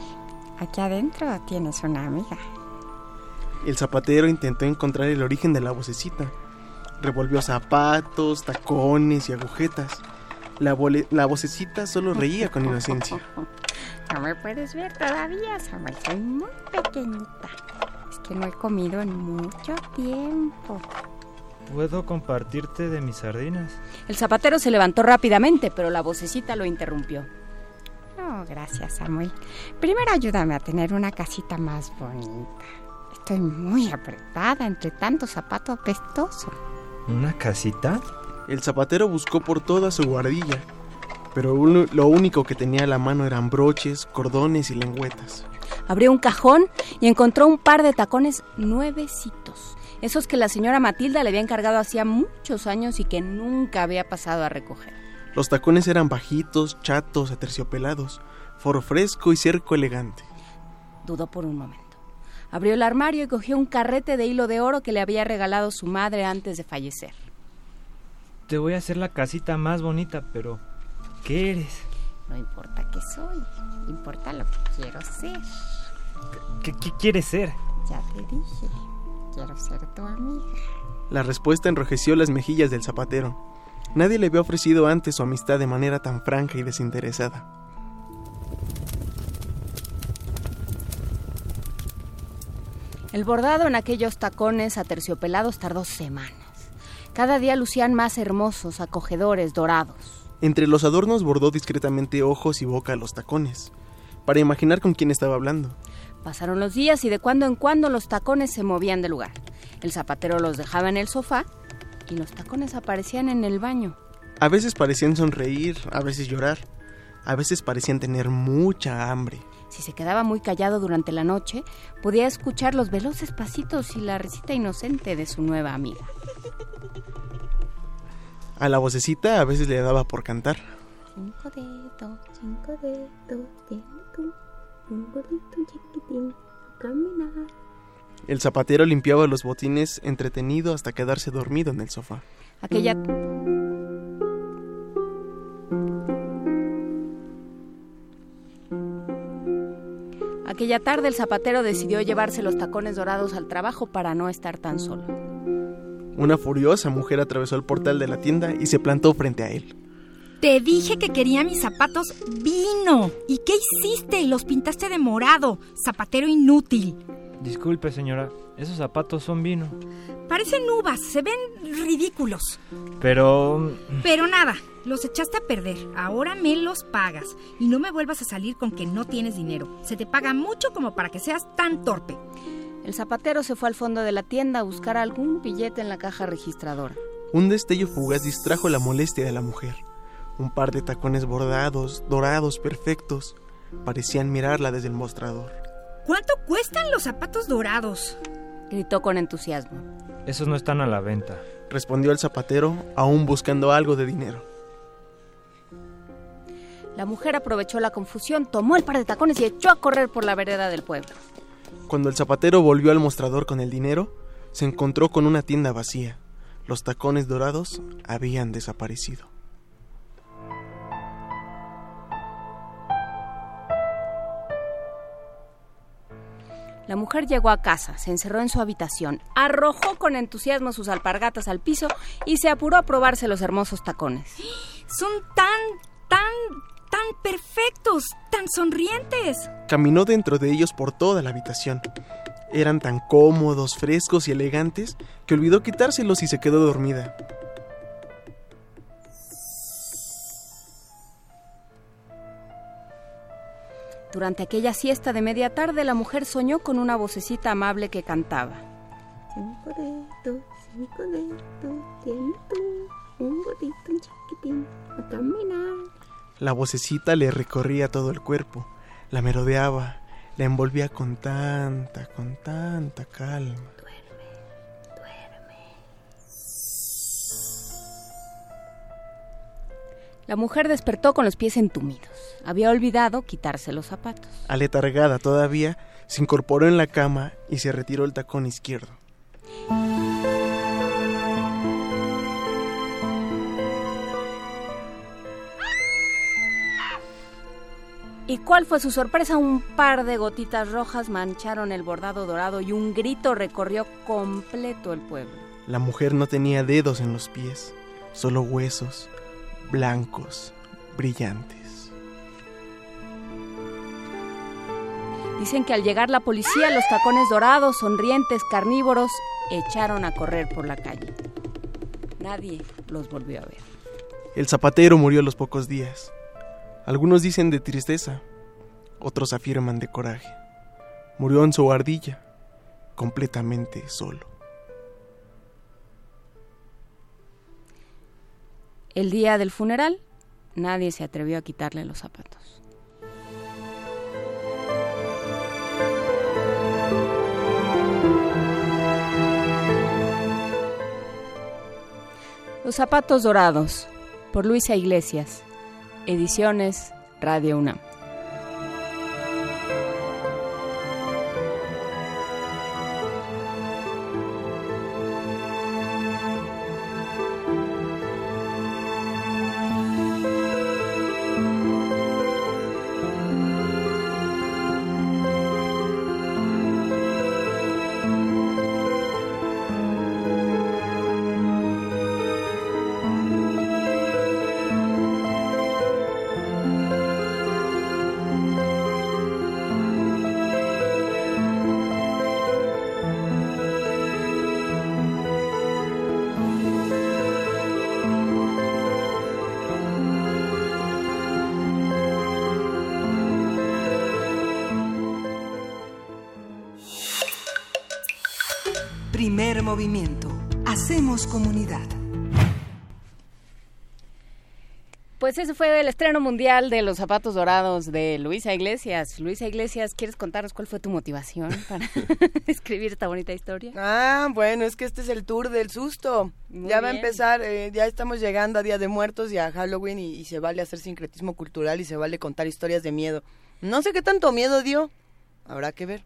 Aquí 0.59 0.81
adentro 0.81 1.41
tienes 1.47 1.83
una 1.83 2.07
amiga. 2.07 2.37
El 3.67 3.77
zapatero 3.77 4.29
intentó 4.29 4.65
encontrar 4.65 5.09
el 5.09 5.23
origen 5.23 5.53
de 5.53 5.61
la 5.61 5.71
vocecita. 5.71 6.27
Revolvió 7.01 7.41
zapatos, 7.43 8.45
tacones 8.45 9.29
y 9.29 9.33
agujetas. 9.33 10.01
La, 10.59 10.77
la 11.11 11.27
vocecita 11.27 11.87
solo 11.87 12.15
reía 12.15 12.51
con 12.51 12.65
inocencia. 12.65 13.19
No 14.13 14.21
me 14.21 14.35
puedes 14.35 14.75
ver 14.75 14.93
todavía, 14.93 15.59
Samuel. 15.59 15.97
Soy 16.05 16.21
muy 16.21 16.51
pequeñita. 16.71 17.49
Es 18.11 18.19
que 18.19 18.35
no 18.35 18.47
he 18.47 18.53
comido 18.53 19.01
en 19.01 19.17
mucho 19.17 19.75
tiempo. 19.97 20.79
¿Puedo 21.73 22.05
compartirte 22.05 22.91
de 22.91 23.01
mis 23.01 23.17
sardinas? 23.17 23.73
El 24.09 24.17
zapatero 24.17 24.59
se 24.59 24.71
levantó 24.71 25.03
rápidamente, 25.03 25.71
pero 25.71 25.89
la 25.89 26.03
vocecita 26.03 26.57
lo 26.57 26.67
interrumpió. 26.67 27.25
No, 28.23 28.45
gracias, 28.49 28.95
Samuel. 28.97 29.33
Primero 29.81 30.13
ayúdame 30.13 30.55
a 30.55 30.61
tener 30.61 30.93
una 30.95 31.11
casita 31.11 31.59
más 31.59 31.93
bonita. 31.99 32.65
Estoy 33.13 33.41
muy 33.41 33.91
apretada 33.91 34.67
entre 34.67 34.91
tanto 34.93 35.27
zapato 35.27 35.73
apestoso. 35.73 36.51
¿Una 37.09 37.33
casita? 37.37 38.01
El 38.49 38.63
zapatero 38.63 39.09
buscó 39.09 39.41
por 39.41 39.61
toda 39.61 39.91
su 39.91 40.05
guardilla, 40.05 40.59
pero 41.35 41.55
un- 41.55 41.89
lo 41.93 42.07
único 42.07 42.45
que 42.45 42.55
tenía 42.55 42.85
a 42.85 42.87
la 42.87 42.99
mano 42.99 43.27
eran 43.27 43.51
broches, 43.51 44.07
cordones 44.07 44.71
y 44.71 44.75
lengüetas. 44.77 45.45
Abrió 45.89 46.13
un 46.13 46.19
cajón 46.19 46.67
y 47.01 47.09
encontró 47.09 47.47
un 47.47 47.59
par 47.59 47.83
de 47.83 47.93
tacones 47.93 48.45
nuevecitos. 48.57 49.77
Esos 50.01 50.27
que 50.27 50.37
la 50.37 50.49
señora 50.49 50.81
Matilda 50.81 51.23
le 51.23 51.29
había 51.29 51.41
encargado 51.41 51.79
hacía 51.79 52.05
muchos 52.05 52.67
años 52.67 52.99
y 53.01 53.05
que 53.05 53.21
nunca 53.21 53.83
había 53.83 54.09
pasado 54.09 54.45
a 54.45 54.49
recoger. 54.49 54.93
Los 55.35 55.49
tacones 55.49 55.89
eran 55.89 56.09
bajitos, 56.09 56.79
chatos, 56.83 57.31
aterciopelados, 57.31 58.21
foro 58.59 58.83
fresco 58.83 59.33
y 59.33 59.37
cerco 59.37 59.75
elegante. 59.75 60.25
Dudó 61.07 61.27
por 61.27 61.47
un 61.47 61.57
momento. 61.57 61.83
Abrió 62.51 62.75
el 62.75 62.83
armario 62.83 63.25
y 63.25 63.29
cogió 63.29 63.57
un 63.57 63.65
carrete 63.65 64.19
de 64.19 64.27
hilo 64.27 64.47
de 64.47 64.61
oro 64.61 64.83
que 64.83 64.93
le 64.93 65.01
había 65.01 65.25
regalado 65.25 65.71
su 65.71 65.87
madre 65.87 66.27
antes 66.27 66.59
de 66.59 66.65
fallecer. 66.65 67.15
Te 68.47 68.59
voy 68.59 68.75
a 68.75 68.79
hacer 68.79 68.99
la 68.99 69.09
casita 69.09 69.57
más 69.57 69.81
bonita, 69.81 70.23
pero 70.35 70.61
¿qué 71.25 71.53
eres? 71.53 71.79
No 72.29 72.37
importa 72.37 72.87
qué 72.91 73.01
soy, 73.01 73.43
importa 73.89 74.35
lo 74.35 74.45
que 74.45 74.59
quiero 74.77 75.01
ser. 75.01 75.41
¿Qué, 76.63 76.73
qué 76.75 76.91
quieres 76.99 77.25
ser? 77.25 77.55
Ya 77.89 78.03
te 78.13 78.21
dije, 78.21 78.69
quiero 79.35 79.57
ser 79.57 79.81
tu 79.95 80.03
amiga. 80.03 80.45
La 81.11 81.23
respuesta 81.23 81.71
enrojeció 81.71 82.17
las 82.17 82.29
mejillas 82.29 82.71
del 82.71 82.83
zapatero. 82.83 83.52
Nadie 83.95 84.19
le 84.19 84.29
había 84.29 84.41
ofrecido 84.41 84.87
antes 84.87 85.17
su 85.17 85.23
amistad 85.23 85.59
de 85.59 85.67
manera 85.67 85.99
tan 86.01 86.23
franca 86.23 86.57
y 86.57 86.63
desinteresada. 86.63 87.47
El 93.13 93.25
bordado 93.25 93.67
en 93.67 93.75
aquellos 93.75 94.17
tacones 94.17 94.79
aterciopelados 94.79 95.59
tardó 95.59 95.85
semanas. 95.85 96.33
Cada 97.13 97.39
día 97.39 97.57
lucían 97.57 97.93
más 97.93 98.17
hermosos, 98.17 98.81
acogedores, 98.81 99.53
dorados. 99.53 100.25
Entre 100.41 100.67
los 100.67 100.83
adornos 100.85 101.23
bordó 101.23 101.51
discretamente 101.51 102.23
ojos 102.23 102.63
y 102.63 102.65
boca 102.65 102.95
a 102.95 102.97
los 102.97 103.13
tacones, 103.13 103.73
para 104.25 104.41
imaginar 104.41 104.81
con 104.81 104.95
quién 104.95 105.11
estaba 105.11 105.35
hablando. 105.35 105.77
Pasaron 106.25 106.59
los 106.59 106.73
días 106.73 107.05
y 107.05 107.11
de 107.11 107.19
cuando 107.19 107.45
en 107.45 107.57
cuando 107.57 107.91
los 107.91 108.09
tacones 108.09 108.51
se 108.51 108.63
movían 108.63 109.03
de 109.03 109.11
lugar. 109.11 109.33
El 109.83 109.93
zapatero 109.93 110.39
los 110.39 110.57
dejaba 110.57 110.89
en 110.89 110.97
el 110.97 111.09
sofá 111.09 111.45
y 112.13 112.17
los 112.17 112.33
tacones 112.33 112.75
aparecían 112.75 113.29
en 113.29 113.45
el 113.45 113.59
baño. 113.59 113.97
A 114.39 114.49
veces 114.49 114.75
parecían 114.75 115.17
sonreír, 115.17 115.79
a 115.91 116.01
veces 116.01 116.29
llorar, 116.29 116.59
a 117.25 117.35
veces 117.37 117.63
parecían 117.63 118.01
tener 118.01 118.29
mucha 118.29 119.11
hambre. 119.11 119.41
Si 119.69 119.83
se 119.83 119.95
quedaba 119.95 120.23
muy 120.23 120.41
callado 120.41 120.81
durante 120.81 121.13
la 121.13 121.25
noche, 121.25 121.65
podía 122.03 122.27
escuchar 122.27 122.75
los 122.75 122.91
veloces 122.91 123.33
pasitos 123.33 123.97
y 123.97 124.01
la 124.01 124.19
risita 124.19 124.53
inocente 124.53 125.17
de 125.17 125.27
su 125.27 125.43
nueva 125.43 125.75
amiga. 125.75 126.05
A 128.59 128.69
la 128.69 128.79
vocecita 128.79 129.41
a 129.41 129.45
veces 129.45 129.69
le 129.69 129.81
daba 129.81 130.05
por 130.05 130.23
cantar. 130.23 130.57
Cinco 131.15 131.51
dedos, 131.55 132.19
cinco 132.39 132.79
dedos, 132.83 133.49
tiene 133.69 133.85
tú, 134.15 134.33
un 134.91 135.13
bolito 135.13 135.57
chiquitín, 135.67 136.35
caminar. 136.79 137.52
El 138.29 138.41
zapatero 138.41 138.85
limpiaba 138.85 139.27
los 139.27 139.43
botines 139.43 140.01
entretenido 140.05 140.75
hasta 140.75 140.93
quedarse 140.93 141.31
dormido 141.31 141.73
en 141.73 141.81
el 141.81 141.91
sofá. 141.91 142.23
Aquella 142.61 142.97
Aquella 150.47 150.79
tarde 150.81 151.09
el 151.09 151.15
zapatero 151.15 151.63
decidió 151.63 152.03
llevarse 152.03 152.43
los 152.43 152.59
tacones 152.59 152.95
dorados 152.95 153.33
al 153.33 153.49
trabajo 153.49 153.87
para 153.87 154.15
no 154.15 154.29
estar 154.29 154.59
tan 154.59 154.79
solo. 154.79 155.03
Una 156.17 156.37
furiosa 156.37 156.91
mujer 156.91 157.21
atravesó 157.21 157.57
el 157.57 157.65
portal 157.65 157.99
de 157.99 158.07
la 158.07 158.21
tienda 158.21 158.55
y 158.55 158.67
se 158.67 158.79
plantó 158.79 159.15
frente 159.15 159.43
a 159.43 159.51
él. 159.51 159.75
Te 160.41 160.61
dije 160.61 160.99
que 160.99 161.09
quería 161.09 161.43
mis 161.43 161.63
zapatos 161.63 162.15
vino. 162.43 163.11
¿Y 163.29 163.39
qué 163.39 163.55
hiciste? 163.55 164.27
Los 164.27 164.45
pintaste 164.45 164.89
de 164.89 164.99
morado. 164.99 165.59
Zapatero 165.85 166.29
inútil. 166.29 166.97
Disculpe, 167.43 167.91
señora, 167.91 168.31
esos 168.57 168.77
zapatos 168.77 169.25
son 169.25 169.43
vino. 169.43 169.67
Parecen 170.29 170.63
uvas, 170.71 171.01
se 171.01 171.23
ven 171.23 171.35
ridículos. 171.63 172.61
Pero... 173.01 173.73
Pero 174.03 174.29
nada, 174.29 174.55
los 174.85 175.05
echaste 175.05 175.39
a 175.39 175.47
perder. 175.47 175.77
Ahora 175.97 176.37
me 176.37 176.55
los 176.55 176.85
pagas. 176.85 177.37
Y 177.59 177.67
no 177.67 177.81
me 177.81 177.91
vuelvas 177.91 178.23
a 178.23 178.27
salir 178.27 178.57
con 178.57 178.71
que 178.71 178.87
no 178.87 179.05
tienes 179.05 179.37
dinero. 179.37 179.69
Se 179.83 179.97
te 179.97 180.07
paga 180.07 180.35
mucho 180.35 180.73
como 180.73 180.95
para 180.95 181.09
que 181.09 181.19
seas 181.19 181.45
tan 181.57 181.85
torpe. 181.85 182.17
El 182.85 182.95
zapatero 182.95 183.43
se 183.43 183.57
fue 183.57 183.69
al 183.69 183.75
fondo 183.75 184.03
de 184.03 184.13
la 184.13 184.23
tienda 184.23 184.61
a 184.61 184.65
buscar 184.65 184.97
algún 184.97 185.43
billete 185.43 185.81
en 185.81 185.89
la 185.89 185.99
caja 185.99 186.27
registradora. 186.27 186.95
Un 187.33 187.49
destello 187.49 187.89
fugaz 187.89 188.23
distrajo 188.23 188.69
la 188.69 188.79
molestia 188.79 189.25
de 189.25 189.33
la 189.33 189.41
mujer. 189.41 189.75
Un 190.39 190.51
par 190.53 190.71
de 190.71 190.83
tacones 190.83 191.25
bordados, 191.25 192.05
dorados, 192.09 192.59
perfectos, 192.59 193.35
parecían 193.85 194.31
mirarla 194.31 194.71
desde 194.71 194.89
el 194.89 194.95
mostrador. 194.95 195.62
¿Cuánto 196.07 196.35
cuestan 196.47 196.91
los 196.91 197.05
zapatos 197.05 197.47
dorados? 197.47 198.19
Gritó 198.71 199.03
con 199.03 199.19
entusiasmo. 199.19 199.81
Esos 200.27 200.49
no 200.49 200.57
están 200.57 200.81
a 200.81 200.87
la 200.87 201.01
venta. 201.01 201.39
Respondió 201.71 202.11
el 202.11 202.19
zapatero, 202.19 202.77
aún 202.97 203.25
buscando 203.25 203.73
algo 203.73 203.95
de 203.95 204.07
dinero. 204.07 204.45
La 206.97 207.07
mujer 207.07 207.37
aprovechó 207.37 207.81
la 207.81 207.91
confusión, 207.91 208.47
tomó 208.47 208.77
el 208.77 208.85
par 208.85 208.99
de 208.99 209.05
tacones 209.05 209.41
y 209.41 209.45
echó 209.45 209.71
a 209.71 209.77
correr 209.77 210.09
por 210.09 210.25
la 210.25 210.35
vereda 210.35 210.69
del 210.69 210.83
pueblo. 210.83 211.11
Cuando 211.89 212.09
el 212.09 212.17
zapatero 212.17 212.63
volvió 212.63 212.91
al 212.91 212.99
mostrador 212.99 213.47
con 213.47 213.61
el 213.61 213.71
dinero, 213.71 214.15
se 214.51 214.65
encontró 214.65 215.09
con 215.09 215.27
una 215.27 215.43
tienda 215.43 215.73
vacía. 215.73 216.19
Los 216.67 216.83
tacones 216.83 217.29
dorados 217.29 217.81
habían 218.07 218.53
desaparecido. 218.53 219.32
La 226.89 226.97
mujer 226.97 227.27
llegó 227.27 227.51
a 227.51 227.63
casa, 227.63 227.97
se 227.97 228.11
encerró 228.11 228.41
en 228.41 228.49
su 228.49 228.61
habitación, 228.61 229.23
arrojó 229.35 229.97
con 229.97 230.17
entusiasmo 230.17 230.73
sus 230.73 230.89
alpargatas 230.89 231.49
al 231.49 231.61
piso 231.61 231.89
y 232.27 232.39
se 232.39 232.49
apuró 232.49 232.77
a 232.77 232.83
probarse 232.83 233.29
los 233.29 233.41
hermosos 233.41 233.85
tacones. 233.85 234.29
Son 234.99 235.11
tan, 235.37 235.47
tan, 236.09 236.33
tan 236.91 237.23
perfectos, 237.23 238.05
tan 238.31 238.47
sonrientes. 238.49 239.49
Caminó 239.69 240.05
dentro 240.05 240.39
de 240.39 240.51
ellos 240.51 240.73
por 240.73 240.93
toda 240.93 241.23
la 241.23 241.31
habitación. 241.31 241.81
Eran 242.53 242.81
tan 242.81 243.01
cómodos, 243.09 243.77
frescos 243.77 244.29
y 244.29 244.33
elegantes 244.33 244.97
que 245.27 245.35
olvidó 245.35 245.63
quitárselos 245.63 246.23
y 246.23 246.27
se 246.27 246.41
quedó 246.41 246.61
dormida. 246.61 247.17
Durante 254.13 254.43
aquella 254.43 254.75
siesta 254.75 255.15
de 255.15 255.23
media 255.23 255.55
tarde, 255.55 255.85
la 255.85 255.95
mujer 255.95 256.27
soñó 256.27 256.59
con 256.59 256.79
una 256.79 256.97
vocecita 256.97 257.51
amable 257.51 257.89
que 257.89 258.03
cantaba. 258.03 258.53
Cinco 259.33 259.71
dedos, 259.75 260.43
cinco 260.71 261.03
dedos, 261.03 261.43
tiene 262.05 262.33
tú, 262.51 263.25
un 263.25 263.43
bolito 263.43 264.07
chiquitín, 264.29 264.67
a 264.91 265.09
caminar. 265.09 265.73
La 266.39 266.53
vocecita 266.53 267.17
le 267.17 267.31
recorría 267.31 267.91
todo 267.91 268.11
el 268.11 268.21
cuerpo, 268.21 268.67
la 269.11 269.23
merodeaba, 269.23 270.03
la 270.37 270.45
envolvía 270.45 270.91
con 270.91 271.17
tanta, 271.17 272.07
con 272.09 272.37
tanta 272.45 273.07
calma. 273.07 273.57
La 280.33 280.37
mujer 280.37 280.67
despertó 280.67 281.13
con 281.13 281.27
los 281.27 281.37
pies 281.37 281.59
entumidos. 281.59 282.09
Había 282.43 282.71
olvidado 282.71 283.21
quitarse 283.21 283.71
los 283.71 283.85
zapatos. 283.85 284.31
Aletargada 284.49 285.19
todavía, 285.19 285.77
se 286.07 286.23
incorporó 286.23 286.67
en 286.67 286.79
la 286.79 286.87
cama 286.87 287.35
y 287.51 287.59
se 287.59 287.71
retiró 287.71 288.07
el 288.07 288.15
tacón 288.15 288.47
izquierdo. 288.47 288.97
¿Y 298.27 298.39
cuál 298.39 298.65
fue 298.65 298.81
su 298.81 298.91
sorpresa? 298.91 299.37
Un 299.37 299.61
par 299.61 300.07
de 300.07 300.17
gotitas 300.17 300.73
rojas 300.73 301.11
mancharon 301.11 301.73
el 301.73 301.83
bordado 301.83 302.25
dorado 302.25 302.63
y 302.63 302.73
un 302.73 302.95
grito 302.95 303.35
recorrió 303.35 303.87
completo 304.07 304.95
el 304.95 305.01
pueblo. 305.01 305.35
La 305.67 305.79
mujer 305.79 306.15
no 306.15 306.27
tenía 306.27 306.65
dedos 306.65 307.03
en 307.03 307.13
los 307.13 307.29
pies, 307.29 307.75
solo 308.15 308.41
huesos, 308.41 309.11
blancos, 309.73 310.53
brillantes. 310.99 311.91
Dicen 315.41 315.65
que 315.65 315.73
al 315.73 315.83
llegar 315.83 316.11
la 316.11 316.21
policía, 316.21 316.71
los 316.71 316.87
tacones 316.89 317.29
dorados, 317.31 317.79
sonrientes, 317.79 318.43
carnívoros, 318.51 319.11
echaron 319.51 320.05
a 320.05 320.15
correr 320.15 320.49
por 320.51 320.67
la 320.67 320.77
calle. 320.77 321.15
Nadie 322.21 322.63
los 322.89 323.09
volvió 323.09 323.39
a 323.41 323.47
ver. 323.47 323.57
El 324.37 324.47
zapatero 324.47 324.99
murió 324.99 325.21
a 325.21 325.23
los 325.23 325.35
pocos 325.35 325.69
días. 325.69 326.13
Algunos 326.85 327.23
dicen 327.23 327.49
de 327.49 327.59
tristeza, 327.59 328.21
otros 329.01 329.33
afirman 329.33 329.79
de 329.79 329.89
coraje. 329.89 330.29
Murió 331.19 331.45
en 331.45 331.53
su 331.55 331.73
ardilla, 331.73 332.23
completamente 332.95 333.89
solo. 333.89 334.32
El 338.95 339.11
día 339.11 339.39
del 339.39 339.51
funeral, 339.51 340.01
nadie 340.55 340.93
se 340.93 341.03
atrevió 341.03 341.39
a 341.39 341.43
quitarle 341.43 341.85
los 341.87 341.99
zapatos. 341.99 342.61
Los 352.65 352.75
zapatos 352.75 353.23
dorados, 353.23 353.89
por 354.33 354.45
Luisa 354.45 354.77
Iglesias. 354.77 355.43
Ediciones 356.07 356.93
Radio 357.21 357.59
UNAM. 357.59 357.92
Pues 415.23 415.39
ese 415.39 415.55
fue 415.55 415.79
el 415.79 415.87
estreno 415.87 416.19
mundial 416.19 416.69
de 416.69 416.83
Los 416.83 416.97
Zapatos 416.97 417.37
Dorados 417.37 417.93
de 417.93 418.19
Luisa 418.19 418.53
Iglesias. 418.55 419.21
Luisa 419.21 419.47
Iglesias, 419.47 419.95
¿quieres 419.95 420.17
contarnos 420.17 420.53
cuál 420.53 420.67
fue 420.67 420.81
tu 420.81 420.91
motivación 420.91 421.51
para 421.69 421.89
escribir 422.49 422.91
esta 422.91 423.07
bonita 423.07 423.33
historia? 423.33 423.71
Ah, 423.77 424.27
bueno, 424.33 424.65
es 424.65 424.75
que 424.75 424.85
este 424.85 425.01
es 425.01 425.09
el 425.09 425.23
tour 425.25 425.51
del 425.51 425.71
susto. 425.71 426.33
Muy 426.49 426.69
ya 426.69 426.81
va 426.81 426.89
a 426.89 426.91
empezar, 426.91 427.41
eh, 427.41 427.71
ya 427.73 427.87
estamos 427.87 428.19
llegando 428.19 428.59
a 428.59 428.65
Día 428.65 428.79
de 428.79 428.89
Muertos 428.89 429.31
y 429.31 429.39
a 429.39 429.53
Halloween 429.53 430.01
y, 430.01 430.13
y 430.17 430.25
se 430.25 430.41
vale 430.41 430.61
hacer 430.61 430.81
sincretismo 430.81 431.35
cultural 431.35 431.81
y 431.81 431.85
se 431.85 431.97
vale 431.97 432.19
contar 432.19 432.49
historias 432.49 432.83
de 432.83 432.91
miedo. 432.91 433.23
No 433.61 433.81
sé 433.83 433.93
qué 433.93 434.03
tanto 434.03 434.33
miedo 434.33 434.65
dio, 434.65 434.91
habrá 435.45 435.71
que 435.71 435.87
ver. 435.87 436.03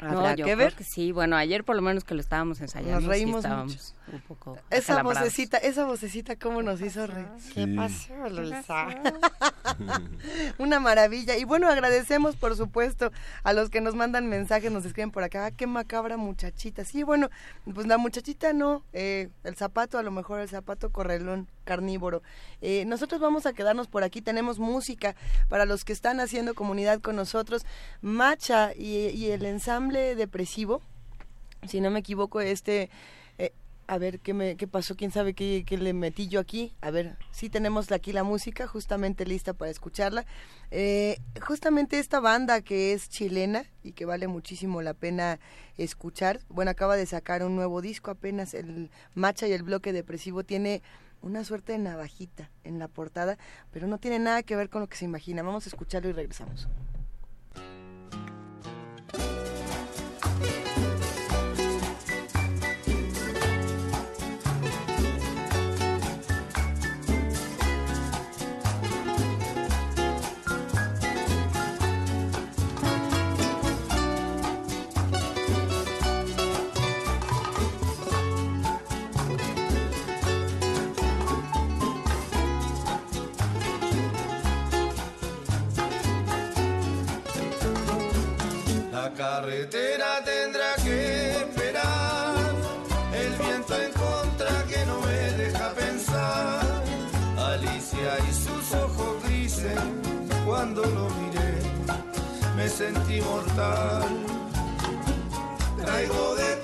No, 0.00 0.10
Habrá 0.10 0.36
yo 0.36 0.44
que 0.44 0.52
creo 0.54 0.66
ver. 0.66 0.74
que 0.74 0.84
sí, 0.84 1.10
bueno, 1.10 1.34
ayer 1.34 1.64
por 1.64 1.74
lo 1.74 1.82
menos 1.82 2.04
que 2.04 2.14
lo 2.14 2.20
estábamos 2.20 2.60
ensayando. 2.60 3.00
Nos 3.00 3.02
sí 3.02 3.08
reímos 3.08 3.44
estábamos 3.44 3.96
un 4.12 4.20
poco 4.20 4.56
Esa 4.70 5.02
vocecita, 5.02 5.58
esa 5.58 5.84
vocecita, 5.84 6.36
¿cómo 6.36 6.62
nos 6.62 6.80
hizo 6.80 7.06
reír? 7.06 7.26
¿Qué 7.54 7.64
Sí. 7.64 7.76
pasó, 7.76 8.28
Luisa? 8.30 8.86
Una 10.58 10.80
maravilla. 10.80 11.36
Y 11.36 11.44
bueno, 11.44 11.68
agradecemos, 11.68 12.36
por 12.36 12.56
supuesto, 12.56 13.12
a 13.42 13.52
los 13.52 13.70
que 13.70 13.80
nos 13.80 13.94
mandan 13.94 14.28
mensajes, 14.28 14.70
nos 14.72 14.84
escriben 14.84 15.10
por 15.10 15.22
acá, 15.24 15.46
"Ah, 15.46 15.50
qué 15.50 15.66
macabra 15.66 16.16
muchachita. 16.16 16.84
Sí, 16.84 17.02
bueno, 17.02 17.28
pues 17.72 17.86
la 17.86 17.98
muchachita 17.98 18.52
no, 18.52 18.82
eh, 18.92 19.28
el 19.44 19.56
zapato, 19.56 19.98
a 19.98 20.02
lo 20.02 20.10
mejor 20.10 20.40
el 20.40 20.48
zapato 20.48 20.90
correlón 20.90 21.48
carnívoro. 21.64 22.22
Eh, 22.62 22.84
nosotros 22.86 23.20
vamos 23.20 23.44
a 23.46 23.52
quedarnos 23.52 23.88
por 23.88 24.02
aquí, 24.02 24.22
tenemos 24.22 24.58
música 24.58 25.14
para 25.48 25.64
los 25.66 25.84
que 25.84 25.92
están 25.92 26.20
haciendo 26.20 26.54
comunidad 26.54 27.00
con 27.00 27.16
nosotros. 27.16 27.66
Macha 28.00 28.72
y, 28.74 29.08
y 29.08 29.30
el 29.30 29.44
ensamble 29.44 30.14
depresivo, 30.14 30.80
si 31.68 31.80
no 31.80 31.90
me 31.90 31.98
equivoco, 32.00 32.40
este... 32.40 32.90
a 33.88 33.96
ver, 33.96 34.20
¿qué, 34.20 34.34
me, 34.34 34.56
qué 34.56 34.68
pasó? 34.68 34.96
¿Quién 34.96 35.10
sabe 35.10 35.32
qué, 35.32 35.64
qué 35.66 35.78
le 35.78 35.94
metí 35.94 36.28
yo 36.28 36.40
aquí? 36.40 36.74
A 36.82 36.90
ver, 36.90 37.16
sí 37.30 37.48
tenemos 37.48 37.90
aquí 37.90 38.12
la 38.12 38.22
música, 38.22 38.66
justamente 38.66 39.24
lista 39.24 39.54
para 39.54 39.70
escucharla. 39.70 40.26
Eh, 40.70 41.18
justamente 41.40 41.98
esta 41.98 42.20
banda 42.20 42.60
que 42.60 42.92
es 42.92 43.08
chilena 43.08 43.64
y 43.82 43.92
que 43.92 44.04
vale 44.04 44.28
muchísimo 44.28 44.82
la 44.82 44.92
pena 44.92 45.40
escuchar. 45.78 46.40
Bueno, 46.50 46.70
acaba 46.70 46.96
de 46.96 47.06
sacar 47.06 47.42
un 47.42 47.56
nuevo 47.56 47.80
disco 47.80 48.10
apenas, 48.10 48.52
el 48.52 48.90
Macha 49.14 49.48
y 49.48 49.52
el 49.52 49.62
Bloque 49.62 49.94
Depresivo 49.94 50.44
tiene 50.44 50.82
una 51.22 51.42
suerte 51.42 51.72
de 51.72 51.78
navajita 51.78 52.50
en 52.64 52.78
la 52.78 52.88
portada, 52.88 53.38
pero 53.72 53.86
no 53.86 53.98
tiene 53.98 54.18
nada 54.18 54.42
que 54.42 54.54
ver 54.54 54.68
con 54.68 54.82
lo 54.82 54.88
que 54.88 54.98
se 54.98 55.06
imagina. 55.06 55.42
Vamos 55.42 55.64
a 55.64 55.70
escucharlo 55.70 56.10
y 56.10 56.12
regresamos. 56.12 56.68
Carretera 89.18 90.22
tendrá 90.24 90.76
que 90.76 91.32
esperar, 91.32 92.54
el 93.12 93.32
viento 93.34 93.74
en 93.74 93.92
contra 93.92 94.62
que 94.70 94.86
no 94.86 95.00
me 95.00 95.18
deja 95.42 95.70
pensar. 95.70 96.64
Alicia 97.36 98.12
y 98.28 98.32
sus 98.32 98.72
ojos 98.74 99.20
grises, 99.24 99.80
cuando 100.46 100.82
lo 100.82 101.10
miré, 101.18 101.54
me 102.56 102.68
sentí 102.68 103.20
mortal. 103.20 104.06
Traigo 105.84 106.36
de 106.36 106.57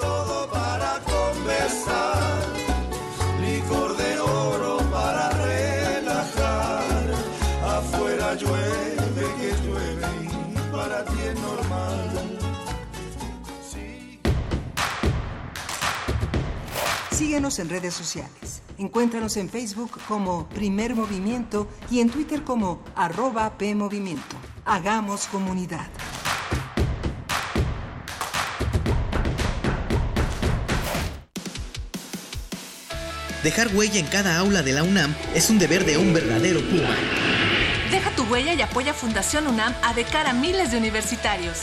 Síguenos 17.34 17.58
en 17.58 17.68
redes 17.68 17.94
sociales. 17.94 18.62
Encuéntranos 18.78 19.36
en 19.38 19.50
Facebook 19.50 19.90
como 20.06 20.48
Primer 20.50 20.94
Movimiento 20.94 21.66
y 21.90 21.98
en 21.98 22.08
Twitter 22.08 22.44
como 22.44 22.80
arroba 22.94 23.58
PMovimiento. 23.58 24.36
Hagamos 24.64 25.26
comunidad. 25.26 25.88
Dejar 33.42 33.74
huella 33.74 33.98
en 33.98 34.06
cada 34.06 34.38
aula 34.38 34.62
de 34.62 34.72
la 34.72 34.84
UNAM 34.84 35.12
es 35.34 35.50
un 35.50 35.58
deber 35.58 35.84
de 35.84 35.98
un 35.98 36.14
verdadero 36.14 36.60
Puma. 36.60 36.94
Deja 37.90 38.10
tu 38.14 38.22
huella 38.26 38.54
y 38.54 38.62
apoya 38.62 38.94
Fundación 38.94 39.48
UNAM 39.48 39.74
a 39.82 39.92
de 39.92 40.04
cara 40.04 40.30
a 40.30 40.34
miles 40.34 40.70
de 40.70 40.78
universitarios. 40.78 41.62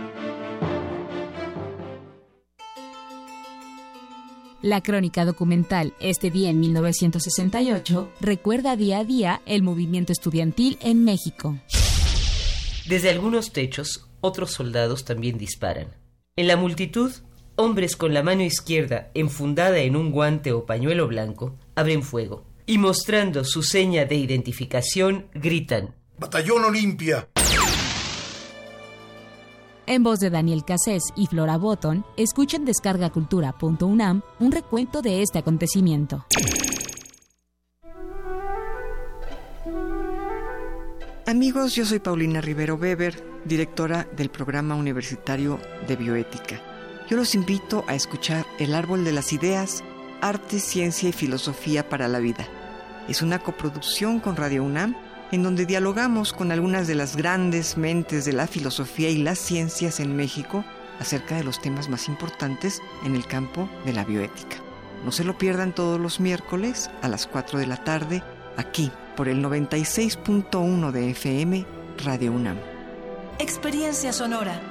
La 4.61 4.81
crónica 4.81 5.25
documental 5.25 5.95
Este 5.99 6.29
día 6.29 6.51
en 6.51 6.59
1968 6.59 8.11
recuerda 8.21 8.75
día 8.75 8.99
a 8.99 9.03
día 9.03 9.41
el 9.47 9.63
movimiento 9.63 10.11
estudiantil 10.11 10.77
en 10.81 11.03
México. 11.03 11.57
Desde 12.87 13.09
algunos 13.09 13.53
techos, 13.53 14.07
otros 14.19 14.51
soldados 14.51 15.03
también 15.03 15.39
disparan. 15.39 15.87
En 16.35 16.47
la 16.47 16.57
multitud, 16.57 17.11
hombres 17.55 17.95
con 17.95 18.13
la 18.13 18.21
mano 18.21 18.43
izquierda 18.43 19.09
enfundada 19.15 19.79
en 19.79 19.95
un 19.95 20.11
guante 20.11 20.51
o 20.51 20.67
pañuelo 20.67 21.07
blanco 21.07 21.57
abren 21.73 22.03
fuego 22.03 22.45
y 22.67 22.77
mostrando 22.77 23.43
su 23.43 23.63
seña 23.63 24.05
de 24.05 24.15
identificación 24.15 25.25
gritan 25.33 25.95
Batallón 26.19 26.65
Olimpia. 26.65 27.27
En 29.91 30.03
voz 30.03 30.21
de 30.21 30.29
Daniel 30.29 30.63
Cassés 30.63 31.03
y 31.17 31.27
Flora 31.27 31.57
Botton, 31.57 32.05
escuchen 32.15 32.63
descargacultura.unam 32.63 34.21
un 34.39 34.51
recuento 34.53 35.01
de 35.01 35.21
este 35.21 35.39
acontecimiento. 35.39 36.25
Amigos, 41.27 41.75
yo 41.75 41.85
soy 41.85 41.99
Paulina 41.99 42.39
Rivero 42.39 42.75
Weber, 42.75 43.21
directora 43.43 44.07
del 44.15 44.29
programa 44.29 44.75
universitario 44.75 45.59
de 45.85 45.97
bioética. 45.97 46.61
Yo 47.09 47.17
los 47.17 47.35
invito 47.35 47.83
a 47.89 47.93
escuchar 47.93 48.45
El 48.59 48.75
Árbol 48.75 49.03
de 49.03 49.11
las 49.11 49.33
Ideas, 49.33 49.83
Arte, 50.21 50.59
Ciencia 50.59 51.09
y 51.09 51.11
Filosofía 51.11 51.89
para 51.89 52.07
la 52.07 52.19
Vida. 52.19 52.47
Es 53.09 53.21
una 53.21 53.39
coproducción 53.39 54.21
con 54.21 54.37
Radio 54.37 54.63
UNAM 54.63 54.95
en 55.31 55.43
donde 55.43 55.65
dialogamos 55.65 56.33
con 56.33 56.51
algunas 56.51 56.87
de 56.87 56.95
las 56.95 57.15
grandes 57.15 57.77
mentes 57.77 58.25
de 58.25 58.33
la 58.33 58.47
filosofía 58.47 59.09
y 59.09 59.17
las 59.17 59.39
ciencias 59.39 59.99
en 59.99 60.15
México 60.15 60.65
acerca 60.99 61.35
de 61.35 61.43
los 61.43 61.61
temas 61.61 61.89
más 61.89 62.07
importantes 62.07 62.81
en 63.05 63.15
el 63.15 63.25
campo 63.25 63.69
de 63.85 63.93
la 63.93 64.03
bioética. 64.03 64.57
No 65.03 65.11
se 65.11 65.23
lo 65.23 65.37
pierdan 65.37 65.73
todos 65.73 65.99
los 65.99 66.19
miércoles 66.19 66.91
a 67.01 67.07
las 67.07 67.25
4 67.27 67.59
de 67.59 67.67
la 67.67 67.83
tarde 67.83 68.23
aquí 68.57 68.91
por 69.15 69.27
el 69.27 69.43
96.1 69.43 70.91
de 70.91 71.09
FM 71.09 71.65
Radio 72.03 72.31
UNAM. 72.31 72.57
Experiencia 73.39 74.13
sonora. 74.13 74.70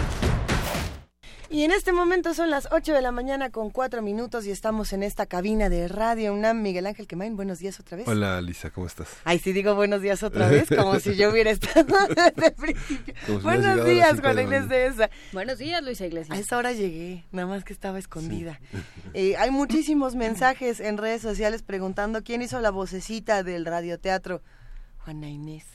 Y 1.51 1.65
en 1.65 1.71
este 1.71 1.91
momento 1.91 2.33
son 2.33 2.49
las 2.49 2.69
8 2.71 2.93
de 2.93 3.01
la 3.01 3.11
mañana 3.11 3.49
con 3.49 3.71
4 3.71 4.01
minutos 4.01 4.45
y 4.47 4.51
estamos 4.51 4.93
en 4.93 5.03
esta 5.03 5.25
cabina 5.25 5.67
de 5.67 5.89
Radio 5.89 6.33
UNAM. 6.33 6.61
Miguel 6.61 6.87
Ángel 6.87 7.07
Quemain, 7.07 7.35
buenos 7.35 7.59
días 7.59 7.77
otra 7.77 7.97
vez. 7.97 8.07
Hola, 8.07 8.39
Lisa, 8.41 8.69
¿cómo 8.69 8.87
estás? 8.87 9.09
Ay, 9.25 9.37
sí 9.37 9.51
digo 9.51 9.75
buenos 9.75 10.01
días 10.01 10.23
otra 10.23 10.47
vez, 10.47 10.69
como 10.69 10.97
si 11.01 11.15
yo 11.17 11.29
hubiera 11.29 11.51
estado 11.51 11.93
desde 12.07 12.47
el 12.47 12.53
principio. 12.53 13.13
Si 13.25 13.33
buenos 13.33 13.79
a 13.81 13.83
días, 13.83 14.21
Juan 14.21 14.39
Inés 14.39 14.69
de 14.69 14.85
esa. 14.85 15.09
Buenos 15.33 15.57
días, 15.57 15.83
Luisa 15.83 16.05
A 16.05 16.07
Iglesias. 16.07 16.39
esa 16.39 16.55
hora 16.55 16.71
llegué, 16.71 17.25
nada 17.33 17.49
más 17.49 17.65
que 17.65 17.73
estaba 17.73 17.99
escondida. 17.99 18.59
Eh, 19.13 19.35
hay 19.35 19.51
muchísimos 19.51 20.15
mensajes 20.15 20.79
en 20.79 20.97
redes 20.97 21.21
sociales 21.21 21.63
preguntando 21.63 22.23
quién 22.23 22.41
hizo 22.41 22.61
la 22.61 22.69
vocecita 22.71 23.43
del 23.43 23.65
radioteatro. 23.65 24.41
Juana 24.99 25.27
Inés. 25.27 25.65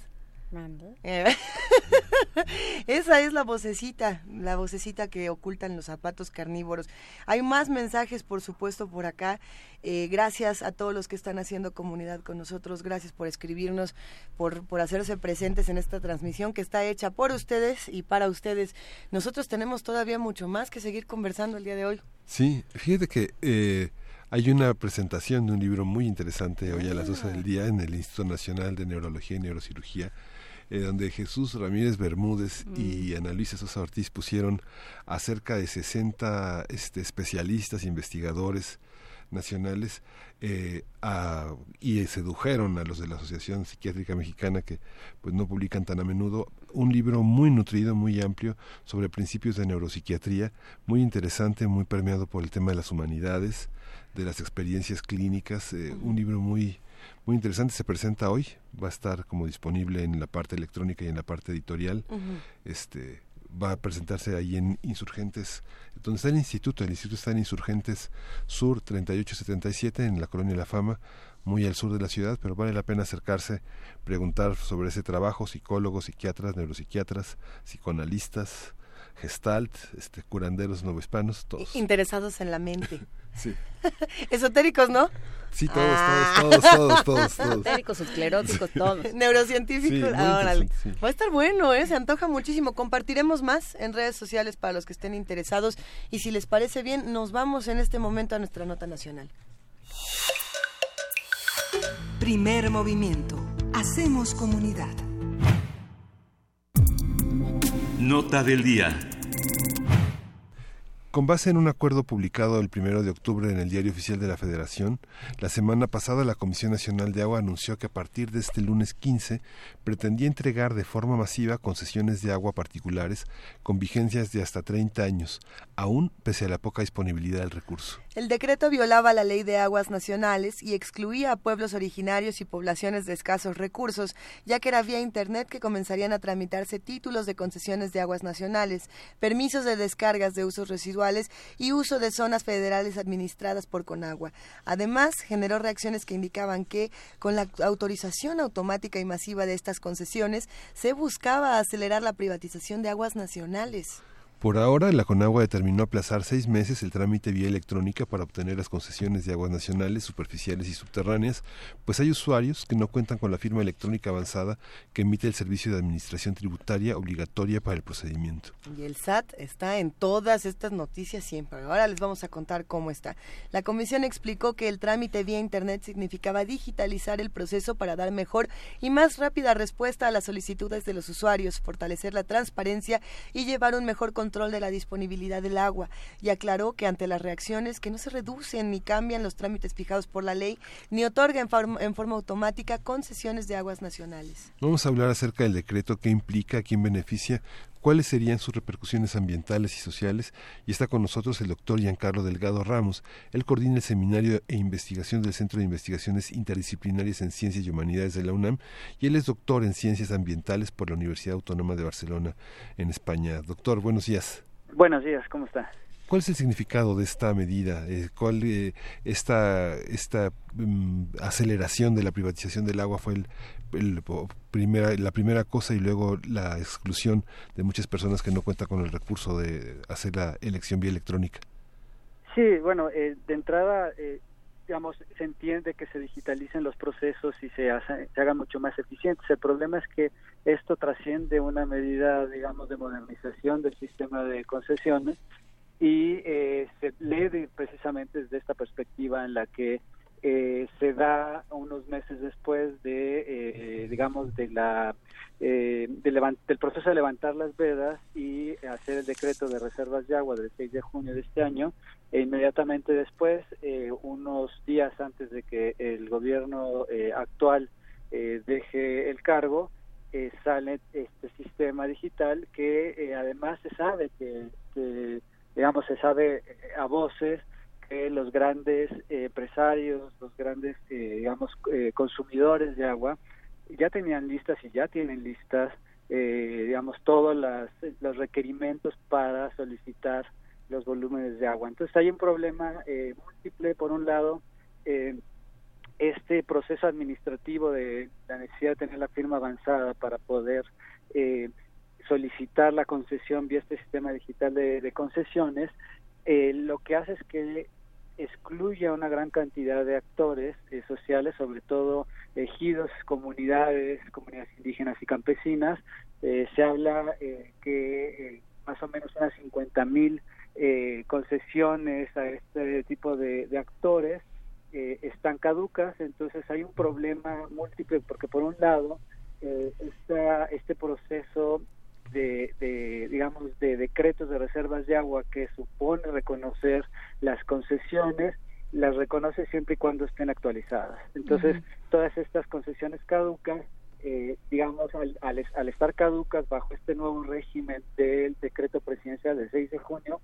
Eh, 1.02 1.24
Esa 2.86 3.20
es 3.20 3.32
la 3.32 3.42
vocecita, 3.42 4.22
la 4.30 4.56
vocecita 4.56 5.08
que 5.08 5.28
ocultan 5.28 5.76
los 5.76 5.86
zapatos 5.86 6.30
carnívoros. 6.30 6.88
Hay 7.26 7.42
más 7.42 7.68
mensajes, 7.68 8.22
por 8.22 8.40
supuesto, 8.40 8.88
por 8.88 9.06
acá. 9.06 9.40
Eh, 9.82 10.08
gracias 10.10 10.62
a 10.62 10.72
todos 10.72 10.94
los 10.94 11.08
que 11.08 11.16
están 11.16 11.38
haciendo 11.38 11.72
comunidad 11.72 12.20
con 12.20 12.38
nosotros. 12.38 12.82
Gracias 12.82 13.12
por 13.12 13.26
escribirnos, 13.26 13.94
por, 14.36 14.64
por 14.64 14.80
hacerse 14.80 15.16
presentes 15.16 15.68
en 15.68 15.78
esta 15.78 16.00
transmisión 16.00 16.52
que 16.52 16.60
está 16.60 16.84
hecha 16.84 17.10
por 17.10 17.32
ustedes 17.32 17.88
y 17.88 18.02
para 18.02 18.28
ustedes. 18.28 18.74
Nosotros 19.10 19.48
tenemos 19.48 19.82
todavía 19.82 20.18
mucho 20.18 20.48
más 20.48 20.70
que 20.70 20.80
seguir 20.80 21.06
conversando 21.06 21.56
el 21.56 21.64
día 21.64 21.76
de 21.76 21.86
hoy. 21.86 22.02
Sí, 22.24 22.64
fíjate 22.74 23.08
que 23.08 23.34
eh, 23.42 23.90
hay 24.36 24.50
una 24.50 24.74
presentación 24.74 25.46
de 25.46 25.54
un 25.54 25.60
libro 25.60 25.86
muy 25.86 26.06
interesante 26.06 26.70
hoy 26.74 26.86
a 26.90 26.92
las 26.94 27.06
12 27.08 27.28
del 27.28 27.42
día 27.42 27.68
en 27.68 27.80
el 27.80 27.94
Instituto 27.94 28.28
Nacional 28.28 28.76
de 28.76 28.84
Neurología 28.84 29.38
y 29.38 29.40
Neurocirugía, 29.40 30.12
eh, 30.68 30.80
donde 30.80 31.10
Jesús 31.10 31.54
Ramírez 31.54 31.96
Bermúdez 31.96 32.66
y 32.76 33.14
Ana 33.14 33.32
Luisa 33.32 33.56
Sosa 33.56 33.80
Ortiz 33.80 34.10
pusieron 34.10 34.60
a 35.06 35.18
cerca 35.20 35.56
de 35.56 35.66
60 35.66 36.66
este, 36.68 37.00
especialistas, 37.00 37.84
investigadores 37.84 38.78
nacionales 39.30 40.02
eh, 40.42 40.84
a- 41.00 41.54
y 41.80 42.04
sedujeron 42.04 42.76
a 42.76 42.84
los 42.84 42.98
de 42.98 43.08
la 43.08 43.16
Asociación 43.16 43.64
Psiquiátrica 43.64 44.14
Mexicana 44.14 44.60
que 44.60 44.80
pues 45.22 45.34
no 45.34 45.48
publican 45.48 45.86
tan 45.86 45.98
a 45.98 46.04
menudo 46.04 46.52
un 46.74 46.92
libro 46.92 47.22
muy 47.22 47.50
nutrido, 47.50 47.94
muy 47.94 48.20
amplio 48.20 48.54
sobre 48.84 49.08
principios 49.08 49.56
de 49.56 49.64
neuropsiquiatría, 49.64 50.52
muy 50.84 51.00
interesante, 51.00 51.66
muy 51.68 51.84
permeado 51.86 52.26
por 52.26 52.42
el 52.42 52.50
tema 52.50 52.72
de 52.72 52.76
las 52.76 52.92
humanidades, 52.92 53.70
de 54.16 54.24
las 54.24 54.40
experiencias 54.40 55.02
clínicas, 55.02 55.72
eh, 55.72 55.94
un 56.02 56.16
libro 56.16 56.40
muy 56.40 56.78
muy 57.24 57.36
interesante. 57.36 57.74
Se 57.74 57.84
presenta 57.84 58.30
hoy, 58.30 58.46
va 58.82 58.88
a 58.88 58.90
estar 58.90 59.26
como 59.26 59.46
disponible 59.46 60.02
en 60.02 60.18
la 60.18 60.26
parte 60.26 60.56
electrónica 60.56 61.04
y 61.04 61.08
en 61.08 61.16
la 61.16 61.22
parte 61.22 61.52
editorial. 61.52 62.04
Este 62.64 63.22
va 63.62 63.72
a 63.72 63.76
presentarse 63.76 64.36
ahí 64.36 64.56
en 64.56 64.78
Insurgentes, 64.82 65.62
donde 66.02 66.16
está 66.16 66.28
el 66.28 66.36
instituto, 66.36 66.84
el 66.84 66.90
instituto 66.90 67.16
está 67.16 67.30
en 67.30 67.38
Insurgentes 67.38 68.10
Sur 68.46 68.80
3877 68.80 70.04
en 70.04 70.20
la 70.20 70.26
Colonia 70.26 70.56
La 70.56 70.66
Fama, 70.66 71.00
muy 71.44 71.64
al 71.64 71.74
sur 71.74 71.92
de 71.92 72.00
la 72.00 72.08
ciudad, 72.08 72.38
pero 72.42 72.56
vale 72.56 72.72
la 72.72 72.82
pena 72.82 73.04
acercarse, 73.04 73.62
preguntar 74.04 74.56
sobre 74.56 74.88
ese 74.88 75.02
trabajo, 75.02 75.46
psicólogos, 75.46 76.06
psiquiatras, 76.06 76.56
neuropsiquiatras, 76.56 77.38
psicoanalistas, 77.64 78.74
gestalt, 79.16 79.74
este 79.98 80.22
curanderos 80.22 80.82
novohispanos, 80.82 81.46
todos. 81.46 81.74
Interesados 81.76 82.40
en 82.40 82.50
la 82.50 82.58
mente. 82.58 83.00
Sí. 83.36 83.54
Esotéricos, 84.30 84.88
¿no? 84.88 85.10
Sí, 85.50 85.68
todos, 85.68 85.84
Ah. 85.86 86.38
todos, 86.40 86.60
todos, 86.62 86.74
todos, 86.74 87.04
todos, 87.04 87.36
todos. 87.36 87.50
Esotéricos, 87.50 88.00
escleróticos, 88.00 88.70
todos. 88.70 89.12
Neurocientíficos. 89.12 90.08
Sí, 90.08 90.14
Ah, 90.16 90.40
interesante, 90.54 90.74
sí. 90.82 90.92
Va 91.04 91.08
a 91.08 91.10
estar 91.10 91.30
bueno, 91.30 91.74
¿eh? 91.74 91.86
Se 91.86 91.94
antoja 91.94 92.28
muchísimo. 92.28 92.72
Compartiremos 92.72 93.42
más 93.42 93.74
en 93.74 93.92
redes 93.92 94.16
sociales 94.16 94.56
para 94.56 94.72
los 94.72 94.86
que 94.86 94.94
estén 94.94 95.12
interesados. 95.12 95.76
Y 96.10 96.20
si 96.20 96.30
les 96.30 96.46
parece 96.46 96.82
bien, 96.82 97.12
nos 97.12 97.30
vamos 97.30 97.68
en 97.68 97.76
este 97.76 97.98
momento 97.98 98.34
a 98.36 98.38
nuestra 98.38 98.64
nota 98.64 98.86
nacional. 98.86 99.28
Primer 102.18 102.70
movimiento. 102.70 103.38
Hacemos 103.74 104.34
comunidad. 104.34 104.88
Nota 107.98 108.42
del 108.44 108.62
día. 108.62 109.15
Con 111.16 111.26
base 111.26 111.48
en 111.48 111.56
un 111.56 111.66
acuerdo 111.66 112.04
publicado 112.04 112.60
el 112.60 112.68
primero 112.68 113.02
de 113.02 113.08
octubre 113.08 113.50
en 113.50 113.58
el 113.58 113.70
Diario 113.70 113.90
Oficial 113.90 114.20
de 114.20 114.28
la 114.28 114.36
Federación, 114.36 115.00
la 115.38 115.48
semana 115.48 115.86
pasada 115.86 116.24
la 116.24 116.34
Comisión 116.34 116.72
Nacional 116.72 117.12
de 117.12 117.22
Agua 117.22 117.38
anunció 117.38 117.78
que 117.78 117.86
a 117.86 117.88
partir 117.88 118.32
de 118.32 118.40
este 118.40 118.60
lunes 118.60 118.92
15 118.92 119.40
pretendía 119.82 120.26
entregar 120.26 120.74
de 120.74 120.84
forma 120.84 121.16
masiva 121.16 121.56
concesiones 121.56 122.20
de 122.20 122.32
agua 122.32 122.52
particulares 122.52 123.24
con 123.62 123.78
vigencias 123.78 124.30
de 124.30 124.42
hasta 124.42 124.60
30 124.60 125.04
años, 125.04 125.40
aún 125.74 126.12
pese 126.22 126.44
a 126.44 126.48
la 126.48 126.58
poca 126.58 126.82
disponibilidad 126.82 127.40
del 127.40 127.50
recurso. 127.50 127.98
El 128.14 128.28
decreto 128.28 128.68
violaba 128.68 129.14
la 129.14 129.24
ley 129.24 129.42
de 129.42 129.56
aguas 129.56 129.88
nacionales 129.90 130.62
y 130.62 130.74
excluía 130.74 131.32
a 131.32 131.36
pueblos 131.36 131.72
originarios 131.72 132.42
y 132.42 132.44
poblaciones 132.44 133.06
de 133.06 133.14
escasos 133.14 133.56
recursos, 133.56 134.14
ya 134.44 134.60
que 134.60 134.68
era 134.68 134.82
vía 134.82 135.00
Internet 135.00 135.48
que 135.48 135.60
comenzarían 135.60 136.12
a 136.12 136.18
tramitarse 136.18 136.78
títulos 136.78 137.24
de 137.24 137.36
concesiones 137.36 137.94
de 137.94 138.00
aguas 138.00 138.22
nacionales, 138.22 138.90
permisos 139.18 139.64
de 139.64 139.76
descargas 139.76 140.34
de 140.34 140.44
usos 140.44 140.68
residuales, 140.68 141.05
y 141.58 141.72
uso 141.72 141.98
de 141.98 142.10
zonas 142.10 142.44
federales 142.44 142.98
administradas 142.98 143.66
por 143.66 143.84
Conagua. 143.84 144.32
Además, 144.64 145.14
generó 145.16 145.58
reacciones 145.58 146.04
que 146.04 146.14
indicaban 146.14 146.64
que, 146.64 146.90
con 147.18 147.36
la 147.36 147.48
autorización 147.62 148.40
automática 148.40 148.98
y 148.98 149.04
masiva 149.04 149.46
de 149.46 149.54
estas 149.54 149.80
concesiones, 149.80 150.48
se 150.74 150.92
buscaba 150.92 151.58
acelerar 151.58 152.02
la 152.02 152.12
privatización 152.12 152.82
de 152.82 152.88
aguas 152.88 153.16
nacionales. 153.16 154.02
Por 154.38 154.58
ahora, 154.58 154.92
la 154.92 155.04
Conagua 155.04 155.40
determinó 155.40 155.84
aplazar 155.84 156.22
seis 156.22 156.46
meses 156.46 156.82
el 156.82 156.90
trámite 156.90 157.32
vía 157.32 157.48
electrónica 157.48 158.04
para 158.04 158.22
obtener 158.22 158.58
las 158.58 158.68
concesiones 158.68 159.24
de 159.24 159.32
aguas 159.32 159.50
nacionales, 159.50 160.04
superficiales 160.04 160.68
y 160.68 160.74
subterráneas, 160.74 161.42
pues 161.86 162.00
hay 162.00 162.10
usuarios 162.10 162.66
que 162.66 162.76
no 162.76 162.86
cuentan 162.86 163.16
con 163.16 163.30
la 163.30 163.38
firma 163.38 163.62
electrónica 163.62 164.10
avanzada 164.10 164.58
que 164.92 165.02
emite 165.02 165.26
el 165.26 165.32
Servicio 165.32 165.72
de 165.72 165.78
Administración 165.78 166.34
Tributaria 166.34 166.98
obligatoria 166.98 167.62
para 167.62 167.76
el 167.76 167.82
procedimiento. 167.82 168.50
Y 168.76 168.82
el 168.82 168.96
SAT 168.96 169.32
está 169.38 169.78
en 169.78 169.90
todas 169.90 170.44
estas 170.44 170.70
noticias 170.70 171.24
siempre. 171.24 171.62
Ahora 171.62 171.88
les 171.88 171.98
vamos 171.98 172.22
a 172.22 172.28
contar 172.28 172.66
cómo 172.66 172.90
está. 172.90 173.16
La 173.52 173.62
comisión 173.62 174.04
explicó 174.04 174.52
que 174.52 174.68
el 174.68 174.78
trámite 174.78 175.24
vía 175.24 175.38
Internet 175.38 175.82
significaba 175.82 176.44
digitalizar 176.44 177.22
el 177.22 177.30
proceso 177.30 177.74
para 177.74 177.96
dar 177.96 178.12
mejor 178.12 178.50
y 178.82 178.90
más 178.90 179.16
rápida 179.16 179.54
respuesta 179.54 180.06
a 180.06 180.10
las 180.10 180.24
solicitudes 180.24 180.84
de 180.84 180.92
los 180.92 181.08
usuarios, 181.08 181.58
fortalecer 181.58 182.12
la 182.12 182.22
transparencia 182.22 183.00
y 183.32 183.46
llevar 183.46 183.74
un 183.74 183.86
mejor 183.86 184.12
control 184.12 184.25
control 184.26 184.50
de 184.50 184.58
la 184.58 184.70
disponibilidad 184.70 185.40
del 185.40 185.56
agua 185.56 185.88
y 186.20 186.30
aclaró 186.30 186.72
que 186.72 186.88
ante 186.88 187.06
las 187.06 187.22
reacciones 187.22 187.78
que 187.78 187.92
no 187.92 187.98
se 187.98 188.10
reducen 188.10 188.72
ni 188.72 188.80
cambian 188.80 189.22
los 189.22 189.36
trámites 189.36 189.72
fijados 189.72 190.08
por 190.08 190.24
la 190.24 190.34
ley 190.34 190.58
ni 190.90 191.04
otorga 191.04 191.40
en, 191.40 191.48
forma, 191.48 191.80
en 191.80 191.94
forma 191.94 192.16
automática 192.16 192.78
concesiones 192.78 193.46
de 193.46 193.54
aguas 193.54 193.82
nacionales. 193.82 194.52
Vamos 194.60 194.84
a 194.84 194.88
hablar 194.88 195.10
acerca 195.10 195.44
del 195.44 195.52
decreto, 195.52 195.98
qué 195.98 196.10
implica, 196.10 196.64
quién 196.64 196.82
beneficia, 196.82 197.40
cuáles 197.86 198.08
serían 198.08 198.40
sus 198.40 198.52
repercusiones 198.52 199.14
ambientales 199.14 199.76
y 199.76 199.80
sociales 199.80 200.34
y 200.66 200.72
está 200.72 200.88
con 200.88 201.02
nosotros 201.02 201.40
el 201.40 201.46
doctor 201.46 201.78
Giancarlo 201.78 202.24
Delgado 202.24 202.64
Ramos. 202.64 203.04
Él 203.30 203.44
coordina 203.44 203.76
el 203.76 203.82
seminario 203.82 204.42
e 204.48 204.56
investigación 204.56 205.22
del 205.22 205.32
Centro 205.32 205.60
de 205.60 205.66
Investigaciones 205.66 206.32
Interdisciplinarias 206.32 207.20
en 207.20 207.30
Ciencias 207.30 207.64
y 207.64 207.70
Humanidades 207.70 208.14
de 208.14 208.24
la 208.24 208.32
UNAM 208.32 208.58
y 208.98 209.06
él 209.06 209.14
es 209.14 209.26
doctor 209.26 209.62
en 209.62 209.72
Ciencias 209.72 210.10
Ambientales 210.10 210.72
por 210.72 210.90
la 210.90 210.96
Universidad 210.96 211.34
Autónoma 211.34 211.76
de 211.76 211.84
Barcelona 211.84 212.34
en 212.76 212.90
España. 212.90 213.40
Doctor, 213.42 213.78
buenos 213.78 214.06
días. 214.06 214.42
Buenos 214.72 215.04
días, 215.04 215.22
¿cómo 215.28 215.46
está? 215.46 215.70
¿Cuál 216.08 216.20
es 216.20 216.28
el 216.28 216.34
significado 216.34 216.96
de 216.96 217.04
esta 217.04 217.34
medida? 217.34 217.84
Eh, 217.88 218.08
¿Cuál 218.16 218.40
eh, 218.44 218.74
esta 219.04 219.74
esta 219.76 220.32
mm, 220.54 221.04
aceleración 221.20 221.94
de 221.94 222.04
la 222.04 222.12
privatización 222.12 222.64
del 222.64 222.78
agua 222.78 222.98
fue 222.98 223.14
el, 223.14 223.28
primera, 224.50 224.94
la 224.96 225.10
primera 225.10 225.44
cosa 225.44 225.74
y 225.74 225.80
luego 225.80 226.18
la 226.28 226.58
exclusión 226.58 227.24
de 227.54 227.62
muchas 227.62 227.86
personas 227.86 228.22
que 228.22 228.30
no 228.30 228.42
cuentan 228.42 228.68
con 228.68 228.80
el 228.80 228.90
recurso 228.90 229.38
de 229.38 229.80
hacer 229.88 230.16
la 230.16 230.36
elección 230.40 230.80
vía 230.80 230.90
electrónica? 230.90 231.40
Sí, 232.34 232.58
bueno, 232.58 232.90
eh, 232.90 233.16
de 233.26 233.34
entrada, 233.34 233.90
digamos, 234.66 234.96
se 235.16 235.24
entiende 235.24 235.74
que 235.74 235.86
se 235.86 235.98
digitalicen 235.98 236.64
los 236.64 236.76
procesos 236.76 237.34
y 237.42 237.48
se, 237.50 237.70
se 238.14 238.20
hagan 238.20 238.36
mucho 238.36 238.60
más 238.60 238.78
eficientes. 238.78 239.28
El 239.30 239.38
problema 239.38 239.78
es 239.78 239.84
que 239.94 240.10
esto 240.44 240.76
trasciende 240.76 241.40
una 241.40 241.66
medida, 241.66 242.26
digamos, 242.26 242.68
de 242.68 242.76
modernización 242.76 243.62
del 243.62 243.76
sistema 243.78 244.24
de 244.24 244.44
concesiones 244.44 245.16
y 245.78 246.22
eh, 246.24 246.68
se 246.80 246.94
lee 247.00 247.48
precisamente 247.54 248.22
desde 248.22 248.38
esta 248.38 248.54
perspectiva 248.54 249.24
en 249.24 249.34
la 249.34 249.46
que 249.46 249.80
eh, 250.22 250.66
se 250.78 250.92
da 250.92 251.44
unos 251.50 251.86
meses 251.88 252.20
después 252.20 252.82
de, 252.82 253.24
eh, 253.84 253.88
digamos, 253.88 254.34
de 254.36 254.48
la 254.48 254.94
de 255.38 255.88
del 255.98 256.58
proceso 256.58 256.88
de 256.88 256.94
levantar 256.94 257.36
las 257.36 257.54
vedas 257.56 258.00
y 258.14 258.56
hacer 258.66 258.98
el 258.98 259.04
decreto 259.04 259.48
de 259.48 259.58
reservas 259.58 260.06
de 260.08 260.16
agua 260.16 260.34
del 260.34 260.50
6 260.56 260.72
de 260.72 260.80
junio 260.80 261.14
de 261.14 261.20
este 261.20 261.42
año, 261.42 261.74
e 262.10 262.20
inmediatamente 262.20 262.94
después, 262.94 263.44
unos 264.02 264.50
días 264.66 264.98
antes 264.98 265.30
de 265.30 265.42
que 265.42 265.74
el 265.78 266.08
gobierno 266.08 266.86
actual 267.14 267.68
deje 268.10 269.10
el 269.10 269.20
cargo, 269.20 269.70
sale 270.42 270.80
este 270.94 271.28
sistema 271.36 271.86
digital 271.86 272.48
que 272.54 273.14
además 273.14 273.60
se 273.62 273.68
sabe 273.74 274.10
que 274.18 274.48
digamos, 275.56 275.86
se 275.86 275.96
sabe 275.96 276.36
eh, 276.36 276.42
a 276.78 276.84
voces 276.84 277.40
que 277.88 278.10
los 278.10 278.32
grandes 278.32 278.90
eh, 279.08 279.24
empresarios, 279.24 280.12
los 280.20 280.36
grandes, 280.36 280.76
eh, 280.90 281.16
digamos, 281.18 281.52
consumidores 281.94 282.76
de 282.76 282.84
agua 282.84 283.18
ya 283.78 283.90
tenían 283.90 284.28
listas 284.28 284.58
y 284.62 284.70
ya 284.70 284.88
tienen 284.88 285.24
listas, 285.24 285.72
digamos, 286.08 286.96
todos 287.02 287.34
las, 287.34 287.68
los 288.00 288.16
requerimientos 288.16 288.94
para 289.08 289.54
solicitar 289.56 290.24
los 290.68 290.84
volúmenes 290.84 291.40
de 291.40 291.48
agua. 291.48 291.68
Entonces 291.68 291.96
hay 291.96 292.08
un 292.08 292.16
problema 292.16 292.74
múltiple, 293.24 293.74
por 293.74 293.90
un 293.90 294.04
lado, 294.04 294.40
este 295.98 296.44
proceso 296.44 296.86
administrativo 296.86 297.72
de 297.72 298.08
la 298.28 298.38
necesidad 298.38 298.72
de 298.72 298.86
tener 298.86 298.98
la 298.98 299.08
firma 299.08 299.38
avanzada 299.38 299.94
para 299.94 300.18
poder 300.18 300.64
solicitar 302.08 302.72
la 302.72 302.84
concesión 302.84 303.48
vía 303.48 303.60
este 303.60 303.78
sistema 303.78 304.12
digital 304.12 304.54
de, 304.54 304.92
concesiones, 304.92 305.70
eh, 306.24 306.52
lo 306.54 306.78
que 306.78 306.96
hace 306.96 307.12
es 307.12 307.22
que 307.24 307.68
excluye 308.18 308.86
a 308.86 308.92
una 308.92 309.08
gran 309.08 309.30
cantidad 309.30 309.84
de 309.84 309.96
actores 309.96 310.56
eh, 310.70 310.82
sociales, 310.88 311.34
sobre 311.36 311.60
todo 311.60 312.06
ejidos, 312.34 312.90
comunidades, 313.04 314.00
comunidades 314.10 314.48
indígenas 314.56 314.96
y 315.00 315.06
campesinas. 315.06 315.78
Eh, 316.22 316.48
se 316.54 316.62
habla 316.62 317.14
que 317.62 318.40
más 318.66 318.82
o 318.82 318.88
menos 318.88 319.14
unas 319.16 319.34
50 319.34 319.84
mil 319.84 320.22
concesiones 321.06 322.16
a 322.16 322.26
este 322.26 322.82
tipo 322.84 323.16
de, 323.16 323.46
de 323.46 323.58
actores 323.58 324.22
están 324.72 325.36
caducas, 325.36 325.98
entonces 326.00 326.50
hay 326.50 326.62
un 326.62 326.72
problema 326.72 327.46
múltiple 327.50 328.00
porque 328.00 328.26
por 328.26 328.42
un 328.42 328.56
lado 328.58 328.98
está 329.40 330.46
este 330.46 330.74
proceso 330.74 331.60
de, 332.10 333.08
digamos 333.10 333.58
de 333.58 333.76
decretos 333.76 334.28
de 334.30 334.38
reservas 334.38 334.86
de 334.86 334.96
agua 334.96 335.24
que 335.30 335.48
supone 335.56 336.02
reconocer 336.04 336.84
las 337.20 337.42
concesiones 337.44 338.34
las 338.72 338.96
reconoce 338.96 339.46
siempre 339.46 339.74
y 339.74 339.78
cuando 339.78 340.04
estén 340.04 340.28
actualizadas. 340.28 340.98
Entonces 341.14 341.62
todas 341.90 342.16
estas 342.18 342.46
concesiones 342.46 343.00
caducas 343.04 343.62
eh, 344.02 344.36
digamos 344.50 344.94
al, 344.94 345.18
al, 345.22 345.68
estar 345.68 345.94
caducas 345.94 346.48
bajo 346.48 346.74
este 346.74 346.94
nuevo 346.94 347.22
régimen 347.22 347.82
del 347.96 348.36
decreto 348.40 348.80
presidencial 348.80 349.36
del 349.36 349.50
6 349.50 349.70
de 349.70 349.78
junio 349.78 350.20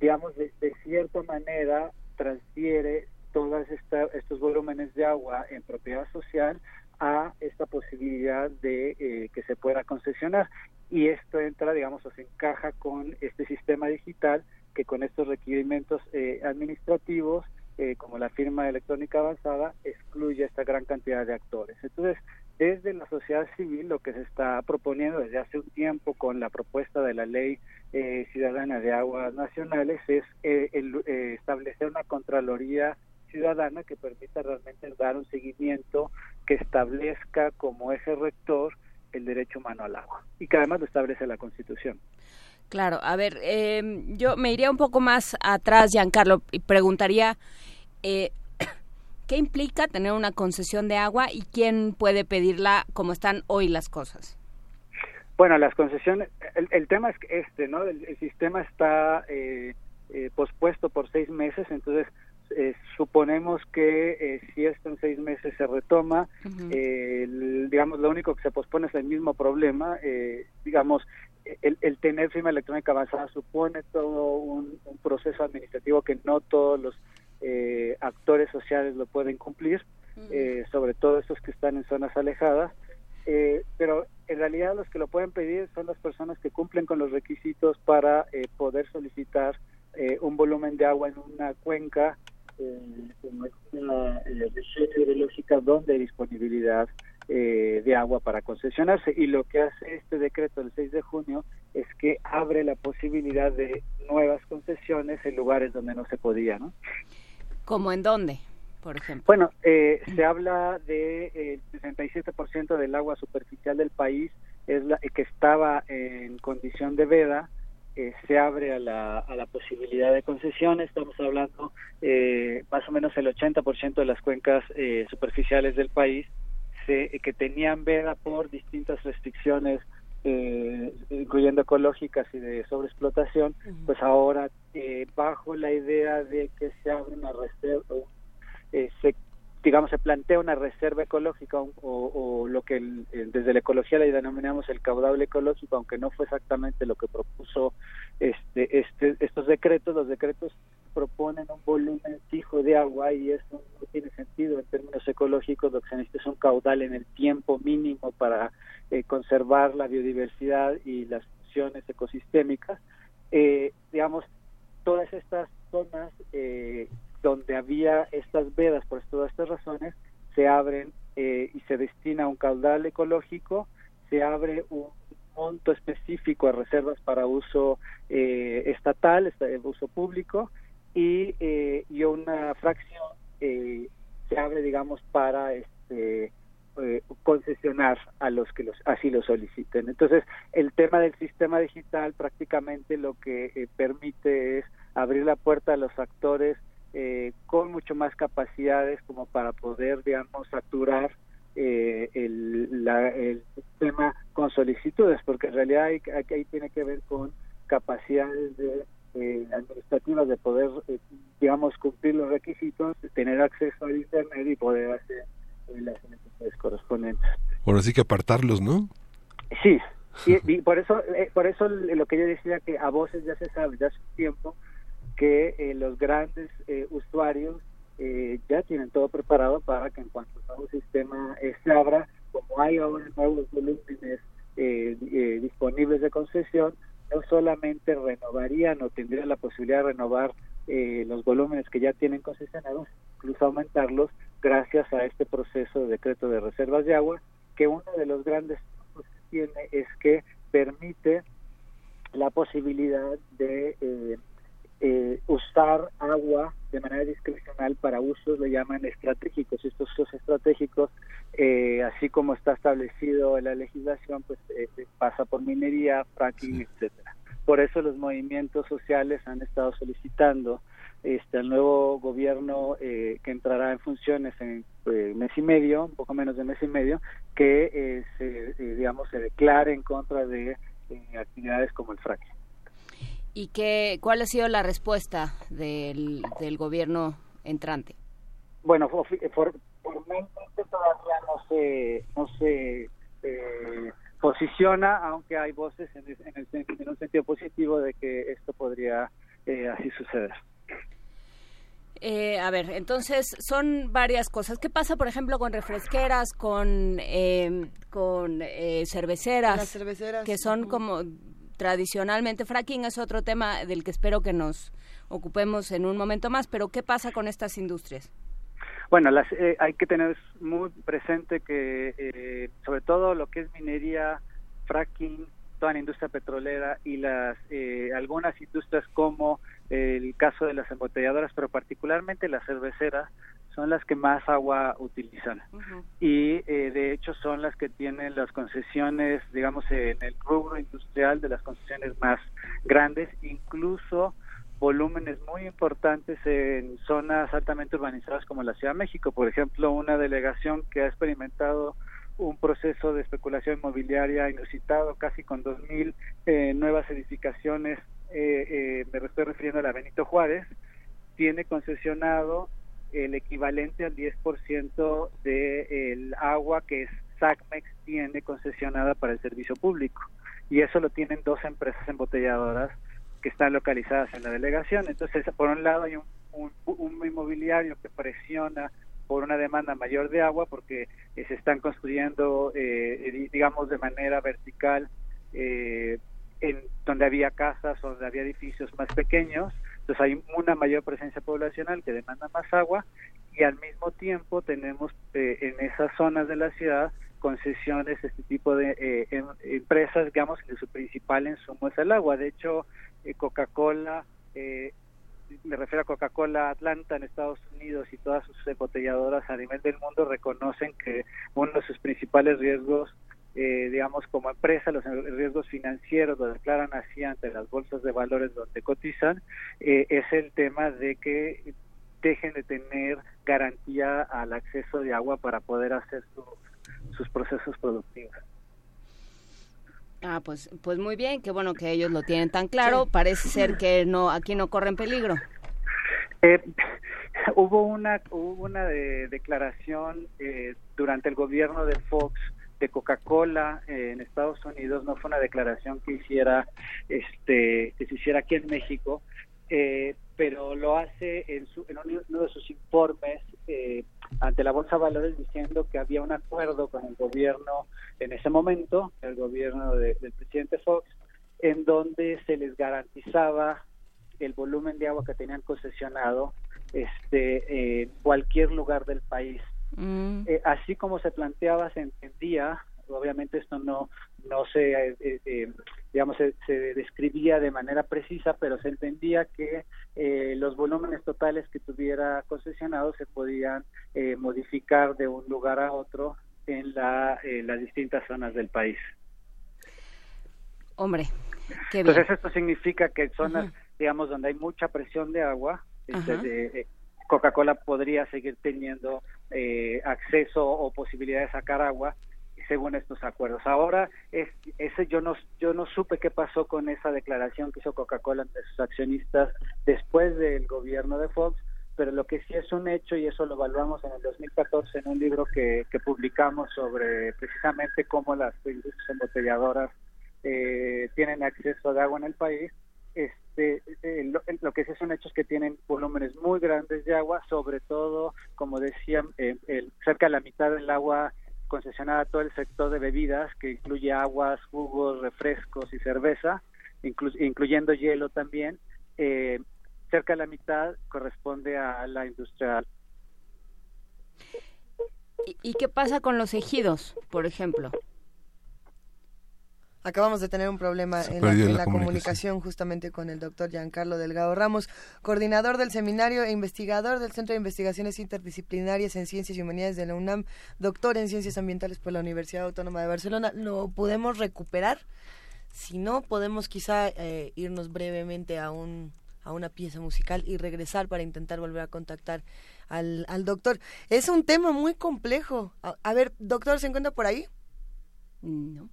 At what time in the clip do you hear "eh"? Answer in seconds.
8.98-9.28, 16.12-16.40, 17.78-17.96, 27.92-28.28, 48.02-48.30, 59.28-59.74, 60.10-60.30, 62.50-62.74, 64.20-64.40, 89.96-90.18, 92.18-92.33, 94.18-94.50, 97.28-97.82, 109.62-110.02, 117.96-118.12, 122.02-122.64, 124.74-125.06, 158.90-159.02, 163.32-163.72, 166.32-166.88, 171.16-171.50, 178.10-178.64, 181.40-181.86, 183.40-183.88, 196.94-197.32, 201.56-202.10, 209.14-209.46, 210.88-210.98, 225.58-225.74, 226.66-226.86, 227.98-228.40, 254.86-255.18, 261.32-261.82, 264.50-264.68, 293.24-293.92, 299.46-299.68, 302.00-302.38, 319.32-319.56, 321.98-322.50, 327.50-327.90, 336.46-336.70, 356.26-356.54, 358.14-358.46, 358.48-358.86, 381.16-381.24, 382.54-383.28, 385.32-385.98, 404.34-404.72, 413.34-413.68, 419.60-419.86, 436.20-436.42, 440.18-440.54, 443.68-443.90, 449.50-449.94, 453.46-453.84, 470.26-470.40, 474.72-474.96, 475.00-475.20, 475.24-475.52, 520.22-520.88, 529.18-529.36, 538.98-539.40, 566.88-567.34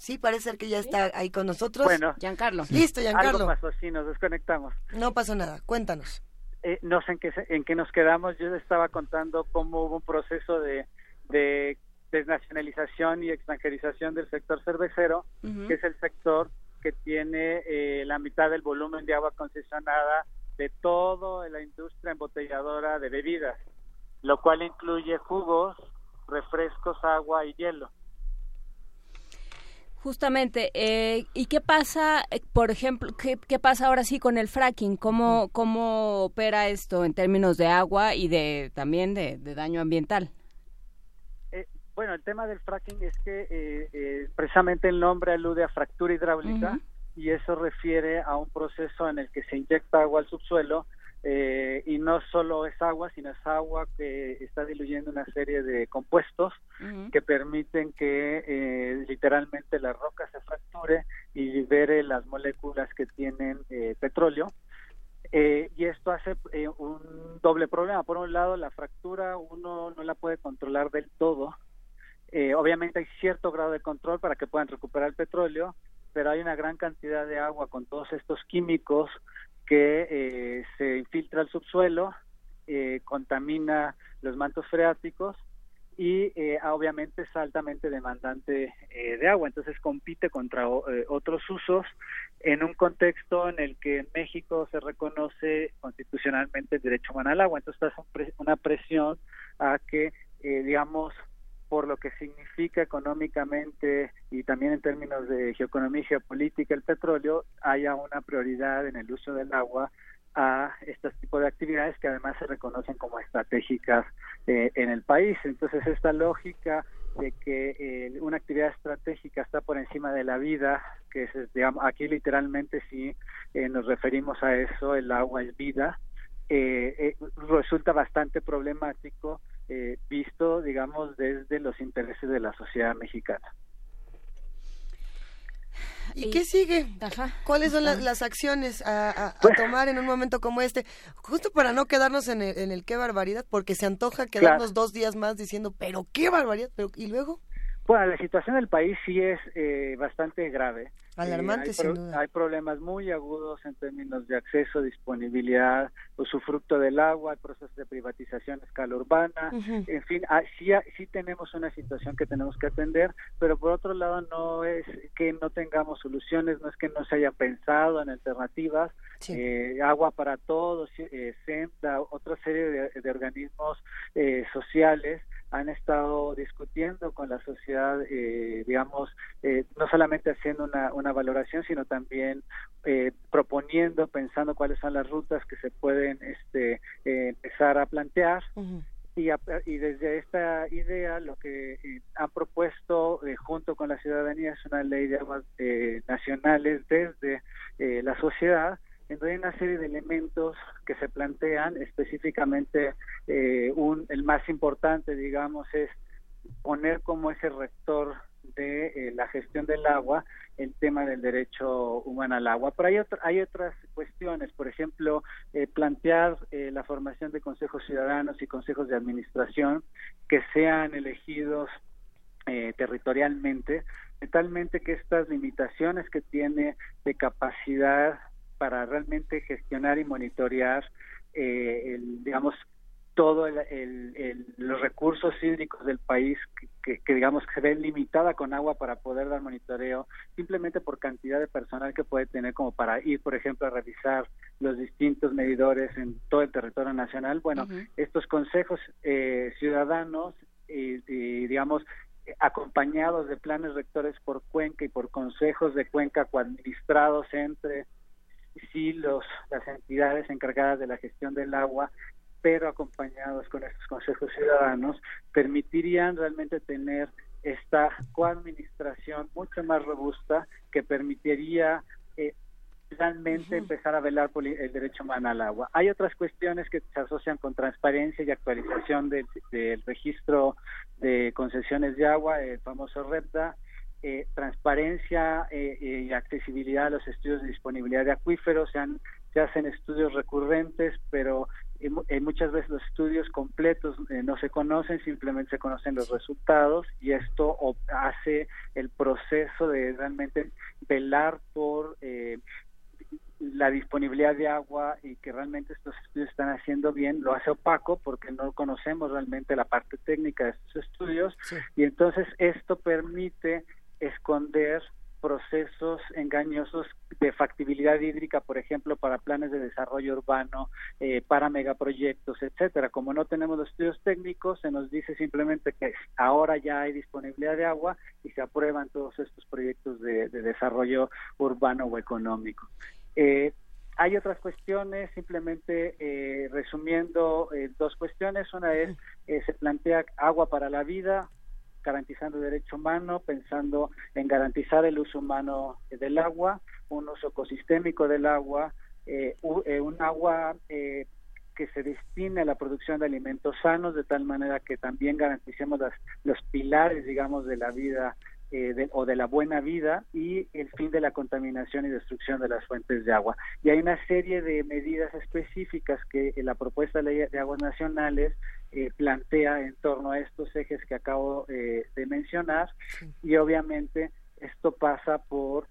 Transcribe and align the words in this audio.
Sí, 0.00 0.16
parece 0.16 0.44
ser 0.44 0.56
que 0.56 0.70
ya 0.70 0.78
está 0.78 1.10
ahí 1.12 1.28
con 1.28 1.46
nosotros. 1.46 1.84
Bueno, 1.84 2.14
Giancarlo. 2.18 2.64
Listo, 2.70 3.02
Giancarlo. 3.02 3.40
Algo 3.40 3.46
pasó, 3.46 3.70
sí, 3.80 3.90
nos 3.90 4.06
desconectamos. 4.06 4.72
No 4.94 5.12
pasó 5.12 5.34
nada, 5.34 5.60
cuéntanos. 5.66 6.22
Eh, 6.62 6.78
no 6.80 7.02
sé 7.02 7.12
en 7.12 7.18
qué, 7.18 7.30
en 7.50 7.64
qué 7.64 7.74
nos 7.74 7.92
quedamos. 7.92 8.38
Yo 8.38 8.54
estaba 8.56 8.88
contando 8.88 9.44
cómo 9.52 9.84
hubo 9.84 9.96
un 9.96 10.02
proceso 10.02 10.58
de, 10.58 10.86
de 11.28 11.76
desnacionalización 12.12 13.24
y 13.24 13.30
extranjerización 13.30 14.14
del 14.14 14.30
sector 14.30 14.64
cervecero, 14.64 15.26
que 15.42 15.74
es 15.74 15.84
el 15.84 16.00
sector 16.00 16.50
que 16.80 16.92
tiene 16.92 17.62
eh, 17.66 18.04
la 18.06 18.18
mitad 18.18 18.48
del 18.48 18.62
volumen 18.62 19.04
de 19.04 19.12
agua 19.12 19.32
concesionada 19.32 20.24
de 20.56 20.70
toda 20.80 21.46
la 21.50 21.60
industria 21.60 22.12
embotelladora 22.12 22.98
de 23.00 23.10
bebidas, 23.10 23.58
lo 24.22 24.40
cual 24.40 24.62
incluye 24.62 25.18
jugos, 25.18 25.76
refrescos, 26.26 26.96
agua 27.04 27.44
y 27.44 27.52
hielo. 27.52 27.90
Justamente, 30.02 30.70
eh, 30.72 31.26
¿y 31.34 31.44
qué 31.44 31.60
pasa, 31.60 32.22
eh, 32.30 32.40
por 32.54 32.70
ejemplo, 32.70 33.10
qué, 33.18 33.36
qué, 33.46 33.58
pasa 33.58 33.86
ahora 33.86 34.02
sí 34.02 34.18
con 34.18 34.38
el 34.38 34.48
fracking? 34.48 34.96
¿Cómo, 34.96 35.50
¿Cómo 35.52 36.24
opera 36.24 36.68
esto 36.68 37.04
en 37.04 37.12
términos 37.12 37.58
de 37.58 37.66
agua 37.66 38.14
y 38.14 38.28
de 38.28 38.72
también 38.74 39.12
de, 39.12 39.36
daño 39.54 39.82
ambiental? 39.82 40.30
Eh, 41.52 41.66
bueno, 41.94 42.14
el 42.14 42.22
tema 42.22 42.46
del 42.46 42.60
fracking 42.60 43.02
es 43.02 43.14
que 43.18 44.30
precisamente 44.34 44.88
el 44.88 45.00
nombre 45.00 45.32
alude 45.32 45.64
a 45.64 45.68
fractura 45.68 46.14
hidráulica 46.14 46.80
y 47.14 47.28
eso 47.28 47.54
refiere 47.54 48.22
a 48.22 48.36
un 48.36 48.48
proceso 48.48 49.06
en 49.06 49.18
el 49.18 49.28
que 49.28 49.42
se 49.44 49.58
inyecta 49.58 50.00
agua 50.00 50.20
al 50.20 50.28
subsuelo 50.28 50.86
eh, 51.22 51.82
y 51.84 51.98
no 51.98 52.20
solo 52.32 52.64
es 52.64 52.80
agua, 52.80 53.10
sino 53.14 53.30
es 53.30 53.46
agua 53.46 53.86
que 53.98 54.42
está 54.42 54.64
diluyendo 54.64 55.10
una 55.10 55.26
serie 55.26 55.62
de 55.62 55.86
compuestos 55.86 56.54
que 57.12 57.20
permiten 57.20 57.92
que 57.92 58.42
eh, 58.46 59.04
literalmente 59.06 59.78
la 59.80 59.92
roca 59.92 60.26
se 60.32 60.40
fracture 60.40 61.04
y 61.34 61.44
libere 61.50 62.02
las 62.02 62.24
moléculas 62.24 62.88
que 62.94 63.04
tienen 63.04 63.58
eh, 63.68 63.94
petróleo. 64.00 64.46
y 65.32 65.84
esto 65.84 66.10
hace 66.10 66.36
un 66.78 67.38
doble 67.42 67.68
problema. 67.68 68.02
Por 68.02 68.16
un 68.16 68.32
lado, 68.32 68.56
la 68.56 68.70
fractura 68.70 69.36
uno 69.36 69.90
no 69.90 70.02
la 70.02 70.14
puede 70.14 70.38
controlar 70.38 70.90
del 70.90 71.10
todo. 71.18 71.54
obviamente 72.56 73.00
hay 73.00 73.06
cierto 73.20 73.52
grado 73.52 73.72
de 73.72 73.80
control 73.80 74.20
para 74.20 74.36
que 74.36 74.46
puedan 74.46 74.68
recuperar 74.68 75.10
el 75.10 75.14
petróleo, 75.14 75.74
pero 76.14 76.30
hay 76.30 76.40
una 76.40 76.56
gran 76.56 76.78
cantidad 76.78 77.26
de 77.26 77.38
agua 77.38 77.66
con 77.66 77.84
todos 77.84 78.10
estos 78.14 78.42
químicos 78.48 79.10
que 79.70 80.08
eh, 80.10 80.64
se 80.76 80.98
infiltra 80.98 81.42
al 81.42 81.48
subsuelo, 81.48 82.12
eh, 82.66 83.02
contamina 83.04 83.94
los 84.20 84.36
mantos 84.36 84.66
freáticos 84.66 85.36
y 85.96 86.32
eh, 86.34 86.58
obviamente 86.64 87.22
es 87.22 87.36
altamente 87.36 87.88
demandante 87.88 88.74
eh, 88.90 89.16
de 89.16 89.28
agua, 89.28 89.46
entonces 89.46 89.78
compite 89.78 90.28
contra 90.28 90.64
eh, 90.64 91.04
otros 91.08 91.48
usos 91.48 91.86
en 92.40 92.64
un 92.64 92.74
contexto 92.74 93.48
en 93.48 93.60
el 93.60 93.76
que 93.76 93.98
en 93.98 94.08
México 94.12 94.68
se 94.72 94.80
reconoce 94.80 95.72
constitucionalmente 95.78 96.76
el 96.76 96.82
derecho 96.82 97.12
humano 97.12 97.30
al 97.30 97.40
agua, 97.40 97.60
entonces 97.60 97.92
está 97.92 98.32
una 98.38 98.56
presión 98.56 99.20
a 99.60 99.78
que, 99.78 100.12
digamos, 100.42 101.14
por 101.70 101.86
lo 101.86 101.96
que 101.96 102.10
significa 102.18 102.82
económicamente 102.82 104.10
y 104.32 104.42
también 104.42 104.72
en 104.72 104.80
términos 104.80 105.28
de 105.28 105.54
geoeconomía 105.54 106.02
y 106.02 106.04
geopolítica 106.04 106.74
el 106.74 106.82
petróleo, 106.82 107.44
haya 107.62 107.94
una 107.94 108.20
prioridad 108.22 108.88
en 108.88 108.96
el 108.96 109.10
uso 109.10 109.32
del 109.32 109.54
agua 109.54 109.88
a 110.34 110.74
este 110.84 111.10
tipo 111.20 111.38
de 111.38 111.46
actividades 111.46 111.96
que 111.98 112.08
además 112.08 112.34
se 112.40 112.48
reconocen 112.48 112.96
como 112.96 113.20
estratégicas 113.20 114.04
eh, 114.48 114.72
en 114.74 114.90
el 114.90 115.02
país. 115.02 115.38
Entonces, 115.44 115.86
esta 115.86 116.12
lógica 116.12 116.84
de 117.20 117.30
que 117.30 117.76
eh, 117.78 118.20
una 118.20 118.38
actividad 118.38 118.70
estratégica 118.70 119.42
está 119.42 119.60
por 119.60 119.78
encima 119.78 120.12
de 120.12 120.24
la 120.24 120.38
vida, 120.38 120.82
que 121.12 121.24
es, 121.24 121.52
digamos, 121.54 121.84
aquí 121.84 122.08
literalmente 122.08 122.82
si 122.90 123.14
eh, 123.54 123.68
nos 123.68 123.86
referimos 123.86 124.42
a 124.42 124.56
eso, 124.56 124.96
el 124.96 125.12
agua 125.12 125.44
es 125.44 125.56
vida, 125.56 126.00
resulta 127.48 127.92
bastante 127.92 128.40
problemático 128.40 129.40
visto, 130.08 130.62
digamos, 130.62 131.16
desde 131.16 131.60
los 131.60 131.78
intereses 131.80 132.28
de 132.28 132.40
la 132.40 132.52
sociedad 132.54 132.94
mexicana. 132.94 133.46
¿Y, 136.14 136.30
qué 136.30 136.44
sigue? 136.44 136.86
¿Cuáles 137.44 137.72
son 137.72 137.84
las, 137.84 138.22
acciones 138.22 138.82
a, 138.84 139.36
Pues 139.40 139.56
tomar 139.56 139.88
en 139.88 139.98
un 139.98 140.06
momento 140.06 140.40
como 140.40 140.60
este? 140.60 140.84
Justo 141.16 141.50
para 141.50 141.72
no 141.72 141.86
quedarnos 141.86 142.28
en 142.28 142.42
el, 142.42 142.58
en 142.58 142.72
el 142.72 142.84
qué 142.84 142.96
barbaridad, 142.96 143.46
porque 143.48 143.74
se 143.74 143.86
antoja 143.86 144.26
quedarnos 144.26 144.74
dos 144.74 144.92
días 144.92 145.14
más 145.16 145.36
diciendo, 145.36 145.72
pero 145.76 146.06
qué 146.12 146.30
barbaridad, 146.30 146.70
pero 146.74 146.88
¿y 146.96 147.06
luego? 147.06 147.40
Bueno, 147.90 148.06
la 148.06 148.18
situación 148.18 148.54
del 148.54 148.68
país 148.68 148.96
sí 149.04 149.20
es 149.20 149.40
eh, 149.56 149.96
bastante 149.98 150.48
grave. 150.48 150.92
Alarmante, 151.16 151.70
hay, 151.70 151.74
sin 151.74 151.94
duda. 151.94 152.20
hay 152.20 152.28
problemas 152.28 152.78
muy 152.78 153.10
agudos 153.10 153.58
en 153.66 153.74
términos 153.74 154.28
de 154.28 154.36
acceso, 154.36 154.80
disponibilidad, 154.80 155.90
usufructo 156.16 156.78
del 156.78 157.00
agua, 157.00 157.34
procesos 157.34 157.74
de 157.74 157.84
privatización 157.86 158.60
a 158.62 158.64
escala 158.64 158.94
urbana, 158.94 159.50
en 159.52 160.02
fin, 160.04 160.22
ah, 160.28 160.42
sí, 160.56 160.72
ah, 160.72 160.84
sí 160.96 161.08
tenemos 161.08 161.52
una 161.52 161.74
situación 161.74 162.14
que 162.14 162.26
tenemos 162.26 162.56
que 162.58 162.68
atender, 162.68 163.12
pero 163.40 163.56
por 163.58 163.72
otro 163.72 163.92
lado 163.92 164.20
no 164.20 164.62
es 164.62 164.86
que 165.16 165.32
no 165.32 165.50
tengamos 165.50 165.98
soluciones, 165.98 166.60
no 166.60 166.68
es 166.68 166.76
que 166.76 166.90
no 166.90 167.04
se 167.06 167.16
haya 167.16 167.32
pensado 167.32 168.00
en 168.00 168.10
alternativas, 168.10 168.92
eh, 169.30 169.80
agua 169.82 170.12
para 170.12 170.36
todos, 170.36 170.88
eh, 170.96 171.34
otra 172.10 172.36
serie 172.44 172.66
de, 172.66 173.00
de 173.00 173.10
organismos 173.10 173.82
eh, 174.14 174.44
sociales 174.52 175.22
han 175.50 175.68
estado 175.68 176.34
discutiendo 176.34 177.12
con 177.12 177.28
la 177.28 177.38
sociedad, 177.44 178.00
eh, 178.08 178.64
digamos, 178.66 179.10
eh, 179.42 179.64
no 179.76 179.88
solamente 179.88 180.30
haciendo 180.30 180.64
una, 180.64 180.92
una 180.94 181.12
valoración, 181.12 181.64
sino 181.64 181.84
también 181.84 182.42
eh, 182.84 183.12
proponiendo, 183.30 184.06
pensando 184.06 184.54
cuáles 184.54 184.78
son 184.78 184.92
las 184.92 185.08
rutas 185.10 185.44
que 185.46 185.56
se 185.56 185.70
pueden 185.70 186.18
este, 186.22 186.80
eh, 187.04 187.28
empezar 187.28 187.78
a 187.78 187.86
plantear. 187.86 188.42
Y, 189.16 189.28
a- 189.30 189.40
y 189.66 189.76
desde 189.78 190.18
esta 190.18 190.68
idea 190.70 191.18
lo 191.18 191.34
que 191.36 191.74
eh, 191.82 192.00
han 192.14 192.30
propuesto 192.30 193.20
eh, 193.26 193.34
junto 193.36 193.74
con 193.74 193.88
la 193.88 193.98
ciudadanía 193.98 194.52
es 194.52 194.64
una 194.66 194.84
ley 194.84 195.08
de 195.08 195.18
aguas 195.18 195.42
nacionales 196.08 196.86
desde 196.88 197.42
eh, 197.78 198.02
la 198.04 198.18
sociedad 198.20 198.78
donde 199.18 199.32
hay 199.32 199.38
una 199.38 199.56
serie 199.58 199.78
de 199.78 199.86
elementos 199.86 200.56
que 200.86 200.94
se 200.96 201.08
plantean 201.08 201.76
específicamente 201.76 202.94
eh, 203.26 203.72
un 203.74 204.06
el 204.08 204.22
más 204.22 204.48
importante 204.48 205.14
digamos 205.14 205.66
es 205.74 205.90
poner 206.62 207.00
como 207.02 207.30
ese 207.30 207.48
rector 207.48 208.14
de 208.56 208.86
eh, 208.86 209.12
la 209.14 209.28
gestión 209.28 209.66
del 209.66 209.84
agua 209.86 210.24
el 210.56 210.74
tema 210.74 211.04
del 211.06 211.20
derecho 211.22 212.00
humano 212.02 212.34
al 212.34 212.46
agua. 212.46 212.72
Pero 212.76 212.88
hay, 212.88 212.98
otra- 212.98 213.18
hay 213.22 213.40
otras 213.40 213.74
cuestiones, 213.94 214.52
por 214.52 214.68
ejemplo, 214.68 215.22
eh, 215.52 215.66
plantear 215.66 216.38
eh, 216.50 216.70
la 216.72 216.84
formación 216.84 217.32
de 217.32 217.40
consejos 217.40 217.82
ciudadanos 217.86 218.40
y 218.42 218.46
consejos 218.46 218.88
de 218.88 218.96
administración 218.96 219.84
que 220.28 220.40
sean 220.52 220.94
elegidos 220.94 221.70
eh, 222.46 222.72
territorialmente, 222.76 223.84
talmente 224.32 224.80
que 224.80 224.92
estas 224.92 225.28
limitaciones 225.28 226.08
que 226.10 226.20
tiene 226.20 226.76
de 227.04 227.14
capacidad 227.14 228.18
para 228.60 228.84
realmente 228.84 229.40
gestionar 229.40 229.98
y 229.98 230.04
monitorear, 230.04 230.84
eh, 231.32 231.94
el, 231.94 232.22
digamos, 232.22 232.54
todo 233.14 233.46
el, 233.46 233.56
el- 233.70 234.12
el- 234.16 234.46
los 234.58 234.80
recursos 234.82 235.34
hídricos 235.42 235.84
del 235.86 235.98
país 235.98 236.38
que, 236.58 236.68
que- 236.82 236.98
que, 237.04 237.14
digamos 237.14 237.42
que 237.46 237.54
se 237.54 237.60
ven 237.62 237.80
limitada 237.80 238.34
con 238.34 238.52
agua 238.52 238.74
para 238.74 238.96
poder 238.96 239.28
dar 239.30 239.40
monitoreo 239.40 240.06
simplemente 240.36 240.80
por 240.80 240.98
cantidad 240.98 241.40
de 241.40 241.48
personal 241.48 241.94
que 241.94 242.04
puede 242.04 242.26
tener 242.26 242.52
como 242.54 242.72
para 242.72 243.00
ir 243.02 243.20
por 243.22 243.34
ejemplo 243.34 243.66
a 243.66 243.70
revisar 243.70 244.28
los 244.60 244.76
distintos 244.78 245.32
medidores 245.32 245.90
en 245.96 246.20
todo 246.28 246.42
el 246.42 246.52
territorio 246.52 246.92
nacional. 246.92 247.40
Bueno 247.40 247.66
estos 247.96 248.26
consejos 248.26 248.78
eh, 249.02 249.52
ciudadanos 249.58 250.34
y, 250.68 251.02
y, 251.12 251.46
digamos 251.48 251.82
acompañados 252.38 253.28
de 253.28 253.36
planes 253.36 253.74
rectores 253.74 254.14
por 254.24 254.42
cuenca 254.52 254.84
y 254.84 254.88
por 254.88 255.10
consejos 255.10 255.74
de 255.74 255.84
cuenca 255.88 256.26
coadministrados 256.26 257.26
entre 257.32 257.86
sí 258.72 258.92
los 258.92 259.24
las 259.50 259.66
entidades 259.66 260.28
encargadas 260.30 260.78
de 260.78 260.86
la 260.86 260.96
gestión 260.96 261.34
del 261.34 261.54
agua 261.54 261.90
pero 262.42 262.68
acompañados 262.68 263.48
con 263.48 263.62
estos 263.64 263.86
consejos 263.86 264.30
ciudadanos 264.34 265.00
permitirían 265.32 266.16
realmente 266.16 266.60
tener 266.60 267.08
esta 267.42 267.90
coadministración 268.12 269.28
mucho 269.34 269.62
más 269.62 269.84
robusta 269.84 270.46
que 270.72 270.82
permitiría 270.82 271.82
eh, 272.16 272.34
realmente 272.90 273.56
empezar 273.56 273.94
a 273.94 274.00
velar 274.00 274.30
por 274.30 274.46
el 274.46 274.72
derecho 274.72 275.04
humano 275.04 275.28
al 275.28 275.40
agua. 275.40 275.68
Hay 275.72 275.88
otras 275.88 276.14
cuestiones 276.16 276.68
que 276.68 276.80
se 276.80 277.00
asocian 277.00 277.38
con 277.38 277.54
transparencia 277.54 278.24
y 278.24 278.30
actualización 278.30 279.08
del, 279.08 279.26
del 279.52 279.82
registro 279.82 280.56
de 280.98 281.32
concesiones 281.34 281.96
de 281.96 282.06
agua, 282.06 282.42
el 282.42 282.58
famoso 282.60 283.04
REPDA, 283.04 283.56
eh, 284.02 284.26
transparencia 284.34 285.46
eh, 285.50 285.78
eh, 285.80 286.00
y 286.08 286.12
accesibilidad 286.12 286.86
a 286.86 286.90
los 286.90 287.06
estudios 287.08 287.42
de 287.42 287.48
disponibilidad 287.48 288.04
de 288.04 288.12
acuíferos, 288.12 288.70
se, 288.70 288.78
han- 288.78 289.00
se 289.32 289.40
hacen 289.40 289.66
estudios 289.66 290.12
recurrentes, 290.14 290.98
pero 291.10 291.48
eh, 291.80 291.90
mu- 291.90 292.04
muchas 292.20 292.50
veces 292.52 292.70
los 292.70 292.82
estudios 292.84 293.28
completos 293.28 293.96
eh, 294.10 294.22
no 294.22 294.36
se 294.38 294.50
conocen, 294.50 295.02
simplemente 295.04 295.50
se 295.50 295.58
conocen 295.58 295.94
los 295.94 296.08
resultados 296.10 296.86
y 297.00 297.12
esto 297.12 297.56
hace 297.88 298.48
el 298.74 298.88
proceso 298.90 299.68
de 299.68 299.92
realmente 299.92 300.50
velar 300.88 301.40
por 301.52 301.96
eh, 302.00 302.38
la 303.38 303.70
disponibilidad 303.70 304.34
de 304.36 304.48
agua 304.48 304.98
y 305.02 305.16
que 305.16 305.32
realmente 305.32 305.72
estos 305.72 305.94
estudios 306.04 306.28
están 306.28 306.50
haciendo 306.50 306.92
bien, 306.92 307.22
lo 307.22 307.34
hace 307.34 307.50
opaco 307.50 307.98
porque 308.04 308.30
no 308.32 308.52
conocemos 308.52 309.10
realmente 309.10 309.56
la 309.56 309.64
parte 309.64 309.96
técnica 310.04 310.44
de 310.44 310.50
estos 310.50 310.84
estudios. 310.84 311.34
Y 311.74 311.84
entonces 311.84 312.26
esto 312.36 312.76
permite 312.78 313.64
esconder 314.00 314.82
procesos 315.20 316.00
engañosos 316.14 316.86
de 317.20 317.30
factibilidad 317.32 318.00
hídrica, 318.00 318.40
por 318.40 318.56
ejemplo, 318.56 318.96
para 318.96 319.18
planes 319.18 319.50
de 319.50 319.58
desarrollo 319.58 320.14
urbano, 320.14 320.70
eh, 320.98 321.22
para 321.26 321.50
megaproyectos, 321.50 322.42
etcétera. 322.42 322.88
Como 322.88 323.12
no 323.12 323.26
tenemos 323.26 323.58
los 323.58 323.68
estudios 323.68 324.00
técnicos, 324.02 324.60
se 324.60 324.70
nos 324.70 324.90
dice 324.90 325.14
simplemente 325.16 325.74
que 325.74 325.92
ahora 326.16 326.56
ya 326.56 326.80
hay 326.80 326.92
disponibilidad 326.92 327.56
de 327.56 327.66
agua 327.66 327.98
y 328.24 328.30
se 328.30 328.40
aprueban 328.40 328.88
todos 328.88 329.18
estos 329.18 329.44
proyectos 329.46 330.00
de, 330.00 330.30
de 330.30 330.40
desarrollo 330.42 331.10
urbano 331.36 331.84
o 331.84 331.98
económico. 331.98 332.68
Eh, 333.14 333.52
hay 334.00 334.16
otras 334.16 334.38
cuestiones, 334.38 335.10
simplemente 335.14 335.94
eh, 335.98 336.48
resumiendo 336.50 337.50
eh, 337.52 337.68
dos 337.78 337.94
cuestiones. 337.96 338.52
Una 338.54 338.72
es, 338.72 338.96
eh, 339.26 339.42
se 339.44 339.52
plantea 339.52 340.06
agua 340.16 340.48
para 340.48 340.70
la 340.70 340.84
vida, 340.84 341.28
garantizando 341.82 342.38
el 342.38 342.44
derecho 342.44 342.76
humano, 342.76 343.20
pensando 343.20 343.90
en 344.14 344.28
garantizar 344.28 344.84
el 344.84 344.98
uso 344.98 345.18
humano 345.18 345.78
del 345.90 346.18
agua, 346.18 346.60
un 346.88 347.08
uso 347.08 347.28
ecosistémico 347.28 348.08
del 348.08 348.26
agua, 348.26 348.74
eh, 349.06 349.36
eh, 349.64 349.80
un 349.80 350.00
agua 350.02 350.56
eh, 350.68 351.06
que 351.54 351.66
se 351.68 351.82
destine 351.82 352.42
a 352.42 352.44
la 352.44 352.54
producción 352.54 353.00
de 353.00 353.06
alimentos 353.06 353.54
sanos, 353.62 353.94
de 353.94 354.04
tal 354.04 354.24
manera 354.24 354.60
que 354.60 354.76
también 354.76 355.16
garanticemos 355.16 355.78
las- 355.80 355.94
los 356.24 356.38
pilares, 356.50 357.04
digamos, 357.04 357.46
de 357.46 357.56
la 357.56 357.70
vida 357.70 358.16
eh, 358.52 358.74
de- 358.74 358.88
o 358.90 359.06
de 359.06 359.14
la 359.14 359.26
buena 359.26 359.60
vida 359.60 360.04
y 360.12 360.48
el 360.52 360.68
fin 360.70 360.90
de 360.90 361.00
la 361.00 361.12
contaminación 361.12 361.86
y 361.86 361.88
destrucción 361.88 362.40
de 362.40 362.48
las 362.48 362.66
fuentes 362.66 363.04
de 363.04 363.12
agua. 363.12 363.36
Y 363.62 363.70
hay 363.70 363.78
una 363.78 363.96
serie 364.06 364.42
de 364.42 364.64
medidas 364.64 365.14
específicas 365.14 366.00
que 366.10 366.32
la 366.38 366.56
propuesta 366.56 367.00
de 367.00 367.04
ley 367.04 367.28
de 367.30 367.38
aguas 367.38 367.62
nacionales 367.62 368.34
eh, 368.72 368.90
plantea 368.96 369.60
en 369.60 369.74
torno 369.76 370.12
a 370.12 370.18
estos 370.18 370.54
ejes 370.54 370.84
que 370.86 370.94
acabo 370.94 371.46
eh, 371.48 371.86
de 371.96 372.06
mencionar. 372.06 372.70
Y 373.22 373.36
obviamente 373.36 374.10
esto 374.40 374.72
pasa 374.72 375.18
por 375.18 375.66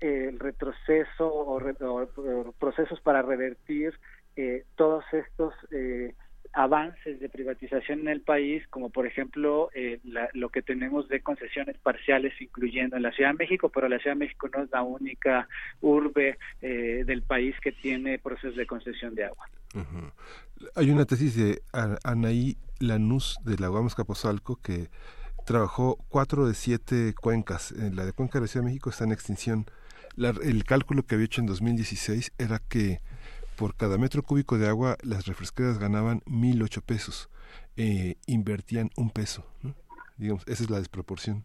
el 0.00 0.38
retroceso 0.38 1.32
o, 1.32 2.52
procesos 2.58 3.00
para 3.00 3.22
revertir 3.22 3.98
eh, 4.36 4.64
todos 4.76 5.04
estos 5.12 5.54
eh, 5.70 6.14
avances 6.54 7.20
de 7.20 7.28
privatización 7.28 8.00
en 8.00 8.08
el 8.08 8.20
país, 8.20 8.66
como 8.68 8.90
por 8.90 9.06
ejemplo 9.06 9.70
eh, 9.74 10.00
lo 10.32 10.48
que 10.50 10.62
tenemos 10.62 11.08
de 11.08 11.20
concesiones 11.20 11.76
parciales, 11.78 12.32
incluyendo 12.40 12.96
en 12.96 13.02
la 13.02 13.12
Ciudad 13.12 13.30
de 13.30 13.38
México, 13.38 13.68
pero 13.68 13.88
la 13.88 13.98
Ciudad 13.98 14.16
de 14.16 14.20
México 14.20 14.48
no 14.54 14.62
es 14.62 14.70
la 14.70 14.82
única 14.82 15.48
urbe 15.80 16.38
del 16.60 17.22
país 17.22 17.54
que 17.60 17.72
tiene 17.72 18.18
procesos 18.18 18.56
de 18.56 18.66
concesión 18.66 19.14
de 19.14 19.24
agua. 19.24 19.48
Hay 20.76 20.90
una 20.90 21.04
tesis 21.04 21.36
de 21.36 21.60
Anaí 22.04 22.56
Lanús 22.78 23.38
de 23.44 23.56
la 23.58 23.68
Guamas 23.68 23.94
Capozalco 23.94 24.56
que 24.56 24.88
trabajó 25.44 25.98
cuatro 26.08 26.46
de 26.46 26.54
siete 26.54 27.14
cuencas. 27.14 27.72
La 27.72 28.04
de 28.04 28.12
Cuenca 28.12 28.38
de 28.38 28.42
la 28.42 28.48
Ciudad 28.48 28.64
de 28.64 28.70
México 28.70 28.90
está 28.90 29.04
en 29.04 29.12
extinción. 29.12 29.66
el 30.16 30.64
cálculo 30.64 31.02
que 31.02 31.14
había 31.14 31.26
hecho 31.26 31.40
en 31.40 31.46
2016 31.46 32.32
era 32.38 32.60
que 32.60 33.00
por 33.56 33.76
cada 33.76 33.98
metro 33.98 34.22
cúbico 34.22 34.58
de 34.58 34.68
agua 34.68 34.96
las 35.02 35.26
refresqueras 35.26 35.78
ganaban 35.78 36.22
mil 36.26 36.62
ocho 36.62 36.80
pesos. 36.80 37.30
Eh, 37.76 38.16
invertían 38.26 38.90
un 38.96 39.10
peso. 39.10 39.46
Digamos, 40.16 40.46
esa 40.46 40.62
es 40.64 40.70
la 40.70 40.78
desproporción. 40.78 41.44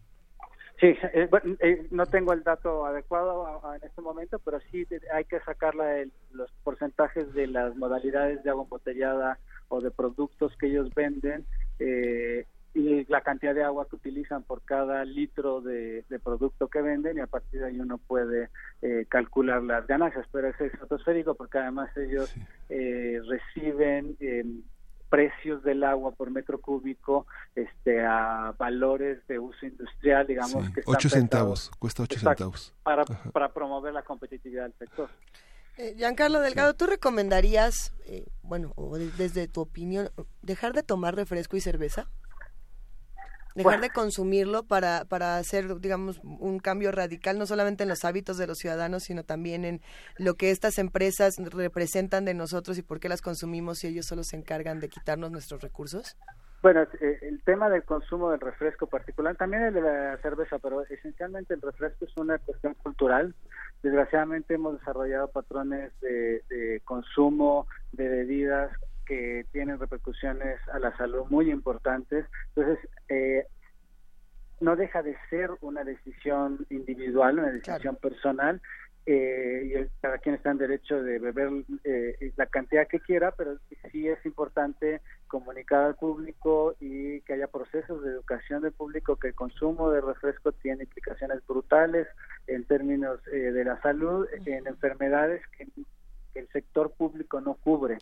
Sí, 0.80 0.86
eh, 0.86 1.28
eh, 1.60 1.86
no 1.90 2.06
tengo 2.06 2.32
el 2.32 2.42
dato 2.42 2.86
adecuado 2.86 3.60
en 3.76 3.86
este 3.86 4.00
momento, 4.00 4.38
pero 4.38 4.60
sí 4.70 4.86
hay 5.12 5.26
que 5.26 5.38
sacarla 5.40 5.84
de 5.84 6.10
los 6.32 6.50
porcentajes 6.64 7.34
de 7.34 7.48
las 7.48 7.76
modalidades 7.76 8.42
de 8.42 8.50
agua 8.50 8.64
embotellada 8.64 9.38
o 9.68 9.82
de 9.82 9.90
productos 9.90 10.56
que 10.56 10.68
ellos 10.68 10.88
venden 10.94 11.44
eh, 11.78 12.46
y 12.74 13.04
la 13.06 13.20
cantidad 13.22 13.54
de 13.54 13.64
agua 13.64 13.86
que 13.88 13.96
utilizan 13.96 14.42
por 14.42 14.62
cada 14.62 15.04
litro 15.04 15.60
de, 15.60 16.04
producto 16.22 16.68
que 16.68 16.80
venden 16.82 17.16
y 17.16 17.20
a 17.20 17.26
partir 17.26 17.60
de 17.60 17.66
ahí 17.66 17.80
uno 17.80 17.98
puede 17.98 18.50
eh, 18.82 19.06
calcular 19.08 19.62
las 19.62 19.86
ganancias, 19.86 20.26
pero 20.30 20.48
es 20.48 20.60
estratosférico 20.60 21.34
porque 21.34 21.58
además 21.58 21.90
ellos 21.96 22.32
eh, 22.68 23.20
reciben 23.26 24.16
em, 24.20 24.62
precios 25.08 25.64
del 25.64 25.82
agua 25.82 26.12
por 26.12 26.30
metro 26.30 26.60
cúbico 26.60 27.26
este 27.56 28.04
a 28.04 28.54
valores 28.56 29.26
de 29.26 29.40
uso 29.40 29.66
industrial 29.66 30.24
digamos 30.24 30.70
que 30.70 30.82
8 30.86 31.08
centavos 31.08 31.70
cuesta 31.80 32.04
8 32.04 32.20
centavos. 32.20 32.72
para, 32.84 33.04
para 33.04 33.52
promover 33.52 33.92
la 33.92 34.02
competitividad 34.02 34.64
del 34.64 34.74
sector. 34.74 35.08
Eh, 35.76 35.94
Giancarlo 35.96 36.40
Delgado, 36.40 36.74
¿tú 36.74 36.86
recomendarías, 36.86 37.94
eh, 38.04 38.26
bueno, 38.42 38.74
desde 39.16 39.48
tu 39.48 39.62
opinión, 39.62 40.10
dejar 40.42 40.74
de 40.74 40.82
tomar 40.82 41.14
refresco 41.14 41.56
y 41.56 41.62
cerveza? 41.62 42.06
Dejar 43.54 43.80
de 43.80 43.90
consumirlo 43.90 44.62
para, 44.62 45.04
para 45.04 45.36
hacer, 45.36 45.80
digamos, 45.80 46.20
un 46.22 46.58
cambio 46.58 46.92
radical, 46.92 47.38
no 47.38 47.46
solamente 47.46 47.82
en 47.82 47.88
los 47.88 48.04
hábitos 48.04 48.38
de 48.38 48.46
los 48.46 48.58
ciudadanos, 48.58 49.04
sino 49.04 49.24
también 49.24 49.64
en 49.64 49.80
lo 50.18 50.34
que 50.34 50.50
estas 50.50 50.78
empresas 50.78 51.36
representan 51.38 52.24
de 52.24 52.34
nosotros 52.34 52.78
y 52.78 52.82
por 52.82 53.00
qué 53.00 53.08
las 53.08 53.22
consumimos 53.22 53.78
si 53.78 53.88
ellos 53.88 54.06
solo 54.06 54.22
se 54.22 54.36
encargan 54.36 54.80
de 54.80 54.88
quitarnos 54.88 55.30
nuestros 55.30 55.62
recursos? 55.62 56.16
Bueno, 56.62 56.82
eh, 57.00 57.18
el 57.22 57.42
tema 57.42 57.70
del 57.70 57.84
consumo 57.84 58.30
del 58.30 58.40
refresco 58.40 58.86
particular, 58.86 59.34
también 59.34 59.62
el 59.62 59.74
de 59.74 59.80
la 59.80 60.18
cerveza, 60.18 60.58
pero 60.58 60.82
esencialmente 60.82 61.54
el 61.54 61.62
refresco 61.62 62.04
es 62.04 62.14
una 62.18 62.38
cuestión 62.38 62.74
cultural. 62.74 63.34
Desgraciadamente 63.82 64.54
hemos 64.54 64.78
desarrollado 64.78 65.28
patrones 65.28 65.90
de, 66.00 66.42
de 66.50 66.82
consumo 66.84 67.66
de 67.92 68.08
bebidas 68.08 68.72
que 69.10 69.44
tienen 69.50 69.80
repercusiones 69.80 70.60
a 70.72 70.78
la 70.78 70.96
salud 70.96 71.24
muy 71.30 71.50
importantes. 71.50 72.26
Entonces, 72.54 72.88
eh, 73.08 73.44
no 74.60 74.76
deja 74.76 75.02
de 75.02 75.16
ser 75.28 75.50
una 75.62 75.82
decisión 75.82 76.64
individual, 76.70 77.40
una 77.40 77.50
decisión 77.50 77.96
personal, 77.96 78.62
eh, 79.06 79.62
y 79.64 80.00
cada 80.00 80.18
quien 80.18 80.36
está 80.36 80.52
en 80.52 80.58
derecho 80.58 81.02
de 81.02 81.18
beber 81.18 81.50
eh, 81.82 82.32
la 82.36 82.46
cantidad 82.46 82.86
que 82.86 83.00
quiera, 83.00 83.32
pero 83.32 83.56
sí 83.90 84.06
es 84.06 84.24
importante 84.24 85.00
comunicar 85.26 85.86
al 85.86 85.96
público 85.96 86.76
y 86.78 87.20
que 87.22 87.32
haya 87.32 87.48
procesos 87.48 88.04
de 88.04 88.12
educación 88.12 88.62
del 88.62 88.72
público 88.72 89.16
que 89.16 89.28
el 89.28 89.34
consumo 89.34 89.90
de 89.90 90.02
refresco 90.02 90.52
tiene 90.52 90.84
implicaciones 90.84 91.44
brutales 91.48 92.06
en 92.46 92.62
términos 92.62 93.20
de 93.24 93.64
la 93.64 93.80
salud, 93.80 94.28
en 94.46 94.68
enfermedades 94.68 95.42
que 95.58 95.66
el 96.36 96.46
sector 96.52 96.92
público 96.92 97.40
no 97.40 97.54
cubre. 97.54 97.98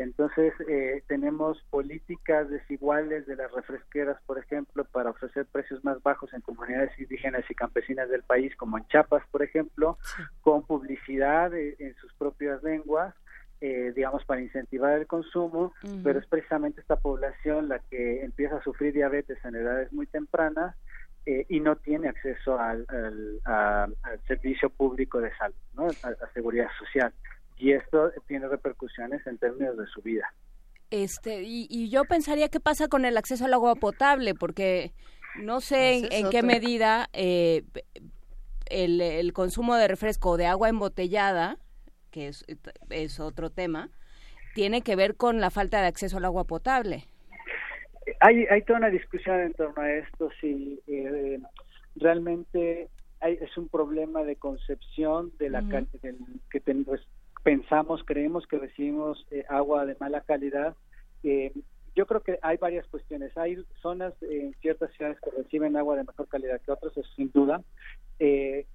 Entonces, 0.00 0.54
eh, 0.66 1.02
tenemos 1.08 1.62
políticas 1.68 2.48
desiguales 2.48 3.26
de 3.26 3.36
las 3.36 3.52
refresqueras, 3.52 4.16
por 4.24 4.38
ejemplo, 4.38 4.86
para 4.86 5.10
ofrecer 5.10 5.44
precios 5.44 5.84
más 5.84 6.02
bajos 6.02 6.32
en 6.32 6.40
comunidades 6.40 6.98
indígenas 6.98 7.44
y 7.50 7.54
campesinas 7.54 8.08
del 8.08 8.22
país, 8.22 8.56
como 8.56 8.78
en 8.78 8.86
Chiapas, 8.86 9.22
por 9.30 9.42
ejemplo, 9.42 9.98
con 10.40 10.62
publicidad 10.62 11.52
en 11.54 11.94
sus 11.96 12.14
propias 12.14 12.62
lenguas, 12.62 13.14
eh, 13.60 13.92
digamos, 13.94 14.24
para 14.24 14.40
incentivar 14.40 14.98
el 14.98 15.06
consumo, 15.06 15.74
pero 16.02 16.18
es 16.18 16.26
precisamente 16.26 16.80
esta 16.80 16.96
población 16.96 17.68
la 17.68 17.80
que 17.90 18.24
empieza 18.24 18.56
a 18.56 18.62
sufrir 18.62 18.94
diabetes 18.94 19.36
en 19.44 19.54
edades 19.54 19.92
muy 19.92 20.06
tempranas 20.06 20.76
eh, 21.26 21.44
y 21.50 21.60
no 21.60 21.76
tiene 21.76 22.08
acceso 22.08 22.58
al, 22.58 22.86
servicio 24.26 24.70
público 24.70 25.20
de 25.20 25.30
salud, 25.36 25.54
¿no? 25.74 25.88
a 25.88 26.32
seguridad 26.32 26.68
social 26.78 27.12
y 27.60 27.72
esto 27.72 28.10
tiene 28.26 28.48
repercusiones 28.48 29.24
en 29.26 29.38
términos 29.38 29.76
de 29.76 29.86
su 29.86 30.00
vida. 30.00 30.26
Este, 30.90 31.42
y, 31.44 31.88
yo 31.88 32.04
pensaría 32.04 32.48
qué 32.48 32.58
pasa 32.58 32.88
con 32.88 33.04
el 33.04 33.16
acceso 33.16 33.44
al 33.44 33.54
agua 33.54 33.76
potable, 33.76 34.34
porque 34.34 34.92
no 35.40 35.60
sé 35.60 36.08
en, 36.10 36.30
qué 36.30 36.42
medida 36.42 37.08
eh, 37.12 37.62
el, 38.66 39.32
consumo 39.32 39.76
de 39.76 39.86
refresco 39.86 40.30
o 40.30 40.36
de 40.36 40.46
agua 40.46 40.68
embotellada, 40.68 41.58
que 42.10 42.28
es, 42.28 42.44
es, 42.88 43.20
otro 43.20 43.50
tema, 43.50 43.90
tiene 44.54 44.82
que 44.82 44.96
ver 44.96 45.14
con 45.14 45.40
la 45.40 45.50
falta 45.50 45.80
de 45.80 45.86
acceso 45.86 46.16
al 46.16 46.24
agua 46.24 46.44
potable. 46.44 47.04
Hay, 48.18 48.46
hay 48.46 48.62
toda 48.62 48.80
una 48.80 48.90
discusión 48.90 49.38
en 49.38 49.52
torno 49.52 49.82
a 49.82 49.92
esto, 49.92 50.30
si 50.40 50.80
eh, 50.88 51.38
realmente 51.94 52.88
hay, 53.20 53.34
es 53.40 53.56
un 53.56 53.68
problema 53.68 54.24
de 54.24 54.34
concepción 54.34 55.30
de 55.38 55.50
la 55.50 55.62
que 56.50 56.58
tenemos 56.58 57.00
pensamos, 57.42 58.02
creemos 58.04 58.46
que 58.46 58.58
recibimos 58.58 59.26
eh, 59.30 59.44
agua 59.48 59.86
de 59.86 59.96
mala 59.98 60.20
calidad. 60.22 60.74
Eh, 61.22 61.52
yo 61.94 62.06
creo 62.06 62.22
que 62.22 62.38
hay 62.42 62.56
varias 62.56 62.86
cuestiones. 62.86 63.36
Hay 63.36 63.64
zonas 63.82 64.14
en 64.22 64.54
ciertas 64.60 64.92
ciudades 64.92 65.18
que 65.20 65.30
reciben 65.30 65.76
agua 65.76 65.96
de 65.96 66.04
mejor 66.04 66.28
calidad 66.28 66.60
que 66.60 66.72
otras, 66.72 66.92
sin 67.16 67.30
duda. 67.32 67.62
Eh, 68.18 68.66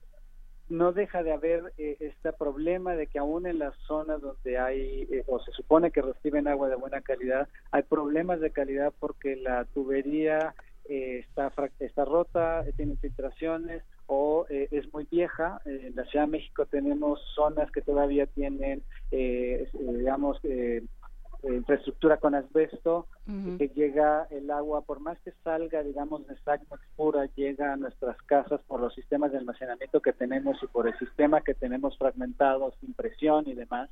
no 0.67 0.93
deja 0.93 1.21
de 1.21 1.31
haber 1.31 1.73
este 1.77 2.33
problema 2.33 2.95
de 2.95 3.05
que 3.05 3.19
aún 3.19 3.45
en 3.45 3.59
las 3.59 3.75
zonas 3.85 4.19
donde 4.19 4.57
hay 4.57 5.07
o 5.27 5.39
se 5.39 5.51
supone 5.51 5.91
que 5.91 6.01
reciben 6.01 6.47
agua 6.47 6.69
de 6.69 6.75
buena 6.75 7.01
calidad, 7.01 7.47
hay 7.69 7.83
problemas 7.83 8.39
de 8.39 8.49
calidad 8.49 8.91
porque 8.99 9.35
la 9.35 9.65
tubería 9.65 10.55
está, 10.87 11.51
está 11.79 12.05
rota, 12.05 12.63
tiene 12.75 12.95
filtraciones 12.97 13.83
o 14.07 14.45
eh, 14.49 14.67
es 14.71 14.91
muy 14.93 15.07
vieja. 15.09 15.61
En 15.65 15.95
la 15.95 16.03
Ciudad 16.05 16.25
de 16.25 16.31
México 16.31 16.65
tenemos 16.65 17.19
zonas 17.33 17.71
que 17.71 17.81
todavía 17.81 18.27
tienen, 18.27 18.83
eh, 19.11 19.67
eh, 19.73 19.93
digamos, 19.97 20.39
infraestructura 21.43 22.17
con 22.17 22.33
asbesto, 22.33 23.07
que 23.59 23.69
llega 23.75 24.27
el 24.31 24.49
agua, 24.49 24.81
por 24.81 24.99
más 24.99 25.19
que 25.19 25.31
salga, 25.43 25.83
digamos, 25.83 26.25
de 26.25 26.35
SACMEX 26.37 26.81
pura, 26.95 27.29
llega 27.35 27.73
a 27.73 27.77
nuestras 27.77 28.17
casas 28.23 28.61
por 28.67 28.79
los 28.79 28.95
sistemas 28.95 29.31
de 29.31 29.37
almacenamiento 29.37 30.01
que 30.01 30.13
tenemos 30.13 30.57
y 30.63 30.67
por 30.67 30.87
el 30.87 30.97
sistema 30.97 31.41
que 31.41 31.53
tenemos 31.53 31.95
fragmentado, 31.99 32.73
sin 32.79 32.95
presión 32.95 33.47
y 33.47 33.53
demás, 33.53 33.91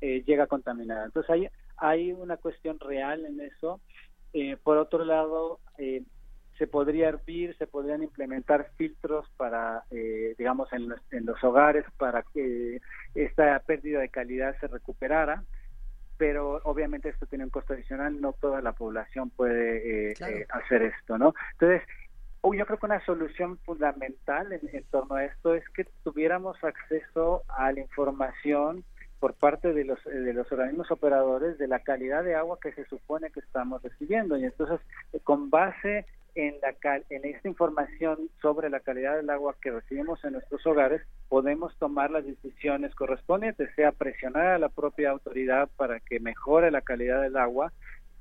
llega 0.00 0.46
contaminada. 0.46 1.06
Entonces 1.06 1.30
hay, 1.30 1.48
hay 1.76 2.12
una 2.12 2.36
cuestión 2.36 2.78
real 2.78 3.26
en 3.26 3.40
eso. 3.40 3.80
por 4.62 4.78
otro 4.78 5.04
lado, 5.04 5.58
se 6.62 6.68
podría 6.68 7.08
hervir, 7.08 7.56
se 7.58 7.66
podrían 7.66 8.04
implementar 8.04 8.70
filtros 8.76 9.28
para, 9.36 9.82
eh, 9.90 10.36
digamos, 10.38 10.68
en 10.72 11.26
los, 11.26 11.42
hogares 11.42 11.84
para 11.98 12.22
que 12.32 12.80
esta 13.16 13.58
pérdida 13.66 13.98
de 13.98 14.08
calidad 14.08 14.54
se 14.60 14.68
recuperara, 14.68 15.42
pero 16.18 16.60
obviamente 16.62 17.08
esto 17.08 17.26
tiene 17.26 17.42
un 17.42 17.50
costo 17.50 17.72
adicional, 17.72 18.20
no 18.20 18.32
toda 18.34 18.62
la 18.62 18.74
población 18.74 19.30
puede 19.30 20.10
eh, 20.10 20.14
eh, 20.20 20.46
hacer 20.50 20.82
esto, 20.82 21.18
¿no? 21.18 21.34
Entonces, 21.54 21.82
yo 22.44 22.64
creo 22.64 22.78
que 22.78 22.86
una 22.86 23.04
solución 23.04 23.58
fundamental 23.64 24.52
en, 24.52 24.84
torno 24.84 25.16
a 25.16 25.24
esto 25.24 25.56
es 25.56 25.68
que 25.70 25.84
tuviéramos 26.04 26.62
acceso 26.62 27.42
a 27.48 27.72
la 27.72 27.80
información 27.80 28.84
por 29.18 29.34
parte 29.34 29.72
de 29.72 29.84
los, 29.84 29.98
de 30.04 30.32
los 30.32 30.50
organismos 30.52 30.92
operadores 30.92 31.58
de 31.58 31.66
la 31.66 31.80
calidad 31.80 32.22
de 32.22 32.36
agua 32.36 32.60
que 32.62 32.72
se 32.72 32.84
supone 32.84 33.32
que 33.32 33.40
estamos 33.40 33.82
recibiendo. 33.82 34.36
Y 34.36 34.44
entonces, 34.44 34.78
con 35.24 35.50
base 35.50 36.06
en, 36.34 36.56
la 36.60 36.74
en 37.10 37.24
esta 37.24 37.48
información 37.48 38.30
sobre 38.40 38.70
la 38.70 38.80
calidad 38.80 39.16
del 39.16 39.30
agua 39.30 39.56
que 39.60 39.70
recibimos 39.70 40.24
en 40.24 40.32
nuestros 40.32 40.66
hogares, 40.66 41.02
podemos 41.28 41.76
tomar 41.78 42.10
las 42.10 42.24
decisiones 42.24 42.94
correspondientes, 42.94 43.74
sea 43.74 43.92
presionar 43.92 44.46
a 44.46 44.58
la 44.58 44.68
propia 44.68 45.10
autoridad 45.10 45.68
para 45.76 46.00
que 46.00 46.20
mejore 46.20 46.70
la 46.70 46.82
calidad 46.82 47.22
del 47.22 47.36
agua, 47.36 47.72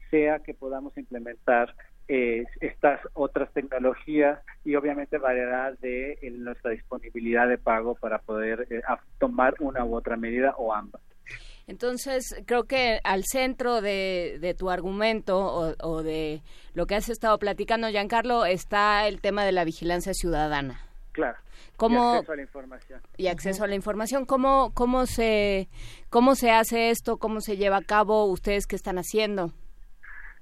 sea 0.09 0.39
que 0.39 0.53
podamos 0.53 0.97
implementar 0.97 1.73
eh, 2.07 2.45
estas 2.59 2.99
otras 3.13 3.51
tecnologías 3.53 4.39
y 4.65 4.75
obviamente 4.75 5.17
variará 5.17 5.71
de 5.73 6.17
nuestra 6.33 6.71
disponibilidad 6.71 7.47
de 7.47 7.57
pago 7.57 7.95
para 7.95 8.19
poder 8.19 8.67
eh, 8.69 8.81
tomar 9.17 9.55
una 9.59 9.85
u 9.85 9.95
otra 9.95 10.17
medida 10.17 10.53
o 10.57 10.73
ambas. 10.73 11.01
Entonces, 11.71 12.35
creo 12.45 12.65
que 12.65 12.99
al 13.05 13.23
centro 13.23 13.79
de, 13.79 14.55
tu 14.59 14.69
argumento 14.69 15.39
o, 15.39 15.73
o, 15.81 16.03
de 16.03 16.43
lo 16.73 16.85
que 16.85 16.95
has 16.95 17.07
estado 17.07 17.39
platicando, 17.39 17.87
Giancarlo, 17.87 18.45
está 18.45 19.07
el 19.07 19.21
tema 19.21 19.45
de 19.45 19.53
la 19.53 19.63
vigilancia 19.63 20.13
ciudadana. 20.13 20.81
Claro. 21.13 21.37
¿Cómo, 21.77 22.15
y 22.15 22.17
acceso 22.17 22.31
a 22.33 22.35
la 22.35 22.41
información. 22.41 23.01
Y 23.15 23.27
acceso 23.27 23.63
a 23.63 23.67
la 23.67 23.75
información. 23.75 24.25
¿Cómo, 24.25 24.71
cómo, 24.73 25.05
se, 25.05 25.69
¿Cómo 26.09 26.35
se 26.35 26.51
hace 26.51 26.89
esto? 26.89 27.17
¿Cómo 27.17 27.39
se 27.39 27.55
lleva 27.55 27.77
a 27.77 27.83
cabo? 27.83 28.25
¿Ustedes 28.25 28.67
qué 28.67 28.75
están 28.75 28.97
haciendo? 28.97 29.53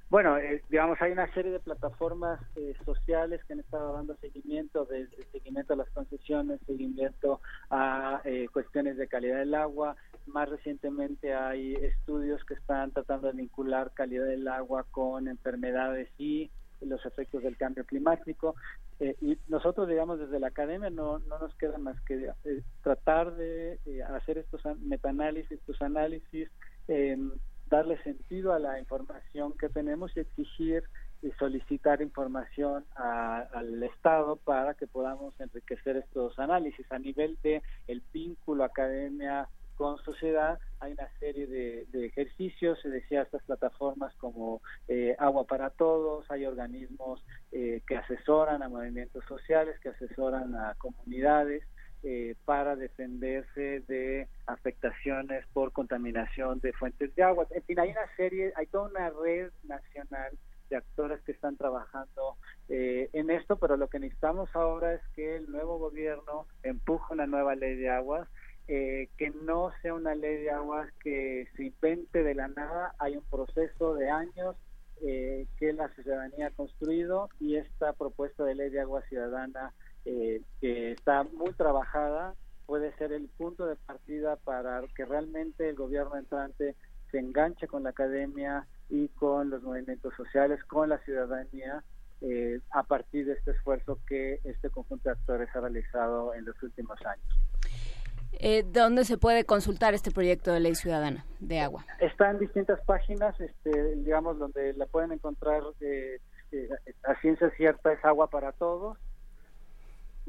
Bueno, 0.09 0.39
eh, 0.39 0.63
digamos, 0.69 0.99
hay 1.03 1.11
una 1.11 1.31
serie 1.35 1.51
de 1.51 1.59
plataformas 1.59 2.39
eh, 2.55 2.73
sociales 2.83 3.41
que 3.45 3.53
han 3.53 3.59
estado 3.59 3.93
dando 3.93 4.15
seguimiento, 4.15 4.85
desde 4.85 5.23
seguimiento 5.31 5.73
a 5.73 5.77
las 5.77 5.89
concesiones, 5.91 6.59
seguimiento 6.65 7.41
a 7.69 8.19
eh, 8.25 8.47
cuestiones 8.51 8.97
de 8.97 9.07
calidad 9.07 9.37
del 9.37 9.53
agua. 9.53 9.95
Más 10.25 10.49
recientemente 10.49 11.35
hay 11.35 11.75
estudios 11.75 12.43
que 12.45 12.55
están 12.55 12.89
tratando 12.89 13.27
de 13.27 13.33
vincular 13.33 13.91
calidad 13.93 14.25
del 14.25 14.47
agua 14.47 14.83
con 14.89 15.27
enfermedades 15.27 16.09
y 16.17 16.49
los 16.81 17.05
efectos 17.05 17.43
del 17.43 17.57
cambio 17.57 17.85
climático. 17.85 18.55
y 18.99 19.37
nosotros, 19.47 19.87
digamos, 19.87 20.17
desde 20.17 20.39
la 20.39 20.47
academia 20.47 20.89
no, 20.89 21.19
no 21.19 21.37
nos 21.37 21.53
queda 21.55 21.77
más 21.77 21.99
que 22.01 22.31
tratar 22.81 23.35
de 23.35 23.77
hacer 24.07 24.39
estos 24.39 24.61
metaanálisis, 24.79 25.51
estos 25.51 25.79
análisis, 25.83 26.49
darle 27.69 28.01
sentido 28.03 28.53
a 28.53 28.59
la 28.59 28.79
información 28.79 29.53
que 29.57 29.69
tenemos 29.69 30.15
y 30.15 30.21
exigir 30.21 30.83
y 31.21 31.31
solicitar 31.31 32.01
información 32.01 32.85
al 32.95 33.83
Estado 33.83 34.37
para 34.37 34.73
que 34.73 34.87
podamos 34.87 35.33
enriquecer 35.39 35.97
estos 35.97 36.37
análisis. 36.39 36.89
A 36.91 36.99
nivel 36.99 37.37
de 37.43 37.61
el 37.87 38.01
vínculo 38.13 38.63
academia 38.63 39.47
con 39.75 39.97
sociedad 39.99 40.59
hay 40.81 40.93
una 40.93 41.09
serie 41.19 41.47
de, 41.47 42.05
ejercicios, 42.05 42.79
se 42.81 42.89
decía 42.89 43.21
estas 43.21 43.43
plataformas 43.43 44.13
como 44.15 44.61
eh, 44.87 45.15
Agua 45.17 45.45
para 45.45 45.69
Todos, 45.69 46.29
hay 46.29 46.45
organismos 46.45 47.23
eh, 47.51 47.81
que 47.87 47.95
asesoran 47.95 48.61
a 48.63 48.69
movimientos 48.69 49.23
sociales, 49.25 49.79
que 49.79 49.89
asesoran 49.89 50.55
a 50.55 50.75
comunidades, 50.75 51.63
eh, 52.01 52.35
para 52.45 52.77
defenderse 52.77 53.81
de 53.81 54.29
afectaciones 54.47 55.45
por 55.51 55.73
contaminación 55.73 56.61
de 56.61 56.71
fuentes 56.71 57.13
de 57.13 57.23
agua. 57.23 57.45
En 57.51 57.61
fin, 57.63 57.77
hay 57.77 57.89
una 57.91 58.15
serie, 58.15 58.53
hay 58.55 58.67
toda 58.67 58.89
una 58.89 59.09
red 59.09 59.51
nacional 59.63 60.31
de 60.69 60.77
actores 60.77 61.21
que 61.23 61.33
están 61.33 61.57
trabajando 61.57 62.37
eh, 62.69 63.09
en 63.11 63.29
esto, 63.29 63.57
pero 63.57 63.75
lo 63.75 63.89
que 63.89 63.99
necesitamos 63.99 64.49
ahora 64.53 64.93
es 64.93 65.01
que 65.13 65.35
el 65.35 65.51
nuevo 65.51 65.77
gobierno 65.77 66.47
empuje 66.63 67.13
una 67.13 67.27
nueva 67.27 67.55
ley 67.55 67.75
de 67.75 67.89
aguas, 67.89 68.29
eh, 68.69 69.09
que 69.17 69.31
no 69.31 69.73
sea 69.81 69.93
una 69.93 70.15
ley 70.15 70.37
de 70.37 70.51
aguas 70.51 70.89
que 71.03 71.49
se 71.57 71.65
invente 71.65 72.23
de 72.23 72.33
la 72.33 72.47
nada, 72.47 72.95
hay 72.99 73.17
un 73.17 73.25
proceso 73.25 73.95
de 73.95 74.09
años 74.09 74.55
que 75.01 75.73
la 75.73 75.87
ciudadanía 75.95 76.47
ha 76.47 76.51
construido 76.51 77.29
y 77.39 77.55
esta 77.55 77.93
propuesta 77.93 78.43
de 78.43 78.55
ley 78.55 78.69
de 78.69 78.81
agua 78.81 79.01
ciudadana 79.03 79.73
eh, 80.05 80.41
que 80.61 80.91
está 80.91 81.23
muy 81.23 81.53
trabajada, 81.53 82.35
puede 82.65 82.95
ser 82.97 83.11
el 83.11 83.27
punto 83.29 83.65
de 83.65 83.75
partida 83.75 84.35
para 84.37 84.81
que 84.95 85.05
realmente 85.05 85.67
el 85.69 85.75
gobierno 85.75 86.15
entrante 86.15 86.75
se 87.11 87.17
enganche 87.17 87.67
con 87.67 87.83
la 87.83 87.89
academia 87.89 88.67
y 88.89 89.07
con 89.09 89.49
los 89.49 89.63
movimientos 89.63 90.13
sociales, 90.15 90.63
con 90.65 90.89
la 90.89 90.99
ciudadanía, 90.99 91.83
eh, 92.21 92.59
a 92.71 92.83
partir 92.83 93.25
de 93.25 93.33
este 93.33 93.51
esfuerzo 93.51 93.99
que 94.07 94.39
este 94.43 94.69
conjunto 94.69 95.09
de 95.09 95.13
actores 95.13 95.49
ha 95.55 95.61
realizado 95.61 96.33
en 96.33 96.45
los 96.45 96.61
últimos 96.61 96.99
años. 97.05 97.25
Eh, 98.33 98.63
¿Dónde 98.65 99.03
se 99.05 99.17
puede 99.17 99.45
consultar 99.45 99.93
este 99.93 100.11
proyecto 100.11 100.53
de 100.53 100.59
ley 100.59 100.75
ciudadana 100.75 101.25
de 101.39 101.59
agua? 101.59 101.85
Está 101.99 102.29
en 102.29 102.39
distintas 102.39 102.79
páginas, 102.85 103.39
este, 103.39 103.95
digamos, 103.95 104.37
donde 104.37 104.73
la 104.73 104.85
pueden 104.85 105.11
encontrar 105.11 105.63
eh, 105.81 106.19
a 107.03 107.19
ciencia 107.21 107.49
cierta 107.57 107.93
es 107.93 108.03
agua 108.05 108.29
para 108.29 108.51
todos 108.51 108.97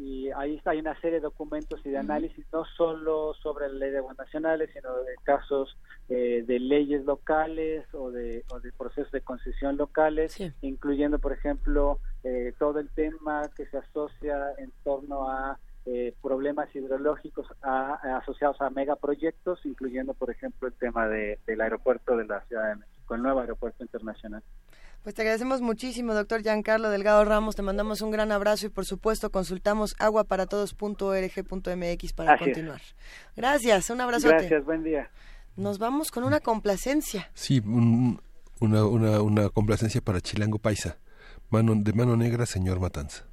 y 0.03 0.31
ahí 0.31 0.57
está, 0.57 0.71
hay 0.71 0.79
una 0.79 0.99
serie 1.01 1.17
de 1.17 1.21
documentos 1.21 1.79
y 1.85 1.91
de 1.91 1.99
análisis, 1.99 2.47
no 2.55 2.65
solo 2.65 3.35
sobre 3.35 3.69
la 3.69 3.75
ley 3.75 3.91
de 3.91 3.99
aguas 3.99 4.17
nacionales, 4.17 4.71
sino 4.73 4.97
de 5.03 5.15
casos 5.25 5.77
eh, 6.09 6.43
de 6.47 6.59
leyes 6.59 7.05
locales 7.05 7.85
o 7.93 8.11
de, 8.11 8.43
o 8.51 8.61
de 8.61 8.73
procesos 8.73 9.13
de 9.13 9.21
concesión 9.21 9.77
locales, 9.77 10.39
incluyendo, 10.63 11.19
por 11.19 11.35
ejemplo, 11.35 11.99
eh, 12.25 12.55
todo 12.59 12.79
el 12.79 12.89
tema 12.89 13.51
que 13.55 13.67
se 13.67 13.77
asocia 13.77 14.55
en 14.57 14.73
torno 14.85 15.29
a 15.29 15.59
eh, 15.85 16.15
problemas 16.23 16.75
hidrológicos 16.75 17.47
asociados 17.61 18.59
a 18.63 18.71
megaproyectos, 18.71 19.67
incluyendo, 19.67 20.15
por 20.15 20.31
ejemplo, 20.31 20.69
el 20.69 20.75
tema 20.75 21.09
de, 21.09 21.39
del 21.47 21.61
aeropuerto 21.61 22.17
de 22.17 22.25
la 22.25 22.41
Ciudad 22.47 22.71
de 22.71 22.77
México, 22.77 23.15
el 23.15 23.23
nuevo 23.23 23.41
aeropuerto 23.41 23.85
internacional. 23.85 24.43
Pues 25.03 25.15
te 25.15 25.23
agradecemos 25.23 25.63
muchísimo, 25.63 26.13
doctor 26.13 26.43
Giancarlo 26.43 26.91
Delgado 26.91 27.25
Ramos. 27.25 27.57
Te 27.57 27.63
mandamos 27.63 28.03
un 28.03 28.11
gran 28.11 28.33
abrazo 28.33 28.67
y, 28.67 28.69
por 28.69 28.85
supuesto, 28.85 29.31
consultamos 29.31 29.95
aguaparatodos.org.mx 29.99 32.13
para 32.13 32.37
continuar. 32.37 32.83
Gracias, 33.35 33.89
un 33.89 34.03
abrazo. 34.03 34.29
Gracias, 34.29 34.63
buen 34.63 34.85
día. 34.85 35.11
Nos 35.57 35.79
vamos 35.79 36.11
con 36.11 36.25
una 36.25 36.41
complacencia. 36.41 37.31
Sí, 37.33 37.63
una, 37.65 38.85
una, 38.85 39.23
una 39.23 39.49
complacencia 39.49 40.03
para 40.03 40.21
Chilango 40.21 40.59
Paisa. 40.59 40.99
Mano, 41.49 41.73
de 41.77 41.95
mano 41.95 42.15
negra, 42.17 42.45
señor 42.45 42.79
Matanza. 42.79 43.30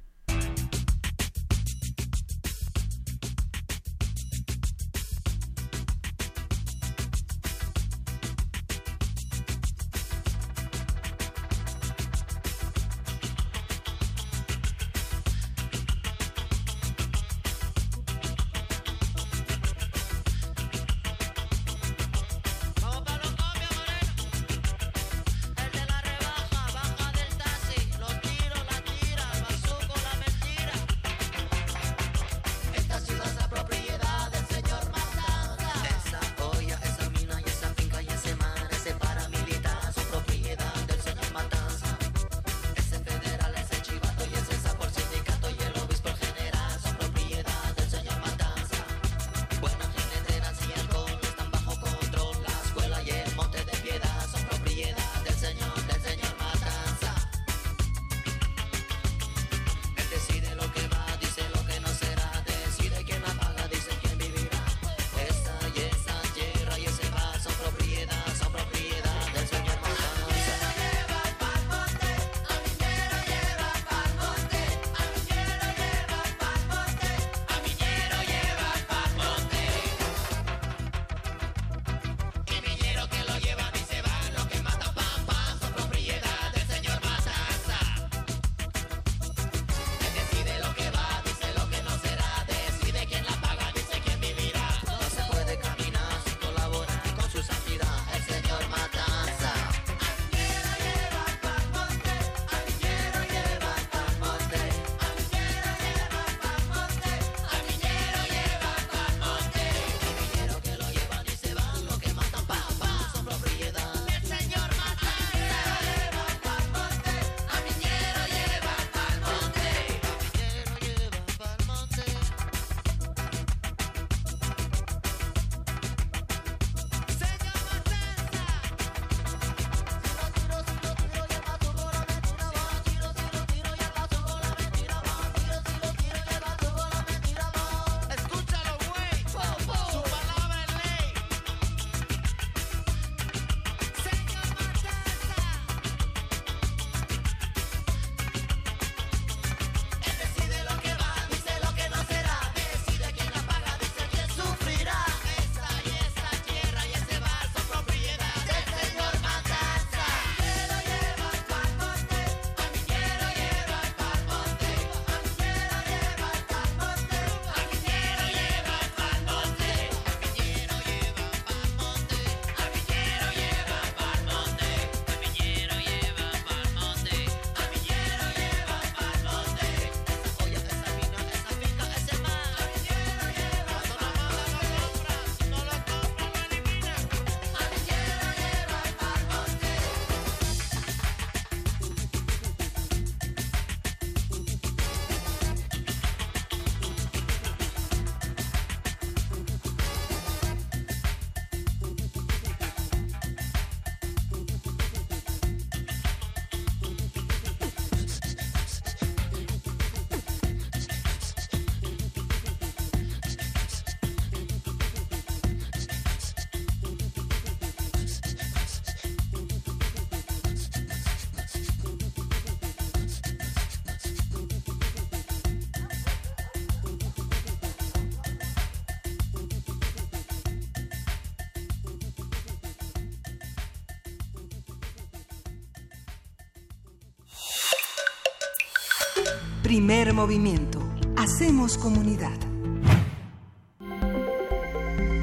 Primer 239.68 240.14
movimiento. 240.14 240.80
Hacemos 241.18 241.76
comunidad. 241.76 242.32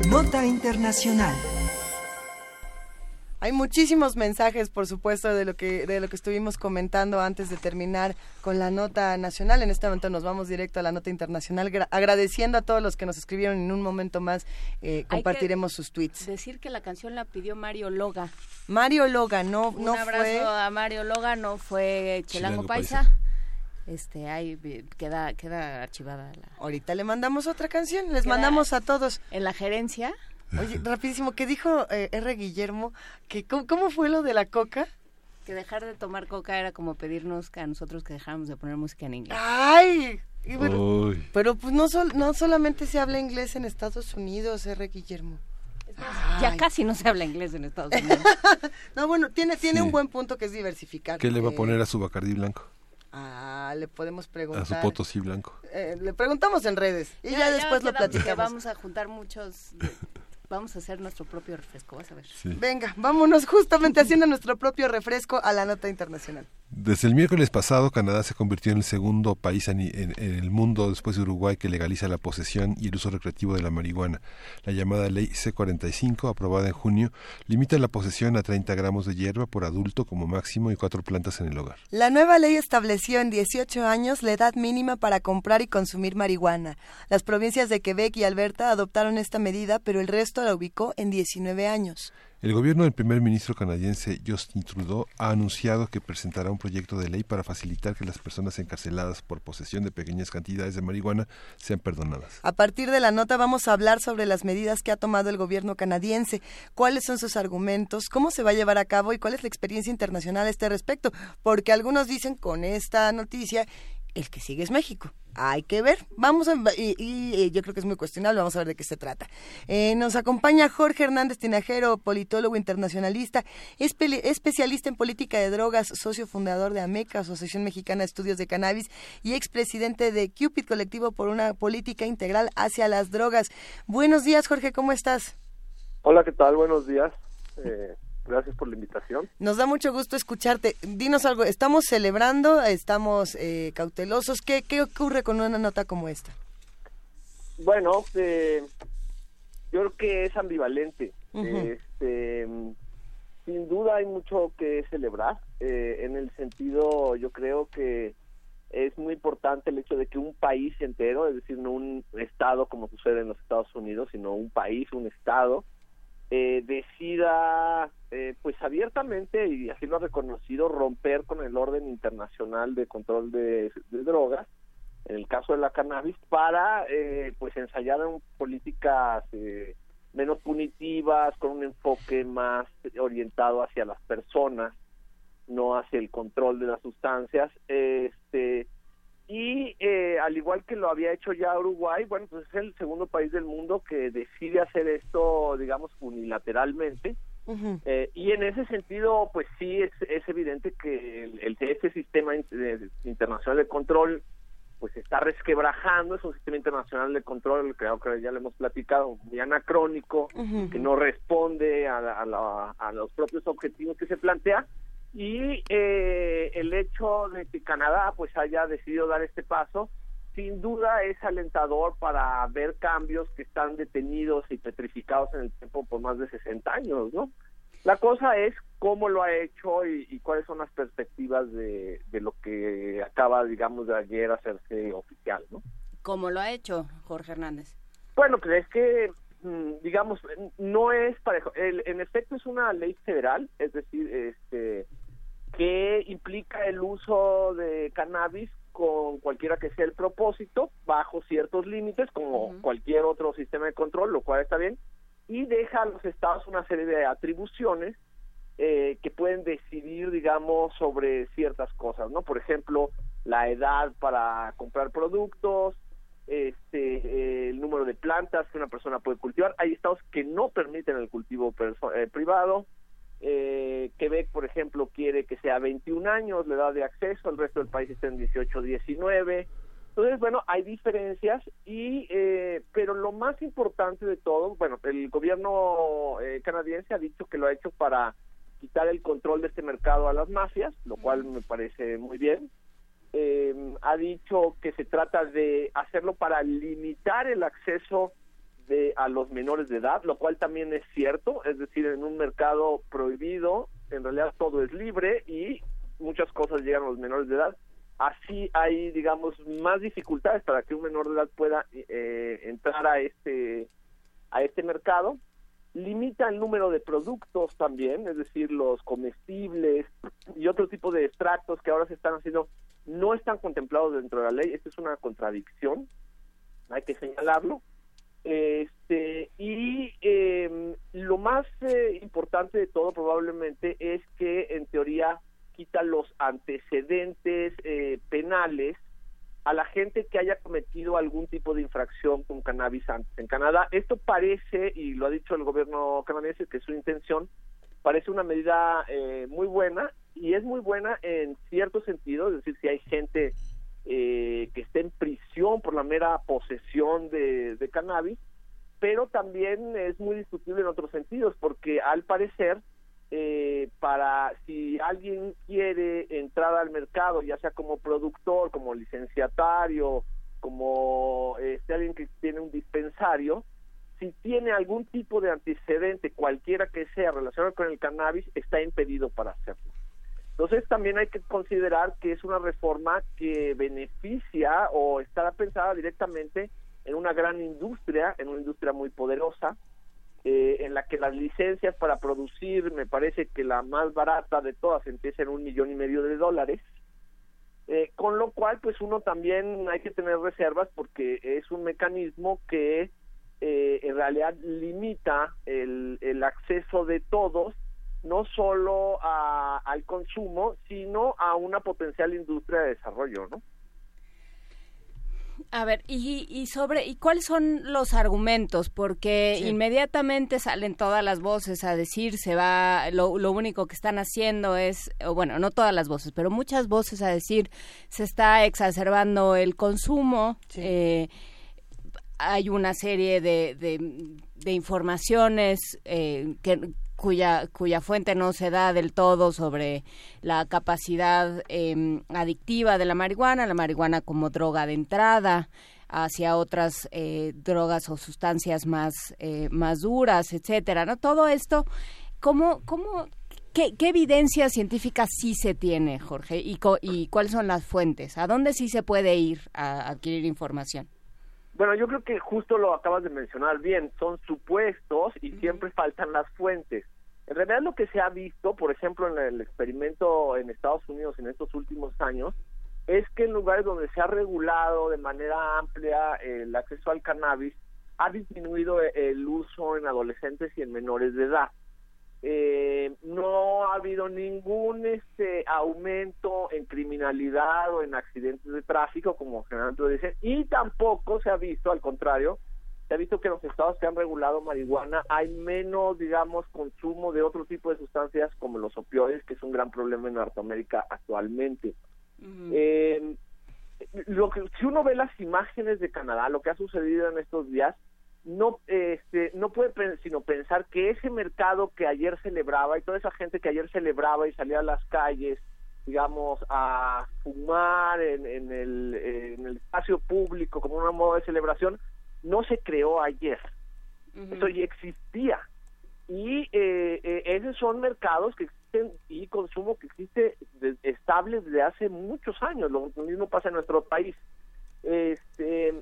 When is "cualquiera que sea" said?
249.20-249.86, 376.12-377.12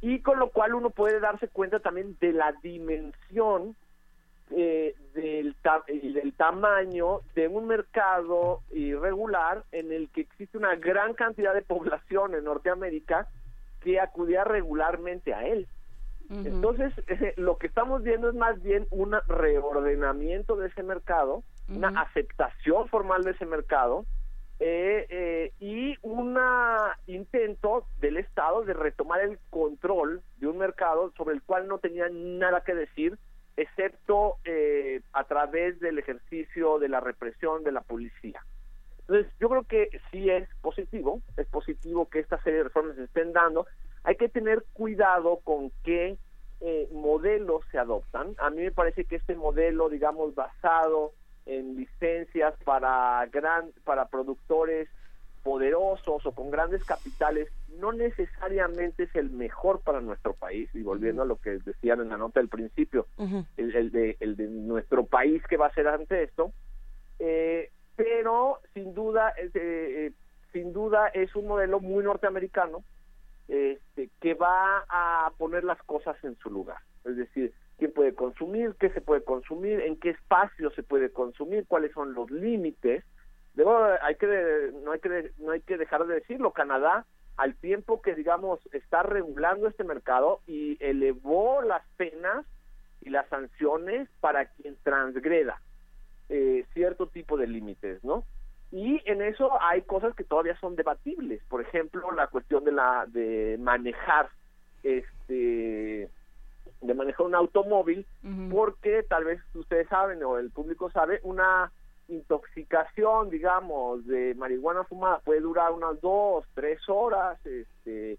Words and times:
y 0.00 0.20
con 0.20 0.38
lo 0.38 0.50
cual 0.50 0.74
uno 0.74 0.90
puede 0.90 1.20
darse 1.20 1.48
cuenta 1.48 1.80
también 1.80 2.16
de 2.20 2.32
la 2.32 2.52
dimensión 2.62 3.74
eh, 4.50 4.94
del, 5.14 5.56
ta 5.62 5.82
del 5.88 6.32
tamaño 6.34 7.22
de 7.34 7.48
un 7.48 7.66
mercado 7.66 8.60
irregular 8.72 9.64
en 9.72 9.90
el 9.90 10.08
que 10.10 10.20
existe 10.20 10.58
una 10.58 10.76
gran 10.76 11.14
cantidad 11.14 11.54
de 11.54 11.62
población 11.62 12.34
en 12.34 12.44
Norteamérica 12.44 13.26
que 13.80 13.98
acudía 13.98 14.44
regularmente 14.44 15.34
a 15.34 15.46
él. 15.46 15.66
Uh 16.28 16.34
-huh. 16.34 16.46
Entonces, 16.46 16.92
eh, 17.08 17.34
lo 17.36 17.56
que 17.58 17.66
estamos 17.66 18.02
viendo 18.02 18.28
es 18.28 18.34
más 18.34 18.62
bien 18.62 18.86
un 18.90 19.16
reordenamiento 19.28 20.56
de 20.56 20.68
ese 20.68 20.82
mercado, 20.82 21.36
uh 21.36 21.42
-huh. 21.68 21.76
una 21.76 22.00
aceptación 22.00 22.88
formal 22.88 23.22
de 23.24 23.32
ese 23.32 23.46
mercado, 23.46 24.04
eh, 24.58 25.06
eh, 25.10 25.52
y 25.60 25.96
un 26.00 26.38
intento 27.06 27.86
del 28.00 28.16
Estado 28.16 28.62
de 28.64 28.72
retomar 28.72 29.20
el 29.20 29.38
control 29.50 30.22
de 30.38 30.46
un 30.46 30.56
mercado 30.56 31.12
sobre 31.16 31.34
el 31.34 31.42
cual 31.42 31.68
no 31.68 31.78
tenía 31.78 32.08
nada 32.10 32.62
que 32.62 32.74
decir, 32.74 33.18
excepto 33.56 34.36
eh, 34.44 35.02
a 35.12 35.24
través 35.24 35.78
del 35.80 35.98
ejercicio 35.98 36.78
de 36.78 36.88
la 36.88 37.00
represión 37.00 37.64
de 37.64 37.72
la 37.72 37.82
policía. 37.82 38.42
Entonces, 39.00 39.30
yo 39.38 39.48
creo 39.50 39.62
que 39.64 39.90
sí 40.10 40.30
es 40.30 40.48
positivo, 40.62 41.20
es 41.36 41.46
positivo 41.48 42.08
que 42.08 42.20
esta 42.20 42.42
serie 42.42 42.58
de 42.58 42.64
reformas 42.64 42.96
se 42.96 43.04
estén 43.04 43.32
dando. 43.32 43.66
Hay 44.06 44.14
que 44.14 44.28
tener 44.28 44.64
cuidado 44.72 45.40
con 45.42 45.72
qué 45.82 46.16
eh, 46.60 46.88
modelos 46.92 47.64
se 47.72 47.78
adoptan. 47.78 48.36
A 48.38 48.50
mí 48.50 48.62
me 48.62 48.70
parece 48.70 49.04
que 49.04 49.16
este 49.16 49.34
modelo, 49.34 49.88
digamos, 49.88 50.34
basado 50.36 51.12
en 51.44 51.76
licencias 51.76 52.54
para 52.64 53.26
gran 53.32 53.72
para 53.84 54.06
productores 54.06 54.88
poderosos 55.42 56.24
o 56.24 56.32
con 56.32 56.50
grandes 56.50 56.84
capitales 56.84 57.48
no 57.80 57.92
necesariamente 57.92 59.04
es 59.04 59.14
el 59.16 59.30
mejor 59.30 59.80
para 59.80 60.00
nuestro 60.00 60.34
país. 60.34 60.70
Y 60.72 60.82
volviendo 60.82 61.22
a 61.22 61.26
lo 61.26 61.36
que 61.36 61.58
decían 61.58 62.00
en 62.00 62.10
la 62.10 62.16
nota 62.16 62.38
del 62.38 62.48
principio, 62.48 63.08
el, 63.56 63.74
el 63.74 63.90
de, 63.90 64.16
el 64.20 64.36
de 64.36 64.46
nuestro 64.46 65.04
país 65.04 65.42
que 65.48 65.56
va 65.56 65.66
a 65.66 65.74
ser 65.74 65.88
ante 65.88 66.22
esto, 66.22 66.52
eh, 67.18 67.70
pero 67.96 68.60
sin 68.72 68.94
duda, 68.94 69.34
eh, 69.36 69.50
eh, 69.54 70.12
sin 70.52 70.72
duda 70.72 71.08
es 71.08 71.34
un 71.34 71.48
modelo 71.48 71.80
muy 71.80 72.04
norteamericano 72.04 72.84
este, 73.48 74.10
que 74.20 74.34
va 74.34 74.84
a 74.88 75.32
poner 75.38 75.64
las 75.64 75.82
cosas 75.84 76.16
en 76.24 76.36
su 76.38 76.50
lugar. 76.50 76.78
Es 77.04 77.16
decir, 77.16 77.52
quién 77.78 77.92
puede 77.92 78.14
consumir, 78.14 78.74
qué 78.78 78.90
se 78.90 79.00
puede 79.00 79.22
consumir, 79.22 79.80
en 79.80 79.96
qué 79.96 80.10
espacio 80.10 80.70
se 80.70 80.82
puede 80.82 81.10
consumir, 81.10 81.66
cuáles 81.66 81.92
son 81.92 82.14
los 82.14 82.30
límites. 82.30 83.04
Luego, 83.54 83.78
hay 84.02 84.16
que 84.16 84.72
no 84.84 84.92
hay 84.92 85.00
que 85.00 85.32
no 85.38 85.52
hay 85.52 85.60
que 85.60 85.76
dejar 85.76 86.06
de 86.06 86.14
decirlo. 86.14 86.52
Canadá, 86.52 87.06
al 87.36 87.54
tiempo 87.56 88.02
que 88.02 88.14
digamos 88.14 88.60
está 88.72 89.02
regulando 89.02 89.68
este 89.68 89.84
mercado 89.84 90.40
y 90.46 90.76
elevó 90.80 91.62
las 91.62 91.82
penas 91.96 92.46
y 93.02 93.10
las 93.10 93.28
sanciones 93.28 94.08
para 94.20 94.46
quien 94.46 94.76
transgreda 94.82 95.60
eh, 96.28 96.66
cierto 96.74 97.06
tipo 97.06 97.36
de 97.36 97.46
límites, 97.46 98.02
¿no? 98.02 98.24
Y 98.72 99.00
en 99.04 99.22
eso 99.22 99.50
hay 99.60 99.82
cosas 99.82 100.14
que 100.14 100.24
todavía 100.24 100.58
son 100.58 100.76
debatibles. 100.76 101.42
Por 101.48 101.60
ejemplo, 101.60 102.10
la 102.12 102.26
cuestión 102.26 102.64
de 102.64 102.72
la 102.72 103.06
de 103.06 103.56
manejar 103.60 104.28
este 104.82 106.10
de 106.82 106.94
manejar 106.94 107.26
un 107.26 107.34
automóvil 107.34 108.06
porque 108.50 109.02
tal 109.02 109.24
vez 109.24 109.40
ustedes 109.54 109.88
saben 109.88 110.22
o 110.22 110.38
el 110.38 110.50
público 110.50 110.90
sabe 110.90 111.20
una 111.22 111.72
intoxicación 112.08 113.30
digamos 113.30 114.06
de 114.06 114.34
marihuana 114.34 114.84
fumada 114.84 115.20
puede 115.20 115.40
durar 115.40 115.72
unas 115.72 116.00
dos 116.00 116.44
tres 116.54 116.78
horas 116.88 117.44
este 117.46 118.18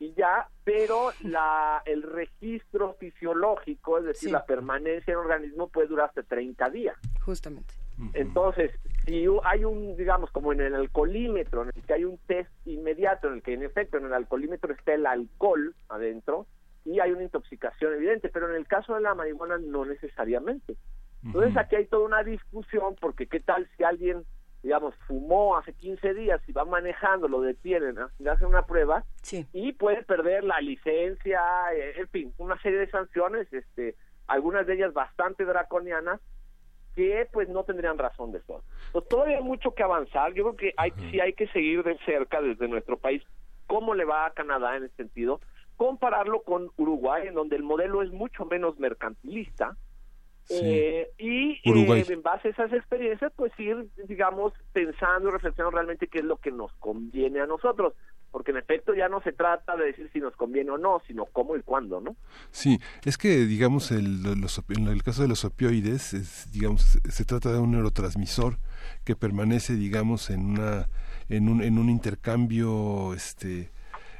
y 0.00 0.14
ya 0.14 0.48
pero 0.64 1.10
la 1.22 1.82
el 1.84 2.02
registro 2.02 2.94
fisiológico 2.94 3.98
es 3.98 4.04
decir 4.04 4.32
la 4.32 4.46
permanencia 4.46 5.12
en 5.12 5.18
el 5.18 5.26
organismo 5.26 5.68
puede 5.68 5.88
durar 5.88 6.08
hasta 6.08 6.22
30 6.22 6.70
días. 6.70 6.96
Justamente 7.24 7.74
entonces, 8.14 8.70
si 9.06 9.26
hay 9.44 9.64
un, 9.64 9.96
digamos, 9.96 10.30
como 10.30 10.52
en 10.52 10.60
el 10.60 10.74
alcoholímetro, 10.74 11.62
en 11.62 11.70
el 11.74 11.82
que 11.82 11.94
hay 11.94 12.04
un 12.04 12.18
test 12.26 12.50
inmediato, 12.66 13.28
en 13.28 13.34
el 13.34 13.42
que 13.42 13.54
en 13.54 13.62
efecto 13.62 13.98
en 13.98 14.06
el 14.06 14.12
alcoholímetro 14.12 14.72
está 14.72 14.94
el 14.94 15.06
alcohol 15.06 15.74
adentro, 15.88 16.46
y 16.84 17.00
hay 17.00 17.10
una 17.10 17.24
intoxicación 17.24 17.94
evidente, 17.94 18.28
pero 18.28 18.48
en 18.48 18.56
el 18.56 18.66
caso 18.66 18.94
de 18.94 19.00
la 19.00 19.14
marihuana 19.14 19.58
no 19.58 19.84
necesariamente. 19.84 20.76
Entonces 21.24 21.56
aquí 21.56 21.76
hay 21.76 21.86
toda 21.86 22.06
una 22.06 22.22
discusión, 22.22 22.96
porque 23.00 23.26
qué 23.26 23.40
tal 23.40 23.68
si 23.76 23.82
alguien, 23.82 24.24
digamos, 24.62 24.94
fumó 25.06 25.56
hace 25.56 25.72
15 25.72 26.14
días 26.14 26.40
y 26.46 26.52
va 26.52 26.64
manejando, 26.64 27.28
lo 27.28 27.40
detienen, 27.40 27.96
¿no? 27.96 28.08
le 28.18 28.30
hacen 28.30 28.46
una 28.46 28.64
prueba 28.64 29.04
y 29.52 29.72
puede 29.72 30.02
perder 30.04 30.44
la 30.44 30.60
licencia, 30.60 31.40
eh, 31.74 32.00
en 32.00 32.08
fin, 32.08 32.34
una 32.38 32.60
serie 32.62 32.78
de 32.78 32.90
sanciones, 32.90 33.52
este, 33.52 33.96
algunas 34.26 34.66
de 34.66 34.74
ellas 34.74 34.94
bastante 34.94 35.44
draconianas, 35.44 36.20
que 36.98 37.28
pues 37.32 37.48
no 37.48 37.62
tendrían 37.62 37.96
razón 37.96 38.32
de 38.32 38.42
ser. 38.42 38.56
Pues 38.90 39.06
todavía 39.06 39.36
hay 39.36 39.44
mucho 39.44 39.70
que 39.70 39.84
avanzar. 39.84 40.34
Yo 40.34 40.42
creo 40.42 40.56
que 40.56 40.74
hay, 40.76 40.90
sí 41.12 41.20
hay 41.20 41.32
que 41.32 41.46
seguir 41.48 41.84
de 41.84 41.96
cerca 41.98 42.40
desde 42.40 42.66
nuestro 42.66 42.96
país 42.96 43.22
cómo 43.68 43.94
le 43.94 44.04
va 44.04 44.26
a 44.26 44.32
Canadá 44.32 44.76
en 44.76 44.84
ese 44.84 44.96
sentido, 44.96 45.40
compararlo 45.76 46.42
con 46.42 46.72
Uruguay, 46.76 47.28
en 47.28 47.34
donde 47.34 47.54
el 47.54 47.62
modelo 47.62 48.02
es 48.02 48.10
mucho 48.10 48.46
menos 48.46 48.80
mercantilista. 48.80 49.76
Eh, 50.50 51.08
y 51.18 51.52
eh, 51.52 52.04
en 52.08 52.22
base 52.22 52.48
a 52.48 52.50
esas 52.50 52.72
experiencias, 52.72 53.30
pues 53.36 53.52
ir, 53.60 53.86
digamos, 54.08 54.52
pensando 54.72 55.28
y 55.28 55.32
reflexionando 55.32 55.76
realmente 55.76 56.08
qué 56.08 56.18
es 56.18 56.24
lo 56.24 56.38
que 56.38 56.50
nos 56.50 56.72
conviene 56.80 57.40
a 57.40 57.46
nosotros 57.46 57.92
porque 58.30 58.50
en 58.50 58.58
efecto 58.58 58.94
ya 58.94 59.08
no 59.08 59.20
se 59.22 59.32
trata 59.32 59.76
de 59.76 59.86
decir 59.86 60.10
si 60.12 60.20
nos 60.20 60.36
conviene 60.36 60.70
o 60.70 60.78
no, 60.78 61.00
sino 61.06 61.26
cómo 61.26 61.56
y 61.56 61.62
cuándo, 61.62 62.00
¿no? 62.00 62.16
Sí, 62.50 62.78
es 63.04 63.16
que 63.16 63.46
digamos 63.46 63.90
el, 63.90 64.22
en 64.68 64.88
el 64.88 65.02
caso 65.02 65.22
de 65.22 65.28
los 65.28 65.44
opioides, 65.44 66.14
es, 66.14 66.50
digamos 66.52 66.98
se 67.08 67.24
trata 67.24 67.52
de 67.52 67.58
un 67.58 67.72
neurotransmisor 67.72 68.58
que 69.04 69.16
permanece, 69.16 69.74
digamos, 69.74 70.30
en 70.30 70.44
una 70.44 70.88
en 71.28 71.48
un, 71.48 71.62
en 71.62 71.78
un 71.78 71.90
intercambio 71.90 73.14
este 73.14 73.70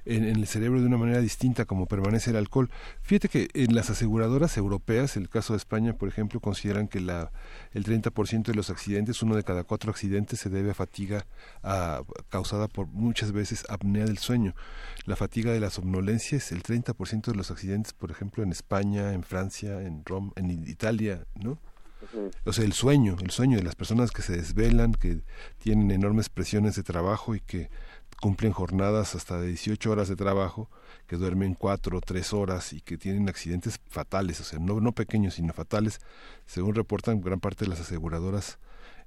en, 0.08 0.24
el 0.24 0.46
cerebro 0.46 0.80
de 0.80 0.86
una 0.86 0.96
manera 0.96 1.20
distinta 1.20 1.64
como 1.64 1.86
permanece 1.86 2.30
el 2.30 2.36
alcohol. 2.36 2.70
Fíjate 3.02 3.28
que 3.28 3.48
en 3.54 3.74
las 3.74 3.90
aseguradoras 3.90 4.56
europeas, 4.56 5.16
el 5.16 5.28
caso 5.28 5.52
de 5.52 5.58
España, 5.58 5.92
por 5.92 6.08
ejemplo, 6.08 6.40
consideran 6.40 6.88
que 6.88 7.00
la, 7.00 7.30
el 7.72 7.84
30% 7.84 8.44
de 8.44 8.54
los 8.54 8.70
accidentes, 8.70 9.22
uno 9.22 9.36
de 9.36 9.44
cada 9.44 9.64
cuatro 9.64 9.90
accidentes, 9.90 10.40
se 10.40 10.50
debe 10.50 10.70
a 10.70 10.74
fatiga 10.74 11.26
causada 12.28 12.68
por 12.68 12.86
muchas 12.88 13.32
veces 13.32 13.64
apnea 13.68 14.04
del 14.04 14.18
sueño. 14.18 14.54
La 15.04 15.16
fatiga 15.16 15.52
de 15.52 15.60
la 15.60 15.70
somnolencia 15.70 16.38
es 16.38 16.52
el 16.52 16.62
30% 16.62 17.26
de 17.26 17.34
los 17.34 17.50
accidentes, 17.50 17.92
por 17.92 18.10
ejemplo, 18.10 18.42
en 18.42 18.50
España, 18.50 19.12
en 19.12 19.22
Francia, 19.22 19.82
en 19.82 20.04
Roma, 20.04 20.32
en 20.36 20.50
Italia, 20.50 21.24
¿no? 21.34 21.58
O 22.44 22.52
sea, 22.52 22.64
el 22.64 22.72
sueño, 22.72 23.16
el 23.20 23.30
sueño 23.30 23.56
de 23.58 23.64
las 23.64 23.74
personas 23.74 24.12
que 24.12 24.22
se 24.22 24.36
desvelan, 24.36 24.92
que 24.92 25.20
tienen 25.58 25.90
enormes 25.90 26.28
presiones 26.28 26.76
de 26.76 26.82
trabajo 26.82 27.34
y 27.34 27.40
que 27.40 27.70
cumplen 28.20 28.52
jornadas 28.52 29.14
hasta 29.14 29.40
de 29.40 29.48
18 29.48 29.90
horas 29.90 30.08
de 30.08 30.16
trabajo, 30.16 30.68
que 31.06 31.16
duermen 31.16 31.54
4 31.54 31.98
o 31.98 32.00
3 32.00 32.32
horas 32.32 32.72
y 32.72 32.80
que 32.80 32.98
tienen 32.98 33.28
accidentes 33.28 33.80
fatales, 33.88 34.40
o 34.40 34.44
sea, 34.44 34.58
no, 34.58 34.80
no 34.80 34.92
pequeños, 34.92 35.34
sino 35.34 35.52
fatales, 35.52 36.00
según 36.46 36.74
reportan 36.74 37.20
gran 37.20 37.40
parte 37.40 37.64
de 37.64 37.70
las 37.70 37.80
aseguradoras 37.80 38.58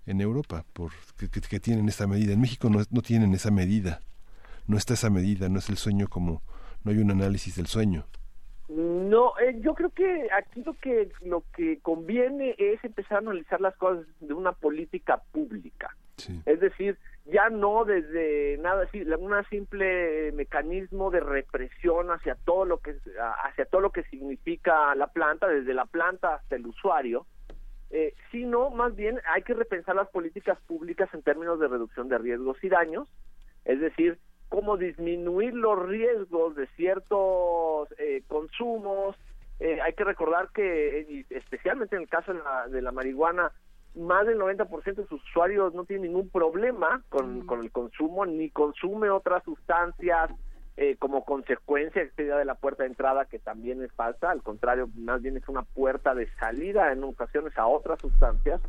en 0.06 0.22
Europa, 0.22 0.66
por, 0.74 0.92
que, 1.18 1.60
tienen 1.60 1.88
esta 1.88 2.08
medida. 2.08 2.34
En 2.34 2.42
México 2.42 2.70
no, 2.70 2.80
no 2.90 3.02
tienen 3.02 3.34
esa 3.34 3.52
medida, 3.52 4.02
no 4.68 4.78
está 4.78 4.94
esa 4.94 5.10
medida, 5.10 5.50
no 5.50 5.60
es 5.60 5.70
el 5.70 5.78
sueño 5.78 6.08
como, 6.08 6.42
no 6.84 6.92
hay 6.92 6.98
un 6.98 7.12
análisis 7.12 7.56
del 7.56 7.68
sueño. 7.68 8.06
No, 8.70 9.34
eh, 9.40 9.60
yo 9.60 9.74
creo 9.74 9.90
que 9.90 10.30
aquí 10.32 10.64
lo 10.64 10.74
que 10.76 11.10
lo 11.26 11.44
que 11.54 11.80
conviene 11.80 12.56
es 12.58 12.82
empezar 12.86 13.18
a 13.18 13.20
analizar 13.20 13.60
las 13.60 13.76
cosas 13.76 14.06
de 14.22 14.34
una 14.34 14.54
política 14.54 15.22
pública. 15.34 15.94
Es 16.46 16.60
decir, 16.60 16.98
ya 17.26 17.50
no 17.50 17.86
desde 17.86 18.58
nada 18.58 18.88
un 19.20 19.46
simple 19.50 20.32
mecanismo 20.32 21.12
de 21.12 21.20
represión 21.20 22.10
hacia 22.10 22.36
todo 22.36 22.66
lo 22.66 22.80
que 22.80 22.96
hacia 23.46 23.66
todo 23.66 23.82
lo 23.82 23.92
que 23.92 24.04
significa 24.04 24.96
la 24.96 25.08
planta, 25.08 25.48
desde 25.48 25.74
la 25.74 25.86
planta 25.86 26.36
hasta 26.36 26.56
el 26.56 26.66
usuario, 26.66 27.28
eh, 27.92 28.14
sino 28.32 28.70
más 28.70 28.96
bien 28.96 29.20
hay 29.28 29.44
que 29.44 29.54
repensar 29.54 29.96
las 29.96 30.10
políticas 30.10 30.58
públicas 30.62 31.10
en 31.14 31.22
términos 31.22 31.60
de 31.60 31.68
reducción 31.68 32.10
de 32.10 32.18
riesgos 32.18 32.58
y 32.64 32.70
daños, 32.70 33.08
es 33.66 33.80
decir, 33.80 34.18
cómo 34.50 34.78
disminuir 34.78 35.54
los 35.54 35.78
riesgos 35.88 36.56
de 36.56 36.68
ciertos 36.76 37.88
eh, 37.98 38.24
consumos. 38.28 39.16
Eh, 39.60 39.80
hay 39.82 39.94
que 39.94 40.04
recordar 40.04 40.50
que, 40.54 41.26
especialmente 41.30 41.96
en 41.96 42.02
el 42.02 42.10
caso 42.10 42.34
de 42.34 42.40
la, 42.40 42.68
de 42.68 42.82
la 42.82 42.92
marihuana, 42.92 43.52
más 43.96 44.26
del 44.26 44.40
90% 44.40 44.96
de 44.96 45.08
sus 45.08 45.22
usuarios 45.24 45.74
no 45.74 45.86
tienen 45.86 46.12
ningún 46.12 46.30
problema 46.30 47.04
con, 47.10 47.46
con 47.46 47.62
el 47.62 47.72
consumo, 47.72 48.26
ni 48.26 48.50
consume 48.50 49.10
otras 49.10 49.44
sustancias 49.44 50.32
eh, 50.78 50.96
como 50.98 51.26
consecuencia 51.26 52.10
de 52.16 52.46
la 52.46 52.56
puerta 52.56 52.84
de 52.84 52.90
entrada, 52.90 53.26
que 53.26 53.40
también 53.40 53.84
es 53.84 53.92
falsa, 53.92 54.32
al 54.32 54.42
contrario, 54.42 54.90
más 54.96 55.22
bien 55.22 55.38
es 55.38 55.48
una 55.50 55.64
puerta 55.64 56.16
de 56.16 56.30
salida 56.40 56.92
en 56.92 57.04
ocasiones 57.04 57.58
a 57.58 57.68
otras 57.68 58.00
sustancias. 58.00 58.62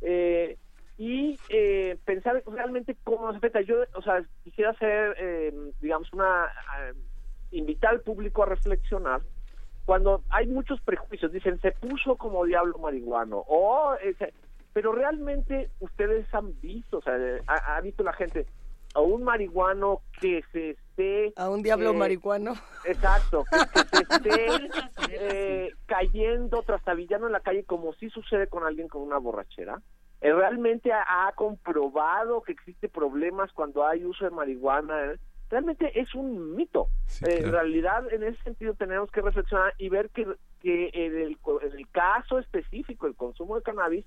Eh, 0.00 0.58
y 0.98 1.38
eh, 1.48 1.96
pensar 2.04 2.42
realmente 2.46 2.96
cómo 3.04 3.26
nos 3.28 3.36
afecta. 3.36 3.60
Yo, 3.60 3.76
o 3.94 4.02
sea, 4.02 4.24
quisiera 4.42 4.70
hacer, 4.70 5.14
eh, 5.18 5.54
digamos, 5.80 6.12
una. 6.12 6.48
invitar 7.52 7.92
al 7.92 8.00
público 8.00 8.42
a 8.42 8.46
reflexionar 8.46 9.20
cuando 9.88 10.22
hay 10.28 10.46
muchos 10.46 10.78
prejuicios, 10.82 11.32
dicen, 11.32 11.58
se 11.62 11.72
puso 11.72 12.16
como 12.16 12.44
diablo 12.44 12.76
marihuano, 12.76 13.42
o 13.48 13.96
pero 14.78 14.92
realmente 14.92 15.72
ustedes 15.80 16.32
han 16.32 16.60
visto, 16.60 16.98
o 16.98 17.02
sea, 17.02 17.16
ha, 17.48 17.80
visto 17.80 18.04
la 18.04 18.12
gente 18.12 18.46
a 18.94 19.00
un 19.00 19.24
marihuano 19.24 20.02
que 20.20 20.44
se 20.52 20.70
esté... 20.70 21.32
A 21.34 21.50
un 21.50 21.64
diablo 21.64 21.90
eh, 21.90 21.94
marihuano. 21.94 22.54
Exacto, 22.84 23.44
que, 23.50 23.96
se 23.96 24.02
esté 24.14 24.70
eh, 25.10 25.72
cayendo, 25.86 26.62
trastabillando 26.62 27.26
en 27.26 27.32
la 27.32 27.40
calle 27.40 27.64
como 27.64 27.92
si 27.94 28.08
sucede 28.08 28.46
con 28.46 28.62
alguien 28.62 28.86
con 28.86 29.02
una 29.02 29.18
borrachera. 29.18 29.82
Eh, 30.20 30.32
realmente 30.32 30.92
ha, 30.92 31.32
comprobado 31.34 32.42
que 32.42 32.52
existe 32.52 32.88
problemas 32.88 33.52
cuando 33.52 33.84
hay 33.84 34.04
uso 34.04 34.26
de 34.26 34.30
marihuana. 34.30 35.18
Realmente 35.50 35.98
es 36.00 36.14
un 36.14 36.54
mito. 36.54 36.86
En 37.22 37.50
realidad, 37.50 38.04
en 38.12 38.22
ese 38.22 38.40
sentido, 38.44 38.74
tenemos 38.74 39.10
que 39.10 39.22
reflexionar 39.22 39.74
y 39.76 39.88
ver 39.88 40.10
que, 40.10 40.24
que 40.60 40.90
en, 40.92 41.16
el, 41.16 41.38
en 41.62 41.76
el 41.76 41.88
caso 41.90 42.38
específico, 42.38 43.08
el 43.08 43.16
consumo 43.16 43.56
de 43.56 43.62
cannabis, 43.62 44.04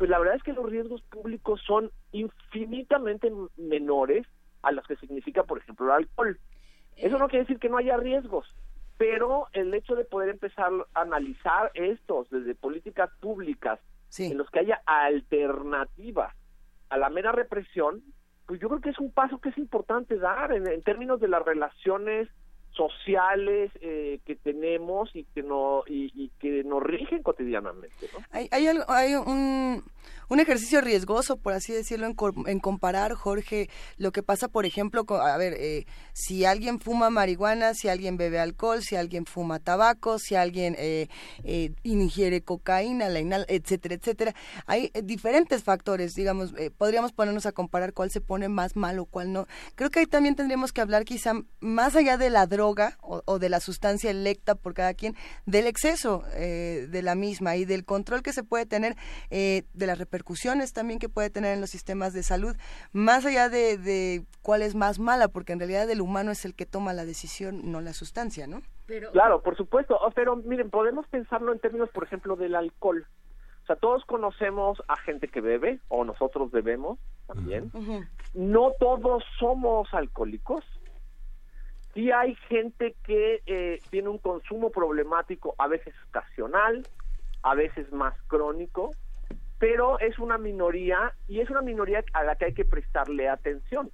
pues 0.00 0.08
la 0.08 0.18
verdad 0.18 0.36
es 0.36 0.42
que 0.42 0.54
los 0.54 0.64
riesgos 0.64 1.02
públicos 1.02 1.60
son 1.66 1.90
infinitamente 2.12 3.30
menores 3.58 4.26
a 4.62 4.72
los 4.72 4.86
que 4.86 4.96
significa, 4.96 5.42
por 5.42 5.58
ejemplo, 5.58 5.84
el 5.84 5.92
alcohol. 5.92 6.40
Eso 6.96 7.18
no 7.18 7.28
quiere 7.28 7.44
decir 7.44 7.58
que 7.58 7.68
no 7.68 7.76
haya 7.76 7.98
riesgos, 7.98 8.46
pero 8.96 9.48
el 9.52 9.74
hecho 9.74 9.96
de 9.96 10.06
poder 10.06 10.30
empezar 10.30 10.72
a 10.94 11.00
analizar 11.02 11.70
estos 11.74 12.30
desde 12.30 12.54
políticas 12.54 13.10
públicas 13.20 13.78
en 14.16 14.38
los 14.38 14.48
que 14.48 14.60
haya 14.60 14.80
alternativas 14.86 16.34
a 16.88 16.96
la 16.96 17.10
mera 17.10 17.32
represión, 17.32 18.02
pues 18.46 18.58
yo 18.58 18.70
creo 18.70 18.80
que 18.80 18.90
es 18.90 18.98
un 18.98 19.12
paso 19.12 19.38
que 19.38 19.50
es 19.50 19.58
importante 19.58 20.16
dar 20.16 20.52
en, 20.52 20.66
en 20.66 20.80
términos 20.80 21.20
de 21.20 21.28
las 21.28 21.44
relaciones 21.44 22.26
sociales 22.76 23.70
eh, 23.80 24.20
que 24.24 24.36
tenemos 24.36 25.10
y 25.14 25.24
que 25.34 25.42
no 25.42 25.82
y, 25.86 26.10
y 26.14 26.30
que 26.40 26.62
nos 26.64 26.82
rigen 26.82 27.22
cotidianamente 27.22 28.08
¿no? 28.12 28.24
Hay, 28.30 28.48
hay, 28.52 28.66
algo- 28.68 28.84
hay 28.88 29.14
un, 29.16 29.82
un 30.28 30.40
ejercicio 30.40 30.80
riesgoso, 30.80 31.36
por 31.36 31.52
así 31.52 31.72
decirlo, 31.72 32.06
en, 32.06 32.14
en 32.46 32.60
comparar, 32.60 33.12
Jorge, 33.14 33.68
lo 33.98 34.12
que 34.12 34.22
pasa, 34.22 34.48
por 34.48 34.66
ejemplo, 34.66 35.04
con- 35.04 35.20
a 35.20 35.36
ver, 35.36 35.54
eh, 35.58 35.84
si 36.12 36.44
alguien 36.44 36.78
fuma 36.78 37.10
marihuana, 37.10 37.74
si 37.74 37.88
alguien 37.88 38.16
bebe 38.16 38.38
alcohol, 38.38 38.82
si 38.82 38.94
alguien 38.96 39.26
fuma 39.26 39.58
tabaco, 39.58 40.18
si 40.18 40.36
alguien 40.36 40.76
eh, 40.78 41.08
eh, 41.44 41.72
ingiere 41.82 42.42
cocaína, 42.42 43.08
la 43.08 43.20
inhala, 43.20 43.44
etcétera, 43.48 43.96
etcétera. 43.96 44.34
Hay 44.66 44.90
eh, 44.94 45.02
diferentes 45.02 45.64
factores, 45.64 46.14
digamos, 46.14 46.54
eh, 46.56 46.70
podríamos 46.70 47.12
ponernos 47.12 47.46
a 47.46 47.52
comparar 47.52 47.92
cuál 47.92 48.10
se 48.10 48.20
pone 48.20 48.48
más 48.48 48.76
mal 48.76 48.98
o 49.00 49.06
cuál 49.06 49.32
no. 49.32 49.46
Creo 49.74 49.90
que 49.90 50.00
ahí 50.00 50.06
también 50.06 50.36
tendríamos 50.36 50.72
que 50.72 50.80
hablar 50.80 51.04
quizá 51.04 51.32
más 51.60 51.96
allá 51.96 52.16
de 52.16 52.30
la 52.30 52.46
droga 52.46 52.59
o, 52.68 53.22
o 53.24 53.38
de 53.38 53.48
la 53.48 53.60
sustancia 53.60 54.10
electa 54.10 54.54
por 54.54 54.74
cada 54.74 54.94
quien, 54.94 55.14
del 55.46 55.66
exceso 55.66 56.24
eh, 56.34 56.86
de 56.88 57.02
la 57.02 57.14
misma 57.14 57.56
y 57.56 57.64
del 57.64 57.84
control 57.84 58.22
que 58.22 58.32
se 58.32 58.42
puede 58.42 58.66
tener, 58.66 58.96
eh, 59.30 59.64
de 59.74 59.86
las 59.86 59.98
repercusiones 59.98 60.72
también 60.72 60.98
que 60.98 61.08
puede 61.08 61.30
tener 61.30 61.54
en 61.54 61.60
los 61.60 61.70
sistemas 61.70 62.12
de 62.12 62.22
salud, 62.22 62.56
más 62.92 63.26
allá 63.26 63.48
de, 63.48 63.78
de 63.78 64.24
cuál 64.42 64.62
es 64.62 64.74
más 64.74 64.98
mala, 64.98 65.28
porque 65.28 65.52
en 65.52 65.58
realidad 65.60 65.88
el 65.90 66.00
humano 66.00 66.30
es 66.30 66.44
el 66.44 66.54
que 66.54 66.66
toma 66.66 66.92
la 66.92 67.04
decisión, 67.04 67.70
no 67.70 67.80
la 67.80 67.92
sustancia, 67.92 68.46
¿no? 68.46 68.62
Claro, 69.12 69.40
por 69.42 69.56
supuesto. 69.56 69.96
Oh, 70.00 70.10
Pero 70.10 70.36
miren, 70.36 70.70
podemos 70.70 71.06
pensarlo 71.06 71.52
en 71.52 71.60
términos, 71.60 71.88
por 71.90 72.04
ejemplo, 72.04 72.36
del 72.36 72.54
alcohol. 72.56 73.06
O 73.62 73.66
sea, 73.66 73.76
todos 73.76 74.04
conocemos 74.04 74.82
a 74.88 74.96
gente 74.96 75.28
que 75.28 75.40
bebe, 75.40 75.78
o 75.88 76.04
nosotros 76.04 76.50
bebemos 76.50 76.98
también. 77.26 77.70
No 78.34 78.72
todos 78.80 79.22
somos 79.38 79.92
alcohólicos. 79.94 80.64
Sí 81.94 82.12
hay 82.12 82.34
gente 82.48 82.94
que 83.04 83.42
eh, 83.46 83.80
tiene 83.90 84.08
un 84.08 84.18
consumo 84.18 84.70
problemático, 84.70 85.54
a 85.58 85.66
veces 85.66 85.94
ocasional, 86.08 86.86
a 87.42 87.54
veces 87.54 87.90
más 87.92 88.14
crónico, 88.28 88.90
pero 89.58 89.98
es 89.98 90.18
una 90.18 90.38
minoría 90.38 91.12
y 91.28 91.40
es 91.40 91.50
una 91.50 91.62
minoría 91.62 92.04
a 92.12 92.24
la 92.24 92.36
que 92.36 92.46
hay 92.46 92.54
que 92.54 92.64
prestarle 92.64 93.28
atención. 93.28 93.90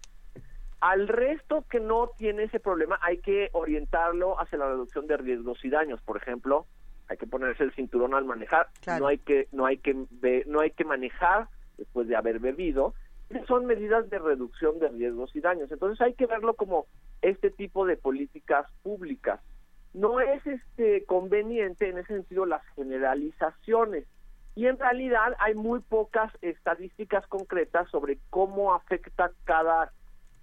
Al 0.81 1.09
resto 1.09 1.65
que 1.71 1.81
no 1.81 2.11
tiene 2.19 2.45
ese 2.45 2.61
problema 2.61 2.99
hay 3.03 3.19
que 3.19 3.49
orientarlo 3.53 4.39
hacia 4.39 4.59
la 4.59 4.69
reducción 4.69 5.07
de 5.07 5.17
riesgos 5.17 5.65
y 5.65 5.71
daños. 5.71 6.01
Por 6.03 6.19
ejemplo, 6.19 6.67
hay 7.09 7.17
que 7.17 7.27
ponerse 7.27 7.65
el 7.65 7.73
cinturón 7.73 8.15
al 8.15 8.25
manejar. 8.25 8.69
No 8.99 9.07
hay 9.07 9.19
que 9.19 9.49
no 9.53 9.67
hay 9.67 9.79
que 9.79 9.95
no 10.47 10.61
hay 10.61 10.71
que 10.71 10.85
manejar 10.85 11.49
después 11.79 12.09
de 12.09 12.17
haber 12.17 12.41
bebido. 12.41 12.95
Son 13.49 13.67
medidas 13.67 14.09
de 14.09 14.19
reducción 14.19 14.79
de 14.79 14.89
riesgos 14.89 15.35
y 15.35 15.41
daños. 15.41 15.71
Entonces 15.73 16.01
hay 16.01 16.15
que 16.15 16.27
verlo 16.27 16.55
como 16.55 16.87
este 17.23 17.51
tipo 17.51 17.87
de 17.87 17.97
políticas 17.97 18.67
públicas. 18.83 19.41
No 19.95 20.21
es 20.21 20.47
este 20.47 21.05
conveniente 21.07 21.89
en 21.89 21.99
ese 21.99 22.15
sentido 22.15 22.47
las 22.47 22.65
generalizaciones. 22.75 24.07
Y 24.55 24.67
en 24.67 24.79
realidad 24.79 25.35
hay 25.39 25.55
muy 25.55 25.81
pocas 25.81 26.33
estadísticas 26.41 27.27
concretas 27.27 27.89
sobre 27.91 28.19
cómo 28.31 28.75
afecta 28.75 29.31
cada 29.45 29.93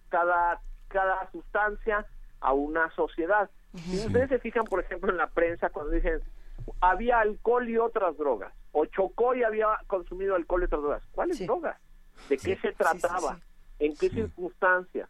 cada 0.10 0.62
cada 0.90 1.32
sustancia 1.32 2.06
a 2.42 2.54
una 2.54 2.92
sociedad. 2.92 3.50
Si 3.76 4.06
ustedes 4.06 4.30
se 4.30 4.40
fijan, 4.40 4.66
por 4.66 4.82
ejemplo, 4.82 5.10
en 5.10 5.18
la 5.18 5.28
prensa 5.28 5.70
cuando 5.70 5.92
dicen 5.92 6.22
había 6.82 7.20
alcohol 7.20 7.68
y 7.68 7.78
otras 7.78 8.18
drogas, 8.18 8.54
o 8.72 8.86
chocó 8.86 9.36
y 9.36 9.44
había 9.44 9.68
consumido 9.88 10.36
alcohol 10.36 10.62
y 10.62 10.66
otras 10.66 10.82
drogas, 10.82 11.04
¿cuáles 11.12 11.40
drogas? 11.46 11.80
¿De 12.30 12.38
qué 12.38 12.58
se 12.58 12.72
trataba? 12.74 13.40
¿En 13.80 13.96
qué 13.96 14.10
circunstancias? 14.10 15.10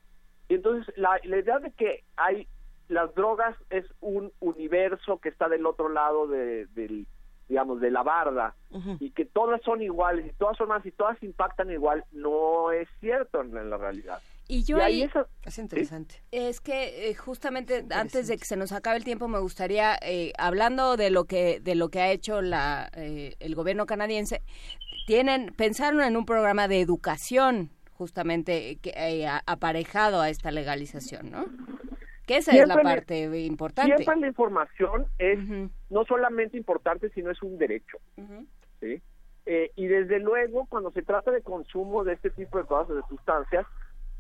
Y 0.49 0.55
entonces 0.55 0.93
la, 0.97 1.19
la 1.23 1.37
idea 1.39 1.59
de 1.59 1.71
que 1.71 2.03
hay 2.15 2.47
las 2.89 3.13
drogas 3.15 3.55
es 3.69 3.85
un 4.01 4.31
universo 4.39 5.19
que 5.19 5.29
está 5.29 5.47
del 5.49 5.65
otro 5.65 5.89
lado 5.89 6.27
de, 6.27 6.65
del 6.67 7.07
digamos 7.49 7.81
de 7.81 7.91
la 7.91 8.03
barda 8.03 8.55
y 8.99 9.11
que 9.11 9.25
todas 9.25 9.61
son 9.63 9.81
iguales 9.81 10.25
y 10.25 10.33
todas 10.37 10.57
son 10.57 10.69
más 10.69 10.83
y 10.85 10.91
todas 10.91 11.21
impactan 11.21 11.69
igual 11.71 12.03
no 12.11 12.71
es 12.71 12.87
cierto 12.99 13.41
en, 13.41 13.55
en 13.55 13.69
la 13.69 13.77
realidad 13.77 14.19
Y 14.47 14.63
yo 14.63 14.77
Y 14.77 14.81
ahí, 14.81 14.93
ahí 14.93 15.03
eso- 15.03 15.27
Es 15.45 15.57
interesante. 15.59 16.15
Es 16.31 16.61
que 16.61 17.09
eh, 17.09 17.15
justamente 17.15 17.85
antes 17.91 18.27
de 18.29 18.37
que 18.37 18.45
se 18.45 18.55
nos 18.55 18.71
acabe 18.71 18.97
el 18.97 19.03
tiempo 19.03 19.27
me 19.27 19.39
gustaría 19.39 19.97
eh, 20.01 20.31
hablando 20.37 20.95
de 20.97 21.09
lo 21.11 21.25
que 21.25 21.59
de 21.59 21.75
lo 21.75 21.89
que 21.89 21.99
ha 22.01 22.11
hecho 22.11 22.41
la 22.41 22.89
eh, 22.95 23.35
el 23.39 23.55
gobierno 23.55 23.85
canadiense 23.85 24.41
tienen 25.05 25.53
pensaron 25.55 26.01
en 26.01 26.15
un 26.17 26.25
programa 26.25 26.67
de 26.67 26.79
educación 26.81 27.69
justamente 27.93 28.77
que, 28.81 28.91
eh, 28.95 29.27
aparejado 29.45 30.21
a 30.21 30.29
esta 30.29 30.51
legalización, 30.51 31.31
¿no? 31.31 31.45
Que 32.25 32.37
esa 32.37 32.51
es 32.53 32.67
la 32.67 32.75
le- 32.75 32.83
parte 32.83 33.45
importante. 33.45 33.95
Siempre 33.97 34.21
la 34.21 34.27
información 34.27 35.05
es 35.19 35.39
no 35.89 36.05
solamente 36.05 36.57
importante, 36.57 37.09
sino 37.09 37.31
es 37.31 37.41
un 37.43 37.57
derecho. 37.57 37.97
¿sí? 38.79 39.01
Eh, 39.45 39.71
y 39.75 39.87
desde 39.87 40.19
luego, 40.19 40.65
cuando 40.67 40.91
se 40.91 41.01
trata 41.01 41.31
de 41.31 41.41
consumo 41.41 42.03
de 42.05 42.13
este 42.13 42.29
tipo 42.29 42.57
de 42.57 42.63
cosas, 42.65 42.95
de 42.95 43.01
sustancias, 43.09 43.65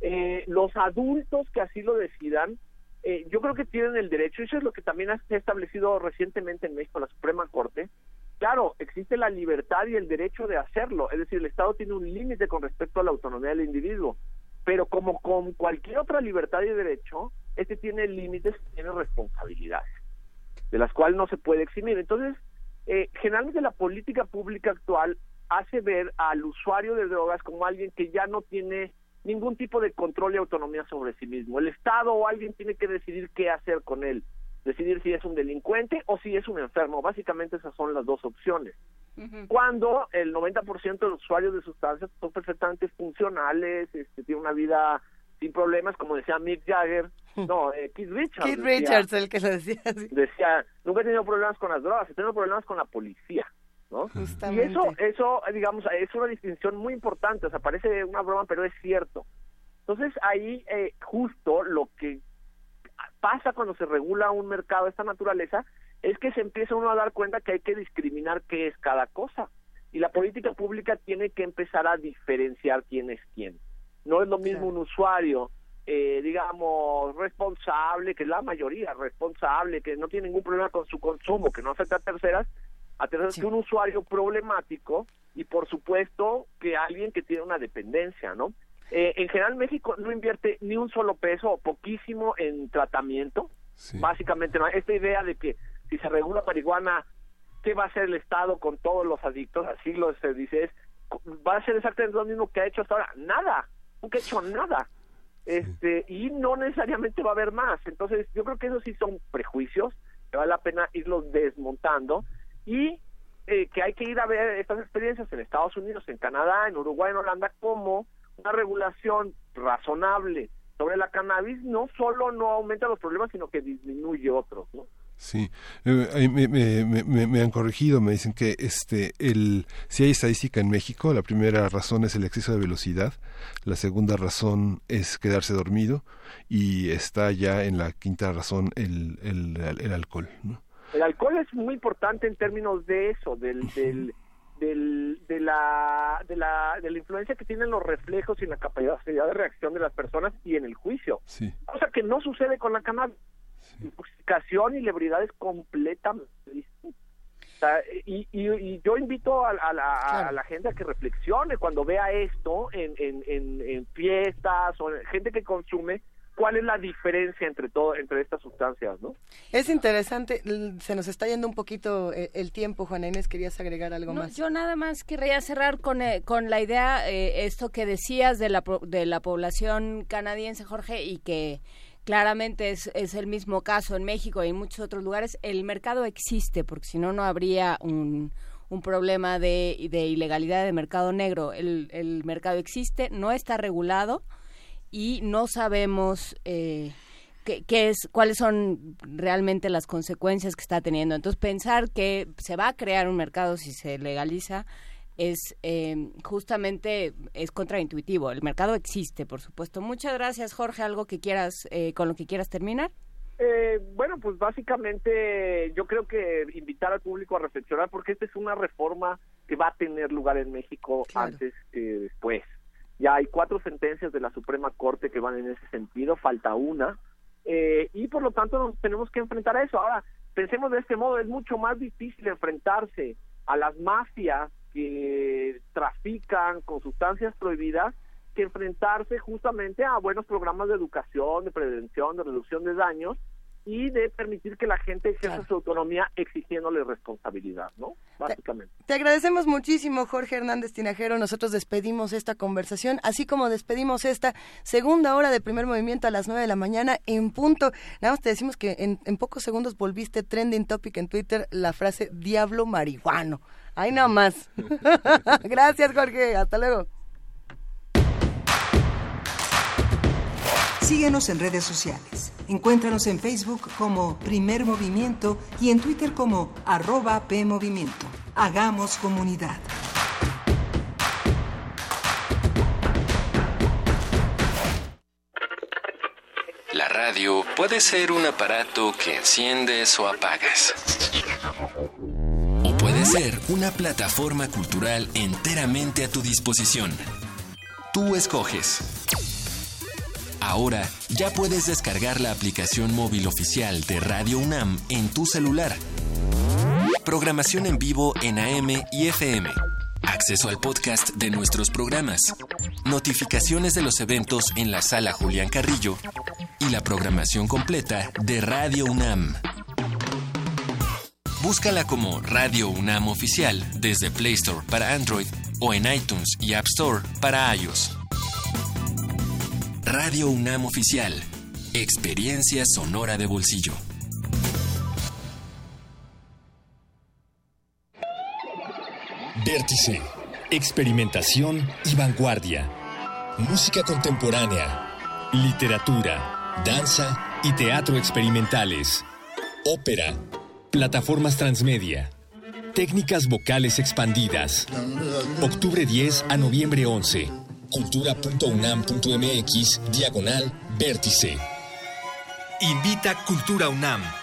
eh, 0.01 0.43
los 0.47 0.75
adultos 0.75 1.49
que 1.51 1.61
así 1.61 1.81
lo 1.81 1.93
decidan, 1.95 2.59
eh, 3.03 3.25
yo 3.29 3.39
creo 3.39 3.53
que 3.55 3.63
tienen 3.65 3.95
el 3.95 4.09
derecho, 4.09 4.41
y 4.41 4.45
eso 4.45 4.57
es 4.57 4.63
lo 4.63 4.73
que 4.73 4.81
también 4.81 5.09
se 5.29 5.35
ha 5.35 5.37
establecido 5.37 5.97
recientemente 5.99 6.67
en 6.67 6.75
México, 6.75 6.99
la 6.99 7.07
Suprema 7.07 7.47
Corte. 7.47 7.89
Claro, 8.43 8.75
existe 8.77 9.15
la 9.15 9.29
libertad 9.29 9.87
y 9.87 9.95
el 9.95 10.09
derecho 10.09 10.47
de 10.47 10.57
hacerlo, 10.57 11.09
es 11.11 11.17
decir, 11.17 11.39
el 11.39 11.45
Estado 11.45 11.75
tiene 11.75 11.93
un 11.93 12.13
límite 12.13 12.49
con 12.49 12.61
respecto 12.61 12.99
a 12.99 13.03
la 13.03 13.11
autonomía 13.11 13.51
del 13.51 13.61
individuo, 13.61 14.17
pero 14.65 14.85
como 14.85 15.21
con 15.21 15.53
cualquier 15.53 15.99
otra 15.99 16.19
libertad 16.19 16.61
y 16.61 16.67
derecho, 16.67 17.31
este 17.55 17.77
tiene 17.77 18.05
límites, 18.05 18.53
tiene 18.75 18.91
responsabilidades 18.91 19.87
de 20.71 20.77
las 20.77 20.91
cuales 20.91 21.15
no 21.15 21.25
se 21.27 21.37
puede 21.37 21.63
eximir. 21.63 21.97
Entonces, 21.97 22.35
eh, 22.85 23.09
generalmente 23.13 23.61
la 23.61 23.71
política 23.71 24.25
pública 24.25 24.71
actual 24.71 25.17
hace 25.47 25.79
ver 25.79 26.13
al 26.17 26.43
usuario 26.43 26.95
de 26.95 27.07
drogas 27.07 27.41
como 27.43 27.65
alguien 27.65 27.91
que 27.91 28.11
ya 28.11 28.27
no 28.27 28.41
tiene 28.41 28.91
ningún 29.23 29.55
tipo 29.55 29.79
de 29.79 29.93
control 29.93 30.33
y 30.33 30.37
autonomía 30.39 30.83
sobre 30.89 31.13
sí 31.13 31.27
mismo. 31.27 31.59
El 31.59 31.69
Estado 31.69 32.11
o 32.11 32.27
alguien 32.27 32.51
tiene 32.51 32.75
que 32.75 32.89
decidir 32.89 33.29
qué 33.29 33.49
hacer 33.49 33.83
con 33.83 34.03
él, 34.03 34.25
decidir 34.65 35.01
si 35.03 35.13
es 35.13 35.23
un 35.25 35.35
delincuente 35.35 36.01
o 36.05 36.17
si 36.19 36.35
es 36.35 36.47
un 36.47 36.59
enfermo. 36.59 37.01
Básicamente 37.01 37.57
esas 37.57 37.75
son 37.75 37.93
las 37.93 38.05
dos 38.05 38.23
opciones. 38.23 38.73
Cuando 39.47 40.07
el 40.11 40.33
90% 40.33 40.97
de 40.99 41.09
los 41.09 41.21
usuarios 41.21 41.53
de 41.53 41.61
sustancias 41.61 42.09
son 42.19 42.31
perfectamente 42.31 42.87
funcionales, 42.89 43.93
este, 43.93 44.23
tienen 44.23 44.41
una 44.41 44.53
vida 44.53 45.01
sin 45.39 45.51
problemas, 45.51 45.95
como 45.97 46.15
decía 46.15 46.39
Mick 46.39 46.63
Jagger, 46.65 47.11
no, 47.35 47.71
eh, 47.73 47.91
Keith 47.93 48.09
Richards. 48.09 48.45
Keith 48.45 48.59
decía- 48.59 48.79
Richards, 48.79 49.13
el 49.13 49.29
que 49.29 49.39
lo 49.39 49.49
decía. 49.49 49.81
sí. 49.95 50.07
decía, 50.11 50.65
nunca 50.83 51.01
he 51.01 51.03
tenido 51.03 51.23
problemas 51.25 51.57
con 51.59 51.69
las 51.71 51.83
drogas, 51.83 52.09
he 52.09 52.13
tenido 52.13 52.33
problemas 52.33 52.65
con 52.65 52.77
la 52.77 52.85
policía, 52.85 53.45
¿no? 53.91 54.07
Y 54.15 54.59
eso, 54.59 54.93
eso, 54.97 55.41
digamos, 55.53 55.83
es 55.99 56.13
una 56.15 56.27
distinción 56.27 56.75
muy 56.77 56.93
importante, 56.93 57.45
o 57.45 57.49
sea, 57.51 57.59
parece 57.59 58.03
una 58.03 58.21
broma, 58.21 58.45
pero 58.45 58.63
es 58.63 58.73
cierto. 58.81 59.25
Entonces, 59.81 60.13
ahí 60.23 60.63
eh, 60.71 60.93
justo 61.03 61.63
lo 61.63 61.89
que 61.99 62.19
pasa 63.23 63.53
cuando 63.53 63.73
se 63.75 63.85
regula 63.85 64.31
un 64.31 64.49
mercado 64.49 64.83
de 64.83 64.89
esta 64.89 65.05
naturaleza 65.05 65.65
es 66.01 66.17
que 66.17 66.33
se 66.33 66.41
empieza 66.41 66.75
uno 66.75 66.89
a 66.89 66.95
dar 66.95 67.13
cuenta 67.13 67.39
que 67.39 67.53
hay 67.53 67.59
que 67.61 67.73
discriminar 67.73 68.41
qué 68.49 68.67
es 68.67 68.77
cada 68.79 69.07
cosa. 69.07 69.49
Y 69.93 69.99
la 69.99 70.09
política 70.09 70.51
pública 70.51 70.97
tiene 70.97 71.29
que 71.29 71.43
empezar 71.43 71.87
a 71.87 71.95
diferenciar 71.95 72.83
quién 72.83 73.09
es 73.11 73.21
quién. 73.33 73.57
No 74.03 74.21
es 74.21 74.27
lo 74.27 74.39
mismo 74.39 74.67
un 74.67 74.77
usuario, 74.77 75.51
eh, 75.85 76.19
digamos, 76.21 77.15
responsable, 77.15 78.13
que 78.13 78.23
es 78.23 78.29
la 78.29 78.41
mayoría, 78.41 78.93
responsable, 78.93 79.79
que 79.79 79.95
no 79.95 80.09
tiene 80.09 80.27
ningún 80.27 80.43
problema 80.43 80.67
con 80.67 80.85
su 80.87 80.99
consumo, 80.99 81.49
que 81.49 81.61
no 81.61 81.71
afecta 81.71 81.95
a 81.95 81.99
terceras, 81.99 82.45
a 82.97 83.07
terceras 83.07 83.35
que 83.35 83.45
un 83.45 83.53
usuario 83.53 84.03
problemático 84.03 85.07
y 85.33 85.45
por 85.45 85.69
supuesto 85.69 86.47
que 86.59 86.75
alguien 86.75 87.13
que 87.13 87.21
tiene 87.21 87.43
una 87.43 87.57
dependencia, 87.57 88.35
¿no? 88.35 88.51
Eh, 88.95 89.15
en 89.23 89.27
general 89.27 89.55
México 89.55 89.95
no 89.97 90.11
invierte 90.11 90.59
ni 90.61 90.77
un 90.77 90.87
solo 90.87 91.15
peso 91.15 91.49
o 91.49 91.57
poquísimo 91.57 92.35
en 92.37 92.69
tratamiento, 92.69 93.49
básicamente 93.95 94.59
no. 94.59 94.67
Esta 94.67 94.93
idea 94.93 95.23
de 95.23 95.33
que 95.33 95.57
si 95.89 95.97
se 95.97 96.09
regula 96.09 96.43
marihuana, 96.45 97.03
¿qué 97.63 97.73
va 97.73 97.85
a 97.85 97.87
hacer 97.87 98.03
el 98.03 98.13
Estado 98.13 98.59
con 98.59 98.77
todos 98.77 99.03
los 99.03 99.23
adictos? 99.23 99.65
Así 99.65 99.93
lo 99.93 100.13
se 100.19 100.35
dice, 100.35 100.65
es, 100.65 100.71
va 101.25 101.55
a 101.55 101.65
ser 101.65 101.75
exactamente 101.75 102.15
lo 102.15 102.25
mismo 102.25 102.51
que 102.51 102.61
ha 102.61 102.67
hecho 102.67 102.83
hasta 102.83 102.93
ahora, 102.93 103.09
nada, 103.15 103.67
nunca 103.99 104.19
ha 104.19 104.21
hecho 104.21 104.43
nada. 104.43 104.87
Este, 105.47 106.05
y 106.07 106.29
no 106.29 106.55
necesariamente 106.55 107.23
va 107.23 107.31
a 107.31 107.33
haber 107.33 107.51
más. 107.51 107.79
Entonces, 107.87 108.27
yo 108.35 108.43
creo 108.43 108.57
que 108.57 108.67
esos 108.67 108.83
sí 108.83 108.93
son 108.93 109.19
prejuicios, 109.31 109.95
que 110.29 110.37
vale 110.37 110.49
la 110.49 110.59
pena 110.59 110.87
irlos 110.93 111.31
desmontando 111.31 112.25
y 112.67 112.99
eh, 113.47 113.69
que 113.73 113.81
hay 113.81 113.95
que 113.95 114.03
ir 114.03 114.19
a 114.19 114.27
ver 114.27 114.59
estas 114.59 114.81
experiencias 114.81 115.33
en 115.33 115.39
Estados 115.39 115.75
Unidos, 115.77 116.07
en 116.07 116.19
Canadá, 116.19 116.67
en 116.67 116.77
Uruguay, 116.77 117.09
en 117.09 117.17
Holanda, 117.17 117.51
como 117.59 118.05
una 118.37 118.51
regulación 118.51 119.33
razonable 119.53 120.49
sobre 120.77 120.97
la 120.97 121.09
cannabis 121.09 121.61
no 121.63 121.87
solo 121.97 122.31
no 122.31 122.49
aumenta 122.49 122.87
los 122.87 122.99
problemas, 122.99 123.29
sino 123.31 123.47
que 123.47 123.61
disminuye 123.61 124.29
otros, 124.29 124.67
¿no? 124.73 124.85
Sí, 125.15 125.49
eh, 125.85 126.27
me, 126.27 126.47
me, 126.47 126.83
me, 126.85 127.27
me, 127.27 127.41
han 127.41 127.51
corregido, 127.51 128.01
me 128.01 128.11
dicen 128.11 128.33
que 128.33 128.55
este 128.57 129.13
el 129.19 129.67
si 129.87 130.03
hay 130.03 130.11
estadística 130.11 130.59
en 130.59 130.69
México, 130.69 131.13
la 131.13 131.21
primera 131.21 131.69
razón 131.69 132.03
es 132.03 132.15
el 132.15 132.25
exceso 132.25 132.51
de 132.51 132.59
velocidad, 132.59 133.13
la 133.63 133.75
segunda 133.75 134.17
razón 134.17 134.81
es 134.87 135.19
quedarse 135.19 135.53
dormido 135.53 136.03
y 136.49 136.89
está 136.89 137.31
ya 137.31 137.63
en 137.63 137.77
la 137.77 137.91
quinta 137.91 138.33
razón 138.33 138.71
el, 138.75 139.19
el, 139.21 139.57
el 139.79 139.93
alcohol. 139.93 140.27
¿no? 140.41 140.61
El 140.93 141.01
alcohol 141.01 141.37
es 141.37 141.51
muy 141.53 141.75
importante 141.75 142.27
en 142.27 142.35
términos 142.35 142.85
de 142.85 143.11
eso, 143.11 143.35
del, 143.35 143.67
del, 143.73 144.13
del, 144.59 145.19
de, 145.27 145.39
la, 145.39 146.23
de, 146.27 146.35
la, 146.35 146.79
de 146.81 146.91
la 146.91 146.97
influencia 146.97 147.35
que 147.35 147.45
tienen 147.45 147.71
los 147.71 147.83
reflejos 147.83 148.41
y 148.41 148.45
la 148.45 148.57
capacidad 148.57 148.99
de 149.05 149.33
reacción 149.33 149.73
de 149.73 149.79
las 149.79 149.93
personas 149.93 150.33
y 150.43 150.55
en 150.55 150.65
el 150.65 150.73
juicio. 150.73 151.21
Sí. 151.25 151.53
Cosa 151.65 151.89
que 151.91 152.03
no 152.03 152.21
sucede 152.21 152.57
con 152.57 152.73
la 152.73 152.81
cannabis 152.81 153.17
intoxicación 153.81 154.75
y 154.75 154.81
lebridad 154.81 155.23
es 155.23 155.31
completamente 155.33 156.31
distinta. 156.45 156.99
y, 158.05 158.27
y, 158.31 158.81
yo 158.81 158.97
invito 158.97 159.45
a, 159.45 159.53
la, 159.53 160.27
a, 160.27 160.31
la, 160.31 160.43
gente 160.43 160.69
a 160.69 160.73
que 160.73 160.83
reflexione 160.83 161.57
cuando 161.57 161.85
vea 161.85 162.11
esto 162.11 162.67
en, 162.73 162.93
en, 162.97 163.23
en, 163.25 163.85
fiestas 163.93 164.79
o 164.81 164.89
gente 165.09 165.31
que 165.31 165.43
consume 165.43 166.01
cuál 166.35 166.57
es 166.57 166.63
la 166.63 166.77
diferencia 166.77 167.47
entre 167.47 167.69
todo 167.69 167.95
entre 167.95 168.21
estas 168.21 168.41
sustancias, 168.41 169.01
¿no? 169.01 169.15
Es 169.51 169.69
interesante, 169.69 170.41
se 170.79 170.95
nos 170.95 171.07
está 171.07 171.27
yendo 171.27 171.47
un 171.47 171.53
poquito 171.53 172.11
eh, 172.13 172.31
el 172.33 172.51
tiempo, 172.51 172.85
Juana 172.85 173.07
Inés, 173.07 173.27
querías 173.27 173.59
agregar 173.59 173.93
algo 173.93 174.13
más. 174.13 174.35
Yo 174.35 174.49
nada 174.49 174.75
más 174.75 175.03
querría 175.03 175.39
cerrar 175.41 175.79
con, 175.79 176.01
eh, 176.01 176.21
con 176.25 176.49
la 176.49 176.61
idea, 176.61 177.09
eh, 177.09 177.45
esto 177.45 177.69
que 177.69 177.85
decías 177.85 178.39
de 178.39 178.49
la, 178.49 178.63
de 178.81 179.05
la 179.05 179.19
población 179.19 180.05
canadiense, 180.07 180.63
Jorge, 180.63 181.03
y 181.03 181.17
que 181.19 181.61
claramente 182.03 182.71
es, 182.71 182.91
es 182.95 183.13
el 183.13 183.27
mismo 183.27 183.61
caso 183.61 183.95
en 183.95 184.03
México 184.03 184.43
y 184.43 184.49
en 184.49 184.55
muchos 184.55 184.79
otros 184.79 185.03
lugares. 185.03 185.37
El 185.41 185.63
mercado 185.63 186.05
existe, 186.05 186.63
porque 186.63 186.85
si 186.85 186.97
no, 186.97 187.13
no 187.13 187.23
habría 187.23 187.77
un, 187.81 188.31
un 188.69 188.81
problema 188.81 189.39
de, 189.39 189.87
de, 189.91 190.07
ilegalidad 190.07 190.65
de 190.65 190.73
mercado 190.73 191.13
negro. 191.13 191.53
El, 191.53 191.89
el, 191.91 192.23
mercado 192.23 192.57
existe, 192.57 193.09
no 193.11 193.31
está 193.31 193.57
regulado 193.57 194.23
y 194.93 195.21
no 195.23 195.47
sabemos 195.47 196.35
eh, 196.45 196.93
qué, 197.43 197.63
qué, 197.63 197.89
es, 197.89 198.07
cuáles 198.11 198.37
son 198.37 198.95
realmente 199.01 199.69
las 199.69 199.87
consecuencias 199.87 200.55
que 200.55 200.61
está 200.61 200.81
teniendo. 200.81 201.15
Entonces, 201.15 201.39
pensar 201.39 201.89
que 201.89 202.27
se 202.37 202.55
va 202.55 202.67
a 202.67 202.73
crear 202.73 203.09
un 203.09 203.17
mercado 203.17 203.57
si 203.57 203.73
se 203.73 203.97
legaliza 203.97 204.65
es 205.17 205.55
eh, 205.63 206.11
justamente 206.23 207.13
es 207.33 207.51
contraintuitivo. 207.51 208.31
El 208.31 208.43
mercado 208.43 208.75
existe, 208.75 209.25
por 209.25 209.41
supuesto. 209.41 209.81
Muchas 209.81 210.13
gracias, 210.13 210.53
Jorge. 210.53 210.83
Algo 210.83 211.05
que 211.05 211.19
quieras 211.19 211.67
eh, 211.71 211.93
con 211.93 212.07
lo 212.07 212.15
que 212.15 212.27
quieras 212.27 212.49
terminar. 212.49 212.91
Eh, 213.39 213.79
bueno, 213.95 214.19
pues 214.19 214.37
básicamente 214.37 215.73
yo 215.75 215.85
creo 215.85 216.07
que 216.07 216.45
invitar 216.53 216.93
al 216.93 217.01
público 217.01 217.35
a 217.35 217.39
reflexionar 217.39 217.89
porque 217.89 218.11
esta 218.11 218.25
es 218.25 218.35
una 218.35 218.53
reforma 218.53 219.19
que 219.47 219.55
va 219.55 219.69
a 219.69 219.75
tener 219.75 220.11
lugar 220.11 220.37
en 220.37 220.51
México 220.51 221.03
antes 221.15 221.51
que 221.71 221.79
después. 221.79 222.43
Ya 222.99 223.15
hay 223.15 223.25
cuatro 223.25 223.59
sentencias 223.59 224.11
de 224.11 224.19
la 224.19 224.31
Suprema 224.31 224.71
Corte 224.71 225.09
que 225.09 225.19
van 225.19 225.37
en 225.37 225.51
ese 225.51 225.67
sentido, 225.67 226.15
falta 226.15 226.55
una, 226.55 226.97
eh, 227.45 227.89
y 227.93 228.07
por 228.07 228.21
lo 228.21 228.31
tanto 228.31 228.59
nos 228.59 228.79
tenemos 228.79 229.09
que 229.11 229.19
enfrentar 229.19 229.57
a 229.57 229.63
eso. 229.63 229.79
Ahora, 229.79 230.03
pensemos 230.33 230.71
de 230.71 230.79
este 230.79 230.95
modo, 230.95 231.19
es 231.19 231.27
mucho 231.27 231.57
más 231.57 231.79
difícil 231.79 232.27
enfrentarse 232.27 233.17
a 233.45 233.57
las 233.57 233.77
mafias 233.79 234.51
que 234.71 235.59
trafican 235.73 236.61
con 236.61 236.81
sustancias 236.81 237.35
prohibidas 237.37 237.93
que 238.33 238.43
enfrentarse 238.43 239.19
justamente 239.19 239.83
a 239.83 239.97
buenos 239.99 240.25
programas 240.25 240.67
de 240.67 240.73
educación, 240.73 241.45
de 241.45 241.51
prevención, 241.51 242.17
de 242.17 242.23
reducción 242.23 242.63
de 242.63 242.73
daños 242.73 243.17
y 243.65 243.89
de 243.89 244.09
permitir 244.09 244.57
que 244.57 244.67
la 244.67 244.77
gente 244.77 245.09
ejerza 245.09 245.45
su 245.47 245.55
autonomía 245.55 246.11
exigiéndole 246.15 246.83
responsabilidad, 246.83 247.71
¿no? 247.77 247.95
Básicamente. 248.19 248.73
Te, 248.85 248.93
agradecemos 248.93 249.47
muchísimo, 249.47 250.05
Jorge 250.05 250.35
Hernández 250.35 250.73
Tinajero. 250.73 251.17
Nosotros 251.17 251.51
despedimos 251.51 252.13
esta 252.13 252.35
conversación, 252.35 252.99
así 253.03 253.25
como 253.25 253.49
despedimos 253.49 254.05
esta 254.05 254.33
segunda 254.63 255.15
hora 255.15 255.31
de 255.31 255.41
primer 255.41 255.65
movimiento 255.65 256.07
a 256.07 256.11
las 256.11 256.27
nueve 256.27 256.41
de 256.41 256.47
la 256.47 256.55
mañana 256.55 256.99
en 257.05 257.31
punto. 257.31 257.71
Nada 258.01 258.13
más 258.13 258.21
te 258.21 258.29
decimos 258.29 258.57
que 258.57 258.75
en, 258.79 258.99
en 259.05 259.17
pocos 259.17 259.43
segundos 259.43 259.77
volviste 259.77 260.23
trending 260.23 260.65
topic 260.65 260.97
en 260.97 261.07
Twitter 261.07 261.47
la 261.51 261.73
frase 261.73 262.09
diablo 262.11 262.65
marihuano. 262.65 263.41
Ahí 263.75 263.91
más. 263.91 264.49
Gracias, 265.43 265.93
Jorge. 265.93 266.35
Hasta 266.35 266.57
luego. 266.57 266.87
Síguenos 270.81 271.29
en 271.29 271.39
redes 271.39 271.63
sociales. 271.63 272.32
Encuéntranos 272.47 273.07
en 273.07 273.19
Facebook 273.19 273.61
como 273.77 274.17
Primer 274.19 274.65
Movimiento 274.65 275.37
y 275.59 275.71
en 275.71 275.79
Twitter 275.79 276.13
como 276.13 276.53
arroba 276.65 277.27
PMovimiento. 277.27 278.05
Hagamos 278.35 278.97
comunidad. 278.97 279.57
La 286.71 286.87
radio 286.89 287.45
puede 287.55 287.79
ser 287.79 288.11
un 288.11 288.25
aparato 288.25 288.93
que 289.03 289.17
enciendes 289.17 289.99
o 289.99 290.07
apagas 290.07 290.73
puede 292.83 293.05
ser 293.05 293.39
una 293.47 293.71
plataforma 293.71 294.49
cultural 294.49 295.07
enteramente 295.13 296.03
a 296.03 296.09
tu 296.09 296.21
disposición. 296.21 296.91
Tú 297.93 298.15
escoges. 298.17 298.79
Ahora 300.43 300.87
ya 301.07 301.31
puedes 301.31 301.67
descargar 301.67 302.19
la 302.19 302.31
aplicación 302.31 302.93
móvil 302.93 303.27
oficial 303.27 303.81
de 303.85 304.01
Radio 304.01 304.39
UNAM 304.39 304.77
en 304.89 305.07
tu 305.07 305.25
celular. 305.25 305.73
Programación 307.05 307.65
en 307.65 307.79
vivo 307.79 308.13
en 308.21 308.37
AM 308.37 308.69
y 308.91 309.07
FM. 309.07 309.49
Acceso 310.01 310.49
al 310.49 310.59
podcast 310.59 311.11
de 311.11 311.29
nuestros 311.29 311.69
programas. 311.69 312.19
Notificaciones 312.83 313.73
de 313.73 313.83
los 313.83 314.01
eventos 314.01 314.51
en 314.57 314.69
la 314.69 314.81
sala 314.81 315.13
Julián 315.13 315.47
Carrillo. 315.47 315.97
Y 316.59 316.69
la 316.69 316.81
programación 316.81 317.47
completa 317.47 318.11
de 318.21 318.41
Radio 318.41 318.85
UNAM. 318.85 319.35
Búscala 321.41 321.87
como 321.87 322.19
Radio 322.21 322.67
UNAM 322.67 323.07
Oficial 323.07 323.65
desde 323.79 324.11
Play 324.11 324.33
Store 324.33 324.59
para 324.69 324.93
Android 324.93 325.27
o 325.61 325.73
en 325.73 325.91
iTunes 325.91 326.35
y 326.41 326.53
App 326.53 326.65
Store 326.67 327.01
para 327.21 327.55
iOS. 327.55 327.97
Radio 329.85 330.29
UNAM 330.29 330.65
Oficial. 330.65 331.13
Experiencia 331.73 332.63
sonora 332.65 333.17
de 333.17 333.25
bolsillo. 333.25 333.73
Vértice. 339.45 340.01
Experimentación 340.51 341.67
y 341.85 341.95
vanguardia. 341.95 342.69
Música 343.37 343.83
contemporánea. 343.83 345.29
Literatura, 345.33 346.61
danza 346.65 347.39
y 347.43 347.51
teatro 347.53 347.97
experimentales. 347.97 349.03
Ópera 349.65 350.15
Plataformas 350.71 351.37
Transmedia. 351.37 352.09
Técnicas 352.73 353.27
vocales 353.27 353.79
expandidas. 353.79 354.65
Octubre 355.41 355.85
10 355.85 356.25
a 356.29 356.37
noviembre 356.37 356.85
11. 356.85 357.42
Cultura.unam.mx, 357.73 359.81
diagonal, 359.91 360.51
vértice. 360.77 361.35
Invita 362.61 363.15
Cultura 363.25 363.67
UNAM. 363.67 364.22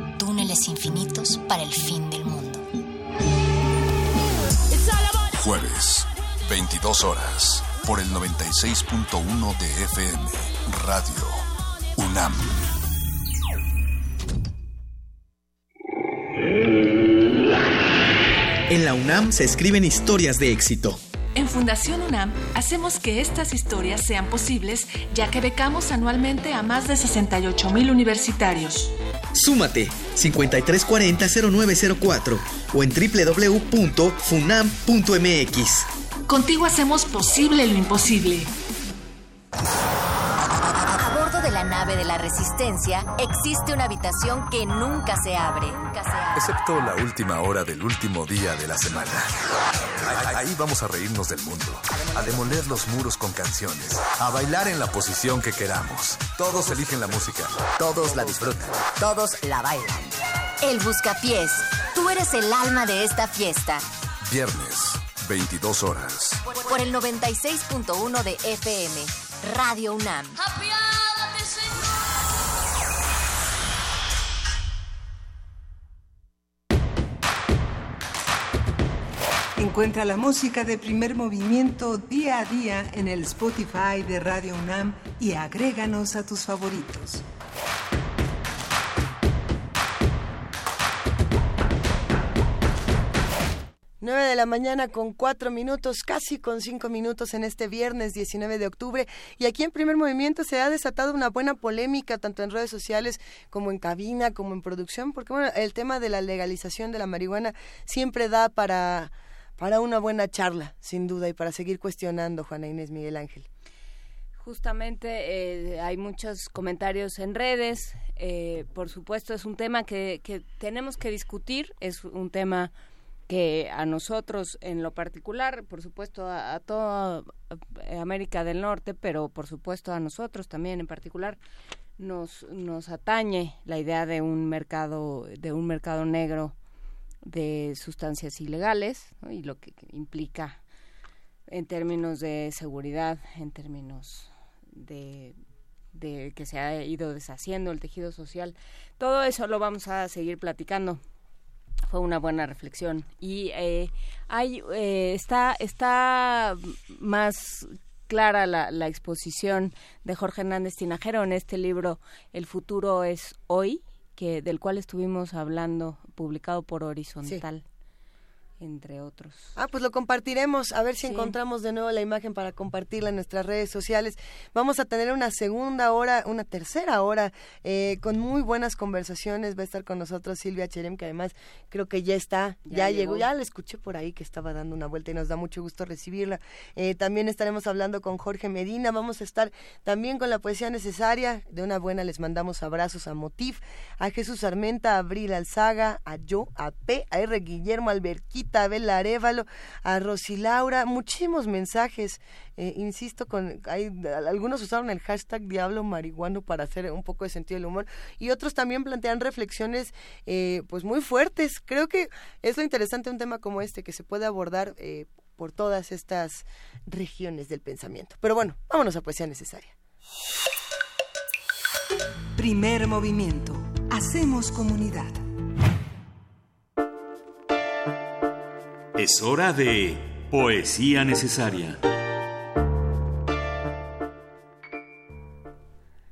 túneles 0.21 0.67
infinitos 0.67 1.39
para 1.47 1.63
el 1.63 1.71
fin 1.73 2.07
del 2.11 2.23
mundo. 2.23 2.59
Jueves, 5.43 6.05
22 6.47 7.03
horas, 7.03 7.63
por 7.87 7.99
el 7.99 8.05
96.1 8.09 9.57
de 9.57 9.83
FM, 9.83 10.23
Radio 10.85 11.25
UNAM. 11.97 12.33
En 18.69 18.85
la 18.85 18.93
UNAM 18.93 19.31
se 19.31 19.43
escriben 19.43 19.83
historias 19.83 20.37
de 20.37 20.51
éxito. 20.51 20.99
En 21.33 21.47
Fundación 21.47 22.01
UNAM 22.01 22.33
hacemos 22.55 22.99
que 22.99 23.21
estas 23.21 23.53
historias 23.53 24.05
sean 24.05 24.25
posibles 24.25 24.85
ya 25.13 25.31
que 25.31 25.39
becamos 25.39 25.91
anualmente 25.91 26.53
a 26.53 26.61
más 26.61 26.89
de 26.89 26.97
68 26.97 27.69
mil 27.71 27.89
universitarios. 27.89 28.91
Súmate 29.33 29.89
5340-0904 30.15 32.37
o 32.73 32.83
en 32.83 32.89
www.funam.mx. 32.89 35.85
Contigo 36.27 36.65
hacemos 36.65 37.05
posible 37.05 37.65
lo 37.67 37.77
imposible. 37.77 38.45
A 39.53 41.15
bordo 41.17 41.41
de 41.41 41.51
la 41.51 41.63
nave 41.63 41.95
de 41.95 42.03
la 42.03 42.17
Resistencia 42.17 43.05
existe 43.19 43.71
una 43.73 43.85
habitación 43.85 44.49
que 44.49 44.65
nunca 44.65 45.15
se 45.23 45.33
abre. 45.35 45.67
Excepto 46.35 46.81
la 46.81 46.95
última 46.95 47.39
hora 47.41 47.63
del 47.63 47.83
último 47.83 48.25
día 48.25 48.55
de 48.55 48.67
la 48.67 48.75
semana. 48.77 49.11
Ahí 50.35 50.55
vamos 50.57 50.83
a 50.83 50.87
reírnos 50.87 51.29
del 51.29 51.41
mundo, 51.41 51.65
a 52.15 52.21
demoler 52.21 52.65
los 52.67 52.87
muros 52.87 53.17
con 53.17 53.31
canciones, 53.31 53.99
a 54.19 54.29
bailar 54.29 54.67
en 54.67 54.79
la 54.79 54.87
posición 54.87 55.41
que 55.41 55.53
queramos. 55.53 56.17
Todos 56.37 56.69
eligen 56.71 56.99
la 56.99 57.07
música, 57.07 57.43
todos 57.77 58.15
la 58.15 58.23
disfrutan, 58.23 58.69
todos 58.99 59.43
la 59.43 59.61
bailan. 59.61 60.01
El 60.63 60.79
Buscapiés, 60.79 61.51
tú 61.95 62.09
eres 62.09 62.33
el 62.33 62.51
alma 62.51 62.85
de 62.85 63.03
esta 63.03 63.27
fiesta. 63.27 63.79
Viernes, 64.31 64.93
22 65.27 65.83
horas. 65.83 66.29
Por 66.69 66.79
el 66.79 66.93
96.1 66.93 68.23
de 68.23 68.37
FM, 68.43 69.05
Radio 69.55 69.93
UNAM. 69.93 70.25
Encuentra 79.81 80.05
la 80.05 80.15
música 80.15 80.63
de 80.63 80.77
primer 80.77 81.15
movimiento 81.15 81.97
día 81.97 82.37
a 82.37 82.45
día 82.45 82.85
en 82.93 83.07
el 83.07 83.23
Spotify 83.23 84.03
de 84.07 84.19
Radio 84.19 84.53
UNAM 84.53 84.93
y 85.19 85.33
agréganos 85.33 86.15
a 86.15 86.23
tus 86.23 86.41
favoritos. 86.41 87.23
9 94.01 94.23
de 94.23 94.35
la 94.35 94.45
mañana 94.45 94.87
con 94.87 95.13
4 95.13 95.49
minutos, 95.49 96.03
casi 96.03 96.37
con 96.37 96.61
5 96.61 96.87
minutos 96.89 97.33
en 97.33 97.43
este 97.43 97.67
viernes 97.67 98.13
19 98.13 98.59
de 98.59 98.67
octubre. 98.67 99.07
Y 99.39 99.47
aquí 99.47 99.63
en 99.63 99.71
Primer 99.71 99.97
Movimiento 99.97 100.43
se 100.43 100.61
ha 100.61 100.69
desatado 100.69 101.11
una 101.11 101.31
buena 101.31 101.55
polémica, 101.55 102.19
tanto 102.19 102.43
en 102.43 102.51
redes 102.51 102.69
sociales 102.69 103.19
como 103.49 103.71
en 103.71 103.79
cabina, 103.79 104.29
como 104.29 104.53
en 104.53 104.61
producción, 104.61 105.11
porque 105.11 105.33
bueno, 105.33 105.49
el 105.55 105.73
tema 105.73 105.99
de 105.99 106.09
la 106.09 106.21
legalización 106.21 106.91
de 106.91 106.99
la 106.99 107.07
marihuana 107.07 107.55
siempre 107.85 108.29
da 108.29 108.47
para 108.49 109.11
para 109.61 109.79
una 109.79 109.99
buena 109.99 110.27
charla, 110.27 110.73
sin 110.79 111.05
duda, 111.05 111.29
y 111.29 111.33
para 111.33 111.51
seguir 111.51 111.77
cuestionando, 111.77 112.43
Juana 112.43 112.65
Inés 112.65 112.89
Miguel 112.89 113.15
Ángel. 113.15 113.47
Justamente 114.37 115.75
eh, 115.75 115.79
hay 115.79 115.97
muchos 115.97 116.49
comentarios 116.49 117.19
en 117.19 117.35
redes, 117.35 117.93
eh, 118.15 118.65
por 118.73 118.89
supuesto 118.89 119.35
es 119.35 119.45
un 119.45 119.55
tema 119.55 119.83
que, 119.83 120.19
que 120.23 120.39
tenemos 120.57 120.97
que 120.97 121.11
discutir, 121.11 121.75
es 121.79 122.03
un 122.03 122.31
tema 122.31 122.71
que 123.27 123.69
a 123.71 123.85
nosotros 123.85 124.57
en 124.61 124.81
lo 124.81 124.95
particular, 124.95 125.63
por 125.63 125.83
supuesto 125.83 126.25
a, 126.25 126.55
a, 126.55 126.59
toda 126.59 127.23
América 127.99 128.43
del 128.43 128.61
Norte, 128.61 128.95
pero 128.95 129.29
por 129.29 129.45
supuesto 129.45 129.93
a 129.93 129.99
nosotros 129.99 130.47
también 130.47 130.79
en 130.79 130.87
particular, 130.87 131.37
nos, 131.99 132.47
nos 132.49 132.89
atañe 132.89 133.53
la 133.65 133.77
idea 133.77 134.07
de 134.07 134.21
un 134.21 134.49
mercado, 134.49 135.27
de 135.37 135.53
un 135.53 135.67
mercado 135.67 136.03
negro 136.05 136.55
de 137.23 137.73
sustancias 137.75 138.41
ilegales 138.41 139.13
y 139.29 139.43
lo 139.43 139.59
que 139.59 139.73
implica 139.91 140.61
en 141.47 141.65
términos 141.65 142.19
de 142.19 142.51
seguridad, 142.53 143.19
en 143.35 143.51
términos 143.51 144.31
de, 144.71 145.35
de, 145.93 146.33
que 146.35 146.45
se 146.45 146.59
ha 146.59 146.83
ido 146.83 147.13
deshaciendo 147.13 147.71
el 147.71 147.79
tejido 147.79 148.11
social. 148.11 148.55
Todo 148.97 149.23
eso 149.23 149.47
lo 149.47 149.59
vamos 149.59 149.87
a 149.87 150.07
seguir 150.07 150.39
platicando. 150.39 150.99
Fue 151.89 151.99
una 151.99 152.19
buena 152.19 152.45
reflexión 152.45 153.05
y 153.19 153.49
eh, 153.53 153.89
hay 154.27 154.61
eh, 154.73 155.13
está 155.13 155.55
está 155.59 156.55
más 156.99 157.67
clara 158.07 158.45
la, 158.45 158.71
la 158.71 158.87
exposición 158.87 159.73
de 160.03 160.15
Jorge 160.15 160.41
Hernández 160.41 160.75
Tinajero 160.75 161.23
en 161.23 161.33
este 161.33 161.57
libro 161.57 161.99
El 162.33 162.45
futuro 162.45 163.03
es 163.03 163.35
hoy 163.47 163.83
que 164.21 164.43
del 164.43 164.59
cual 164.59 164.77
estuvimos 164.77 165.33
hablando, 165.33 165.97
publicado 166.13 166.61
por 166.61 166.83
Horizontal. 166.83 167.63
Entre 168.61 169.01
otros. 169.01 169.33
Ah, 169.55 169.67
pues 169.67 169.81
lo 169.81 169.89
compartiremos, 169.89 170.71
a 170.71 170.83
ver 170.83 170.93
si 170.93 171.07
sí. 171.07 171.07
encontramos 171.07 171.63
de 171.63 171.73
nuevo 171.73 171.89
la 171.89 171.99
imagen 171.99 172.35
para 172.35 172.51
compartirla 172.51 173.09
en 173.09 173.15
nuestras 173.15 173.43
redes 173.43 173.71
sociales. 173.71 174.17
Vamos 174.53 174.79
a 174.79 174.85
tener 174.85 175.11
una 175.11 175.31
segunda 175.31 175.91
hora, 175.91 176.23
una 176.27 176.43
tercera 176.43 177.01
hora, 177.01 177.33
eh, 177.63 177.97
con 178.01 178.19
muy 178.19 178.43
buenas 178.43 178.75
conversaciones. 178.75 179.57
Va 179.57 179.61
a 179.61 179.63
estar 179.63 179.83
con 179.83 179.97
nosotros 179.97 180.37
Silvia 180.37 180.67
Cherem, 180.67 180.95
que 180.95 181.05
además 181.05 181.33
creo 181.69 181.87
que 181.87 182.03
ya 182.03 182.13
está, 182.13 182.59
ya, 182.63 182.77
ya 182.77 182.89
llegó. 182.91 183.13
llegó. 183.13 183.17
ya 183.17 183.33
la 183.33 183.41
escuché 183.41 183.79
por 183.79 183.97
ahí 183.97 184.13
que 184.13 184.21
estaba 184.21 184.53
dando 184.53 184.75
una 184.75 184.85
vuelta 184.85 185.09
y 185.09 185.15
nos 185.15 185.27
da 185.27 185.37
mucho 185.37 185.63
gusto 185.63 185.83
recibirla. 185.83 186.39
Eh, 186.75 186.93
también 186.93 187.29
estaremos 187.29 187.65
hablando 187.65 187.99
con 188.01 188.19
Jorge 188.19 188.47
Medina, 188.47 188.91
vamos 188.91 189.21
a 189.21 189.23
estar 189.23 189.51
también 189.83 190.19
con 190.19 190.29
la 190.29 190.37
poesía 190.37 190.69
necesaria. 190.69 191.41
De 191.49 191.63
una 191.63 191.79
buena 191.79 192.03
les 192.03 192.19
mandamos 192.19 192.61
abrazos 192.61 193.07
a 193.07 193.15
Motif, 193.15 193.59
a 193.97 194.11
Jesús 194.11 194.43
Armenta, 194.43 194.97
a 194.97 194.99
Abril 194.99 195.33
Alzaga, 195.33 195.99
a 196.05 196.17
yo, 196.17 196.47
a 196.53 196.69
P, 196.69 197.07
a 197.09 197.17
R. 197.21 197.39
Guillermo 197.39 197.89
Alberquita 197.89 198.50
a 198.59 198.67
Bela 198.67 198.97
Arevalo, 198.97 199.45
a 199.83 199.99
Rosy 199.99 200.37
Laura, 200.37 200.85
muchísimos 200.85 201.47
mensajes. 201.47 202.19
Eh, 202.57 202.73
insisto, 202.75 203.25
con 203.25 203.61
hay, 203.65 203.91
algunos 204.27 204.61
usaron 204.61 204.89
el 204.89 204.99
hashtag 204.99 205.47
Diablo 205.47 205.83
Marihuano 205.83 206.41
para 206.41 206.63
hacer 206.63 206.91
un 206.91 207.03
poco 207.03 207.23
de 207.25 207.29
sentido 207.29 207.57
del 207.57 207.65
humor 207.65 207.85
y 208.19 208.29
otros 208.29 208.53
también 208.53 208.83
plantean 208.83 209.19
reflexiones 209.19 209.93
eh, 210.25 210.63
pues 210.67 210.83
muy 210.83 211.01
fuertes. 211.01 211.59
Creo 211.63 211.87
que 211.87 212.09
es 212.41 212.57
lo 212.57 212.63
interesante 212.63 213.09
un 213.09 213.17
tema 213.17 213.39
como 213.39 213.61
este 213.61 213.83
que 213.83 213.91
se 213.93 214.03
puede 214.03 214.25
abordar 214.25 214.75
eh, 214.77 215.05
por 215.35 215.51
todas 215.51 215.91
estas 215.91 216.45
regiones 216.85 217.47
del 217.49 217.61
pensamiento. 217.61 218.15
Pero 218.19 218.35
bueno, 218.35 218.55
vámonos 218.69 218.95
a 218.95 219.01
poesía 219.01 219.27
necesaria. 219.27 219.75
Primer 222.37 222.87
movimiento. 222.87 223.53
Hacemos 223.91 224.51
comunidad. 224.51 225.30
Es 229.01 229.23
hora 229.23 229.51
de 229.51 229.97
Poesía 230.29 231.03
Necesaria. 231.03 231.79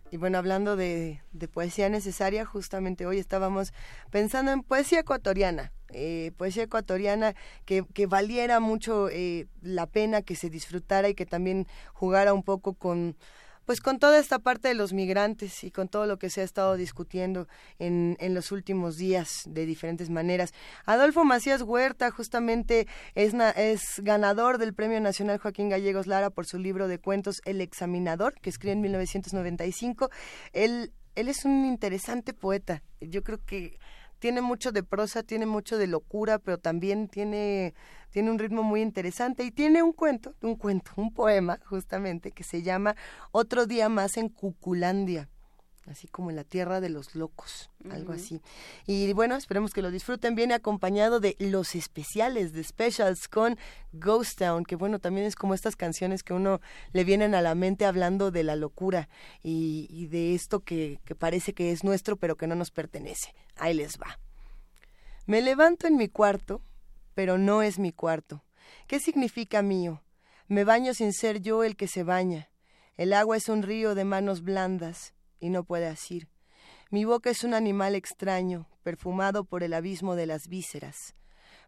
Y 0.10 0.18
bueno, 0.18 0.40
hablando 0.40 0.76
de, 0.76 1.22
de, 1.32 1.48
poesía 1.48 1.88
necesaria, 1.90 2.45
justamente 2.45 3.06
hoy 3.06 3.20
estábamos 3.20 3.74
pensando 4.10 4.52
en 4.52 4.64
poesía 4.64 5.02
ecuatoriana. 5.02 5.72
Eh, 5.90 6.32
poesía 6.36 6.64
ecuatoriana 6.64 7.36
que, 7.66 7.86
que 7.94 8.07
valiera 8.07 8.60
mucho 8.60 9.07
eh, 9.11 9.45
la 9.61 9.86
pena, 9.86 10.24
que 10.24 10.36
se 10.36 10.49
disfrutara 10.49 11.10
y 11.10 11.14
que 11.14 11.28
también 11.28 11.68
jugara 11.94 12.34
un 12.34 12.41
poco 12.41 12.74
con 12.74 13.16
pues 13.70 13.82
con 13.82 14.00
toda 14.00 14.18
esta 14.18 14.40
parte 14.40 14.68
de 14.70 14.74
los 14.74 14.94
migrantes 14.94 15.64
y 15.64 15.70
con 15.70 15.90
todo 15.90 16.08
lo 16.08 16.18
que 16.18 16.32
se 16.32 16.41
ha 16.41 16.44
estado 16.44 16.76
discutiendo 16.76 17.48
en, 17.78 18.18
en 18.20 18.34
los 18.34 18.52
últimos 18.52 18.98
días 18.98 19.44
de 19.46 19.68
diferentes 19.68 20.10
maneras. 20.10 20.56
Adolfo 20.88 21.24
Macías 21.24 21.62
Huerta 21.62 22.10
justamente 22.10 22.88
es, 23.14 23.36
es 23.58 23.82
ganador 24.00 24.58
del 24.58 24.74
Premio 24.74 25.00
Nacional 25.00 25.38
Joaquín 25.38 25.70
Gallegos 25.70 26.08
Lara 26.08 26.32
por 26.32 26.48
su 26.48 26.58
libro 26.58 26.88
de 26.88 26.98
cuentos 26.98 27.44
El 27.46 27.62
Examinador, 27.62 28.34
que 28.41 28.50
escribe 28.50 28.74
en 28.74 28.82
1995. 28.82 30.10
Él, 30.54 30.91
él 31.14 31.28
es 31.28 31.46
un 31.46 31.64
interesante 31.66 32.34
poeta. 32.34 32.82
Yo 33.02 33.24
creo 33.24 33.46
que 33.46 33.78
tiene 34.20 34.41
mucho 34.41 34.72
de 34.72 34.84
prosa, 34.84 35.24
tiene 35.24 35.46
mucho 35.46 35.78
de 35.78 35.88
locura, 35.88 36.40
pero 36.40 36.58
también 36.58 37.08
tiene 37.08 37.74
tiene 38.12 38.32
un 38.32 38.40
ritmo 38.40 38.64
muy 38.64 38.82
interesante 38.82 39.44
y 39.44 39.52
tiene 39.52 39.84
un 39.84 39.94
cuento, 39.94 40.36
un 40.41 40.56
cuento, 40.56 40.91
un 40.96 41.14
poema 41.14 41.60
justamente 41.66 42.32
que 42.32 42.44
se 42.44 42.62
llama 42.62 42.96
Otro 43.32 43.66
día 43.66 43.88
más 43.90 44.18
en 44.18 44.30
Cuculandia. 44.30 45.30
Así 45.90 46.07
como 46.07 46.30
en 46.30 46.36
la 46.36 46.44
tierra 46.44 46.82
de 46.82 46.90
los 46.90 47.16
locos, 47.16 47.70
algo 47.90 48.14
así. 48.14 48.41
Y 48.86 49.11
bueno, 49.14 49.36
esperemos 49.36 49.74
que 49.74 49.82
lo 49.82 49.91
disfruten. 49.91 50.36
Viene 50.36 50.53
acompañado 50.53 51.20
de 51.20 51.36
los 51.40 51.76
especiales, 51.76 52.53
de 52.53 52.64
specials 52.64 53.28
con 53.28 53.57
Ghost 53.91 54.40
Town, 54.40 54.66
que 54.66 54.76
bueno, 54.76 54.99
también 54.99 55.26
es 55.26 55.36
como 55.36 55.53
estas 55.53 55.76
canciones 55.76 56.24
que 56.24 56.34
uno 56.34 56.61
le 56.94 57.03
vienen 57.03 57.34
a 57.36 57.41
la 57.41 57.56
mente 57.56 57.86
hablando 57.86 58.32
de 58.32 58.44
la 58.44 58.56
locura 58.56 59.10
y, 59.41 59.88
y 59.90 60.07
de 60.07 60.36
esto 60.36 60.61
que, 60.61 60.99
que 61.06 61.16
parece 61.16 61.53
que 61.53 61.72
es 61.72 61.84
nuestro 61.84 62.18
pero 62.18 62.38
que 62.38 62.48
no 62.48 62.56
nos 62.56 62.72
pertenece. 62.72 63.34
Ahí 63.56 63.74
les 63.74 63.98
va. 63.98 64.20
Me 65.26 65.41
levanto 65.41 65.88
en 65.88 65.98
mi 65.98 66.07
cuarto, 66.07 66.61
pero 67.14 67.38
no 67.38 67.61
es 67.61 67.80
mi 67.80 67.91
cuarto. 67.91 68.44
¿Qué 68.88 68.99
significa 68.99 69.61
mío? 69.61 70.03
Me 70.48 70.64
baño 70.64 70.94
sin 70.94 71.14
ser 71.14 71.41
yo 71.41 71.64
el 71.64 71.76
que 71.76 71.88
se 71.88 72.03
baña. 72.03 72.49
El 72.98 73.14
agua 73.14 73.38
es 73.38 73.49
un 73.49 73.64
río 73.64 73.95
de 73.95 74.03
manos 74.03 74.41
blandas 74.41 75.14
y 75.40 75.49
no 75.49 75.64
puede 75.64 75.88
asir. 75.88 76.28
Mi 76.91 77.06
boca 77.06 77.30
es 77.30 77.44
un 77.44 77.53
animal 77.53 77.95
extraño, 77.95 78.68
perfumado 78.84 79.44
por 79.44 79.64
el 79.64 79.74
abismo 79.74 80.16
de 80.16 80.26
las 80.26 80.48
vísceras. 80.48 81.14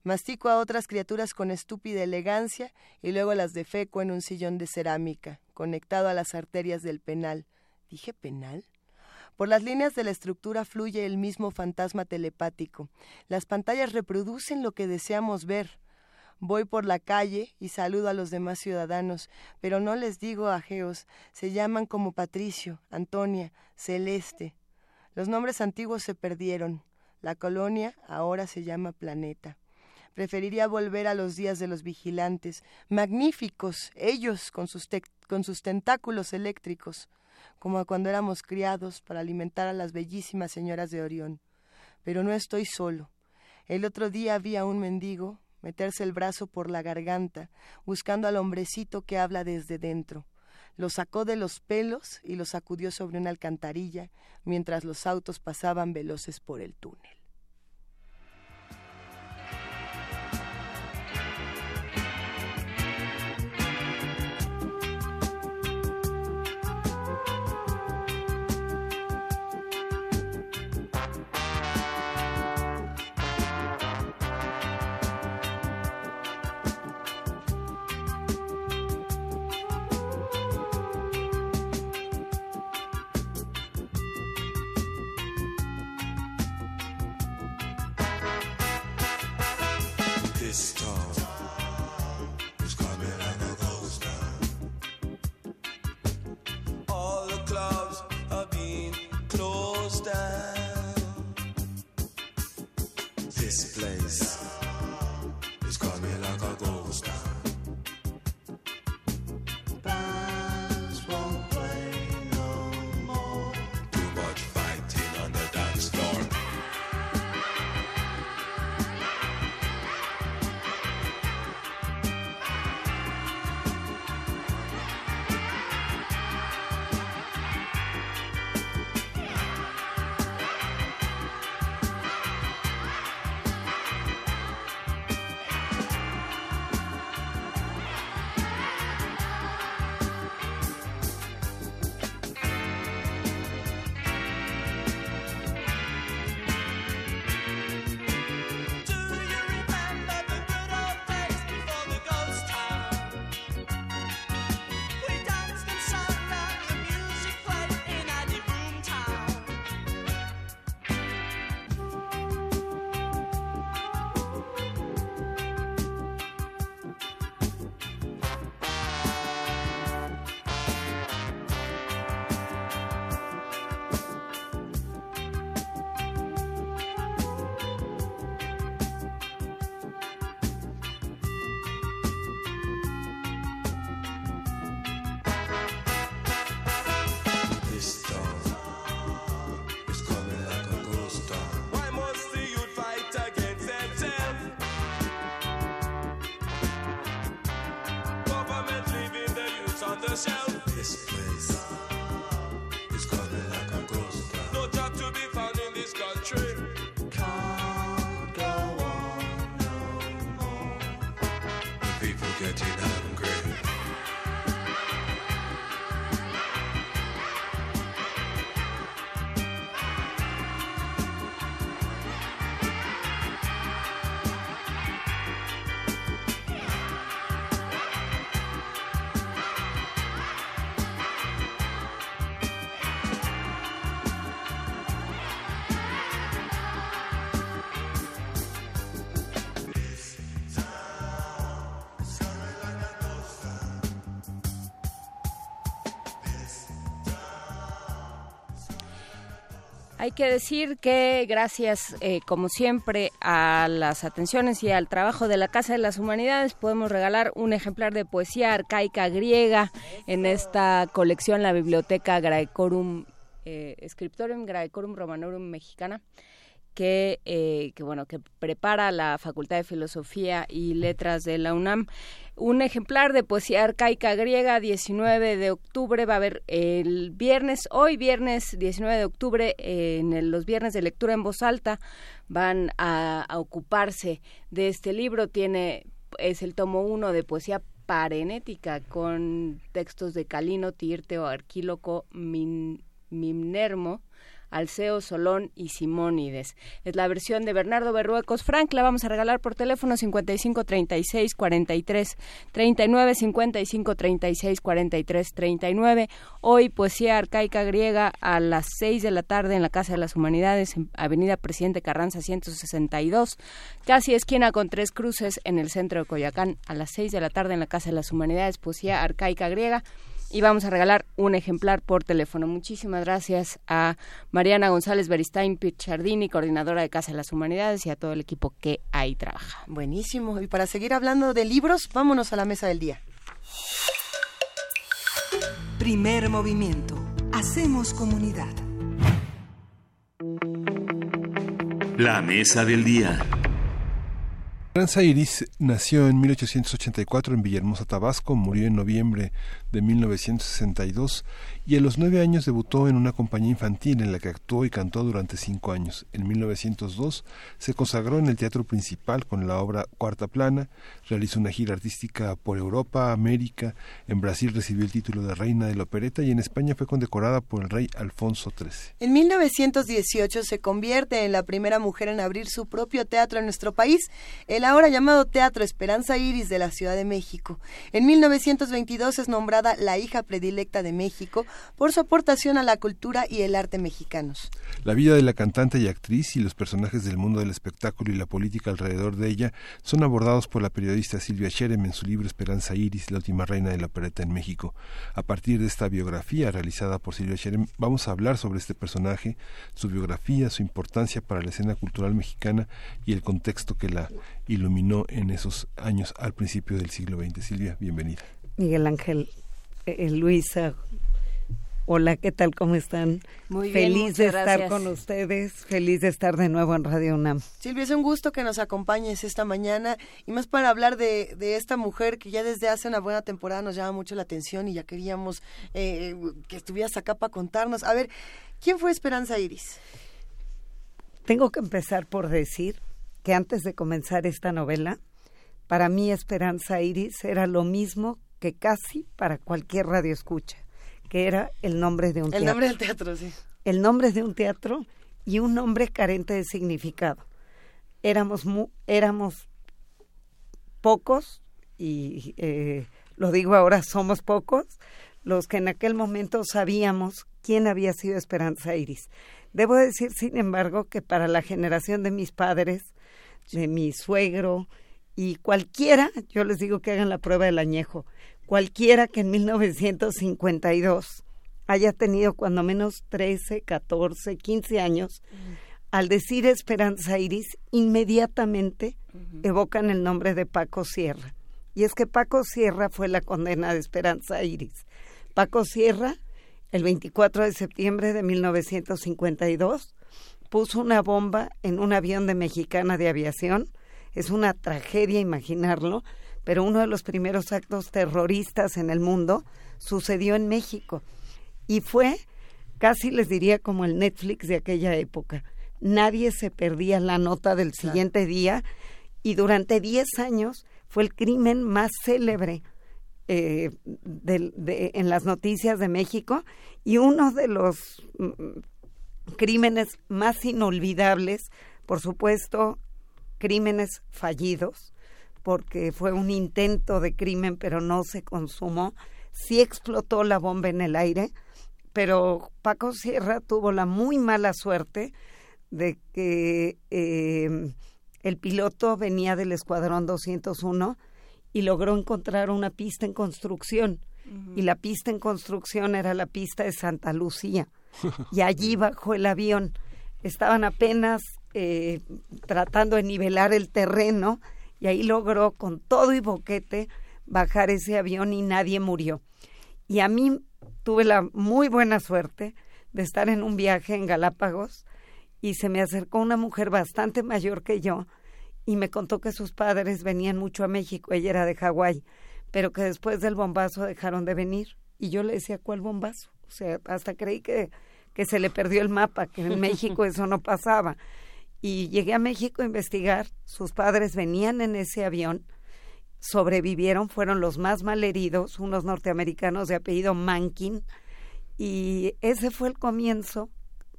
Mastico 0.04 0.50
a 0.50 0.58
otras 0.58 0.88
criaturas 0.88 1.36
con 1.36 1.52
estúpida 1.52 2.02
elegancia 2.02 2.74
y 3.04 3.12
luego 3.12 3.36
las 3.36 3.54
defeco 3.54 4.02
en 4.02 4.10
un 4.10 4.22
sillón 4.22 4.58
de 4.58 4.66
cerámica, 4.66 5.40
conectado 5.54 6.10
a 6.10 6.16
las 6.16 6.34
arterias 6.34 6.82
del 6.82 7.00
penal. 7.00 7.46
¿Dije 7.90 8.14
penal? 8.14 8.66
Por 9.38 9.48
las 9.48 9.62
líneas 9.62 9.94
de 9.94 10.04
la 10.04 10.12
estructura 10.12 10.66
fluye 10.66 11.06
el 11.06 11.18
mismo 11.18 11.52
fantasma 11.52 12.06
telepático. 12.06 12.90
Las 13.28 13.46
pantallas 13.46 13.94
reproducen 13.94 14.64
lo 14.64 14.72
que 14.72 14.88
deseamos 14.88 15.46
ver. 15.46 15.78
Voy 16.44 16.66
por 16.66 16.86
la 16.86 16.98
calle 16.98 17.54
y 17.60 17.70
saludo 17.70 18.10
a 18.10 18.14
los 18.14 18.32
demás 18.32 18.58
ciudadanos, 18.58 19.30
pero 19.60 19.80
no 19.80 19.96
les 19.96 20.20
digo 20.20 20.48
ajeos, 20.48 21.06
se 21.34 21.52
llaman 21.52 21.86
como 21.86 22.14
Patricio, 22.14 22.82
Antonia, 22.90 23.54
Celeste. 23.76 24.56
Los 25.14 25.28
nombres 25.28 25.62
antiguos 25.62 26.02
se 26.02 26.16
perdieron. 26.16 26.82
La 27.22 27.36
colonia 27.36 27.94
ahora 28.08 28.48
se 28.48 28.64
llama 28.64 28.92
Planeta. 28.92 29.60
Preferiría 30.16 30.66
volver 30.66 31.06
a 31.06 31.14
los 31.14 31.36
días 31.36 31.60
de 31.60 31.68
los 31.68 31.84
vigilantes, 31.84 32.64
magníficos, 32.90 33.92
ellos 33.94 34.50
con 34.50 34.68
sus, 34.68 34.90
con 35.28 35.44
sus 35.44 35.62
tentáculos 35.62 36.34
eléctricos, 36.34 37.08
como 37.60 37.86
cuando 37.86 38.10
éramos 38.10 38.42
criados 38.42 39.02
para 39.02 39.20
alimentar 39.20 39.68
a 39.68 39.74
las 39.74 39.94
bellísimas 39.94 40.52
señoras 40.52 40.90
de 40.90 41.04
Orión. 41.04 41.40
Pero 42.04 42.24
no 42.24 42.32
estoy 42.32 42.66
solo. 42.66 43.12
El 43.68 43.86
otro 43.86 44.10
día 44.10 44.34
había 44.34 44.66
un 44.66 44.80
mendigo, 44.80 45.38
meterse 45.62 46.04
el 46.04 46.14
brazo 46.14 46.48
por 46.48 46.70
la 46.70 46.82
garganta, 46.82 47.50
buscando 47.86 48.28
al 48.28 48.38
hombrecito 48.38 49.04
que 49.04 49.18
habla 49.18 49.44
desde 49.44 49.78
dentro. 49.78 50.26
Lo 50.78 50.90
sacó 50.90 51.26
de 51.26 51.36
los 51.36 51.60
pelos 51.60 52.20
y 52.24 52.36
lo 52.36 52.46
sacudió 52.46 52.92
sobre 52.92 53.18
una 53.18 53.30
alcantarilla 53.30 54.10
mientras 54.44 54.84
los 54.84 55.06
autos 55.06 55.40
pasaban 55.40 55.94
veloces 55.94 56.40
por 56.40 56.62
el 56.62 56.76
túnel. 56.76 57.21
Hay 250.02 250.10
que 250.14 250.26
decir 250.26 250.80
que 250.80 251.28
gracias, 251.30 251.96
eh, 252.02 252.22
como 252.26 252.50
siempre, 252.50 253.12
a 253.22 253.68
las 253.70 254.04
atenciones 254.04 254.64
y 254.64 254.72
al 254.72 254.90
trabajo 254.90 255.28
de 255.28 255.38
la 255.38 255.48
Casa 255.48 255.74
de 255.74 255.78
las 255.78 256.00
Humanidades 256.00 256.56
podemos 256.56 256.90
regalar 256.92 257.32
un 257.36 257.54
ejemplar 257.54 257.94
de 257.94 258.04
poesía 258.04 258.56
arcaica 258.56 259.10
griega 259.10 259.72
en 260.08 260.26
esta 260.26 260.88
colección, 260.92 261.44
la 261.44 261.54
Biblioteca 261.54 262.20
Graecorum 262.20 263.06
eh, 263.46 263.76
Scriptorium 263.88 264.48
Graecorum 264.48 264.96
Romanorum 264.96 265.44
Mexicana, 265.44 266.02
que, 266.74 267.20
eh, 267.26 267.72
que, 267.76 267.84
bueno, 267.84 268.08
que 268.08 268.18
prepara 268.40 268.92
la 268.92 269.20
Facultad 269.20 269.58
de 269.58 269.64
Filosofía 269.64 270.48
y 270.50 270.74
Letras 270.74 271.26
de 271.26 271.38
la 271.38 271.54
UNAM. 271.54 271.86
Un 272.36 272.62
ejemplar 272.62 273.14
de 273.14 273.24
poesía 273.24 273.64
arcaica 273.64 274.16
griega, 274.16 274.60
19 274.60 275.38
de 275.38 275.52
octubre, 275.52 276.06
va 276.06 276.14
a 276.14 276.18
haber 276.18 276.44
el 276.48 277.12
viernes, 277.12 277.68
hoy 277.70 277.98
viernes 277.98 278.58
19 278.58 278.98
de 278.98 279.06
octubre, 279.06 279.56
en 279.60 280.32
los 280.32 280.46
viernes 280.46 280.74
de 280.74 280.82
lectura 280.82 281.14
en 281.14 281.24
voz 281.24 281.42
alta, 281.44 281.80
van 282.30 282.72
a, 282.78 283.26
a 283.28 283.38
ocuparse 283.38 284.22
de 284.50 284.70
este 284.70 284.94
libro. 284.94 285.28
Tiene, 285.28 285.86
es 286.18 286.42
el 286.42 286.56
tomo 286.56 286.82
1 286.82 287.12
de 287.12 287.24
poesía 287.24 287.62
parenética 287.86 288.80
con 288.80 289.60
textos 289.72 290.14
de 290.14 290.26
Calino, 290.26 290.72
Tirteo, 290.72 291.28
Arquíloco, 291.28 292.06
Min- 292.12 292.82
Mimnermo, 293.10 294.02
Alceo, 294.52 295.02
Solón 295.02 295.52
y 295.56 295.70
Simónides. 295.70 296.56
Es 296.84 296.96
la 296.96 297.08
versión 297.08 297.44
de 297.44 297.54
Bernardo 297.54 297.94
Berruecos 297.94 298.44
Frank. 298.44 298.74
La 298.74 298.84
vamos 298.84 299.04
a 299.04 299.10
regalar 299.10 299.40
por 299.40 299.56
teléfono 299.56 299.98
55 299.98 300.64
36 300.64 301.34
43 301.36 302.18
39 302.52 303.16
55 303.16 303.96
36 303.96 304.62
43 304.62 305.34
39. 305.34 306.10
Hoy 306.42 306.70
poesía 306.70 307.18
arcaica 307.18 307.64
griega 307.64 308.12
a 308.22 308.40
las 308.40 308.68
6 308.78 309.02
de 309.02 309.12
la 309.12 309.24
tarde 309.24 309.56
en 309.56 309.62
la 309.62 309.70
Casa 309.70 309.94
de 309.94 309.98
las 309.98 310.16
Humanidades, 310.16 310.76
en 310.76 310.90
Avenida 310.94 311.38
Presidente 311.38 311.82
Carranza 311.82 312.22
162, 312.22 313.38
casi 313.86 314.14
esquina 314.14 314.52
con 314.52 314.70
tres 314.70 314.92
cruces 314.92 315.40
en 315.44 315.58
el 315.58 315.70
centro 315.70 316.02
de 316.02 316.06
Coyacán 316.06 316.58
a 316.68 316.76
las 316.76 316.92
6 316.92 317.12
de 317.12 317.22
la 317.22 317.30
tarde 317.30 317.54
en 317.54 317.60
la 317.60 317.68
Casa 317.68 317.90
de 317.90 317.96
las 317.96 318.12
Humanidades, 318.12 318.58
poesía 318.58 319.04
arcaica 319.04 319.50
griega 319.50 319.84
y 320.32 320.42
vamos 320.42 320.66
a 320.66 320.70
regalar 320.70 321.06
un 321.16 321.36
ejemplar 321.36 321.82
por 321.82 322.04
teléfono. 322.04 322.48
Muchísimas 322.48 323.04
gracias 323.04 323.60
a 323.68 323.98
Mariana 324.32 324.70
González 324.70 325.08
Beristain 325.08 325.58
Pichardini, 325.58 326.30
coordinadora 326.30 326.82
de 326.82 326.90
Casa 326.90 327.12
de 327.12 327.18
las 327.18 327.32
Humanidades, 327.32 327.86
y 327.86 327.90
a 327.90 327.96
todo 327.96 328.14
el 328.14 328.22
equipo 328.22 328.54
que 328.60 328.82
ahí 328.92 329.16
trabaja. 329.16 329.64
Buenísimo. 329.68 330.40
Y 330.42 330.48
para 330.48 330.68
seguir 330.68 330.94
hablando 330.94 331.34
de 331.34 331.46
libros, 331.46 331.90
vámonos 331.94 332.34
a 332.34 332.36
la 332.36 332.46
mesa 332.46 332.68
del 332.68 332.80
día. 332.80 333.02
Primer 335.78 336.30
movimiento. 336.30 336.96
Hacemos 337.34 337.94
comunidad. 337.94 338.54
La 341.98 342.22
mesa 342.22 342.66
del 342.66 342.84
día. 342.84 343.20
Esperanza 344.72 345.04
Iris 345.04 345.46
nació 345.60 346.08
en 346.08 346.22
1884 346.22 347.34
en 347.34 347.44
Villahermosa, 347.44 347.84
Tabasco, 347.84 348.38
murió 348.38 348.68
en 348.68 348.76
noviembre 348.78 349.34
de 349.74 349.82
1962 349.82 351.26
y 351.66 351.76
a 351.76 351.82
los 351.82 351.98
nueve 351.98 352.22
años 352.22 352.46
debutó 352.46 352.88
en 352.88 352.96
una 352.96 353.12
compañía 353.12 353.52
infantil 353.52 354.02
en 354.02 354.12
la 354.12 354.20
que 354.20 354.30
actuó 354.30 354.66
y 354.66 354.70
cantó 354.70 355.04
durante 355.04 355.38
cinco 355.38 355.72
años. 355.72 356.08
En 356.12 356.28
1902 356.28 357.24
se 357.60 357.74
consagró 357.74 358.18
en 358.18 358.28
el 358.28 358.36
teatro 358.36 358.64
principal 358.64 359.26
con 359.26 359.48
la 359.48 359.60
obra 359.60 359.86
Cuarta 359.98 360.28
Plana, 360.28 360.70
realizó 361.08 361.40
una 361.40 361.52
gira 361.52 361.74
artística 361.74 362.36
por 362.36 362.58
Europa, 362.58 363.12
América, 363.12 363.76
en 364.08 364.22
Brasil 364.22 364.54
recibió 364.54 364.84
el 364.86 364.92
título 364.92 365.22
de 365.22 365.36
Reina 365.36 365.68
de 365.68 365.76
la 365.76 365.84
Opereta 365.84 366.24
y 366.24 366.32
en 366.32 366.40
España 366.40 366.74
fue 366.76 366.88
condecorada 366.88 367.42
por 367.42 367.64
el 367.64 367.70
rey 367.70 367.88
Alfonso 367.96 368.52
XIII. 368.58 368.96
En 369.00 369.14
1918 369.14 370.44
se 370.44 370.60
convierte 370.60 371.26
en 371.26 371.32
la 371.32 371.44
primera 371.44 371.78
mujer 371.78 372.08
en 372.08 372.20
abrir 372.20 372.48
su 372.48 372.66
propio 372.66 373.06
teatro 373.06 373.40
en 373.40 373.46
nuestro 373.46 373.72
país, 373.72 374.10
el 374.48 374.64
ahora 374.64 374.90
llamado 374.90 375.26
Teatro 375.26 375.64
Esperanza 375.64 376.18
Iris 376.18 376.50
de 376.50 376.60
la 376.60 376.72
Ciudad 376.72 376.96
de 376.96 377.06
México. 377.06 377.60
En 377.92 378.06
1922 378.08 379.20
es 379.20 379.28
nombrada 379.28 379.76
la 379.78 379.98
hija 379.98 380.24
predilecta 380.24 380.82
de 380.82 380.92
México 380.92 381.46
por 381.78 381.92
su 381.92 382.00
aportación 382.00 382.58
a 382.58 382.64
la 382.64 382.78
cultura 382.78 383.26
y 383.30 383.42
el 383.42 383.56
arte 383.56 383.78
mexicanos. 383.78 384.50
La 384.84 384.94
vida 384.94 385.16
de 385.16 385.22
la 385.22 385.34
cantante 385.34 385.80
y 385.80 385.88
actriz 385.88 386.36
y 386.36 386.40
los 386.40 386.56
personajes 386.56 387.04
del 387.04 387.18
mundo 387.18 387.40
del 387.40 387.50
espectáculo 387.50 388.12
y 388.12 388.18
la 388.18 388.26
política 388.26 388.72
alrededor 388.72 389.16
de 389.16 389.30
ella 389.30 389.54
son 389.84 390.04
abordados 390.04 390.48
por 390.48 390.62
la 390.62 390.70
periodista 390.70 391.20
Silvia 391.20 391.50
Scherem 391.50 391.86
en 391.86 391.94
su 391.94 392.06
libro 392.06 392.28
Esperanza 392.28 392.76
Iris, 392.76 393.12
la 393.12 393.18
última 393.18 393.46
reina 393.46 393.70
de 393.70 393.78
la 393.78 393.88
opereta 393.88 394.24
en 394.24 394.34
México. 394.34 394.74
A 395.14 395.24
partir 395.24 395.60
de 395.60 395.68
esta 395.68 395.90
biografía 395.90 396.52
realizada 396.52 397.00
por 397.00 397.16
Silvia 397.16 397.36
Scherem, 397.36 397.68
vamos 397.78 398.08
a 398.08 398.12
hablar 398.12 398.38
sobre 398.38 398.60
este 398.60 398.74
personaje, 398.74 399.38
su 399.74 399.90
biografía, 399.90 400.50
su 400.50 400.62
importancia 400.62 401.22
para 401.22 401.42
la 401.42 401.50
escena 401.50 401.76
cultural 401.76 402.16
mexicana 402.16 402.68
y 403.06 403.14
el 403.14 403.22
contexto 403.22 403.78
que 403.78 403.90
la 403.90 404.10
iluminó 404.48 405.06
en 405.10 405.30
esos 405.30 405.68
años 405.78 406.14
al 406.18 406.34
principio 406.34 406.78
del 406.78 406.90
siglo 406.90 407.18
XX. 407.18 407.46
Silvia, 407.46 407.78
bienvenida. 407.80 408.22
Miguel 408.58 408.88
Ángel, 408.88 409.30
eh, 409.86 410.10
Luisa, 410.10 410.76
hola, 411.86 412.18
¿qué 412.18 412.32
tal? 412.32 412.56
¿Cómo 412.56 412.76
están? 412.76 413.22
Muy 413.50 413.72
bien, 413.72 413.94
feliz 413.94 414.18
de 414.18 414.28
estar 414.28 414.60
gracias. 414.60 414.70
con 414.70 414.88
ustedes, 414.88 415.54
feliz 415.54 416.02
de 416.02 416.08
estar 416.08 416.38
de 416.38 416.50
nuevo 416.50 416.76
en 416.76 416.84
Radio 416.84 417.16
UNAM. 417.16 417.40
Silvia, 417.60 417.84
es 417.84 417.90
un 417.90 418.04
gusto 418.04 418.32
que 418.32 418.44
nos 418.44 418.60
acompañes 418.60 419.24
esta 419.24 419.46
mañana 419.46 419.98
y 420.26 420.32
más 420.32 420.48
para 420.48 420.70
hablar 420.70 420.98
de, 420.98 421.36
de 421.38 421.56
esta 421.56 421.78
mujer 421.78 422.18
que 422.18 422.32
ya 422.32 422.44
desde 422.44 422.70
hace 422.70 422.88
una 422.88 423.00
buena 423.00 423.22
temporada 423.22 423.62
nos 423.62 423.76
llama 423.76 423.92
mucho 423.92 424.16
la 424.16 424.24
atención 424.24 424.68
y 424.68 424.74
ya 424.74 424.84
queríamos 424.84 425.42
eh, 425.74 426.16
que 426.48 426.58
estuvieras 426.58 426.98
acá 426.98 427.16
para 427.16 427.32
contarnos. 427.32 427.84
A 427.84 427.94
ver, 427.94 428.10
¿quién 428.60 428.80
fue 428.80 428.92
Esperanza 428.92 429.40
Iris? 429.40 429.78
Tengo 431.26 431.52
que 431.52 431.60
empezar 431.60 432.08
por 432.08 432.30
decir 432.30 432.82
que 433.24 433.34
antes 433.34 433.64
de 433.64 433.74
comenzar 433.74 434.26
esta 434.26 434.52
novela, 434.52 435.00
para 435.68 435.88
mí 435.88 436.12
Esperanza 436.12 436.82
Iris 436.82 437.24
era 437.24 437.48
lo 437.48 437.64
mismo 437.64 438.20
que 438.40 438.54
casi 438.54 439.06
para 439.16 439.38
cualquier 439.38 439.86
radio 439.86 440.12
escucha, 440.12 440.58
que 441.12 441.28
era 441.28 441.52
el 441.62 441.78
nombre 441.78 442.14
de 442.14 442.22
un 442.24 442.28
El 442.28 442.32
teatro. 442.44 442.46
nombre 442.48 442.68
del 442.70 442.78
teatro, 442.78 443.16
sí. 443.18 443.34
el 443.66 443.82
nombre 443.82 444.14
de 444.14 444.24
un 444.24 444.34
teatro 444.34 444.86
y 445.26 445.40
un 445.40 445.54
nombre 445.54 445.90
carente 445.90 446.34
de 446.34 446.46
significado. 446.46 447.26
Éramos, 448.02 448.46
mu- 448.46 448.70
éramos 448.88 449.50
pocos, 450.80 451.42
y 451.78 452.34
eh, 452.38 452.86
lo 453.18 453.32
digo 453.32 453.56
ahora, 453.56 453.84
somos 453.84 454.22
pocos, 454.22 454.80
los 455.24 455.48
que 455.48 455.58
en 455.58 455.68
aquel 455.68 455.96
momento 455.96 456.44
sabíamos 456.46 457.26
quién 457.42 457.68
había 457.68 457.92
sido 457.92 458.18
Esperanza 458.18 458.78
Iris. 458.78 459.10
Debo 459.52 459.76
decir, 459.76 460.12
sin 460.14 460.38
embargo, 460.38 460.86
que 460.86 461.02
para 461.02 461.28
la 461.28 461.42
generación 461.42 462.04
de 462.04 462.12
mis 462.12 462.32
padres, 462.32 462.94
de 463.52 463.68
mi 463.68 463.92
suegro 463.92 464.70
y 465.16 465.36
cualquiera, 465.36 466.12
yo 466.30 466.44
les 466.44 466.58
digo 466.58 466.80
que 466.80 466.92
hagan 466.92 467.10
la 467.10 467.18
prueba 467.18 467.46
del 467.46 467.60
añejo, 467.60 468.06
cualquiera 468.46 469.08
que 469.08 469.22
en 469.22 469.32
1952 469.32 471.24
haya 471.68 471.94
tenido 471.94 472.34
cuando 472.34 472.64
menos 472.64 473.04
13, 473.10 473.62
14, 473.62 474.38
15 474.38 474.80
años, 474.80 475.22
al 475.92 476.08
decir 476.08 476.46
Esperanza 476.46 477.20
Iris, 477.20 477.58
inmediatamente 477.72 478.98
evocan 479.44 479.90
el 479.90 480.04
nombre 480.04 480.34
de 480.34 480.46
Paco 480.46 480.86
Sierra. 480.86 481.36
Y 481.74 481.84
es 481.84 481.94
que 481.94 482.08
Paco 482.08 482.44
Sierra 482.44 482.90
fue 482.90 483.08
la 483.08 483.22
condena 483.22 483.74
de 483.74 483.80
Esperanza 483.80 484.44
Iris. 484.44 484.86
Paco 485.34 485.64
Sierra, 485.66 486.16
el 486.72 486.84
24 486.84 487.46
de 487.46 487.54
septiembre 487.54 488.14
de 488.14 488.24
1952, 488.24 489.96
puso 490.50 490.82
una 490.82 491.02
bomba 491.02 491.50
en 491.64 491.80
un 491.80 491.94
avión 491.94 492.28
de 492.28 492.36
Mexicana 492.36 492.98
de 492.98 493.08
Aviación. 493.08 493.70
Es 494.14 494.30
una 494.30 494.54
tragedia 494.54 495.20
imaginarlo, 495.20 496.04
pero 496.44 496.64
uno 496.64 496.80
de 496.80 496.88
los 496.88 497.04
primeros 497.04 497.52
actos 497.52 497.92
terroristas 497.92 498.78
en 498.78 498.90
el 498.90 499.00
mundo 499.00 499.46
sucedió 499.78 500.36
en 500.36 500.48
México. 500.48 501.02
Y 501.68 501.82
fue, 501.82 502.18
casi 502.78 503.12
les 503.12 503.30
diría, 503.30 503.60
como 503.60 503.86
el 503.86 503.98
Netflix 504.00 504.48
de 504.48 504.56
aquella 504.56 504.96
época. 504.96 505.44
Nadie 505.80 506.32
se 506.32 506.52
perdía 506.52 507.00
la 507.00 507.18
nota 507.18 507.56
del 507.56 507.74
siguiente 507.74 508.26
día 508.26 508.64
y 509.24 509.36
durante 509.36 509.80
10 509.80 510.20
años 510.20 510.66
fue 510.88 511.04
el 511.04 511.14
crimen 511.16 511.64
más 511.64 511.92
célebre 512.04 512.62
eh, 513.28 513.70
de- 513.86 514.92
en 514.94 515.10
las 515.10 515.24
noticias 515.26 515.80
de 515.80 515.88
México 515.88 516.44
y 516.84 516.98
uno 516.98 517.32
de 517.32 517.48
los 517.48 517.78
mm, 518.20 518.34
crímenes 519.38 519.88
más 520.10 520.44
inolvidables, 520.44 521.50
por 521.86 522.00
supuesto, 522.02 522.78
crímenes 523.42 524.04
fallidos, 524.12 524.94
porque 525.42 525.92
fue 525.92 526.14
un 526.14 526.30
intento 526.30 527.00
de 527.00 527.16
crimen, 527.16 527.58
pero 527.58 527.82
no 527.82 528.04
se 528.04 528.22
consumó. 528.22 528.94
Sí 529.32 529.62
explotó 529.62 530.24
la 530.24 530.38
bomba 530.38 530.70
en 530.70 530.80
el 530.82 530.96
aire, 530.96 531.32
pero 531.92 532.52
Paco 532.62 532.94
Sierra 532.94 533.40
tuvo 533.40 533.72
la 533.72 533.88
muy 533.88 534.20
mala 534.20 534.54
suerte 534.54 535.12
de 535.72 535.98
que 536.14 536.78
eh, 536.92 537.74
el 538.22 538.38
piloto 538.38 538.96
venía 538.96 539.36
del 539.36 539.54
Escuadrón 539.54 540.06
201 540.06 540.98
y 541.52 541.64
logró 541.64 541.98
encontrar 541.98 542.52
una 542.52 542.70
pista 542.70 543.08
en 543.08 543.14
construcción. 543.14 544.00
Y 544.56 544.62
la 544.62 544.76
pista 544.76 545.10
en 545.10 545.20
construcción 545.20 545.96
era 545.96 546.14
la 546.14 546.28
pista 546.28 546.64
de 546.64 546.72
Santa 546.72 547.12
Lucía. 547.12 547.68
Y 548.32 548.42
allí 548.42 548.76
bajó 548.76 549.16
el 549.16 549.26
avión. 549.26 549.74
Estaban 550.22 550.64
apenas 550.64 551.22
eh, 551.54 552.02
tratando 552.46 552.96
de 552.96 553.04
nivelar 553.04 553.54
el 553.54 553.70
terreno 553.70 554.40
y 554.80 554.88
ahí 554.88 555.04
logró 555.04 555.52
con 555.52 555.80
todo 555.80 556.14
y 556.14 556.20
boquete 556.20 556.90
bajar 557.26 557.70
ese 557.70 557.98
avión 557.98 558.34
y 558.34 558.42
nadie 558.42 558.80
murió. 558.80 559.22
Y 559.88 560.00
a 560.00 560.08
mí 560.08 560.40
tuve 560.84 561.04
la 561.04 561.28
muy 561.34 561.68
buena 561.68 562.00
suerte 562.00 562.56
de 562.94 563.04
estar 563.04 563.30
en 563.30 563.44
un 563.44 563.56
viaje 563.56 563.96
en 563.96 564.06
Galápagos 564.06 564.86
y 565.42 565.56
se 565.56 565.70
me 565.70 565.82
acercó 565.82 566.20
una 566.20 566.38
mujer 566.38 566.70
bastante 566.70 567.24
mayor 567.24 567.64
que 567.64 567.80
yo 567.80 568.06
y 568.66 568.76
me 568.76 568.90
contó 568.90 569.20
que 569.20 569.32
sus 569.32 569.52
padres 569.52 570.04
venían 570.04 570.38
mucho 570.38 570.64
a 570.64 570.68
México, 570.68 571.14
ella 571.14 571.32
era 571.32 571.46
de 571.46 571.56
Hawái, 571.56 572.04
pero 572.52 572.72
que 572.72 572.84
después 572.84 573.22
del 573.22 573.36
bombazo 573.36 573.84
dejaron 573.86 574.26
de 574.26 574.34
venir. 574.34 574.78
Y 575.00 575.10
yo 575.10 575.24
le 575.24 575.34
decía, 575.34 575.58
¿cuál 575.58 575.82
bombazo? 575.82 576.30
O 576.48 576.52
sea, 576.52 576.80
hasta 576.86 577.16
creí 577.16 577.42
que, 577.42 577.72
que 578.14 578.26
se 578.26 578.40
le 578.40 578.50
perdió 578.50 578.82
el 578.82 578.90
mapa, 578.90 579.26
que 579.26 579.42
en 579.42 579.60
México 579.60 580.06
eso 580.06 580.28
no 580.28 580.42
pasaba. 580.42 580.98
Y 581.62 581.90
llegué 581.90 582.14
a 582.14 582.20
México 582.20 582.62
a 582.62 582.66
investigar, 582.66 583.28
sus 583.46 583.72
padres 583.72 584.16
venían 584.16 584.62
en 584.62 584.76
ese 584.76 585.06
avión, 585.06 585.46
sobrevivieron, 586.20 587.08
fueron 587.08 587.40
los 587.40 587.58
más 587.58 587.84
malheridos, 587.84 588.60
unos 588.60 588.84
norteamericanos 588.84 589.68
de 589.68 589.76
apellido 589.76 590.14
Mankin, 590.16 590.84
y 591.58 592.16
ese 592.22 592.50
fue 592.50 592.70
el 592.70 592.80
comienzo 592.80 593.50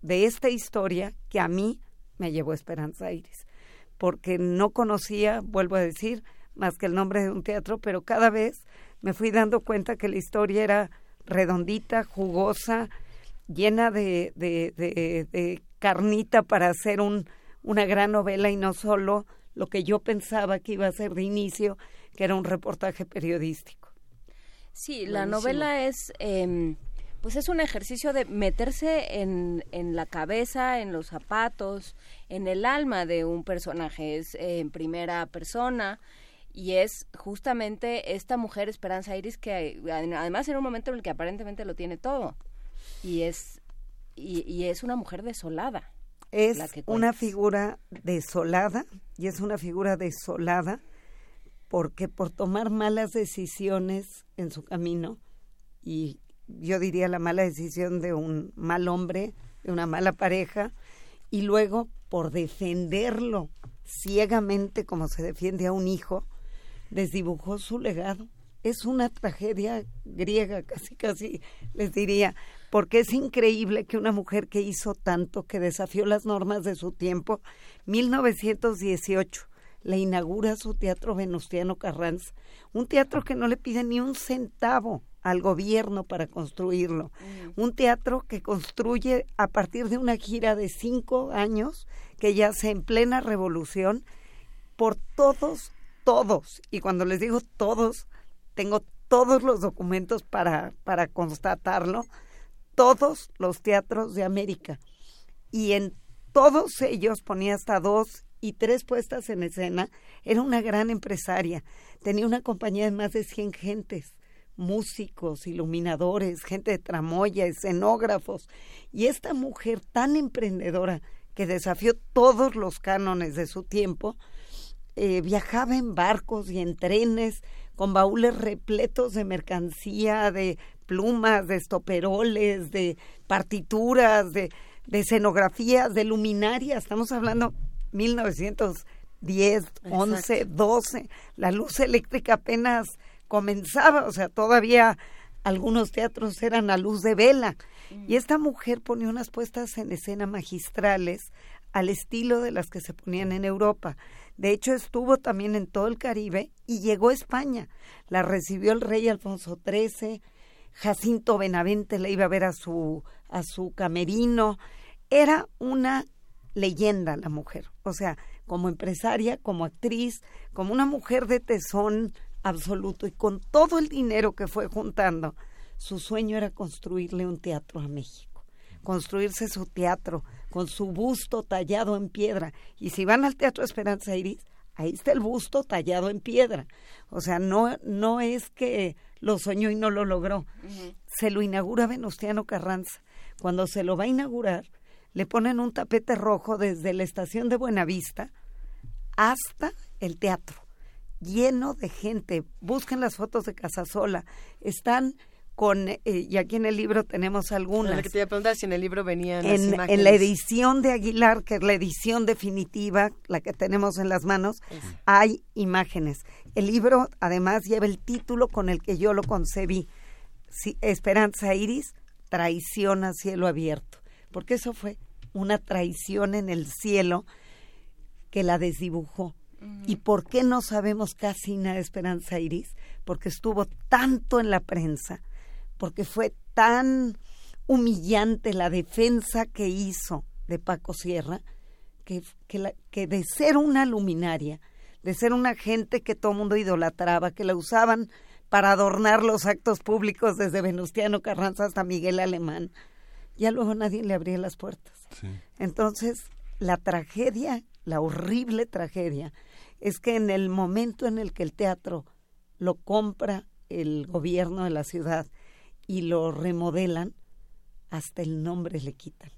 de 0.00 0.24
esta 0.24 0.48
historia 0.48 1.14
que 1.28 1.38
a 1.38 1.46
mí 1.46 1.80
me 2.18 2.32
llevó 2.32 2.52
Esperanza 2.52 3.12
Iris, 3.12 3.46
porque 3.96 4.38
no 4.38 4.70
conocía, 4.70 5.40
vuelvo 5.44 5.76
a 5.76 5.80
decir, 5.80 6.24
más 6.56 6.76
que 6.76 6.86
el 6.86 6.94
nombre 6.94 7.22
de 7.22 7.30
un 7.30 7.44
teatro, 7.44 7.78
pero 7.78 8.02
cada 8.02 8.30
vez 8.30 8.64
me 9.00 9.12
fui 9.12 9.30
dando 9.30 9.60
cuenta 9.60 9.96
que 9.96 10.08
la 10.08 10.16
historia 10.16 10.64
era 10.64 10.90
redondita, 11.24 12.02
jugosa, 12.02 12.88
llena 13.46 13.90
de, 13.90 14.32
de, 14.34 14.72
de, 14.76 15.26
de 15.30 15.62
carnita 15.78 16.42
para 16.42 16.68
hacer 16.68 17.00
un, 17.00 17.26
una 17.62 17.84
gran 17.84 18.12
novela 18.12 18.50
y 18.50 18.56
no 18.56 18.74
solo 18.74 19.26
lo 19.54 19.66
que 19.66 19.84
yo 19.84 19.98
pensaba 19.98 20.58
que 20.58 20.72
iba 20.72 20.86
a 20.86 20.92
ser 20.92 21.14
de 21.14 21.22
inicio, 21.22 21.78
que 22.16 22.24
era 22.24 22.34
un 22.34 22.44
reportaje 22.44 23.04
periodístico. 23.04 23.92
Sí, 24.72 25.06
la 25.06 25.26
novela 25.26 25.86
es, 25.86 26.12
eh, 26.18 26.76
pues 27.20 27.36
es 27.36 27.48
un 27.48 27.60
ejercicio 27.60 28.12
de 28.12 28.24
meterse 28.24 29.20
en, 29.20 29.64
en 29.70 29.94
la 29.94 30.06
cabeza, 30.06 30.80
en 30.80 30.92
los 30.92 31.08
zapatos, 31.08 31.94
en 32.28 32.48
el 32.48 32.64
alma 32.64 33.06
de 33.06 33.24
un 33.24 33.44
personaje. 33.44 34.16
Es 34.16 34.34
eh, 34.34 34.60
en 34.60 34.70
primera 34.70 35.26
persona 35.26 36.00
y 36.52 36.72
es 36.72 37.06
justamente 37.16 38.14
esta 38.14 38.36
mujer 38.36 38.68
Esperanza 38.68 39.16
Iris 39.16 39.38
que 39.38 39.80
además 39.90 40.48
en 40.48 40.56
un 40.56 40.62
momento 40.62 40.90
en 40.90 40.96
el 40.96 41.02
que 41.02 41.10
aparentemente 41.10 41.64
lo 41.64 41.74
tiene 41.74 41.96
todo 41.96 42.36
y 43.02 43.22
es 43.22 43.62
y, 44.14 44.40
y 44.46 44.64
es 44.64 44.82
una 44.82 44.96
mujer 44.96 45.22
desolada. 45.22 45.92
Es 46.32 46.58
una 46.86 47.12
figura 47.12 47.78
desolada 47.90 48.86
y 49.18 49.26
es 49.26 49.40
una 49.40 49.58
figura 49.58 49.96
desolada 49.96 50.82
porque 51.68 52.08
por 52.08 52.30
tomar 52.30 52.70
malas 52.70 53.12
decisiones 53.12 54.24
en 54.36 54.50
su 54.50 54.64
camino 54.64 55.18
y 55.82 56.20
yo 56.46 56.78
diría 56.78 57.08
la 57.08 57.18
mala 57.18 57.42
decisión 57.42 58.00
de 58.00 58.14
un 58.14 58.52
mal 58.56 58.88
hombre, 58.88 59.34
de 59.62 59.72
una 59.72 59.86
mala 59.86 60.12
pareja 60.12 60.72
y 61.30 61.42
luego 61.42 61.88
por 62.08 62.30
defenderlo 62.30 63.50
ciegamente 63.84 64.84
como 64.84 65.08
se 65.08 65.22
defiende 65.22 65.66
a 65.66 65.72
un 65.72 65.88
hijo, 65.88 66.26
desdibujó 66.90 67.58
su 67.58 67.78
legado. 67.78 68.28
Es 68.62 68.84
una 68.84 69.08
tragedia 69.08 69.84
griega, 70.04 70.62
casi 70.64 70.96
casi 70.96 71.42
les 71.74 71.92
diría, 71.92 72.34
porque 72.72 73.00
es 73.00 73.12
increíble 73.12 73.84
que 73.84 73.98
una 73.98 74.12
mujer 74.12 74.48
que 74.48 74.62
hizo 74.62 74.94
tanto, 74.94 75.42
que 75.42 75.60
desafió 75.60 76.06
las 76.06 76.24
normas 76.24 76.64
de 76.64 76.74
su 76.74 76.90
tiempo, 76.90 77.42
1918 77.84 79.46
le 79.82 79.98
inaugura 79.98 80.56
su 80.56 80.72
teatro 80.72 81.14
Venustiano 81.14 81.76
Carranza, 81.76 82.32
un 82.72 82.86
teatro 82.86 83.24
que 83.24 83.34
no 83.34 83.46
le 83.46 83.58
pide 83.58 83.84
ni 83.84 84.00
un 84.00 84.14
centavo 84.14 85.02
al 85.20 85.42
gobierno 85.42 86.04
para 86.04 86.28
construirlo, 86.28 87.12
un 87.56 87.74
teatro 87.74 88.24
que 88.26 88.40
construye 88.40 89.26
a 89.36 89.48
partir 89.48 89.90
de 89.90 89.98
una 89.98 90.16
gira 90.16 90.56
de 90.56 90.70
cinco 90.70 91.30
años 91.30 91.86
que 92.18 92.32
ya 92.32 92.54
se 92.54 92.70
en 92.70 92.82
plena 92.82 93.20
revolución 93.20 94.02
por 94.76 94.96
todos, 95.14 95.72
todos, 96.04 96.62
y 96.70 96.80
cuando 96.80 97.04
les 97.04 97.20
digo 97.20 97.42
todos, 97.58 98.06
tengo 98.54 98.82
todos 99.08 99.42
los 99.42 99.60
documentos 99.60 100.22
para, 100.22 100.72
para 100.84 101.06
constatarlo, 101.06 102.06
todos 102.74 103.30
los 103.38 103.62
teatros 103.62 104.14
de 104.14 104.24
América. 104.24 104.78
Y 105.50 105.72
en 105.72 105.94
todos 106.32 106.80
ellos 106.80 107.22
ponía 107.22 107.54
hasta 107.54 107.80
dos 107.80 108.24
y 108.40 108.54
tres 108.54 108.84
puestas 108.84 109.28
en 109.30 109.42
escena. 109.42 109.90
Era 110.24 110.42
una 110.42 110.60
gran 110.60 110.90
empresaria. 110.90 111.62
Tenía 112.02 112.26
una 112.26 112.42
compañía 112.42 112.84
de 112.84 112.90
más 112.90 113.12
de 113.12 113.24
100 113.24 113.52
gentes, 113.52 114.16
músicos, 114.56 115.46
iluminadores, 115.46 116.42
gente 116.42 116.72
de 116.72 116.78
tramoya, 116.78 117.46
escenógrafos. 117.46 118.48
Y 118.90 119.06
esta 119.06 119.34
mujer 119.34 119.80
tan 119.80 120.16
emprendedora 120.16 121.02
que 121.34 121.46
desafió 121.46 121.94
todos 122.12 122.54
los 122.56 122.78
cánones 122.78 123.34
de 123.34 123.46
su 123.46 123.62
tiempo, 123.62 124.16
eh, 124.96 125.22
viajaba 125.22 125.76
en 125.76 125.94
barcos 125.94 126.50
y 126.50 126.58
en 126.58 126.76
trenes 126.76 127.42
con 127.74 127.94
baúles 127.94 128.36
repletos 128.36 129.14
de 129.14 129.24
mercancía, 129.24 130.30
de 130.30 130.58
plumas, 130.92 131.46
de 131.46 131.56
estoperoles, 131.56 132.70
de 132.70 132.98
partituras, 133.26 134.30
de, 134.34 134.50
de 134.86 134.98
escenografías, 134.98 135.94
de 135.94 136.04
luminarias. 136.04 136.82
Estamos 136.82 137.12
hablando 137.12 137.54
1910, 137.92 139.64
11, 139.90 140.44
12. 140.44 141.08
La 141.36 141.50
luz 141.50 141.80
eléctrica 141.80 142.34
apenas 142.34 142.98
comenzaba, 143.26 144.04
o 144.04 144.12
sea, 144.12 144.28
todavía 144.28 144.98
algunos 145.44 145.92
teatros 145.92 146.42
eran 146.42 146.68
a 146.68 146.76
luz 146.76 147.00
de 147.00 147.14
vela. 147.14 147.56
Y 148.06 148.16
esta 148.16 148.36
mujer 148.36 148.82
ponía 148.82 149.08
unas 149.08 149.30
puestas 149.30 149.78
en 149.78 149.92
escena 149.92 150.26
magistrales 150.26 151.32
al 151.72 151.88
estilo 151.88 152.42
de 152.42 152.50
las 152.50 152.68
que 152.68 152.82
se 152.82 152.92
ponían 152.92 153.32
en 153.32 153.46
Europa. 153.46 153.96
De 154.36 154.50
hecho, 154.50 154.74
estuvo 154.74 155.16
también 155.16 155.54
en 155.56 155.66
todo 155.66 155.86
el 155.86 155.96
Caribe 155.96 156.50
y 156.66 156.80
llegó 156.80 157.08
a 157.08 157.14
España. 157.14 157.68
La 158.08 158.22
recibió 158.22 158.72
el 158.72 158.80
rey 158.82 159.08
Alfonso 159.08 159.58
XIII, 159.64 160.22
Jacinto 160.74 161.38
Benavente 161.38 161.98
la 161.98 162.08
iba 162.08 162.24
a 162.24 162.28
ver 162.28 162.44
a 162.44 162.52
su, 162.52 163.04
a 163.28 163.42
su 163.42 163.72
camerino. 163.72 164.58
Era 165.10 165.48
una 165.58 166.04
leyenda 166.54 167.16
la 167.16 167.28
mujer. 167.28 167.70
O 167.82 167.92
sea, 167.92 168.16
como 168.46 168.68
empresaria, 168.68 169.36
como 169.36 169.64
actriz, 169.64 170.22
como 170.52 170.72
una 170.72 170.86
mujer 170.86 171.26
de 171.26 171.40
tesón 171.40 172.12
absoluto 172.42 173.06
y 173.06 173.12
con 173.12 173.40
todo 173.40 173.78
el 173.78 173.88
dinero 173.88 174.32
que 174.32 174.48
fue 174.48 174.66
juntando, 174.66 175.34
su 175.76 175.98
sueño 175.98 176.36
era 176.36 176.50
construirle 176.50 177.26
un 177.26 177.38
teatro 177.38 177.80
a 177.80 177.88
México, 177.88 178.44
construirse 178.82 179.48
su 179.48 179.66
teatro 179.66 180.24
con 180.50 180.68
su 180.68 180.92
busto 180.92 181.42
tallado 181.42 181.96
en 181.96 182.08
piedra. 182.08 182.52
Y 182.78 182.90
si 182.90 183.04
van 183.04 183.24
al 183.24 183.36
Teatro 183.36 183.64
Esperanza 183.64 184.14
Iris, 184.16 184.44
ahí 184.82 184.92
está 184.92 185.12
el 185.12 185.20
busto 185.20 185.64
tallado 185.64 186.10
en 186.10 186.20
piedra. 186.20 186.66
O 187.10 187.20
sea, 187.20 187.38
no, 187.38 187.76
no 187.82 188.20
es 188.20 188.50
que 188.50 188.96
lo 189.20 189.38
soñó 189.38 189.70
y 189.70 189.74
no 189.74 189.90
lo 189.90 190.04
logró. 190.04 190.46
Se 191.06 191.30
lo 191.30 191.42
inaugura 191.42 191.86
Venustiano 191.86 192.44
Carranza. 192.44 193.02
Cuando 193.40 193.66
se 193.66 193.84
lo 193.84 193.96
va 193.96 194.04
a 194.04 194.08
inaugurar, 194.08 194.64
le 195.14 195.26
ponen 195.26 195.60
un 195.60 195.72
tapete 195.72 196.14
rojo 196.14 196.58
desde 196.58 196.92
la 196.92 197.02
estación 197.02 197.48
de 197.48 197.56
Buenavista 197.56 198.32
hasta 199.16 199.72
el 200.00 200.18
teatro, 200.18 200.66
lleno 201.20 201.74
de 201.74 201.88
gente. 201.88 202.44
Busquen 202.60 203.00
las 203.00 203.16
fotos 203.16 203.44
de 203.44 203.54
Casasola. 203.54 204.24
Están 204.60 205.16
con, 205.54 205.88
eh, 205.88 206.00
y 206.04 206.36
aquí 206.38 206.56
en 206.56 206.66
el 206.66 206.76
libro 206.76 207.04
tenemos 207.04 207.52
algunas. 207.52 207.96
Lo 207.96 208.02
que 208.02 208.08
te 208.08 208.18
iba 208.18 208.24
a 208.24 208.28
preguntar 208.28 208.56
si 208.56 208.66
en 208.66 208.72
el 208.72 208.80
libro 208.80 209.04
venían 209.04 209.44
las 209.46 209.60
En, 209.60 209.74
imágenes. 209.74 209.98
en 209.98 210.04
la 210.04 210.10
edición 210.10 210.82
de 210.82 210.92
Aguilar, 210.92 211.44
que 211.44 211.56
es 211.56 211.62
la 211.62 211.74
edición 211.74 212.26
definitiva, 212.26 213.10
la 213.28 213.40
que 213.40 213.52
tenemos 213.52 213.98
en 213.98 214.08
las 214.08 214.24
manos, 214.24 214.56
hay 215.04 215.42
imágenes. 215.54 216.24
El 216.54 216.66
libro 216.66 217.08
además 217.20 217.64
lleva 217.64 217.86
el 217.86 217.98
título 217.98 218.48
con 218.48 218.68
el 218.68 218.80
que 218.82 218.96
yo 218.98 219.12
lo 219.12 219.22
concebí. 219.22 219.88
Esperanza 220.80 221.54
Iris, 221.54 221.94
traición 222.28 223.04
a 223.04 223.12
cielo 223.12 223.46
abierto. 223.46 223.98
Porque 224.30 224.54
eso 224.54 224.72
fue 224.72 224.96
una 225.32 225.58
traición 225.58 226.34
en 226.34 226.48
el 226.48 226.66
cielo 226.66 227.24
que 228.30 228.42
la 228.42 228.58
desdibujó. 228.58 229.34
¿Y 229.86 229.96
por 229.96 230.24
qué 230.24 230.42
no 230.42 230.60
sabemos 230.60 231.14
casi 231.14 231.56
nada 231.56 231.76
de 231.76 231.82
Esperanza 231.82 232.40
Iris? 232.40 232.74
Porque 233.04 233.28
estuvo 233.28 233.66
tanto 233.88 234.40
en 234.40 234.50
la 234.50 234.58
prensa, 234.58 235.22
porque 235.82 236.04
fue 236.04 236.32
tan 236.54 237.18
humillante 237.66 238.54
la 238.54 238.70
defensa 238.70 239.46
que 239.46 239.66
hizo 239.66 240.24
de 240.46 240.60
Paco 240.60 240.94
Sierra, 240.94 241.40
que, 242.04 242.22
que, 242.46 242.60
la- 242.60 242.74
que 242.92 243.08
de 243.08 243.24
ser 243.24 243.56
una 243.56 243.84
luminaria, 243.84 244.60
de 245.02 245.12
ser 245.12 245.32
una 245.32 245.56
gente 245.56 246.00
que 246.00 246.14
todo 246.14 246.30
el 246.32 246.38
mundo 246.38 246.54
idolatraba, 246.54 247.32
que 247.32 247.42
la 247.42 247.56
usaban 247.56 248.10
para 248.48 248.70
adornar 248.70 249.24
los 249.24 249.44
actos 249.44 249.80
públicos 249.80 250.36
desde 250.36 250.62
Venustiano 250.62 251.20
Carranza 251.20 251.64
hasta 251.64 251.82
Miguel 251.82 252.20
Alemán, 252.20 252.70
ya 253.36 253.50
luego 253.50 253.74
nadie 253.74 254.04
le 254.04 254.14
abría 254.14 254.38
las 254.38 254.54
puertas. 254.56 254.94
Entonces, 255.58 256.26
la 256.60 256.76
tragedia, 256.76 257.64
la 257.84 258.00
horrible 258.00 258.66
tragedia, 258.66 259.32
es 259.80 259.98
que 259.98 260.14
en 260.14 260.30
el 260.30 260.48
momento 260.48 261.08
en 261.08 261.18
el 261.18 261.32
que 261.32 261.42
el 261.42 261.52
teatro 261.52 262.04
lo 262.58 262.76
compra 262.76 263.48
el 263.68 264.06
gobierno 264.06 264.62
de 264.62 264.70
la 264.70 264.84
ciudad 264.84 265.26
y 265.86 266.02
lo 266.02 266.32
remodelan, 266.32 267.14
hasta 267.90 268.22
el 268.22 268.42
nombre 268.42 268.80
le 268.80 268.94
quitan. 268.94 269.30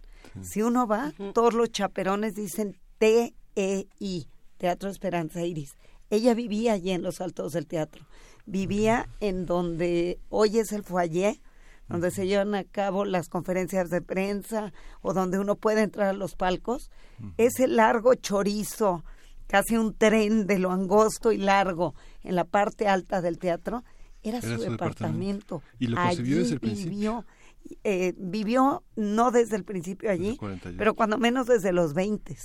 Si 0.42 0.62
uno 0.62 0.86
va, 0.86 1.12
todos 1.32 1.54
los 1.54 1.70
chaperones 1.70 2.34
dicen 2.34 2.76
T-E-I, 2.98 4.28
Teatro 4.56 4.90
Esperanza 4.90 5.44
Iris. 5.44 5.76
Ella 6.10 6.34
vivía 6.34 6.72
allí 6.74 6.90
en 6.90 7.02
los 7.02 7.20
altos 7.20 7.52
del 7.52 7.66
teatro. 7.66 8.04
Vivía 8.46 9.08
en 9.20 9.46
donde 9.46 10.18
hoy 10.28 10.58
es 10.58 10.72
el 10.72 10.82
foyer, 10.82 11.40
donde 11.88 12.10
se 12.10 12.26
llevan 12.26 12.54
a 12.54 12.64
cabo 12.64 13.04
las 13.04 13.28
conferencias 13.28 13.90
de 13.90 14.00
prensa 14.00 14.72
o 15.02 15.12
donde 15.12 15.38
uno 15.38 15.56
puede 15.56 15.82
entrar 15.82 16.08
a 16.08 16.12
los 16.14 16.34
palcos. 16.34 16.90
Ese 17.36 17.68
largo 17.68 18.14
chorizo, 18.14 19.04
casi 19.46 19.76
un 19.76 19.94
tren 19.94 20.46
de 20.46 20.58
lo 20.58 20.70
angosto 20.70 21.32
y 21.32 21.38
largo 21.38 21.94
en 22.22 22.36
la 22.36 22.44
parte 22.44 22.88
alta 22.88 23.20
del 23.20 23.38
teatro, 23.38 23.84
era, 24.24 24.40
su, 24.40 24.56
departamento. 24.58 25.62
Y 25.78 25.86
lo 25.88 25.96
concibió 25.96 26.38
desde 26.38 26.54
el 26.54 26.60
principio. 26.60 26.90
vivió, 26.90 27.24
eh, 27.84 28.14
vivió 28.16 28.82
no 28.96 29.30
desde 29.30 29.56
el 29.56 29.64
principio 29.64 30.10
allí, 30.10 30.30
el 30.30 30.38
48. 30.38 30.78
pero 30.78 30.94
cuando 30.94 31.18
menos 31.18 31.46
desde 31.46 31.72
los 31.72 31.94
20. 31.94 32.36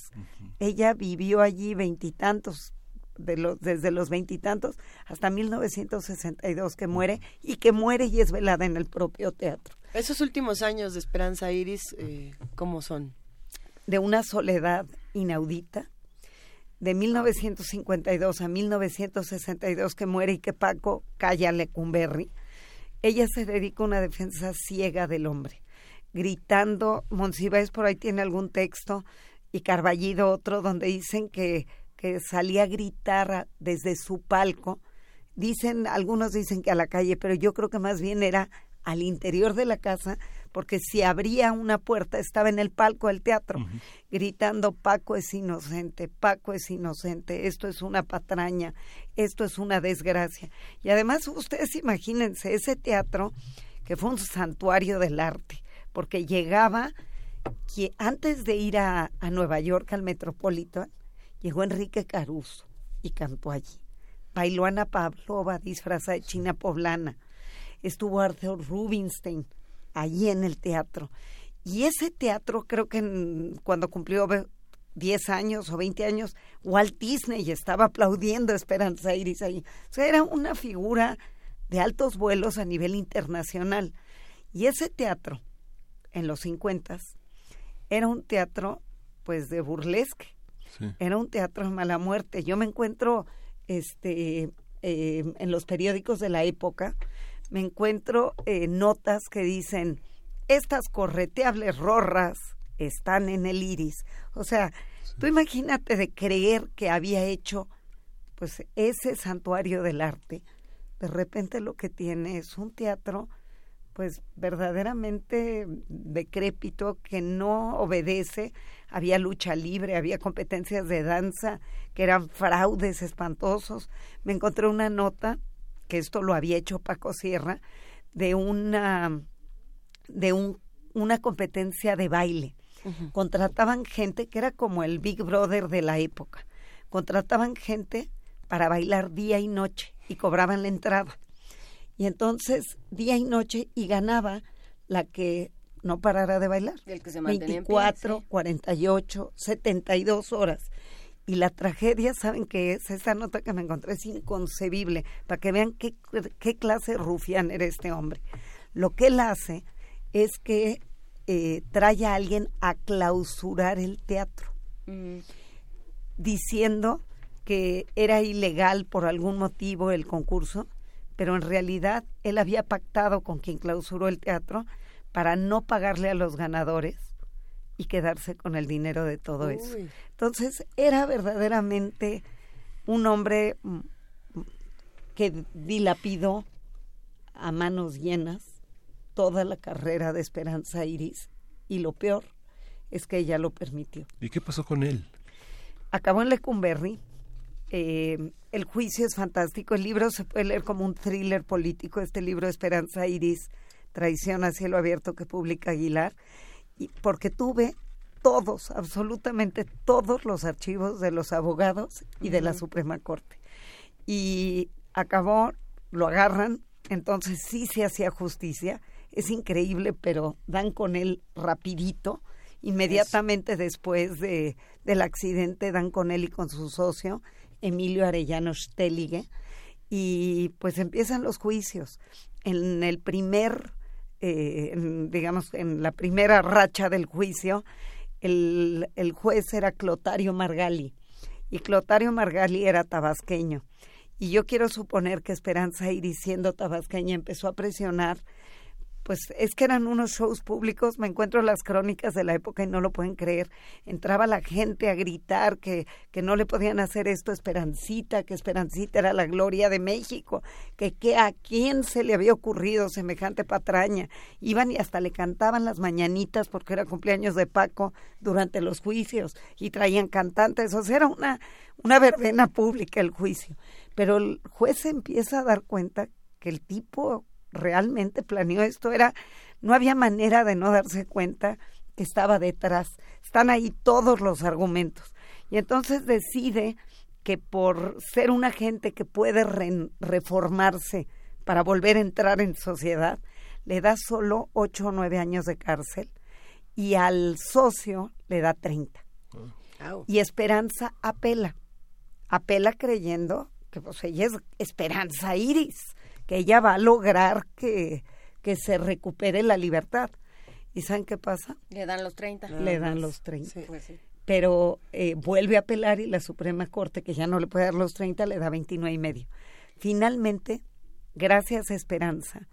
Ella 0.59 0.93
vivió 0.93 1.41
allí 1.41 1.73
veintitantos, 1.73 2.73
de 3.17 3.37
los, 3.37 3.59
desde 3.59 3.91
los 3.91 4.09
veintitantos 4.09 4.77
hasta 5.05 5.29
1962 5.29 6.75
que 6.75 6.87
muere 6.87 7.21
y 7.41 7.57
que 7.57 7.71
muere 7.71 8.05
y 8.05 8.21
es 8.21 8.31
velada 8.31 8.65
en 8.65 8.77
el 8.77 8.85
propio 8.85 9.31
teatro. 9.31 9.75
Esos 9.93 10.21
últimos 10.21 10.61
años 10.61 10.93
de 10.93 10.99
Esperanza 10.99 11.51
Iris, 11.51 11.95
eh, 11.97 12.31
¿cómo 12.55 12.81
son? 12.81 13.13
De 13.87 13.99
una 13.99 14.23
soledad 14.23 14.85
inaudita, 15.13 15.89
de 16.79 16.93
1952 16.93 18.41
a 18.41 18.47
1962 18.47 19.95
que 19.95 20.05
muere 20.05 20.33
y 20.33 20.39
que 20.39 20.53
Paco 20.53 21.03
calla 21.17 21.51
Lecumberri, 21.51 22.31
ella 23.01 23.27
se 23.33 23.45
dedica 23.45 23.83
a 23.83 23.87
una 23.87 24.01
defensa 24.01 24.53
ciega 24.53 25.07
del 25.07 25.25
hombre, 25.25 25.61
gritando, 26.13 27.05
Monsiváis 27.09 27.71
por 27.71 27.85
ahí 27.85 27.95
tiene 27.95 28.21
algún 28.21 28.49
texto 28.49 29.03
y 29.51 29.61
Carballido 29.61 30.29
otro 30.29 30.61
donde 30.61 30.87
dicen 30.87 31.29
que, 31.29 31.67
que 31.95 32.19
salía 32.19 32.63
a 32.63 32.67
gritar 32.67 33.47
desde 33.59 33.95
su 33.95 34.21
palco, 34.21 34.79
dicen, 35.35 35.87
algunos 35.87 36.31
dicen 36.31 36.61
que 36.61 36.71
a 36.71 36.75
la 36.75 36.87
calle, 36.87 37.17
pero 37.17 37.33
yo 37.33 37.53
creo 37.53 37.69
que 37.69 37.79
más 37.79 38.01
bien 38.01 38.23
era 38.23 38.49
al 38.83 39.01
interior 39.01 39.53
de 39.53 39.65
la 39.65 39.77
casa, 39.77 40.17
porque 40.59 40.79
si 40.81 41.03
abría 41.03 41.53
una 41.53 41.77
puerta 41.77 42.19
estaba 42.19 42.49
en 42.49 42.59
el 42.59 42.69
palco 42.69 43.07
del 43.07 43.21
teatro, 43.21 43.65
gritando 44.11 44.73
Paco 44.73 45.15
es 45.15 45.33
inocente, 45.33 46.09
Paco 46.09 46.51
es 46.51 46.69
inocente, 46.69 47.47
esto 47.47 47.69
es 47.69 47.81
una 47.81 48.03
patraña, 48.03 48.73
esto 49.15 49.45
es 49.45 49.57
una 49.57 49.79
desgracia. 49.79 50.49
Y 50.83 50.89
además 50.89 51.25
ustedes 51.29 51.77
imagínense 51.77 52.53
ese 52.53 52.75
teatro 52.75 53.31
que 53.85 53.95
fue 53.95 54.09
un 54.09 54.17
santuario 54.17 54.99
del 54.99 55.21
arte, 55.21 55.63
porque 55.93 56.25
llegaba 56.25 56.91
que 57.73 57.93
antes 57.97 58.43
de 58.43 58.57
ir 58.57 58.79
a, 58.79 59.11
a 59.21 59.29
Nueva 59.29 59.61
York 59.61 59.93
al 59.93 60.01
Metropolitan, 60.03 60.91
llegó 61.39 61.63
Enrique 61.63 62.05
Caruso 62.05 62.67
y 63.01 63.11
cantó 63.11 63.51
allí. 63.51 63.79
Bailó 64.33 64.65
Ana 64.65 64.83
Pavlova 64.83 65.57
disfrazada 65.57 66.15
de 66.15 66.21
china 66.21 66.53
poblana. 66.53 67.17
Estuvo 67.81 68.19
Arthur 68.19 68.67
Rubinstein 68.67 69.47
allí 70.01 70.29
en 70.29 70.43
el 70.43 70.57
teatro. 70.57 71.11
Y 71.63 71.83
ese 71.83 72.09
teatro 72.11 72.63
creo 72.63 72.87
que 72.87 72.99
en- 72.99 73.55
cuando 73.63 73.89
cumplió 73.89 74.27
ve- 74.27 74.45
10 74.95 75.29
años 75.29 75.69
o 75.69 75.77
20 75.77 76.03
años, 76.05 76.35
Walt 76.63 76.97
Disney 76.99 77.49
estaba 77.51 77.85
aplaudiendo 77.85 78.53
a 78.53 78.55
Esperanza 78.55 79.15
Iris 79.15 79.41
ahí. 79.41 79.63
O 79.89 79.93
sea, 79.93 80.07
era 80.07 80.23
una 80.23 80.55
figura 80.55 81.17
de 81.69 81.79
altos 81.79 82.17
vuelos 82.17 82.57
a 82.57 82.65
nivel 82.65 82.95
internacional. 82.95 83.93
Y 84.51 84.65
ese 84.65 84.89
teatro, 84.89 85.39
en 86.11 86.27
los 86.27 86.39
50 86.41 86.97
era 87.89 88.07
un 88.07 88.23
teatro 88.23 88.81
pues 89.23 89.49
de 89.49 89.61
burlesque. 89.61 90.27
Era 90.99 91.17
un 91.17 91.29
teatro 91.29 91.63
de 91.65 91.69
mala 91.71 91.97
muerte. 91.97 92.43
Yo 92.43 92.57
me 92.57 92.65
encuentro 92.65 93.25
este 93.67 94.49
eh, 94.81 95.33
en 95.37 95.51
los 95.51 95.65
periódicos 95.65 96.19
de 96.19 96.29
la 96.29 96.43
época, 96.45 96.95
me 97.49 97.61
encuentro 97.61 98.33
eh, 98.45 98.67
notas 98.67 99.29
que 99.29 99.41
dicen 99.41 100.01
estas 100.47 100.89
correteables 100.89 101.77
rorras 101.77 102.37
están 102.77 103.29
en 103.29 103.45
el 103.45 103.61
iris. 103.61 104.05
O 104.33 104.43
sea, 104.43 104.71
tú 105.19 105.27
imagínate 105.27 105.95
de 105.95 106.11
creer 106.11 106.69
que 106.75 106.89
había 106.89 107.23
hecho 107.23 107.67
pues 108.35 108.65
ese 108.75 109.15
santuario 109.15 109.83
del 109.83 110.01
arte. 110.01 110.41
De 110.99 111.07
repente 111.07 111.59
lo 111.59 111.75
que 111.75 111.89
tiene 111.89 112.37
es 112.37 112.57
un 112.57 112.71
teatro 112.71 113.29
pues 113.93 114.21
verdaderamente 114.35 115.65
decrépito 115.89 116.99
que 117.03 117.21
no 117.21 117.77
obedece. 117.77 118.53
Había 118.89 119.19
lucha 119.19 119.55
libre, 119.55 119.97
había 119.97 120.17
competencias 120.17 120.87
de 120.87 121.03
danza 121.03 121.59
que 121.93 122.03
eran 122.03 122.29
fraudes 122.29 123.01
espantosos. 123.01 123.89
Me 124.23 124.33
encontré 124.33 124.67
una 124.67 124.89
nota 124.89 125.37
que 125.89 125.97
esto 125.97 126.21
lo 126.21 126.33
había 126.33 126.55
hecho 126.55 126.79
Paco 126.79 127.11
Sierra 127.11 127.59
de 128.13 128.35
una 128.35 129.21
de 130.07 130.33
un, 130.33 130.61
una 130.93 131.19
competencia 131.19 131.97
de 131.97 132.07
baile. 132.07 132.55
Contrataban 133.11 133.83
gente 133.83 134.29
que 134.29 134.39
era 134.39 134.51
como 134.51 134.83
el 134.83 134.99
Big 134.99 135.21
Brother 135.21 135.67
de 135.67 135.81
la 135.81 135.99
época. 135.99 136.47
Contrataban 136.89 137.55
gente 137.55 138.09
para 138.47 138.69
bailar 138.69 139.11
día 139.11 139.37
y 139.39 139.49
noche 139.49 139.93
y 140.07 140.15
cobraban 140.15 140.61
la 140.61 140.69
entrada. 140.69 141.19
Y 141.97 142.05
entonces, 142.05 142.77
día 142.89 143.17
y 143.17 143.25
noche, 143.25 143.67
y 143.75 143.87
ganaba 143.87 144.43
la 144.87 145.03
que 145.03 145.51
no 145.83 145.99
parara 145.99 146.39
de 146.39 146.47
bailar. 146.47 146.75
El 146.85 147.01
que 147.01 147.11
se 147.11 147.19
mantenía 147.19 147.57
en 147.57 147.65
pie, 147.65 147.75
24, 147.75 148.23
48, 148.29 149.33
72 149.35 150.31
horas. 150.31 150.71
Y 151.29 151.35
la 151.35 151.51
tragedia, 151.51 152.15
¿saben 152.15 152.47
qué 152.47 152.73
es? 152.73 152.89
Esta 152.89 153.13
nota 153.13 153.43
que 153.43 153.53
me 153.53 153.61
encontré 153.61 153.93
es 153.93 154.03
inconcebible, 154.07 155.05
para 155.27 155.39
que 155.39 155.51
vean 155.51 155.73
qué, 155.73 155.93
qué 156.39 156.57
clase 156.57 156.97
rufián 156.97 157.51
era 157.51 157.65
este 157.65 157.91
hombre. 157.91 158.19
Lo 158.73 158.95
que 158.95 159.05
él 159.05 159.19
hace 159.19 159.63
es 160.11 160.39
que 160.39 160.81
eh, 161.27 161.61
trae 161.69 162.03
a 162.07 162.15
alguien 162.15 162.49
a 162.61 162.73
clausurar 162.73 163.77
el 163.77 164.01
teatro, 164.01 164.51
diciendo 166.17 166.99
que 167.43 167.85
era 167.95 168.23
ilegal 168.23 168.85
por 168.85 169.05
algún 169.05 169.37
motivo 169.37 169.91
el 169.91 170.07
concurso, 170.07 170.65
pero 171.15 171.35
en 171.35 171.43
realidad 171.43 172.05
él 172.23 172.39
había 172.39 172.63
pactado 172.63 173.21
con 173.21 173.37
quien 173.37 173.59
clausuró 173.59 174.07
el 174.07 174.17
teatro 174.17 174.65
para 175.11 175.35
no 175.35 175.61
pagarle 175.61 176.09
a 176.09 176.15
los 176.15 176.37
ganadores 176.37 177.08
y 177.79 177.85
quedarse 177.85 178.35
con 178.35 178.57
el 178.57 178.67
dinero 178.67 179.05
de 179.05 179.17
todo 179.17 179.49
eso. 179.49 179.77
Entonces 180.11 180.65
era 180.75 181.05
verdaderamente 181.05 182.23
un 182.85 183.07
hombre 183.07 183.55
mm, 183.63 183.79
que 185.15 185.45
dilapidó 185.53 186.43
a 187.33 187.53
manos 187.53 187.97
llenas 187.97 188.43
toda 189.13 189.45
la 189.45 189.55
carrera 189.55 190.11
de 190.11 190.19
Esperanza 190.19 190.83
Iris 190.85 191.29
y 191.69 191.79
lo 191.79 191.93
peor 191.93 192.25
es 192.91 193.07
que 193.07 193.17
ella 193.17 193.37
lo 193.37 193.51
permitió. 193.51 194.05
¿Y 194.19 194.29
qué 194.29 194.41
pasó 194.41 194.65
con 194.65 194.83
él? 194.83 195.05
Acabó 195.89 196.21
en 196.21 196.27
Lecumberri. 196.27 196.99
eh, 197.69 198.33
el 198.51 198.63
juicio 198.65 199.05
es 199.05 199.15
fantástico. 199.15 199.75
El 199.75 199.83
libro 199.83 200.11
se 200.11 200.25
puede 200.25 200.43
leer 200.43 200.63
como 200.63 200.83
un 200.83 200.95
thriller 200.95 201.45
político. 201.45 202.01
Este 202.01 202.21
libro, 202.21 202.49
Esperanza 202.49 203.07
Iris, 203.07 203.49
Traición 203.93 204.43
a 204.43 204.51
cielo 204.51 204.77
abierto, 204.77 205.13
que 205.13 205.25
publica 205.25 205.71
Aguilar. 205.71 206.13
Y 206.79 206.87
porque 207.01 207.29
tuve 207.29 207.75
todos, 208.23 208.71
absolutamente 208.71 209.65
todos 209.85 210.25
los 210.25 210.43
archivos 210.43 210.99
de 210.99 211.11
los 211.11 211.31
abogados 211.31 212.03
y 212.21 212.29
de 212.29 212.41
la. 212.41 212.53
Suprema 212.53 212.97
Corte. 212.97 213.37
Y 214.07 214.71
acabó, 214.93 215.53
lo 215.91 216.07
agarran, 216.07 216.63
entonces 216.89 217.39
sí 217.47 217.67
se 217.67 217.85
hacía 217.85 218.09
justicia. 218.09 218.81
Es 219.11 219.29
increíble, 219.29 219.93
pero 219.93 220.37
dan 220.47 220.71
con 220.71 220.95
él 220.95 221.21
rapidito. 221.35 222.21
Inmediatamente 222.61 223.55
después 223.55 224.19
de, 224.19 224.57
del 224.83 225.01
accidente 225.01 225.71
dan 225.71 225.91
con 225.91 226.11
él 226.11 226.25
y 226.25 226.27
con 226.27 226.49
su 226.49 226.69
socio, 226.69 227.21
Emilio 227.61 228.05
Arellano 228.05 228.53
Stellige, 228.53 229.29
y 229.89 230.49
pues 230.59 230.77
empiezan 230.77 231.23
los 231.23 231.37
juicios. 231.37 231.99
En 232.43 232.83
el 232.83 232.99
primer, 232.99 233.73
eh, 234.21 234.71
en, 234.73 235.11
digamos, 235.11 235.53
en 235.53 235.81
la 235.81 235.91
primera 235.91 236.41
racha 236.41 236.89
del 236.89 237.05
juicio, 237.05 237.63
el, 238.21 238.89
el 238.95 239.11
juez 239.13 239.53
era 239.53 239.71
Clotario 239.71 240.33
Margali, 240.33 240.93
y 241.49 241.59
Clotario 241.59 242.11
Margali 242.11 242.65
era 242.65 242.83
tabasqueño. 242.83 243.63
Y 244.17 244.31
yo 244.31 244.45
quiero 244.45 244.67
suponer 244.67 245.21
que 245.21 245.31
Esperanza 245.31 245.91
Iris, 245.91 246.19
siendo 246.19 246.53
tabasqueña, 246.53 247.15
empezó 247.15 247.47
a 247.47 247.53
presionar 247.53 248.17
pues 249.09 249.33
es 249.39 249.55
que 249.55 249.63
eran 249.63 249.87
unos 249.87 250.11
shows 250.11 250.41
públicos, 250.41 250.99
me 250.99 251.07
encuentro 251.07 251.41
las 251.41 251.63
crónicas 251.63 252.13
de 252.13 252.23
la 252.23 252.35
época 252.35 252.61
y 252.61 252.67
no 252.67 252.79
lo 252.79 252.91
pueden 252.91 253.15
creer. 253.15 253.49
Entraba 253.87 254.27
la 254.27 254.39
gente 254.39 254.87
a 254.87 254.93
gritar 254.93 255.57
que, 255.57 255.87
que 256.11 256.21
no 256.21 256.35
le 256.35 256.45
podían 256.45 256.79
hacer 256.79 257.07
esto 257.07 257.31
a 257.31 257.33
Esperancita, 257.33 258.21
que 258.21 258.35
Esperancita 258.35 258.99
era 258.99 259.13
la 259.13 259.25
gloria 259.25 259.67
de 259.67 259.79
México, 259.79 260.43
que, 260.75 260.93
que 260.93 261.17
a 261.17 261.31
quién 261.31 261.83
se 261.83 262.03
le 262.03 262.13
había 262.13 262.33
ocurrido 262.33 262.87
semejante 262.87 263.43
patraña. 263.43 264.09
Iban 264.41 264.71
y 264.71 264.77
hasta 264.77 265.01
le 265.01 265.09
cantaban 265.09 265.65
las 265.65 265.79
mañanitas 265.79 266.47
porque 266.47 266.73
era 266.73 266.85
cumpleaños 266.85 267.33
de 267.33 267.47
Paco 267.47 267.95
durante 268.19 268.61
los 268.61 268.79
juicios 268.79 269.35
y 269.57 269.71
traían 269.71 270.07
cantantes, 270.07 270.71
o 270.75 270.83
sea, 270.83 270.97
era 270.97 271.07
una, 271.07 271.39
una 271.83 271.97
verbena 271.97 272.45
pública 272.45 273.01
el 273.01 273.09
juicio. 273.09 273.57
Pero 273.95 274.17
el 274.17 274.39
juez 274.51 274.85
empieza 274.85 275.39
a 275.39 275.45
dar 275.45 275.63
cuenta 275.63 276.09
que 276.37 276.49
el 276.49 276.61
tipo 276.61 277.25
realmente 277.51 278.23
planeó 278.23 278.61
esto, 278.61 278.91
era, 278.91 279.13
no 279.61 279.73
había 279.73 279.95
manera 279.95 280.43
de 280.43 280.55
no 280.55 280.71
darse 280.71 281.05
cuenta 281.05 281.57
que 281.95 282.03
estaba 282.03 282.39
detrás. 282.39 282.89
Están 283.23 283.49
ahí 283.49 283.71
todos 283.83 284.21
los 284.21 284.43
argumentos. 284.43 285.13
Y 285.49 285.57
entonces 285.57 286.05
decide 286.05 286.77
que 287.23 287.37
por 287.37 287.97
ser 288.01 288.31
una 288.31 288.51
gente 288.51 288.93
que 288.93 289.05
puede 289.05 289.43
re- 289.43 289.89
reformarse 289.99 291.07
para 291.43 291.63
volver 291.63 291.97
a 291.97 292.01
entrar 292.01 292.39
en 292.41 292.55
sociedad, 292.55 293.19
le 293.65 293.81
da 293.81 293.95
solo 293.97 294.49
ocho 294.53 294.87
o 294.87 294.91
nueve 294.91 295.17
años 295.17 295.45
de 295.45 295.57
cárcel 295.57 296.09
y 296.75 296.93
al 296.95 297.35
socio 297.37 298.11
le 298.27 298.39
da 298.41 298.53
30. 298.53 299.03
Y 300.07 300.19
Esperanza 300.19 300.93
apela. 301.01 301.55
Apela 302.29 302.73
creyendo 302.73 303.49
que 303.69 303.81
pues 303.81 304.03
ella 304.03 304.25
es 304.27 304.33
Esperanza 304.57 305.35
Iris, 305.35 305.95
que 306.29 306.37
ella 306.37 306.59
va 306.59 306.75
a 306.75 306.77
lograr 306.77 307.47
que, 307.55 308.03
que 308.43 308.55
se 308.55 308.77
recupere 308.77 309.41
la 309.41 309.57
libertad. 309.57 310.11
¿Y 310.75 310.83
saben 310.83 311.03
qué 311.03 311.17
pasa? 311.17 311.57
Le 311.71 311.87
dan 311.87 312.03
los 312.03 312.13
30. 312.13 312.49
Le 312.49 312.77
dan 312.77 313.01
los 313.01 313.23
30. 313.23 313.61
Pues 313.65 313.85
sí. 313.85 313.99
Pero 314.25 314.79
eh, 314.91 315.15
vuelve 315.15 315.55
a 315.55 315.61
apelar 315.61 315.99
y 315.99 316.05
la 316.05 316.19
Suprema 316.19 316.67
Corte, 316.67 317.01
que 317.01 317.15
ya 317.15 317.25
no 317.25 317.39
le 317.39 317.47
puede 317.47 317.65
dar 317.65 317.73
los 317.73 317.95
30, 317.95 318.27
le 318.27 318.37
da 318.37 318.51
29 318.51 318.93
y 318.93 318.99
medio. 318.99 319.27
Finalmente, 319.79 320.61
gracias 321.15 321.71
a 321.71 321.73
Esperanza, 321.73 322.47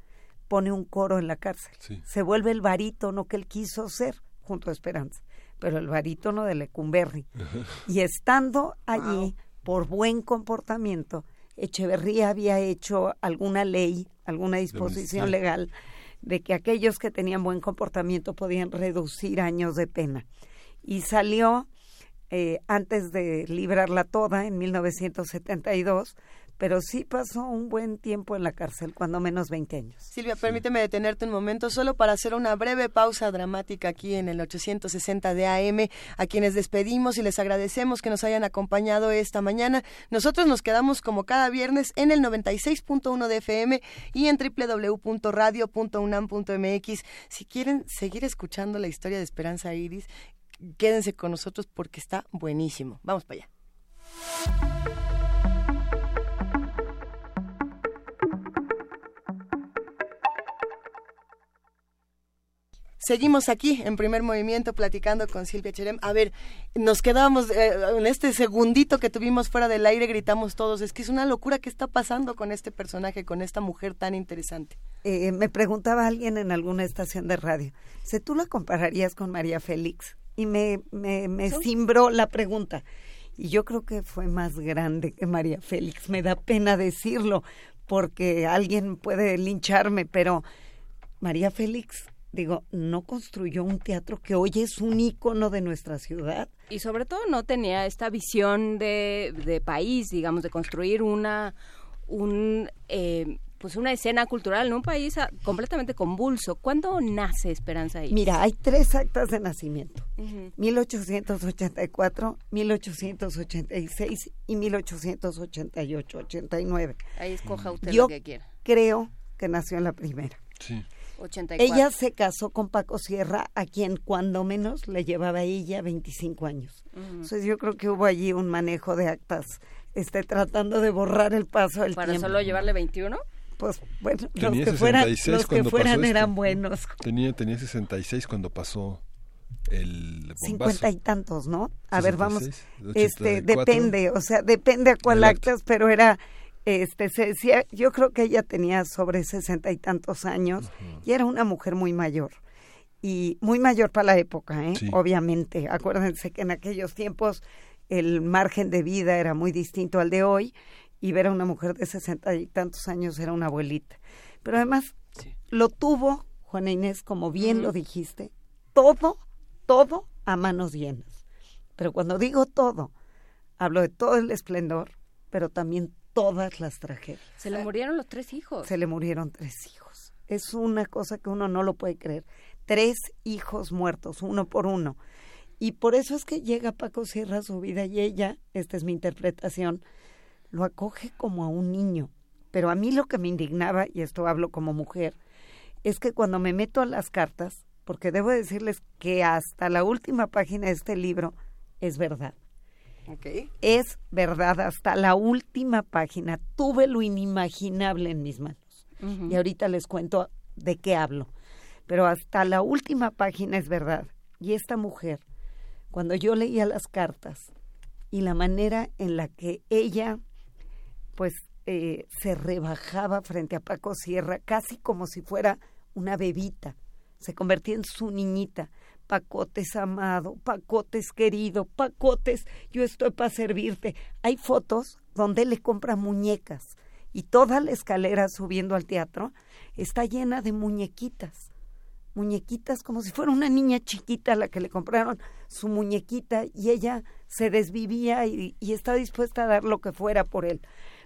pone 0.49 0.73
un 0.73 0.87
coro 0.87 1.19
en 1.19 1.27
la 1.27 1.37
cárcel. 1.37 1.75
Sí. 1.79 2.01
Se 2.07 2.23
vuelve 2.23 2.53
el 2.53 2.63
barítono 2.63 3.27
que 3.27 3.37
él 3.37 3.47
quiso 3.47 3.91
ser 3.91 4.23
junto 4.41 4.71
a 4.71 4.73
Esperanza, 4.73 5.23
pero 5.59 5.77
el 5.77 5.89
barítono 5.89 6.45
de 6.45 6.55
Lecumberri. 6.55 7.27
Y 7.89 8.01
estando 8.01 8.75
allí, 8.87 9.37
por 9.63 9.87
buen 9.87 10.23
comportamiento, 10.23 11.27
Echeverría 11.57 12.29
había 12.29 12.59
hecho 12.59 13.15
alguna 13.21 13.65
ley, 13.65 14.09
alguna 14.25 14.59
disposición 14.59 15.31
legal 15.31 15.71
de 16.23 16.43
que 16.43 16.55
aquellos 16.55 16.99
que 16.99 17.11
tenían 17.11 17.43
buen 17.43 17.61
comportamiento 17.61 18.35
podían 18.35 18.71
reducir 18.71 19.41
años 19.41 19.77
de 19.77 19.87
pena. 19.87 20.27
Y 20.83 21.03
salió 21.03 21.69
eh, 22.31 22.59
antes 22.67 23.13
de 23.13 23.45
librarla 23.49 24.05
toda 24.05 24.47
en 24.47 24.59
1972, 24.59 26.17
pero 26.59 26.81
sí 26.81 27.05
pasó 27.05 27.45
un 27.45 27.69
buen 27.69 27.99
tiempo 27.99 28.37
en 28.37 28.43
la 28.43 28.53
cárcel, 28.53 28.95
cuando 28.95 29.21
menos 29.21 29.49
20 29.49 29.77
años. 29.77 30.03
Silvia, 30.03 30.37
permíteme 30.37 30.81
detenerte 30.81 31.25
un 31.25 31.33
momento 31.33 31.71
solo 31.71 31.95
para 31.95 32.13
hacer 32.13 32.35
una 32.35 32.55
breve 32.57 32.89
pausa 32.89 33.31
dramática 33.31 33.89
aquí 33.89 34.15
en 34.15 34.29
el 34.29 34.41
860 34.41 35.35
de 35.35 35.47
AM, 35.47 35.89
a 36.17 36.27
quienes 36.27 36.55
despedimos 36.55 37.19
y 37.19 37.23
les 37.23 37.39
agradecemos 37.39 38.03
que 38.03 38.11
nos 38.11 38.25
hayan 38.25 38.45
acompañado 38.45 39.11
esta 39.11 39.43
mañana. 39.43 39.83
Nosotros 40.11 40.47
nos 40.47 40.63
quedamos 40.63 41.01
como 41.01 41.25
cada 41.25 41.49
viernes 41.51 41.93
en 41.97 42.11
el 42.11 42.21
96.1 42.21 43.29
de 43.29 43.37
FM 43.37 43.83
y 44.15 44.29
en 44.29 44.39
www.radio.unam.mx. 44.39 47.03
Si 47.29 47.45
quieren 47.45 47.85
seguir 47.87 48.25
escuchando 48.25 48.79
la 48.79 48.89
historia 48.89 49.19
de 49.19 49.25
Esperanza 49.25 49.75
Iris, 49.75 50.07
quédense 50.77 51.15
con 51.15 51.31
nosotros 51.31 51.67
porque 51.67 52.01
está 52.01 52.25
buenísimo. 52.31 53.01
Vamos 53.03 53.25
para 53.25 53.41
allá. 53.41 53.49
Seguimos 63.07 63.49
aquí 63.49 63.83
en 63.85 63.95
primer 63.95 64.25
movimiento 64.25 64.73
platicando 64.73 65.29
con 65.29 65.47
Silvia 65.47 65.71
Cherem. 65.71 65.97
A 66.03 66.13
ver, 66.13 66.33
nos 66.75 67.03
quedamos 67.03 67.49
eh, 67.53 67.71
en 67.97 68.05
este 68.05 68.33
segundito 68.33 68.99
que 68.99 69.11
tuvimos 69.11 69.49
fuera 69.49 69.69
del 69.69 69.87
aire, 69.87 70.09
gritamos 70.09 70.57
todos. 70.57 70.81
Es 70.81 70.93
que 70.93 71.03
es 71.03 71.09
una 71.09 71.25
locura 71.25 71.61
que 71.61 71.69
está 71.69 71.87
pasando 71.87 72.35
con 72.35 72.51
este 72.51 72.73
personaje, 72.73 73.25
con 73.25 73.43
esta 73.43 73.61
mujer 73.61 73.95
tan 73.95 74.17
interesante. 74.17 74.77
Eh, 75.05 75.31
me 75.31 75.49
preguntaba 75.49 76.05
alguien 76.05 76.37
en 76.37 76.51
alguna 76.51 76.83
estación 76.83 77.29
de 77.29 77.37
radio, 77.37 77.73
si 78.03 78.19
tú 78.19 78.35
la 78.35 78.47
compararías 78.47 79.15
con 79.15 79.31
María 79.31 79.61
Félix, 79.61 80.17
y 80.35 80.47
me, 80.47 80.81
me, 80.91 81.29
me 81.29 81.53
cimbró 81.53 82.11
la 82.11 82.27
pregunta. 82.27 82.83
Y 83.37 83.51
yo 83.51 83.65
creo 83.65 83.83
que 83.83 84.03
fue 84.03 84.27
más 84.27 84.59
grande 84.59 85.13
que 85.13 85.27
María 85.27 85.61
Félix. 85.61 86.09
Me 86.09 86.23
da 86.23 86.35
pena 86.35 86.77
decirlo, 86.77 87.45
porque 87.87 88.49
alguien 88.49 88.97
puede 88.97 89.39
lincharme, 89.39 90.07
pero 90.07 90.43
María 91.21 91.53
Félix, 91.53 92.07
digo, 92.37 92.63
no 92.71 93.03
construyó 93.03 93.65
un 93.65 93.81
teatro 93.81 94.21
que 94.23 94.37
hoy 94.37 94.51
es 94.55 94.79
un 94.79 95.01
ícono 95.01 95.51
de 95.51 95.61
nuestra 95.61 95.99
ciudad. 95.99 96.49
Y 96.71 96.79
sobre 96.79 97.05
todo 97.07 97.21
no 97.29 97.43
tenía 97.43 97.87
esta 97.87 98.09
visión 98.11 98.79
de, 98.79 99.35
de 99.45 99.61
país, 99.61 100.07
digamos, 100.11 100.45
de 100.45 100.51
construir 100.51 101.03
una, 101.03 101.55
un, 102.07 102.71
eh, 102.89 103.39
pues 103.59 103.75
una 103.77 103.91
escena 103.91 104.27
cultural 104.27 104.67
en 104.67 104.75
un 104.75 104.83
país 104.83 105.17
ah, 105.19 105.31
completamente 105.43 105.95
convulso. 105.95 106.57
¿Cuándo 106.57 107.01
nace 107.01 107.51
Esperanza 107.51 108.01
Iris? 108.05 108.13
Mira, 108.13 108.43
hay 108.43 108.53
tres 108.53 108.95
actas 108.95 109.29
de 109.31 109.41
nacimiento. 109.41 110.05
Ujú. 110.19 110.53
1884, 110.57 112.39
1886 112.51 114.31
y 114.47 114.57
1888, 114.57 116.19
89. 116.19 116.97
Ahí 117.19 117.33
escoja 117.33 117.73
usted 117.73 117.91
Yo 117.93 118.03
lo 118.03 118.09
que 118.09 118.23
quiera. 118.23 118.47
creo 118.63 119.11
que 119.37 119.49
nació 119.49 119.79
en 119.79 119.85
la 119.85 119.93
primera. 119.93 120.39
Sí. 120.61 120.83
84. 121.19 121.65
Ella 121.75 121.91
se 121.91 122.13
casó 122.13 122.51
con 122.51 122.69
Paco 122.69 122.99
Sierra, 122.99 123.47
a 123.55 123.65
quien 123.67 123.97
cuando 123.97 124.45
menos 124.45 124.87
le 124.89 125.05
llevaba 125.05 125.43
ella 125.43 125.83
25 125.83 126.47
años. 126.47 126.85
Ujú. 126.95 127.05
Entonces 127.05 127.45
yo 127.45 127.59
creo 127.59 127.77
que 127.77 127.89
hubo 127.89 128.05
allí 128.05 128.33
un 128.33 128.49
manejo 128.49 128.97
de 128.97 129.09
actas, 129.09 129.47
este, 129.95 130.23
tratando 130.23 130.81
de 130.81 130.91
borrar 130.91 131.33
el 131.35 131.47
paso 131.47 131.83
del 131.83 131.95
¿Para 131.95 132.13
tiempo. 132.13 132.27
solo 132.29 132.41
llevarle 132.43 132.73
21? 132.73 133.17
Pues 133.57 133.81
bueno, 134.03 134.29
los 134.35 134.51
Tenía 134.53 134.65
que 134.67 134.73
fueran, 134.75 135.03
66 135.05 135.37
los 135.37 135.47
que 135.47 135.65
fueran 135.71 135.95
esto. 136.05 136.07
eran 136.19 136.35
buenos. 136.35 136.81
Tenía, 137.01 137.33
tenía 137.33 137.59
66 137.59 138.27
cuando 138.27 138.51
pasó 138.51 139.01
el 139.71 140.21
bombazo. 140.21 140.45
Cincuenta 140.47 140.91
y 140.91 140.97
tantos, 140.97 141.47
¿no? 141.47 141.71
A 141.91 142.01
ver, 142.03 142.17
vamos. 142.17 142.43
66, 142.45 142.95
Este, 142.95 143.23
84. 143.39 143.57
depende, 143.65 144.11
o 144.11 144.21
sea, 144.21 144.43
depende 144.43 144.91
a 144.91 144.97
cuál 145.03 145.25
actas, 145.25 145.63
pero 145.65 145.89
era, 145.89 146.19
este, 146.67 147.09
se 147.09 147.27
decía, 147.27 147.65
yo 147.71 147.93
creo 147.93 148.11
que 148.11 148.25
ella 148.25 148.43
tenía 148.43 148.85
sobre 148.85 149.23
sesenta 149.25 149.71
y 149.71 149.79
tantos 149.79 150.25
años 150.25 150.71
y 151.05 151.13
era 151.13 151.25
una 151.25 151.45
mujer 151.45 151.77
muy 151.77 151.93
mayor. 151.93 152.33
Y 153.01 153.39
muy 153.41 153.61
mayor 153.61 153.91
para 153.91 154.07
la 154.07 154.19
época, 154.19 154.69
¿eh? 154.69 154.75
Sí. 154.75 154.91
Obviamente. 154.93 155.69
Acuérdense 155.71 156.33
que 156.33 156.43
en 156.43 156.51
aquellos 156.51 156.95
tiempos 156.95 157.43
el 157.89 158.21
margen 158.21 158.69
de 158.69 158.83
vida 158.83 159.19
era 159.19 159.33
muy 159.33 159.53
distinto 159.53 160.01
al 160.01 160.11
de 160.11 160.25
hoy 160.25 160.55
y 161.01 161.13
ver 161.13 161.29
a 161.29 161.33
una 161.33 161.45
mujer 161.45 161.75
de 161.75 161.87
sesenta 161.87 162.35
y 162.35 162.49
tantos 162.49 162.89
años 162.89 163.19
era 163.21 163.33
una 163.33 163.47
abuelita. 163.47 164.01
Pero 164.43 164.57
además 164.57 164.97
lo 165.51 165.69
tuvo, 165.69 166.27
Juana 166.43 166.73
Inés, 166.73 167.05
como 167.05 167.31
bien 167.31 167.63
lo 167.63 167.71
dijiste, 167.71 168.33
todo, 168.73 169.21
todo 169.67 170.09
a 170.25 170.35
manos 170.35 170.73
llenas. 170.73 171.27
Pero 171.77 171.93
cuando 171.93 172.19
digo 172.19 172.45
todo, 172.45 172.91
hablo 173.57 173.83
de 173.83 173.89
todo 173.89 174.17
el 174.17 174.33
esplendor, 174.33 174.93
pero 175.31 175.49
también 175.49 175.95
todas 176.17 176.61
las 176.61 176.79
tragedias. 176.79 177.21
Se 177.37 177.51
le 177.51 177.63
murieron 177.63 177.99
los 177.99 178.07
tres 178.07 178.33
hijos. 178.33 178.67
Se 178.67 178.79
le 178.79 178.87
murieron 178.87 179.31
tres 179.31 179.67
hijos. 179.67 180.15
Es 180.29 180.55
una 180.55 180.87
cosa 180.87 181.19
que 181.19 181.29
uno 181.29 181.47
no 181.47 181.63
lo 181.63 181.75
puede 181.75 181.99
creer. 181.99 182.25
Tres 182.65 182.97
hijos 183.23 183.71
muertos, 183.71 184.23
uno 184.23 184.47
por 184.47 184.67
uno. 184.67 184.97
Y 185.59 185.73
por 185.73 185.95
eso 185.95 186.17
es 186.17 186.25
que 186.25 186.41
llega 186.41 186.73
Paco 186.73 187.05
Sierra 187.05 187.39
a 187.39 187.43
su 187.43 187.61
vida 187.61 187.85
y 187.85 188.01
ella, 188.01 188.39
esta 188.55 188.79
es 188.79 188.85
mi 188.85 188.93
interpretación, 188.93 189.83
lo 190.51 190.65
acoge 190.65 191.13
como 191.19 191.45
a 191.45 191.49
un 191.49 191.71
niño. 191.71 192.09
Pero 192.51 192.71
a 192.71 192.75
mí 192.75 192.93
lo 192.93 193.05
que 193.05 193.19
me 193.19 193.29
indignaba, 193.29 193.85
y 193.87 194.01
esto 194.01 194.27
hablo 194.27 194.49
como 194.49 194.73
mujer, 194.73 195.19
es 195.85 195.99
que 196.01 196.13
cuando 196.13 196.39
me 196.39 196.55
meto 196.55 196.81
a 196.81 196.87
las 196.87 197.11
cartas, 197.11 197.67
porque 197.85 198.11
debo 198.11 198.31
decirles 198.31 198.83
que 198.99 199.23
hasta 199.23 199.69
la 199.69 199.85
última 199.85 200.29
página 200.29 200.69
de 200.69 200.73
este 200.73 200.97
libro 200.97 201.35
es 201.81 201.99
verdad. 201.99 202.35
Es 203.61 203.99
verdad, 204.11 204.61
hasta 204.61 204.97
la 204.97 205.15
última 205.15 205.83
página 205.83 206.41
tuve 206.57 206.87
lo 206.87 207.03
inimaginable 207.03 208.11
en 208.11 208.23
mis 208.23 208.41
manos. 208.41 208.89
Y 209.01 209.35
ahorita 209.35 209.69
les 209.69 209.87
cuento 209.87 210.31
de 210.57 210.77
qué 210.77 210.97
hablo. 210.97 211.29
Pero 211.87 212.07
hasta 212.07 212.45
la 212.45 212.63
última 212.63 213.11
página 213.11 213.59
es 213.59 213.69
verdad. 213.69 214.07
Y 214.41 214.55
esta 214.55 214.77
mujer, 214.77 215.21
cuando 215.91 216.15
yo 216.15 216.35
leía 216.35 216.67
las 216.67 216.89
cartas 216.89 217.39
y 218.11 218.23
la 218.23 218.35
manera 218.35 218.91
en 218.99 219.17
la 219.17 219.29
que 219.29 219.63
ella, 219.71 220.19
pues, 221.15 221.35
eh, 221.67 222.07
se 222.21 222.35
rebajaba 222.35 223.23
frente 223.23 223.57
a 223.57 223.61
Paco 223.61 223.95
Sierra, 223.95 224.39
casi 224.39 224.79
como 224.79 225.07
si 225.07 225.21
fuera 225.21 225.59
una 225.95 226.17
bebita, 226.17 226.77
se 227.19 227.35
convertía 227.35 227.75
en 227.75 227.85
su 227.85 228.11
niñita. 228.11 228.71
Pacotes 229.07 229.77
amado, 229.77 230.37
Pacotes 230.43 231.13
querido, 231.13 231.65
Pacotes, 231.65 232.47
yo 232.73 232.83
estoy 232.83 233.11
para 233.11 233.31
servirte. 233.31 233.95
Hay 234.23 234.37
fotos 234.37 234.99
donde 235.15 235.45
le 235.45 235.59
compra 235.59 235.97
muñecas 235.97 236.77
y 237.13 237.23
toda 237.23 237.61
la 237.61 237.71
escalera 237.71 238.29
subiendo 238.29 238.75
al 238.75 238.85
teatro 238.85 239.33
está 239.77 240.05
llena 240.05 240.43
de 240.43 240.53
muñequitas. 240.53 241.53
Muñequitas 242.15 242.83
como 242.83 243.03
si 243.03 243.11
fuera 243.11 243.31
una 243.31 243.49
niña 243.49 243.79
chiquita 243.81 244.35
la 244.35 244.49
que 244.49 244.61
le 244.61 244.71
compraron 244.71 245.19
su 245.49 245.69
muñequita 245.69 246.45
y 246.53 246.71
ella 246.71 247.05
se 247.27 247.51
desvivía 247.51 248.27
y, 248.27 248.57
y 248.59 248.73
está 248.73 248.95
dispuesta 248.95 249.45
a 249.45 249.47
dar 249.47 249.65
lo 249.65 249.79
que 249.79 249.93
fuera 249.93 250.25
por 250.25 250.45
él. 250.45 250.61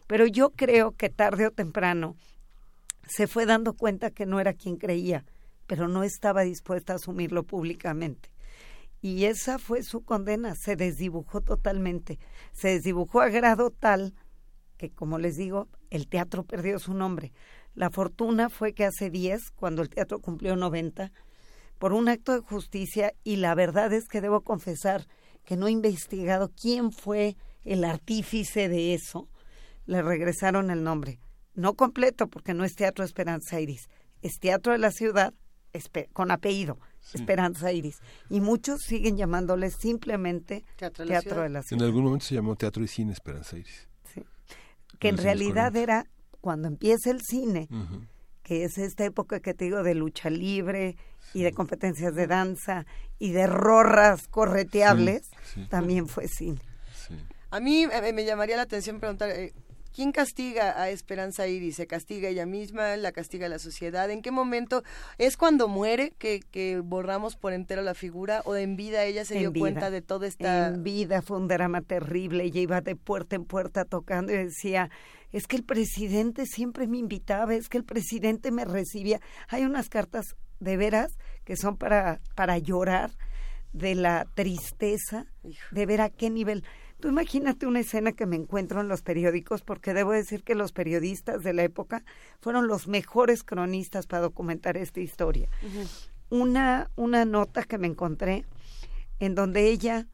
Pero 0.06 0.26
yo 0.26 0.50
creo 0.50 0.92
que 0.92 1.10
tarde 1.10 1.46
o 1.46 1.50
temprano 1.50 2.16
se 3.06 3.26
fue 3.26 3.44
dando 3.44 3.74
cuenta 3.74 4.10
que 4.10 4.26
no 4.26 4.40
era 4.40 4.54
quien 4.54 4.76
creía, 4.76 5.24
pero 5.70 5.86
no 5.86 6.02
estaba 6.02 6.42
dispuesta 6.42 6.94
a 6.94 6.96
asumirlo 6.96 7.44
públicamente. 7.44 8.32
Y 9.00 9.26
esa 9.26 9.60
fue 9.60 9.84
su 9.84 10.02
condena, 10.02 10.56
se 10.56 10.74
desdibujó 10.74 11.42
totalmente, 11.42 12.18
se 12.50 12.70
desdibujó 12.70 13.20
a 13.20 13.28
grado 13.28 13.70
tal 13.70 14.12
que, 14.76 14.90
como 14.90 15.20
les 15.20 15.36
digo, 15.36 15.68
el 15.90 16.08
teatro 16.08 16.42
perdió 16.42 16.80
su 16.80 16.92
nombre. 16.92 17.32
La 17.76 17.88
fortuna 17.88 18.50
fue 18.50 18.72
que 18.74 18.84
hace 18.84 19.10
10, 19.10 19.52
cuando 19.52 19.82
el 19.82 19.90
teatro 19.90 20.18
cumplió 20.18 20.56
90, 20.56 21.12
por 21.78 21.92
un 21.92 22.08
acto 22.08 22.32
de 22.32 22.40
justicia, 22.40 23.14
y 23.22 23.36
la 23.36 23.54
verdad 23.54 23.92
es 23.92 24.08
que 24.08 24.20
debo 24.20 24.40
confesar 24.40 25.06
que 25.44 25.56
no 25.56 25.68
he 25.68 25.70
investigado 25.70 26.50
quién 26.60 26.90
fue 26.90 27.36
el 27.62 27.84
artífice 27.84 28.68
de 28.68 28.94
eso, 28.94 29.28
le 29.86 30.02
regresaron 30.02 30.72
el 30.72 30.82
nombre. 30.82 31.20
No 31.54 31.74
completo, 31.74 32.26
porque 32.26 32.54
no 32.54 32.64
es 32.64 32.74
Teatro 32.74 33.04
Esperanza 33.04 33.60
Iris, 33.60 33.88
es 34.20 34.40
Teatro 34.40 34.72
de 34.72 34.78
la 34.78 34.90
Ciudad 34.90 35.32
con 36.12 36.30
apellido, 36.30 36.78
Esperanza 37.14 37.72
Iris. 37.72 37.98
Y 38.28 38.40
muchos 38.40 38.80
siguen 38.82 39.16
llamándole 39.16 39.70
simplemente 39.70 40.64
Teatro 40.76 41.06
Teatro, 41.06 41.30
de 41.30 41.36
la 41.36 41.42
de 41.44 41.50
la 41.50 41.58
En 41.60 41.64
Ciudad. 41.64 41.84
algún 41.86 42.04
momento 42.04 42.26
se 42.26 42.34
llamó 42.34 42.56
Teatro 42.56 42.82
y 42.84 42.88
Cine 42.88 43.12
Esperanza 43.12 43.56
Iris. 43.58 43.88
que 44.98 45.08
en 45.08 45.16
realidad 45.16 45.72
40. 45.72 45.80
era 45.80 46.04
cuando 46.40 46.68
empieza 46.68 47.10
el 47.10 47.20
cine, 47.22 47.68
que 48.42 48.64
es 48.64 48.76
esta 48.78 49.04
época 49.04 49.40
que 49.40 49.54
te 49.54 49.64
digo 49.64 49.82
de 49.82 49.94
lucha 49.94 50.28
libre 50.30 50.96
y 51.34 51.42
de 51.42 51.52
competencias 51.52 52.14
de 52.14 52.26
danza 52.26 52.84
y 53.18 53.32
de 53.32 53.46
rorras 53.46 54.26
correteables, 54.28 55.22
Sí, 55.44 55.62
sí. 55.62 55.66
también 55.68 56.06
fue 56.08 56.26
cine. 56.28 56.60
A 57.52 57.60
mí 57.60 57.82
eh, 57.84 58.12
me 58.12 58.24
llamaría 58.24 58.56
la 58.56 58.62
atención 58.62 59.00
preguntar, 59.00 59.30
eh, 59.30 59.52
¿quién 59.94 60.12
castiga 60.12 60.80
a 60.80 60.90
Esperanza 60.90 61.46
Iris? 61.46 61.76
¿Se 61.76 61.86
castiga 61.86 62.28
ella 62.28 62.46
misma? 62.46 62.96
¿La 62.96 63.12
castiga 63.12 63.48
la 63.48 63.58
sociedad? 63.58 64.10
¿En 64.10 64.22
qué 64.22 64.30
momento? 64.30 64.82
¿Es 65.18 65.36
cuando 65.36 65.68
muere 65.68 66.12
que, 66.18 66.40
que 66.50 66.80
borramos 66.80 67.36
por 67.36 67.52
entero 67.52 67.82
la 67.82 67.94
figura 67.94 68.42
o 68.44 68.56
en 68.56 68.76
vida 68.76 69.04
ella 69.04 69.24
se 69.24 69.38
dio 69.38 69.52
vida. 69.52 69.60
cuenta 69.62 69.90
de 69.90 70.02
toda 70.02 70.26
esta... 70.26 70.68
En 70.68 70.82
vida 70.82 71.22
fue 71.22 71.38
un 71.38 71.48
drama 71.48 71.80
terrible. 71.82 72.44
Ella 72.44 72.60
iba 72.60 72.80
de 72.80 72.96
puerta 72.96 73.36
en 73.36 73.44
puerta 73.44 73.84
tocando 73.84 74.32
y 74.32 74.36
decía, 74.36 74.90
es 75.32 75.46
que 75.46 75.56
el 75.56 75.64
presidente 75.64 76.46
siempre 76.46 76.86
me 76.86 76.98
invitaba, 76.98 77.54
es 77.54 77.68
que 77.68 77.78
el 77.78 77.84
presidente 77.84 78.50
me 78.50 78.64
recibía. 78.64 79.20
Hay 79.48 79.64
unas 79.64 79.88
cartas 79.88 80.36
de 80.58 80.76
veras 80.76 81.16
que 81.44 81.56
son 81.56 81.76
para, 81.76 82.20
para 82.34 82.58
llorar 82.58 83.10
de 83.72 83.94
la 83.94 84.26
tristeza, 84.34 85.26
de 85.70 85.86
ver 85.86 86.00
a 86.00 86.10
qué 86.10 86.30
nivel. 86.30 86.64
Tú 87.00 87.08
imagínate 87.08 87.66
una 87.66 87.80
escena 87.80 88.12
que 88.12 88.26
me 88.26 88.36
encuentro 88.36 88.80
en 88.80 88.88
los 88.88 89.00
periódicos, 89.00 89.62
porque 89.62 89.94
debo 89.94 90.12
decir 90.12 90.44
que 90.44 90.54
los 90.54 90.72
periodistas 90.72 91.42
de 91.42 91.54
la 91.54 91.62
época 91.62 92.04
fueron 92.40 92.68
los 92.68 92.88
mejores 92.88 93.42
cronistas 93.42 94.06
para 94.06 94.22
documentar 94.22 94.76
esta 94.76 95.00
historia. 95.00 95.48
Una, 96.28 96.90
una 96.96 97.24
nota 97.24 97.64
que 97.64 97.78
me 97.78 97.86
encontré 97.86 98.44
en 99.18 99.34
donde 99.34 99.68
ella, 99.68 100.08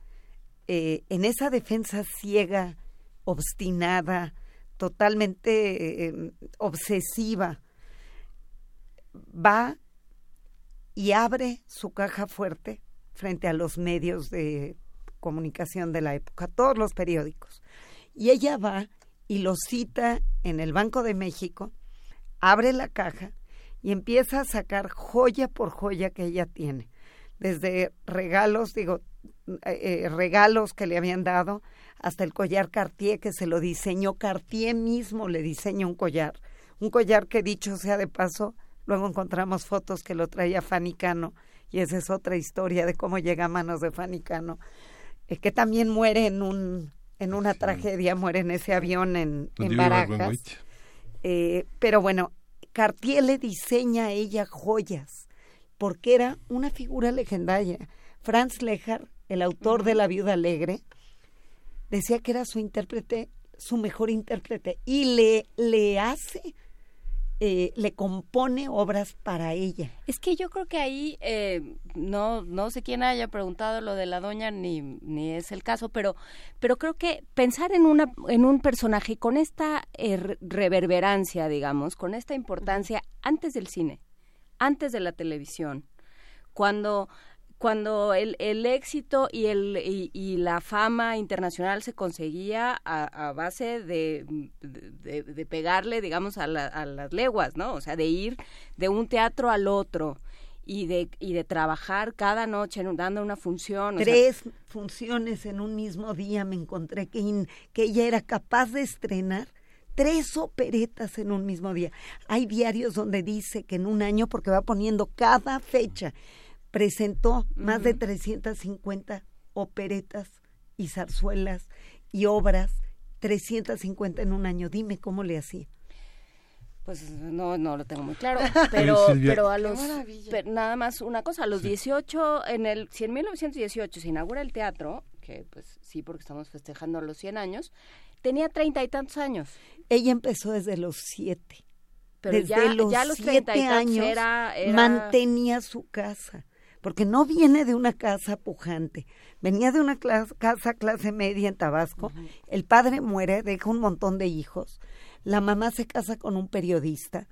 eh, 0.68 1.04
en 1.08 1.24
esa 1.24 1.50
defensa 1.50 2.04
ciega, 2.04 2.76
obstinada, 3.24 4.34
totalmente 4.76 6.06
eh, 6.06 6.32
obsesiva, 6.58 7.60
va 9.34 9.78
y 10.94 11.12
abre 11.12 11.62
su 11.66 11.90
caja 11.90 12.26
fuerte 12.26 12.80
frente 13.14 13.48
a 13.48 13.52
los 13.52 13.76
medios 13.76 14.30
de 14.30 14.76
comunicación 15.26 15.90
de 15.90 16.02
la 16.02 16.14
época, 16.14 16.46
todos 16.46 16.78
los 16.78 16.94
periódicos. 16.94 17.60
Y 18.14 18.30
ella 18.30 18.58
va 18.58 18.88
y 19.26 19.38
los 19.38 19.58
cita 19.66 20.20
en 20.44 20.60
el 20.60 20.72
Banco 20.72 21.02
de 21.02 21.14
México, 21.14 21.72
abre 22.38 22.72
la 22.72 22.86
caja 22.86 23.32
y 23.82 23.90
empieza 23.90 24.42
a 24.42 24.44
sacar 24.44 24.88
joya 24.88 25.48
por 25.48 25.70
joya 25.70 26.10
que 26.10 26.26
ella 26.26 26.46
tiene, 26.46 26.88
desde 27.40 27.92
regalos, 28.06 28.72
digo, 28.72 29.00
eh, 29.64 30.04
eh, 30.04 30.08
regalos 30.10 30.74
que 30.74 30.86
le 30.86 30.96
habían 30.96 31.24
dado, 31.24 31.60
hasta 32.00 32.22
el 32.22 32.32
collar 32.32 32.70
Cartier 32.70 33.18
que 33.18 33.32
se 33.32 33.48
lo 33.48 33.58
diseñó, 33.58 34.14
Cartier 34.14 34.76
mismo 34.76 35.28
le 35.28 35.42
diseña 35.42 35.88
un 35.88 35.96
collar, 35.96 36.40
un 36.78 36.90
collar 36.90 37.26
que 37.26 37.42
dicho 37.42 37.76
sea 37.78 37.96
de 37.96 38.06
paso, 38.06 38.54
luego 38.86 39.08
encontramos 39.08 39.66
fotos 39.66 40.04
que 40.04 40.14
lo 40.14 40.28
traía 40.28 40.62
Fanny 40.62 40.94
Cano, 40.94 41.34
y 41.68 41.80
esa 41.80 41.98
es 41.98 42.10
otra 42.10 42.36
historia 42.36 42.86
de 42.86 42.94
cómo 42.94 43.18
llega 43.18 43.46
a 43.46 43.48
manos 43.48 43.80
de 43.80 43.90
Fanny 43.90 44.20
Cano, 44.20 44.58
que 45.26 45.52
también 45.52 45.88
muere 45.88 46.26
en 46.26 46.42
un 46.42 46.92
en 47.18 47.34
una 47.34 47.54
tragedia, 47.54 48.14
muere 48.14 48.40
en 48.40 48.50
ese 48.50 48.74
avión 48.74 49.16
en, 49.16 49.50
Lo 49.56 49.64
en 49.64 49.76
Barajas. 49.76 50.38
Eh, 51.22 51.66
pero 51.78 52.00
bueno, 52.00 52.32
Cartier 52.72 53.24
le 53.24 53.38
diseña 53.38 54.06
a 54.06 54.12
ella 54.12 54.44
joyas, 54.44 55.28
porque 55.78 56.14
era 56.14 56.38
una 56.48 56.70
figura 56.70 57.10
legendaria. 57.12 57.78
Franz 58.20 58.60
Lehar, 58.60 59.08
el 59.28 59.42
autor 59.42 59.82
de 59.82 59.94
La 59.94 60.06
Viuda 60.06 60.34
Alegre, 60.34 60.82
decía 61.90 62.18
que 62.18 62.32
era 62.32 62.44
su 62.44 62.58
intérprete, 62.58 63.30
su 63.56 63.76
mejor 63.78 64.10
intérprete, 64.10 64.78
y 64.84 65.16
le, 65.16 65.46
le 65.56 65.98
hace, 65.98 66.54
eh, 67.40 67.72
le 67.76 67.92
compone 67.94 68.68
obras 68.68 69.14
para 69.22 69.52
ella. 69.52 69.90
Es 70.06 70.18
que 70.18 70.36
yo 70.36 70.48
creo 70.48 70.66
que 70.66 70.78
ahí 70.78 71.18
eh, 71.20 71.76
no 71.94 72.42
no 72.42 72.70
sé 72.70 72.82
quién 72.82 73.02
haya 73.02 73.28
preguntado 73.28 73.80
lo 73.82 73.94
de 73.94 74.06
la 74.06 74.20
doña 74.20 74.50
ni 74.50 74.80
ni 74.80 75.32
es 75.32 75.52
el 75.52 75.62
caso, 75.62 75.90
pero 75.90 76.16
pero 76.60 76.78
creo 76.78 76.94
que 76.94 77.24
pensar 77.34 77.72
en 77.72 77.84
una 77.84 78.06
en 78.28 78.44
un 78.46 78.60
personaje 78.60 79.16
con 79.18 79.36
esta 79.36 79.82
eh, 79.98 80.16
re- 80.16 80.38
reverberancia, 80.40 81.48
digamos, 81.48 81.94
con 81.94 82.14
esta 82.14 82.34
importancia 82.34 83.02
antes 83.22 83.52
del 83.52 83.66
cine, 83.66 84.00
antes 84.58 84.92
de 84.92 85.00
la 85.00 85.12
televisión, 85.12 85.84
cuando 86.54 87.08
cuando 87.58 88.12
el, 88.12 88.36
el 88.38 88.66
éxito 88.66 89.28
y, 89.32 89.46
el, 89.46 89.80
y, 90.12 90.36
la 90.36 90.60
fama 90.60 91.16
internacional 91.16 91.82
se 91.82 91.94
conseguía 91.94 92.80
a, 92.84 93.32
base 93.32 93.80
de, 93.82 94.26
de, 94.60 95.46
pegarle, 95.46 96.00
digamos, 96.00 96.36
a, 96.36 96.46
la- 96.46 96.66
a 96.66 96.84
las 96.84 97.12
leguas, 97.12 97.56
¿no? 97.56 97.72
O 97.74 97.80
sea, 97.80 97.96
de 97.96 98.04
ir 98.06 98.36
de 98.76 98.88
un 98.90 99.08
teatro 99.08 99.48
al 99.50 99.68
otro 99.68 100.18
y 100.66 100.86
de, 100.86 101.08
y 101.18 101.32
de 101.32 101.44
trabajar 101.44 102.12
cada 102.14 102.46
noche 102.46 102.80
en 102.82 102.96
dando 102.96 103.22
una 103.22 103.36
función. 103.36 103.96
Tres 103.96 104.42
funciones 104.66 105.46
en 105.46 105.60
un 105.60 105.76
mismo 105.76 106.12
día 106.12 106.44
me 106.44 106.56
encontré 106.56 107.06
que, 107.06 107.46
que 107.72 107.84
ella 107.84 108.06
era 108.06 108.20
capaz 108.20 108.72
de 108.72 108.82
estrenar 108.82 109.48
tres 109.94 110.36
operetas 110.36 111.18
en 111.18 111.32
un 111.32 111.46
mismo 111.46 111.72
día. 111.72 111.90
Hay 112.28 112.46
diarios 112.46 112.94
donde 112.94 113.22
dice 113.22 113.64
que 113.64 113.76
en 113.76 113.86
un 113.86 114.02
año, 114.02 114.26
porque 114.26 114.50
va 114.50 114.60
poniendo 114.60 115.06
cada 115.06 115.58
fecha, 115.58 116.12
presentó 116.80 117.46
más 117.54 117.82
de 117.82 117.94
350 117.94 119.24
operetas 119.54 120.28
y 120.76 120.88
zarzuelas 120.88 121.70
y 122.12 122.26
obras, 122.26 122.70
350 123.20 124.20
en 124.20 124.34
un 124.34 124.44
año. 124.44 124.68
Dime 124.68 124.98
cómo 124.98 125.24
le 125.24 125.38
hacía. 125.38 125.66
Pues 126.84 127.10
no, 127.10 127.56
no 127.56 127.78
lo 127.78 127.86
tengo 127.86 128.02
muy 128.02 128.14
claro, 128.14 128.40
pero, 128.70 129.06
pero 129.24 129.48
a 129.48 129.56
los, 129.56 129.80
pero 130.30 130.50
nada 130.52 130.76
más 130.76 131.00
una 131.00 131.22
cosa, 131.22 131.44
a 131.44 131.46
los 131.46 131.62
18, 131.62 132.46
en 132.46 132.66
el, 132.66 132.90
si 132.92 133.04
en 133.04 133.14
1918 133.14 133.98
se 133.98 134.08
inaugura 134.08 134.42
el 134.42 134.52
teatro, 134.52 135.02
que 135.22 135.46
pues 135.48 135.78
sí, 135.80 136.02
porque 136.02 136.20
estamos 136.20 136.50
festejando 136.50 137.00
los 137.00 137.16
100 137.16 137.38
años, 137.38 137.72
tenía 138.20 138.50
treinta 138.50 138.84
y 138.84 138.88
tantos 138.88 139.16
años. 139.16 139.48
Ella 139.88 140.12
empezó 140.12 140.52
desde 140.52 140.76
los 140.76 140.96
siete. 140.98 141.64
Pero 142.20 142.36
desde 142.36 142.48
ya- 142.50 142.74
los 142.74 142.92
ya 142.92 143.00
a 143.00 143.04
los 143.06 143.16
treinta 143.16 143.56
y 143.56 143.60
siete 143.60 143.74
años 143.74 144.04
era- 144.06 144.54
era- 144.58 144.72
mantenía 144.74 145.62
su 145.62 145.86
casa. 145.90 146.44
Porque 146.86 147.04
no 147.04 147.26
viene 147.26 147.64
de 147.64 147.74
una 147.74 147.94
casa 147.94 148.36
pujante, 148.36 149.08
venía 149.40 149.72
de 149.72 149.80
una 149.80 149.98
clas- 149.98 150.32
casa 150.38 150.72
clase 150.72 151.10
media 151.10 151.48
en 151.48 151.56
Tabasco. 151.56 152.12
El 152.46 152.64
padre 152.64 153.00
muere, 153.00 153.42
deja 153.42 153.68
un 153.68 153.80
montón 153.80 154.18
de 154.18 154.28
hijos. 154.28 154.78
La 155.24 155.40
mamá 155.40 155.72
se 155.72 155.88
casa 155.88 156.16
con 156.16 156.36
un 156.36 156.46
periodista 156.46 157.26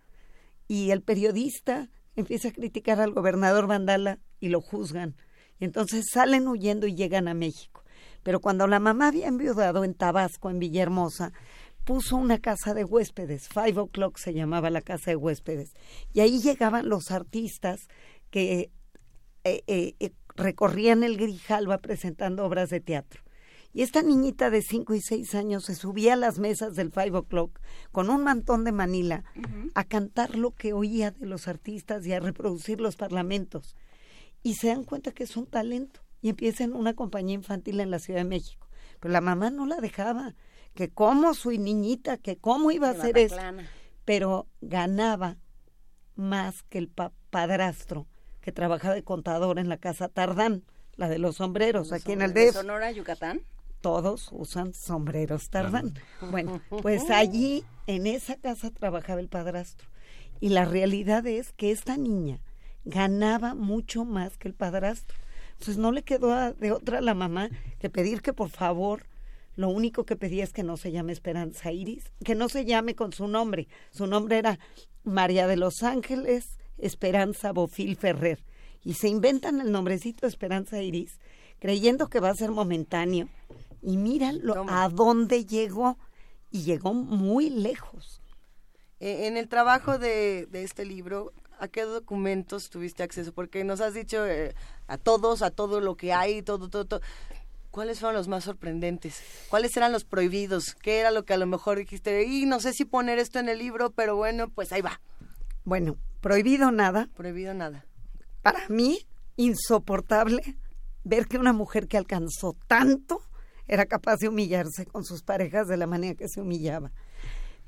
y 0.67 0.91
el 0.91 1.03
periodista 1.03 1.89
empieza 2.17 2.49
a 2.49 2.53
criticar 2.53 3.01
al 3.01 3.13
gobernador 3.13 3.69
Vandala 3.69 4.19
y 4.41 4.49
lo 4.49 4.61
juzgan. 4.61 5.15
Y 5.61 5.67
entonces 5.67 6.07
salen 6.13 6.49
huyendo 6.49 6.89
y 6.89 6.97
llegan 6.97 7.29
a 7.29 7.35
México. 7.35 7.85
Pero 8.25 8.41
cuando 8.41 8.67
la 8.67 8.81
mamá 8.81 9.07
había 9.07 9.29
enviudado 9.29 9.85
en 9.85 9.95
Tabasco, 9.95 10.51
en 10.51 10.59
Villahermosa, 10.59 11.33
puso 11.85 12.17
una 12.17 12.41
casa 12.41 12.75
de 12.75 12.83
huéspedes, 12.83 13.47
Five 13.47 13.79
O'Clock 13.79 14.19
se 14.19 14.35
llamaba 14.35 14.71
la 14.71 14.83
casa 14.83 15.13
de 15.13 15.17
huéspedes, 15.17 15.75
y 16.13 16.23
ahí 16.23 16.41
llegaban 16.41 16.89
los 16.89 17.13
artistas 17.13 17.87
que 18.31 18.73
eh, 19.45 19.63
eh, 19.67 19.95
eh, 20.01 20.11
recorrían 20.37 21.03
el 21.05 21.17
Grijalva 21.17 21.79
presentando 21.79 22.45
obras 22.45 22.71
de 22.71 22.81
teatro. 22.81 23.23
Y 23.73 23.83
esta 23.83 24.03
niñita 24.03 24.51
de 24.51 24.63
5 24.63 24.95
y 24.95 25.01
6 25.01 25.35
años 25.35 25.65
se 25.65 25.75
subía 25.75 26.13
a 26.13 26.17
las 26.17 26.39
mesas 26.39 26.77
del 26.77 26.93
Five 26.93 27.19
O'Clock 27.19 27.59
con 27.91 28.09
un 28.09 28.23
mantón 28.23 28.63
de 28.65 28.71
Manila 28.73 29.25
a 29.75 29.83
cantar 29.85 30.37
lo 30.37 30.53
que 30.53 30.73
oía 30.73 31.11
de 31.11 31.27
los 31.27 31.49
artistas 31.49 32.07
y 32.07 32.13
a 32.13 32.21
reproducir 32.21 32.81
los 32.81 32.95
parlamentos. 32.97 33.75
Y 34.45 34.55
se 34.55 34.69
dan 34.69 34.85
cuenta 34.85 35.11
que 35.11 35.25
es 35.25 35.37
un 35.37 35.47
talento 35.47 36.01
y 36.23 36.29
empieza 36.29 36.63
en 36.63 36.73
una 36.73 36.95
compañía 36.95 37.35
infantil 37.35 37.81
en 37.81 37.91
la 37.91 37.99
Ciudad 37.99 38.21
de 38.21 38.29
México. 38.29 38.69
Pero 39.01 39.11
la 39.13 39.21
mamá 39.21 39.51
no 39.51 39.67
la 39.67 39.77
dejaba, 39.81 40.37
que 40.75 40.91
cómo 40.91 41.35
su 41.35 41.51
niñita, 41.51 42.17
que 42.17 42.37
cómo 42.37 42.71
iba 42.71 42.89
a 42.89 42.93
hacer 42.93 43.19
eso. 43.19 43.35
Pero 44.05 44.47
ganaba 44.61 45.37
más 46.15 46.63
que 46.63 46.79
el 46.79 46.89
pa- 46.89 47.13
padrastro 47.31 48.07
que 48.45 48.53
trabajaba 48.53 48.95
de 48.95 49.03
contador 49.03 49.59
en 49.59 49.71
la 49.71 49.79
casa 49.79 50.09
Tardán, 50.09 50.65
la 50.97 51.09
de 51.09 51.19
los 51.19 51.37
sombreros, 51.37 51.93
aquí 51.93 52.13
en 52.13 52.21
el 52.21 52.35
¿De 52.35 52.49
DF 52.49 52.53
Sonora, 52.57 52.93
Yucatán? 52.93 53.41
todos 53.81 54.29
usan 54.33 54.75
sombreros 54.75 55.49
tardán. 55.49 55.95
Bueno, 56.31 56.61
pues 56.83 57.09
allí 57.11 57.65
en 57.87 58.07
esa 58.07 58.37
casa 58.37 58.71
trabajaba 58.71 59.21
el 59.21 59.29
padrastro. 59.29 59.89
Y 60.41 60.51
la 60.51 60.67
realidad 60.67 61.27
es 61.27 61.53
que 61.53 61.71
esta 61.71 61.97
niña 61.97 62.39
ganaba 62.85 63.55
mucho 63.55 64.05
más 64.05 64.37
que 64.37 64.49
el 64.49 64.55
padrastro. 64.55 65.17
Entonces 65.53 65.79
no 65.79 65.91
le 65.91 66.03
quedó 66.03 66.33
a- 66.35 66.53
de 66.53 66.71
otra 66.73 66.99
a 66.99 67.03
la 67.03 67.15
mamá 67.15 67.49
que 67.79 67.89
pedir 67.89 68.21
que 68.21 68.35
por 68.35 68.51
favor, 68.51 69.05
lo 69.57 69.69
único 69.71 70.05
que 70.05 70.17
pedía 70.17 70.45
es 70.45 70.53
que 70.53 70.63
no 70.65 70.77
se 70.77 70.93
llame 70.93 71.13
Esperanza 71.15 71.73
Iris, 71.73 72.13
que 72.25 72.35
no 72.35 72.49
se 72.51 72.67
llame 72.67 72.95
con 72.95 73.13
su 73.15 73.27
nombre. 73.27 73.69
Su 73.91 74.07
nombre 74.07 74.37
era 74.39 74.59
María 75.03 75.47
de 75.47 75.57
los 75.57 75.83
Ángeles 75.83 76.59
Esperanza 76.79 77.53
Bofil 77.53 77.97
Ferrer. 77.97 78.43
Y 78.83 78.95
se 78.95 79.09
inventan 79.09 79.61
el 79.61 79.73
nombrecito 79.73 80.27
Esperanza 80.27 80.83
Iris, 80.83 81.19
creyendo 81.59 82.09
que 82.09 82.21
va 82.21 82.31
a 82.31 82.35
ser 82.35 82.51
momentáneo. 82.51 83.29
Y 83.83 83.97
míralo 83.97 84.67
a 84.69 84.89
dónde 84.89 85.45
llegó. 85.45 85.99
Y 86.51 86.63
llegó 86.63 86.95
muy 86.95 87.51
lejos. 87.51 88.21
Eh, 89.01 89.27
en 89.27 89.37
el 89.37 89.49
trabajo 89.49 89.99
de, 89.99 90.47
de 90.51 90.63
este 90.63 90.85
libro, 90.85 91.33
¿a 91.59 91.69
qué 91.69 91.83
documentos 91.83 92.71
tuviste 92.71 93.03
acceso? 93.03 93.33
Porque 93.33 93.65
nos 93.65 93.81
has 93.81 93.95
dicho 93.95 94.27
eh, 94.27 94.55
a 94.87 94.99
todos, 94.99 95.43
a 95.43 95.51
todo 95.51 95.81
lo 95.81 95.97
que 95.97 96.13
hay, 96.13 96.43
todo, 96.43 96.69
todo, 96.69 96.85
todo. 96.85 97.01
¿Cuáles 97.71 97.99
fueron 97.99 98.15
los 98.15 98.29
más 98.29 98.45
sorprendentes? 98.45 99.21
¿Cuáles 99.49 99.77
eran 99.77 99.91
los 99.91 100.05
prohibidos? 100.05 100.77
¿Qué 100.77 101.01
era 101.01 101.11
lo 101.11 101.25
que 101.25 101.35
a 101.35 101.39
lo 101.39 101.47
mejor 101.47 101.79
dijiste? 101.79 102.23
Y 102.25 102.47
no 102.47 102.61
sé 102.61 102.73
si 102.73 102.85
poner 102.85 103.19
esto 103.19 103.41
en 103.41 103.49
el 103.49 103.59
libro, 103.59 103.91
pero 103.91 104.15
bueno, 104.15 104.49
pues 104.49 104.73
ahí 104.73 104.81
va. 104.81 105.01
Bueno, 105.65 105.97
prohibido 106.25 106.71
nada. 106.71 107.11
Prohibido 107.15 107.53
nada. 107.53 107.85
Para 108.41 108.67
mí, 108.71 108.99
insoportable 109.37 110.57
ver 111.05 111.27
que 111.27 111.37
una 111.37 111.53
mujer 111.53 111.87
que 111.87 111.99
alcanzó 111.99 112.57
tanto 112.67 113.21
era 113.67 113.85
capaz 113.85 114.17
de 114.17 114.29
humillarse 114.29 114.87
con 114.87 115.05
sus 115.05 115.23
parejas 115.23 115.69
de 115.69 115.77
la 115.77 115.87
manera 115.87 116.15
que 116.15 116.29
se 116.29 116.41
humillaba. 116.41 116.93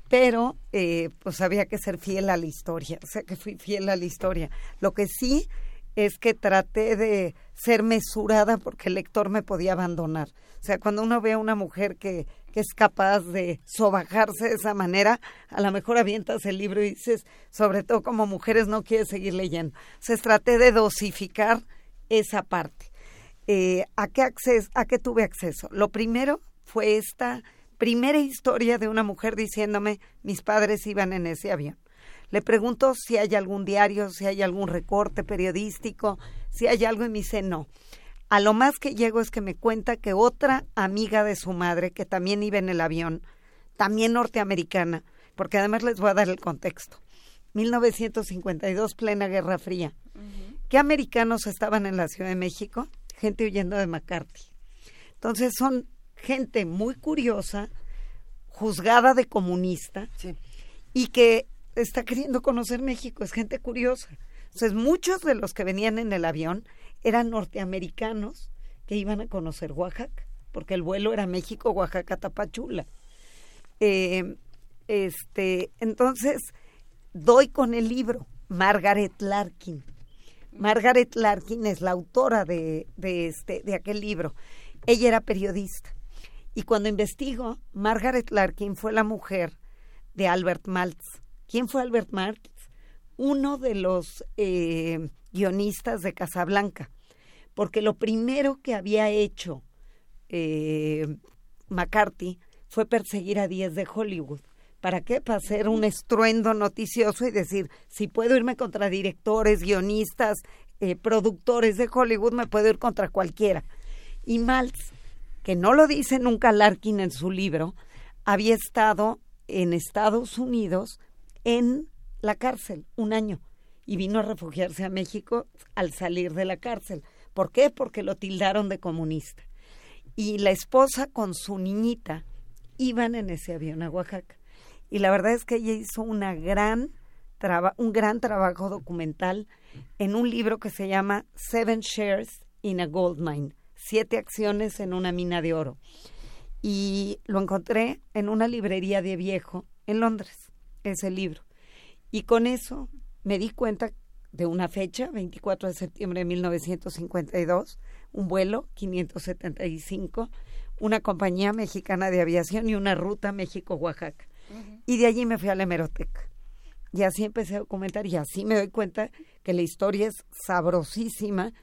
Pero, 0.09 0.57
eh, 0.71 1.09
pues 1.19 1.39
había 1.41 1.67
que 1.67 1.77
ser 1.77 1.99
fiel 1.99 2.31
a 2.31 2.37
la 2.37 2.47
historia, 2.47 2.97
o 3.03 3.05
sea 3.05 3.21
que 3.21 3.35
fui 3.35 3.57
fiel 3.57 3.89
a 3.89 3.95
la 3.95 4.05
historia. 4.05 4.49
Lo 4.79 4.91
que 4.91 5.05
sí 5.05 5.47
es 5.95 6.17
que 6.17 6.33
traté 6.33 6.95
de 6.95 7.35
ser 7.53 7.83
mesurada 7.83 8.57
porque 8.57 8.89
el 8.89 8.95
lector 8.95 9.29
me 9.29 9.43
podía 9.43 9.73
abandonar. 9.73 10.29
O 10.29 10.63
sea, 10.63 10.79
cuando 10.79 11.03
uno 11.03 11.21
ve 11.21 11.33
a 11.33 11.37
una 11.37 11.53
mujer 11.53 11.97
que, 11.97 12.25
es 12.59 12.73
capaz 12.75 13.21
de 13.21 13.59
sobajarse 13.65 14.49
de 14.49 14.55
esa 14.55 14.73
manera, 14.73 15.19
a 15.49 15.61
lo 15.61 15.71
mejor 15.71 15.97
avientas 15.97 16.45
el 16.45 16.57
libro 16.57 16.83
y 16.83 16.91
dices, 16.91 17.25
sobre 17.49 17.83
todo 17.83 18.01
como 18.03 18.25
mujeres 18.25 18.67
no 18.67 18.83
quieres 18.83 19.09
seguir 19.09 19.33
leyendo. 19.33 19.77
Entonces 19.95 20.21
traté 20.21 20.57
de 20.57 20.71
dosificar 20.71 21.63
esa 22.09 22.43
parte. 22.43 22.91
Eh, 23.47 23.85
¿a, 23.95 24.07
qué 24.07 24.23
acceso, 24.23 24.69
¿A 24.75 24.85
qué 24.85 24.99
tuve 24.99 25.23
acceso? 25.23 25.69
Lo 25.71 25.89
primero 25.89 26.41
fue 26.63 26.97
esta 26.97 27.43
primera 27.77 28.17
historia 28.17 28.77
de 28.77 28.87
una 28.87 29.03
mujer 29.03 29.35
diciéndome, 29.35 29.99
mis 30.23 30.41
padres 30.41 30.85
iban 30.87 31.13
en 31.13 31.27
ese 31.27 31.51
avión. 31.51 31.77
Le 32.29 32.41
pregunto 32.41 32.93
si 32.93 33.17
hay 33.17 33.35
algún 33.35 33.63
diario, 33.63 34.09
si 34.09 34.25
hay 34.25 34.41
algún 34.41 34.67
recorte 34.67 35.23
periodístico, 35.23 36.19
si 36.49 36.67
hay 36.67 36.83
algo 36.83 37.05
y 37.05 37.09
me 37.09 37.19
dice 37.19 37.41
no. 37.41 37.67
A 38.29 38.39
lo 38.39 38.53
más 38.53 38.77
que 38.79 38.93
llego 38.93 39.21
es 39.21 39.31
que 39.31 39.41
me 39.41 39.55
cuenta 39.55 39.95
que 39.95 40.13
otra 40.13 40.65
amiga 40.75 41.23
de 41.23 41.35
su 41.35 41.53
madre, 41.53 41.91
que 41.91 42.05
también 42.05 42.43
iba 42.43 42.57
en 42.57 42.69
el 42.69 42.81
avión, 42.81 43.21
también 43.77 44.13
norteamericana, 44.13 45.03
porque 45.35 45.57
además 45.57 45.83
les 45.83 45.99
voy 45.99 46.09
a 46.09 46.15
dar 46.15 46.27
el 46.27 46.39
contexto. 46.39 47.01
1952, 47.53 48.95
plena 48.95 49.27
Guerra 49.27 49.57
Fría. 49.57 49.93
¿Qué 50.67 50.77
americanos 50.77 51.47
estaban 51.47 51.85
en 51.85 51.95
la 51.95 52.07
Ciudad 52.07 52.29
de 52.29 52.35
México? 52.35 52.87
Gente 53.15 53.45
huyendo 53.45 53.77
de 53.77 53.87
McCarthy. 53.87 54.43
Entonces 55.13 55.53
son 55.57 55.87
gente 56.15 56.65
muy 56.65 56.95
curiosa, 56.95 57.69
juzgada 58.47 59.13
de 59.13 59.25
comunista, 59.25 60.09
y 60.93 61.07
que 61.07 61.47
está 61.75 62.03
queriendo 62.03 62.41
conocer 62.41 62.81
México, 62.81 63.23
es 63.23 63.31
gente 63.31 63.59
curiosa. 63.59 64.09
Entonces, 64.47 64.73
muchos 64.73 65.21
de 65.21 65.35
los 65.35 65.53
que 65.53 65.63
venían 65.63 65.99
en 65.99 66.11
el 66.11 66.25
avión 66.25 66.63
eran 67.03 67.29
norteamericanos 67.29 68.49
que 68.85 68.95
iban 68.95 69.21
a 69.21 69.27
conocer 69.27 69.71
Oaxaca, 69.71 70.27
porque 70.51 70.73
el 70.73 70.81
vuelo 70.81 71.13
era 71.13 71.27
México, 71.27 71.71
Oaxaca, 71.71 72.17
Tapachula. 72.17 72.87
Eh, 73.79 74.35
este, 74.87 75.71
entonces, 75.79 76.53
doy 77.13 77.49
con 77.49 77.73
el 77.73 77.89
libro, 77.89 78.27
Margaret 78.47 79.13
Larkin. 79.19 79.83
Margaret 80.51 81.15
Larkin 81.15 81.65
es 81.65 81.81
la 81.81 81.91
autora 81.91 82.45
de, 82.45 82.87
de, 82.95 83.27
este, 83.27 83.61
de 83.63 83.75
aquel 83.75 84.01
libro. 84.01 84.33
Ella 84.85 85.09
era 85.09 85.21
periodista. 85.21 85.93
Y 86.55 86.63
cuando 86.63 86.89
investigo, 86.89 87.59
Margaret 87.73 88.31
Larkin 88.31 88.75
fue 88.75 88.91
la 88.91 89.03
mujer 89.03 89.57
de 90.15 90.27
Albert 90.27 90.67
Maltz. 90.67 91.21
¿Quién 91.47 91.67
fue 91.67 91.81
Albert 91.81 92.09
Maltz? 92.11 92.49
Uno 93.17 93.57
de 93.57 93.75
los 93.75 94.23
eh, 94.37 95.09
guionistas 95.31 96.01
de 96.01 96.13
Casablanca. 96.13 96.89
Porque 97.53 97.81
lo 97.81 97.95
primero 97.95 98.59
que 98.61 98.75
había 98.75 99.09
hecho 99.09 99.63
eh, 100.29 101.17
McCarthy 101.69 102.39
fue 102.67 102.85
perseguir 102.85 103.39
a 103.39 103.47
10 103.47 103.75
de 103.75 103.87
Hollywood. 103.91 104.41
¿Para 104.79 105.01
qué? 105.01 105.21
Para 105.21 105.37
hacer 105.37 105.67
un 105.67 105.83
estruendo 105.83 106.53
noticioso 106.53 107.25
y 107.25 107.31
decir, 107.31 107.69
si 107.87 108.07
puedo 108.07 108.35
irme 108.35 108.55
contra 108.55 108.89
directores, 108.89 109.61
guionistas, 109.61 110.43
eh, 110.79 110.95
productores 110.95 111.77
de 111.77 111.89
Hollywood, 111.91 112.33
me 112.33 112.47
puedo 112.47 112.69
ir 112.69 112.77
contra 112.77 113.09
cualquiera. 113.09 113.63
Y 114.23 114.39
Maltz, 114.39 114.91
que 115.41 115.55
no 115.55 115.73
lo 115.73 115.87
dice 115.87 116.19
nunca 116.19 116.51
Larkin 116.51 116.99
en 116.99 117.11
su 117.11 117.31
libro, 117.31 117.73
había 118.23 118.53
estado 118.53 119.19
en 119.47 119.73
Estados 119.73 120.37
Unidos 120.37 120.99
en 121.43 121.87
la 122.27 122.35
cárcel 122.35 122.85
un 122.97 123.13
año 123.13 123.39
y 123.85 123.95
vino 123.95 124.19
a 124.19 124.21
refugiarse 124.21 124.83
a 124.83 124.89
México 124.89 125.47
al 125.75 125.93
salir 125.93 126.33
de 126.33 126.43
la 126.43 126.57
cárcel. 126.57 127.03
¿Por 127.33 127.53
qué? 127.53 127.69
Porque 127.69 128.03
lo 128.03 128.17
tildaron 128.17 128.67
de 128.67 128.79
comunista. 128.79 129.43
Y 130.17 130.39
la 130.39 130.51
esposa 130.51 131.07
con 131.07 131.33
su 131.33 131.57
niñita 131.57 132.25
iban 132.77 133.15
en 133.15 133.29
ese 133.29 133.53
avión 133.53 133.81
a 133.81 133.89
Oaxaca. 133.89 134.37
Y 134.89 134.99
la 134.99 135.09
verdad 135.09 135.31
es 135.31 135.45
que 135.45 135.55
ella 135.55 135.71
hizo 135.71 136.01
una 136.01 136.35
gran 136.35 136.91
un 137.77 137.93
gran 137.93 138.19
trabajo 138.19 138.67
documental 138.67 139.47
en 139.99 140.15
un 140.15 140.27
libro 140.27 140.57
que 140.57 140.71
se 140.71 140.87
llama 140.87 141.25
Seven 141.35 141.81
Shares 141.81 142.43
in 142.63 142.81
a 142.81 142.87
Gold 142.87 143.19
Mine, 143.19 143.55
siete 143.75 144.17
acciones 144.17 144.79
en 144.79 144.93
una 144.93 145.11
mina 145.11 145.41
de 145.41 145.53
oro. 145.53 145.77
Y 146.63 147.19
lo 147.25 147.39
encontré 147.39 148.01
en 148.15 148.27
una 148.27 148.47
librería 148.47 149.03
de 149.03 149.15
viejo 149.15 149.65
en 149.85 149.99
Londres, 149.99 150.51
ese 150.83 151.11
libro. 151.11 151.46
Y 152.11 152.23
con 152.23 152.47
eso 152.47 152.89
me 153.23 153.39
di 153.39 153.49
cuenta 153.49 153.91
de 154.31 154.45
una 154.45 154.69
fecha, 154.69 155.09
24 155.11 155.69
de 155.69 155.73
septiembre 155.73 156.19
de 156.21 156.25
1952, 156.25 157.79
un 158.11 158.27
vuelo 158.27 158.69
575, 158.75 160.29
una 160.79 160.99
compañía 160.99 161.53
mexicana 161.53 162.11
de 162.11 162.21
aviación 162.21 162.69
y 162.69 162.75
una 162.75 162.95
ruta 162.95 163.31
México-Oaxaca. 163.31 164.27
Y 164.85 164.97
de 164.97 165.07
allí 165.07 165.25
me 165.25 165.37
fui 165.37 165.49
a 165.49 165.55
la 165.55 165.63
hemeroteca. 165.63 166.29
Y 166.93 167.03
así 167.03 167.25
empecé 167.25 167.55
a 167.55 167.59
documentar 167.59 168.07
y 168.07 168.15
así 168.15 168.45
me 168.45 168.55
doy 168.55 168.69
cuenta 168.69 169.11
que 169.43 169.53
la 169.53 169.61
historia 169.61 170.07
es 170.07 170.25
sabrosísima 170.31 171.53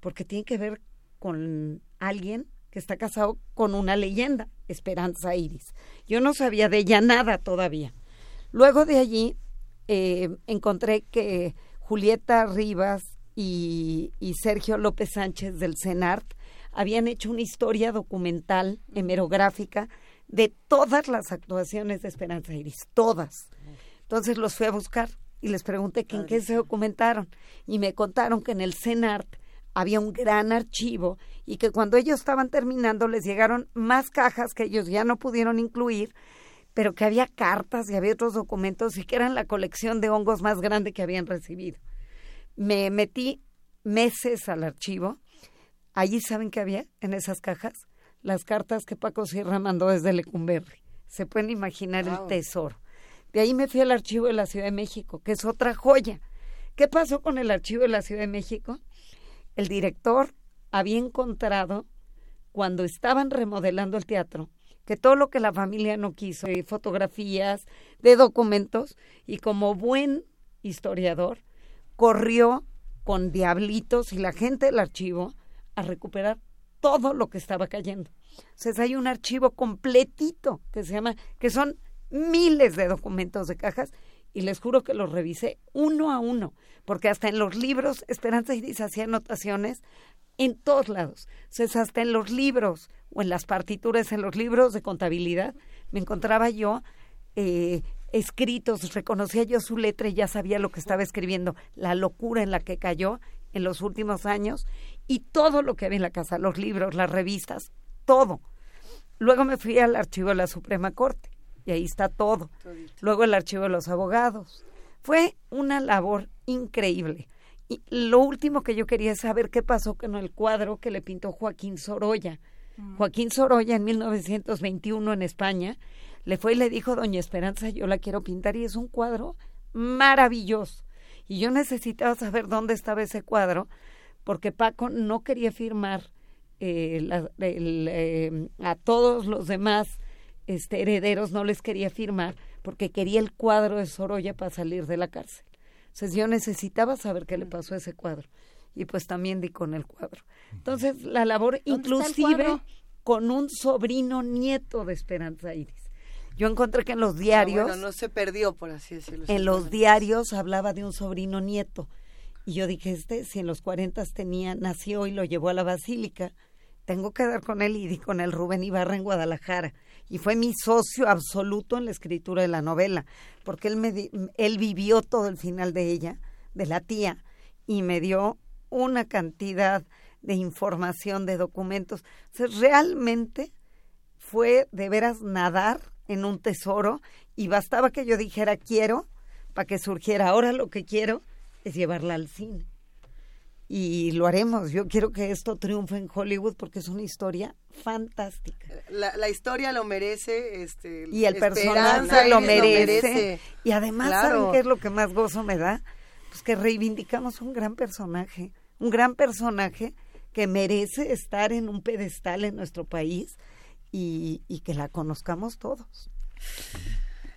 porque 0.00 0.24
tiene 0.24 0.44
que 0.44 0.58
ver 0.58 0.82
con 1.18 1.82
alguien 1.98 2.46
que 2.70 2.78
está 2.78 2.96
casado 2.96 3.38
con 3.54 3.74
una 3.74 3.96
leyenda, 3.96 4.48
Esperanza 4.68 5.34
Iris. 5.34 5.74
Yo 6.06 6.20
no 6.20 6.34
sabía 6.34 6.68
de 6.68 6.78
ella 6.78 7.00
nada 7.00 7.38
todavía. 7.38 7.94
Luego 8.52 8.84
de 8.84 8.98
allí 8.98 9.36
eh, 9.88 10.28
encontré 10.46 11.02
que 11.02 11.54
Julieta 11.80 12.46
Rivas 12.46 13.04
y, 13.34 14.12
y, 14.18 14.34
Sergio 14.34 14.78
López 14.78 15.10
Sánchez 15.10 15.58
del 15.58 15.76
CENART 15.76 16.24
habían 16.72 17.08
hecho 17.08 17.30
una 17.30 17.42
historia 17.42 17.92
documental, 17.92 18.80
hemerográfica, 18.94 19.88
de 20.28 20.54
todas 20.68 21.08
las 21.08 21.32
actuaciones 21.32 22.02
de 22.02 22.08
Esperanza 22.08 22.54
Iris, 22.54 22.86
todas. 22.94 23.48
Entonces 24.02 24.38
los 24.38 24.54
fui 24.54 24.66
a 24.66 24.70
buscar 24.70 25.08
y 25.40 25.48
les 25.48 25.62
pregunté 25.62 26.04
que 26.04 26.16
en 26.16 26.26
qué 26.26 26.40
se 26.40 26.54
documentaron 26.54 27.28
y 27.66 27.78
me 27.78 27.94
contaron 27.94 28.42
que 28.42 28.52
en 28.52 28.60
el 28.60 28.74
CENART 28.74 29.26
había 29.74 30.00
un 30.00 30.12
gran 30.12 30.52
archivo 30.52 31.18
y 31.44 31.58
que 31.58 31.70
cuando 31.70 31.96
ellos 31.96 32.18
estaban 32.18 32.48
terminando 32.48 33.08
les 33.08 33.24
llegaron 33.24 33.68
más 33.74 34.10
cajas 34.10 34.54
que 34.54 34.64
ellos 34.64 34.86
ya 34.86 35.04
no 35.04 35.16
pudieron 35.18 35.58
incluir, 35.58 36.14
pero 36.76 36.94
que 36.94 37.06
había 37.06 37.26
cartas 37.26 37.88
y 37.88 37.94
había 37.94 38.12
otros 38.12 38.34
documentos 38.34 38.98
y 38.98 39.04
que 39.04 39.16
eran 39.16 39.34
la 39.34 39.46
colección 39.46 40.02
de 40.02 40.10
hongos 40.10 40.42
más 40.42 40.60
grande 40.60 40.92
que 40.92 41.00
habían 41.00 41.24
recibido. 41.24 41.78
Me 42.54 42.90
metí 42.90 43.42
meses 43.82 44.46
al 44.50 44.62
archivo. 44.62 45.16
Allí 45.94 46.20
saben 46.20 46.50
qué 46.50 46.60
había 46.60 46.84
en 47.00 47.14
esas 47.14 47.40
cajas, 47.40 47.86
las 48.20 48.44
cartas 48.44 48.84
que 48.84 48.94
Paco 48.94 49.24
Sierra 49.24 49.58
mandó 49.58 49.88
desde 49.88 50.12
Lecumberri. 50.12 50.82
Se 51.06 51.24
pueden 51.24 51.48
imaginar 51.48 52.06
el 52.06 52.26
tesoro. 52.26 52.78
De 53.32 53.40
ahí 53.40 53.54
me 53.54 53.68
fui 53.68 53.80
al 53.80 53.90
archivo 53.90 54.26
de 54.26 54.34
la 54.34 54.44
Ciudad 54.44 54.66
de 54.66 54.72
México, 54.72 55.20
que 55.20 55.32
es 55.32 55.46
otra 55.46 55.72
joya. 55.72 56.20
¿Qué 56.74 56.88
pasó 56.88 57.22
con 57.22 57.38
el 57.38 57.50
archivo 57.50 57.84
de 57.84 57.88
la 57.88 58.02
Ciudad 58.02 58.20
de 58.20 58.26
México? 58.26 58.80
El 59.54 59.68
director 59.68 60.34
había 60.72 60.98
encontrado, 60.98 61.86
cuando 62.52 62.84
estaban 62.84 63.30
remodelando 63.30 63.96
el 63.96 64.04
teatro, 64.04 64.50
que 64.86 64.96
todo 64.96 65.16
lo 65.16 65.28
que 65.28 65.40
la 65.40 65.52
familia 65.52 65.96
no 65.96 66.14
quiso, 66.14 66.46
fotografías, 66.64 67.66
de 68.00 68.16
documentos, 68.16 68.96
y 69.26 69.38
como 69.38 69.74
buen 69.74 70.24
historiador, 70.62 71.40
corrió 71.96 72.64
con 73.04 73.32
diablitos 73.32 74.12
y 74.12 74.18
la 74.18 74.32
gente 74.32 74.66
del 74.66 74.78
archivo 74.78 75.34
a 75.74 75.82
recuperar 75.82 76.38
todo 76.80 77.14
lo 77.14 77.28
que 77.28 77.38
estaba 77.38 77.66
cayendo. 77.66 78.10
Entonces 78.38 78.78
hay 78.78 78.94
un 78.94 79.06
archivo 79.06 79.50
completito 79.50 80.60
que 80.72 80.84
se 80.84 80.92
llama, 80.92 81.16
que 81.38 81.50
son 81.50 81.78
miles 82.10 82.76
de 82.76 82.86
documentos 82.88 83.48
de 83.48 83.56
cajas 83.56 83.92
y 84.32 84.42
les 84.42 84.60
juro 84.60 84.84
que 84.84 84.94
los 84.94 85.10
revisé 85.10 85.58
uno 85.72 86.12
a 86.12 86.18
uno, 86.18 86.54
porque 86.84 87.08
hasta 87.08 87.28
en 87.28 87.38
los 87.38 87.56
libros 87.56 88.04
Esperanza 88.06 88.54
Iris 88.54 88.80
hacía 88.80 89.04
anotaciones 89.04 89.82
en 90.38 90.56
todos 90.56 90.88
lados. 90.88 91.28
Entonces 91.44 91.76
hasta 91.76 92.02
en 92.02 92.12
los 92.12 92.30
libros 92.30 92.90
o 93.10 93.22
en 93.22 93.28
las 93.28 93.46
partituras, 93.46 94.12
en 94.12 94.22
los 94.22 94.36
libros 94.36 94.72
de 94.72 94.82
contabilidad, 94.82 95.54
me 95.90 96.00
encontraba 96.00 96.50
yo 96.50 96.82
eh, 97.36 97.82
escritos, 98.12 98.94
reconocía 98.94 99.44
yo 99.44 99.60
su 99.60 99.76
letra 99.76 100.08
y 100.08 100.14
ya 100.14 100.26
sabía 100.26 100.58
lo 100.58 100.70
que 100.70 100.80
estaba 100.80 101.02
escribiendo, 101.02 101.54
la 101.74 101.94
locura 101.94 102.42
en 102.42 102.50
la 102.50 102.60
que 102.60 102.78
cayó 102.78 103.20
en 103.52 103.64
los 103.64 103.80
últimos 103.80 104.26
años 104.26 104.66
y 105.06 105.20
todo 105.20 105.62
lo 105.62 105.76
que 105.76 105.86
había 105.86 105.96
en 105.96 106.02
la 106.02 106.10
casa, 106.10 106.38
los 106.38 106.58
libros, 106.58 106.94
las 106.94 107.10
revistas, 107.10 107.72
todo. 108.04 108.40
Luego 109.18 109.44
me 109.44 109.56
fui 109.56 109.78
al 109.78 109.96
archivo 109.96 110.30
de 110.30 110.34
la 110.34 110.46
Suprema 110.46 110.90
Corte 110.90 111.30
y 111.64 111.72
ahí 111.72 111.84
está 111.84 112.08
todo. 112.08 112.50
Luego 113.00 113.24
el 113.24 113.34
archivo 113.34 113.64
de 113.64 113.70
los 113.70 113.88
abogados. 113.88 114.64
Fue 115.02 115.36
una 115.50 115.80
labor 115.80 116.28
increíble. 116.46 117.28
Y 117.68 117.82
lo 117.90 118.20
último 118.20 118.62
que 118.62 118.74
yo 118.76 118.86
quería 118.86 119.12
es 119.12 119.20
saber 119.20 119.50
qué 119.50 119.62
pasó 119.62 119.94
con 119.94 120.14
el 120.14 120.30
cuadro 120.30 120.76
que 120.78 120.90
le 120.90 121.02
pintó 121.02 121.32
Joaquín 121.32 121.78
Sorolla. 121.78 122.38
Joaquín 122.98 123.30
Sorolla 123.30 123.74
en 123.76 123.84
1921 123.84 125.12
en 125.14 125.22
España 125.22 125.78
le 126.24 126.36
fue 126.36 126.52
y 126.52 126.56
le 126.56 126.68
dijo, 126.70 126.94
Doña 126.94 127.18
Esperanza, 127.18 127.70
yo 127.70 127.86
la 127.86 127.98
quiero 127.98 128.22
pintar 128.22 128.54
y 128.56 128.64
es 128.64 128.76
un 128.76 128.86
cuadro 128.88 129.36
maravilloso. 129.72 130.84
Y 131.28 131.40
yo 131.40 131.50
necesitaba 131.50 132.14
saber 132.14 132.48
dónde 132.48 132.74
estaba 132.74 133.02
ese 133.02 133.22
cuadro 133.22 133.68
porque 134.24 134.52
Paco 134.52 134.90
no 134.90 135.22
quería 135.22 135.52
firmar 135.52 136.10
eh, 136.60 137.00
la- 137.02 137.30
el, 137.38 137.86
eh, 137.90 138.48
a 138.60 138.76
todos 138.76 139.26
los 139.26 139.46
demás 139.46 139.98
este, 140.46 140.80
herederos, 140.82 141.30
no 141.32 141.44
les 141.44 141.60
quería 141.62 141.90
firmar 141.90 142.34
porque 142.62 142.90
quería 142.90 143.20
el 143.20 143.32
cuadro 143.32 143.76
de 143.76 143.86
Sorolla 143.86 144.32
para 144.34 144.50
salir 144.50 144.86
de 144.86 144.96
la 144.96 145.08
cárcel. 145.08 145.44
Entonces 145.96 146.14
yo 146.14 146.28
necesitaba 146.28 146.96
saber 146.98 147.24
qué 147.24 147.38
le 147.38 147.46
pasó 147.46 147.72
a 147.72 147.78
ese 147.78 147.94
cuadro 147.94 148.28
y 148.74 148.84
pues 148.84 149.06
también 149.06 149.40
di 149.40 149.48
con 149.48 149.72
el 149.72 149.86
cuadro. 149.86 150.22
Entonces 150.52 151.02
la 151.02 151.24
labor 151.24 151.62
¿Dónde 151.64 151.88
está 151.88 152.04
el 152.06 152.10
inclusive 152.12 152.60
con 153.02 153.30
un 153.30 153.48
sobrino 153.48 154.22
nieto 154.22 154.84
de 154.84 154.92
Esperanza 154.92 155.54
Iris. 155.54 155.90
Yo 156.36 156.48
encontré 156.48 156.84
que 156.84 156.92
en 156.92 157.00
los 157.00 157.14
Ah, 157.14 157.18
diarios 157.18 157.66
bueno, 157.66 157.80
no 157.86 157.92
se 157.92 158.10
perdió, 158.10 158.54
por 158.54 158.70
así 158.70 158.96
decirlo. 158.96 159.24
en 159.26 159.44
los 159.46 159.70
diarios 159.70 160.34
hablaba 160.34 160.74
de 160.74 160.84
un 160.84 160.92
sobrino 160.92 161.40
nieto. 161.40 161.88
Y 162.44 162.52
yo 162.52 162.66
dije, 162.66 162.92
este, 162.92 163.24
si 163.24 163.38
en 163.38 163.46
los 163.46 163.62
40 163.62 164.04
tenía, 164.12 164.54
nació 164.54 165.06
y 165.06 165.12
lo 165.12 165.24
llevó 165.24 165.48
a 165.48 165.54
la 165.54 165.62
basílica, 165.62 166.34
tengo 166.84 167.12
que 167.12 167.26
dar 167.26 167.40
con 167.40 167.62
él 167.62 167.74
y 167.76 167.88
di 167.88 167.96
con 167.96 168.20
el 168.20 168.32
Rubén 168.32 168.62
Ibarra 168.62 168.96
en 168.96 169.02
Guadalajara. 169.02 169.72
Y 170.08 170.18
fue 170.18 170.36
mi 170.36 170.52
socio 170.54 171.08
absoluto 171.08 171.76
en 171.76 171.86
la 171.86 171.90
escritura 171.90 172.42
de 172.42 172.48
la 172.48 172.62
novela, 172.62 173.06
porque 173.44 173.68
él, 173.68 173.76
me 173.76 173.92
di- 173.92 174.10
él 174.36 174.58
vivió 174.58 175.02
todo 175.02 175.28
el 175.28 175.36
final 175.36 175.72
de 175.72 175.90
ella, 175.90 176.20
de 176.54 176.66
la 176.66 176.80
tía, 176.80 177.24
y 177.66 177.82
me 177.82 178.00
dio 178.00 178.38
una 178.70 179.06
cantidad 179.06 179.84
de 180.22 180.34
información, 180.34 181.26
de 181.26 181.36
documentos. 181.36 182.02
O 182.32 182.36
sea, 182.36 182.46
realmente 182.46 183.52
fue 184.18 184.68
de 184.72 184.88
veras 184.88 185.22
nadar 185.22 185.80
en 186.08 186.24
un 186.24 186.38
tesoro 186.38 187.00
y 187.34 187.48
bastaba 187.48 187.90
que 187.90 188.06
yo 188.06 188.16
dijera 188.16 188.56
quiero 188.56 189.06
para 189.54 189.66
que 189.66 189.78
surgiera. 189.78 190.28
Ahora 190.28 190.52
lo 190.52 190.68
que 190.68 190.84
quiero 190.84 191.22
es 191.64 191.74
llevarla 191.74 192.14
al 192.14 192.28
cine. 192.28 192.66
Y 193.68 194.12
lo 194.12 194.26
haremos. 194.28 194.70
Yo 194.70 194.86
quiero 194.86 195.10
que 195.10 195.30
esto 195.32 195.56
triunfe 195.56 195.96
en 195.96 196.08
Hollywood 196.12 196.54
porque 196.56 196.78
es 196.78 196.88
una 196.88 197.02
historia 197.02 197.56
fantástica. 197.82 198.68
La, 198.90 199.16
la 199.16 199.28
historia 199.28 199.72
lo 199.72 199.82
merece, 199.84 200.62
este, 200.62 201.06
Y 201.10 201.24
el 201.24 201.34
personaje 201.36 202.28
lo 202.28 202.40
merece. 202.40 203.40
Y 203.64 203.72
además, 203.72 204.08
Claro. 204.08 204.28
¿saben 204.38 204.52
qué 204.52 204.58
es 204.60 204.66
lo 204.66 204.76
que 204.76 204.90
más 204.90 205.12
gozo 205.12 205.42
me 205.42 205.56
da? 205.56 205.82
Pues 206.30 206.42
que 206.42 206.54
reivindicamos 206.54 207.40
un 207.40 207.52
gran 207.52 207.74
personaje, 207.74 208.52
un 208.78 208.90
gran 208.90 209.14
personaje 209.16 209.94
que 210.32 210.46
merece 210.46 211.12
estar 211.12 211.52
en 211.52 211.68
un 211.68 211.82
pedestal 211.82 212.44
en 212.44 212.54
nuestro 212.56 212.84
país 212.84 213.36
y, 213.90 214.42
y 214.46 214.60
que 214.60 214.74
la 214.74 214.88
conozcamos 214.88 215.58
todos. 215.58 216.10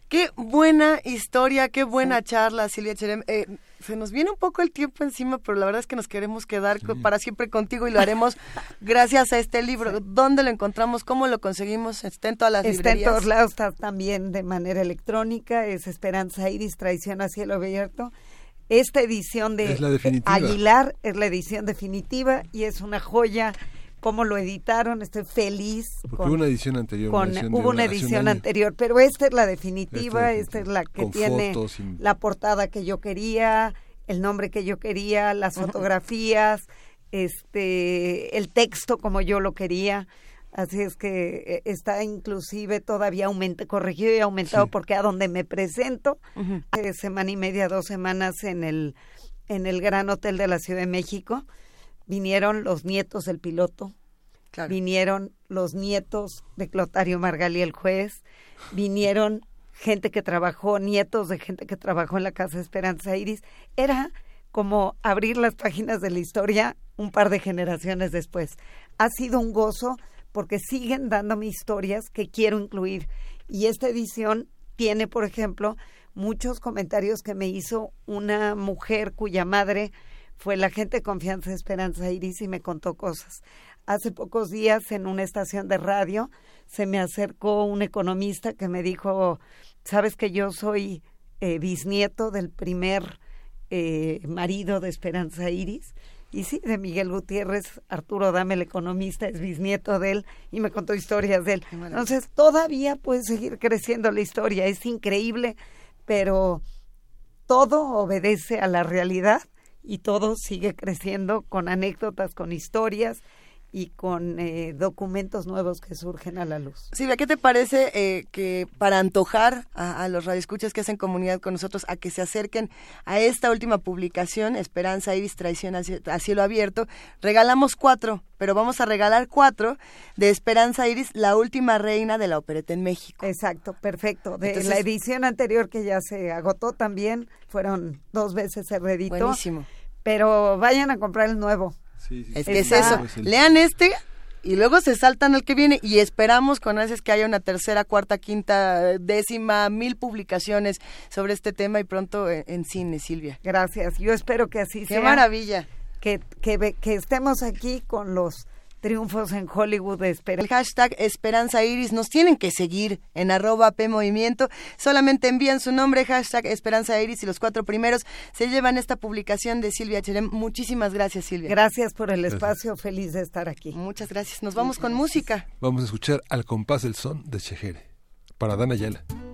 Qué 0.09 0.29
buena 0.35 0.99
historia, 1.05 1.69
qué 1.69 1.83
buena 1.83 2.21
charla, 2.23 2.67
Silvia 2.67 2.95
Cherem. 2.95 3.23
Eh, 3.27 3.45
se 3.79 3.95
nos 3.95 4.11
viene 4.11 4.29
un 4.29 4.37
poco 4.37 4.61
el 4.61 4.71
tiempo 4.71 5.03
encima, 5.03 5.37
pero 5.37 5.57
la 5.57 5.65
verdad 5.65 5.79
es 5.79 5.87
que 5.87 5.95
nos 5.95 6.07
queremos 6.07 6.45
quedar 6.45 6.79
para 7.01 7.19
siempre 7.19 7.49
contigo 7.49 7.87
y 7.87 7.91
lo 7.91 7.99
haremos 7.99 8.37
gracias 8.81 9.31
a 9.33 9.39
este 9.39 9.63
libro. 9.63 9.99
¿Dónde 9.99 10.43
lo 10.43 10.49
encontramos? 10.49 11.03
¿Cómo 11.03 11.27
lo 11.27 11.39
conseguimos? 11.39 12.03
Está 12.03 12.29
en 12.29 12.37
todas 12.37 12.51
las 12.51 12.65
Está 12.65 12.91
en 12.91 12.97
librerías. 12.97 13.09
todos 13.11 13.25
lados, 13.25 13.51
está 13.51 13.71
también 13.71 14.31
de 14.31 14.43
manera 14.43 14.81
electrónica, 14.81 15.65
es 15.65 15.87
Esperanza 15.87 16.49
Iris, 16.49 16.77
Traición 16.77 17.21
a 17.21 17.29
Cielo 17.29 17.55
Abierto. 17.55 18.11
Esta 18.69 19.01
edición 19.01 19.57
de 19.57 19.73
Es 19.73 19.81
la 19.81 19.89
definitiva. 19.89 20.31
Aguilar 20.33 20.95
es 21.01 21.15
la 21.15 21.25
edición 21.25 21.65
definitiva 21.65 22.43
y 22.51 22.65
es 22.65 22.81
una 22.81 22.99
joya. 22.99 23.53
¿Cómo 23.99 24.23
lo 24.23 24.37
editaron? 24.37 25.01
Estoy 25.01 25.23
feliz. 25.25 25.85
Porque 26.09 26.23
hubo 26.23 26.33
una 26.33 26.45
edición 26.45 26.77
anterior, 26.77 27.13
una 27.13 27.25
edición 27.25 27.53
hubo 27.53 27.69
una 27.69 27.85
edición 27.85 28.27
anterior, 28.27 28.73
pero 28.75 28.99
esta 28.99 29.27
es 29.27 29.33
la 29.33 29.45
definitiva, 29.45 30.31
Esta 30.33 30.59
esta 30.59 30.59
es 30.59 30.67
la 30.67 30.83
que 30.85 31.05
tiene 31.07 31.53
fotos 31.53 31.77
la 31.97 32.17
portada 32.17 32.67
que 32.67 32.85
yo 32.85 32.99
quería, 32.99 33.73
el 34.07 34.21
nombre 34.21 34.49
que 34.49 34.63
yo 34.63 34.77
quería, 34.77 35.33
las 35.33 35.55
fotografías, 35.55 36.61
este, 37.11 38.37
el 38.37 38.49
texto 38.49 38.97
como 38.97 39.21
yo 39.21 39.39
lo 39.39 39.53
quería. 39.53 40.07
Así 40.51 40.81
es 40.81 40.95
que 40.95 41.43
eh, 41.45 41.61
está 41.65 42.03
inclusive 42.03 42.81
todavía 42.81 43.27
aumente, 43.27 43.67
corregido 43.67 44.15
y 44.15 44.19
aumentado 44.19 44.67
porque 44.67 44.95
a 44.95 45.01
donde 45.01 45.27
me 45.27 45.45
presento, 45.45 46.17
eh, 46.77 46.93
semana 46.93 47.29
y 47.29 47.37
media, 47.37 47.67
dos 47.67 47.85
semanas 47.85 48.43
en 48.43 48.63
el, 48.63 48.95
en 49.47 49.67
el 49.67 49.79
Gran 49.79 50.09
Hotel 50.09 50.37
de 50.37 50.47
la 50.47 50.57
Ciudad 50.57 50.79
de 50.79 50.87
México, 50.87 51.45
vinieron 52.09 52.63
los 52.63 52.83
nietos 52.83 53.25
del 53.25 53.39
piloto, 53.39 53.93
vinieron 54.67 55.31
los 55.47 55.75
nietos 55.75 56.43
de 56.57 56.67
Clotario 56.67 57.19
Margali 57.19 57.61
el 57.61 57.71
juez, 57.71 58.23
vinieron 58.71 59.41
gente 59.71 60.09
que 60.09 60.23
trabajó, 60.23 60.79
nietos 60.79 61.29
de 61.29 61.37
gente 61.37 61.67
que 61.67 61.77
trabajó 61.77 62.17
en 62.17 62.23
la 62.23 62.31
Casa 62.31 62.59
Esperanza 62.59 63.15
Iris. 63.15 63.43
Era 63.77 64.11
como 64.51 64.97
abrir 65.03 65.37
las 65.37 65.53
páginas 65.53 66.01
de 66.01 66.09
la 66.09 66.19
historia 66.19 66.75
un 66.97 67.11
par 67.11 67.29
de 67.29 67.39
generaciones 67.39 68.11
después. 68.11 68.57
Ha 68.97 69.09
sido 69.09 69.39
un 69.39 69.53
gozo 69.53 69.95
porque 70.31 70.57
siguen 70.57 71.09
dándome 71.09 71.45
historias 71.45 72.09
que 72.09 72.27
quiero 72.27 72.59
incluir. 72.59 73.07
Y 73.47 73.67
esta 73.67 73.87
edición 73.87 74.49
tiene, 74.75 75.07
por 75.07 75.25
ejemplo, 75.25 75.77
muchos 76.15 76.59
comentarios 76.59 77.21
que 77.21 77.35
me 77.35 77.47
hizo 77.47 77.91
una 78.07 78.55
mujer 78.55 79.13
cuya 79.13 79.45
madre 79.45 79.91
fue 80.39 80.55
la 80.55 80.69
gente 80.69 80.97
de 80.97 81.03
confianza 81.03 81.49
de 81.49 81.57
Esperanza 81.57 82.09
Iris 82.09 82.41
y 82.41 82.47
me 82.47 82.61
contó 82.61 82.93
cosas. 82.93 83.43
Hace 83.85 84.11
pocos 84.11 84.49
días 84.49 84.91
en 84.93 85.05
una 85.05 85.21
estación 85.21 85.67
de 85.67 85.77
radio 85.77 86.31
se 86.65 86.85
me 86.85 86.97
acercó 86.97 87.65
un 87.65 87.81
economista 87.81 88.53
que 88.53 88.69
me 88.69 88.81
dijo, 88.81 89.39
sabes 89.83 90.15
que 90.15 90.31
yo 90.31 90.51
soy 90.53 91.03
eh, 91.41 91.59
bisnieto 91.59 92.31
del 92.31 92.49
primer 92.49 93.19
eh, 93.69 94.21
marido 94.27 94.79
de 94.79 94.87
Esperanza 94.87 95.49
Iris 95.49 95.93
Y 96.31 96.45
sí, 96.45 96.61
de 96.63 96.77
Miguel 96.77 97.09
Gutiérrez, 97.09 97.81
Arturo 97.89 98.31
Dame, 98.31 98.53
el 98.53 98.61
economista, 98.61 99.27
es 99.27 99.41
bisnieto 99.41 99.99
de 99.99 100.11
él 100.11 100.25
y 100.51 100.61
me 100.61 100.71
contó 100.71 100.93
historias 100.93 101.43
de 101.43 101.55
él. 101.55 101.65
Entonces, 101.71 102.29
todavía 102.29 102.95
puede 102.95 103.23
seguir 103.23 103.59
creciendo 103.59 104.09
la 104.11 104.21
historia, 104.21 104.67
es 104.67 104.85
increíble, 104.85 105.57
pero 106.05 106.61
todo 107.45 107.89
obedece 107.89 108.59
a 108.59 108.67
la 108.67 108.83
realidad 108.83 109.41
y 109.83 109.99
todo 109.99 110.35
sigue 110.35 110.75
creciendo 110.75 111.43
con 111.43 111.67
anécdotas, 111.69 112.35
con 112.35 112.51
historias 112.51 113.21
y 113.71 113.87
con 113.91 114.39
eh, 114.39 114.73
documentos 114.73 115.45
nuevos 115.45 115.79
que 115.79 115.93
surgen 115.95 116.37
a 116.39 116.45
la 116.45 116.57
luz. 116.59 116.89
Silvia, 116.93 117.17
¿qué 117.17 117.27
te 117.27 117.37
parece 117.37 117.91
eh, 117.93 118.25
que 118.31 118.67
para 118.79 118.97
antojar 118.99 119.67
a, 119.75 120.03
a 120.03 120.07
los 120.09 120.25
radioescuchas 120.25 120.73
que 120.73 120.81
hacen 120.81 120.97
comunidad 120.97 121.39
con 121.39 121.53
nosotros 121.53 121.85
a 121.87 121.95
que 121.95 122.09
se 122.09 122.21
acerquen 122.23 122.69
a 123.05 123.19
esta 123.19 123.51
última 123.51 123.77
publicación, 123.77 124.55
Esperanza 124.55 125.15
Iris 125.15 125.35
Traición 125.35 125.75
a 125.75 125.81
Cie- 125.81 126.01
a 126.11 126.17
Cielo 126.19 126.41
Abierto, 126.41 126.87
regalamos 127.21 127.75
cuatro, 127.75 128.23
pero 128.37 128.55
vamos 128.55 128.81
a 128.81 128.85
regalar 128.85 129.27
cuatro 129.27 129.77
de 130.15 130.29
Esperanza 130.29 130.87
Iris, 130.87 131.09
la 131.13 131.35
última 131.35 131.77
reina 131.77 132.17
de 132.17 132.27
la 132.27 132.37
opereta 132.39 132.73
en 132.73 132.81
México. 132.83 133.25
Exacto, 133.25 133.73
perfecto. 133.81 134.37
De 134.37 134.47
Entonces- 134.49 134.69
la 134.69 134.79
edición 134.79 135.23
anterior 135.25 135.69
que 135.69 135.83
ya 135.83 136.01
se 136.01 136.31
agotó 136.31 136.73
también, 136.73 137.29
fueron 137.47 138.01
dos 138.13 138.33
veces 138.33 138.65
se 138.67 138.79
reeditó. 138.79 139.17
Buenísimo. 139.17 139.65
Pero 140.01 140.57
vayan 140.57 140.89
a 140.91 140.97
comprar 140.97 141.29
el 141.29 141.37
nuevo. 141.37 141.75
Es 142.09 142.45
que 142.45 142.59
es 142.59 142.71
eso. 142.71 143.01
Lean 143.17 143.57
este 143.57 143.91
y 144.41 144.55
luego 144.55 144.79
se 144.81 144.95
saltan 144.95 145.35
al 145.35 145.43
que 145.43 145.53
viene 145.53 145.79
y 145.81 145.99
esperamos 145.99 146.59
con 146.59 146.79
ansias 146.79 147.01
que 147.01 147.11
haya 147.11 147.25
una 147.25 147.39
tercera, 147.39 147.83
cuarta, 147.83 148.17
quinta, 148.17 148.97
décima, 148.97 149.69
mil 149.69 149.97
publicaciones 149.97 150.77
sobre 151.09 151.33
este 151.33 151.51
tema 151.53 151.79
y 151.79 151.83
pronto 151.83 152.29
en, 152.29 152.43
en 152.47 152.63
cine, 152.65 152.99
Silvia. 152.99 153.39
Gracias. 153.43 153.97
Yo 153.99 154.13
espero 154.13 154.47
que 154.47 154.61
así 154.61 154.81
Qué 154.81 154.95
sea. 154.95 155.01
maravilla. 155.01 155.67
Que, 155.99 156.21
que 156.41 156.93
estemos 156.93 157.43
aquí 157.43 157.83
con 157.85 158.15
los 158.15 158.47
triunfos 158.79 159.31
en 159.31 159.47
Hollywood 159.53 159.99
de 159.99 160.09
Esperanza. 160.09 160.43
El 160.43 160.49
hashtag 160.49 160.95
Esperanza 160.97 161.63
Iris 161.63 161.91
nos 161.91 162.09
tienen 162.09 162.37
que 162.37 162.51
seguir 162.51 162.99
en 163.13 163.31
arroba 163.31 163.71
P 163.71 163.87
Movimiento. 163.87 164.49
Solamente 164.77 165.27
envían 165.27 165.59
su 165.59 165.71
nombre, 165.71 166.05
hashtag 166.05 166.45
Esperanza 166.47 167.01
Iris 167.01 167.23
y 167.23 167.25
los 167.25 167.39
cuatro 167.39 167.63
primeros 167.63 168.05
se 168.33 168.47
llevan 168.49 168.77
esta 168.77 168.95
publicación 168.95 169.61
de 169.61 169.71
Silvia 169.71 170.01
Cherem. 170.01 170.29
Muchísimas 170.31 170.93
gracias, 170.93 171.25
Silvia. 171.25 171.49
Gracias 171.49 171.93
por 171.93 172.11
el 172.11 172.21
Gracias. 172.21 172.41
espacio, 172.41 172.77
feliz 172.77 173.13
de 173.13 173.21
estar 173.21 173.49
aquí. 173.49 173.71
Muchas 173.73 174.09
gracias. 174.09 174.43
Nos 174.43 174.55
vamos 174.55 174.79
con 174.79 174.93
música. 174.93 175.47
Vamos 175.59 175.81
a 175.81 175.85
escuchar 175.85 176.21
Al 176.29 176.45
compás 176.45 176.81
del 176.83 176.95
son 176.95 177.23
de 177.29 177.39
Chejere, 177.39 177.85
para 178.37 178.55
Dana 178.55 178.73
Ayala. 178.73 179.28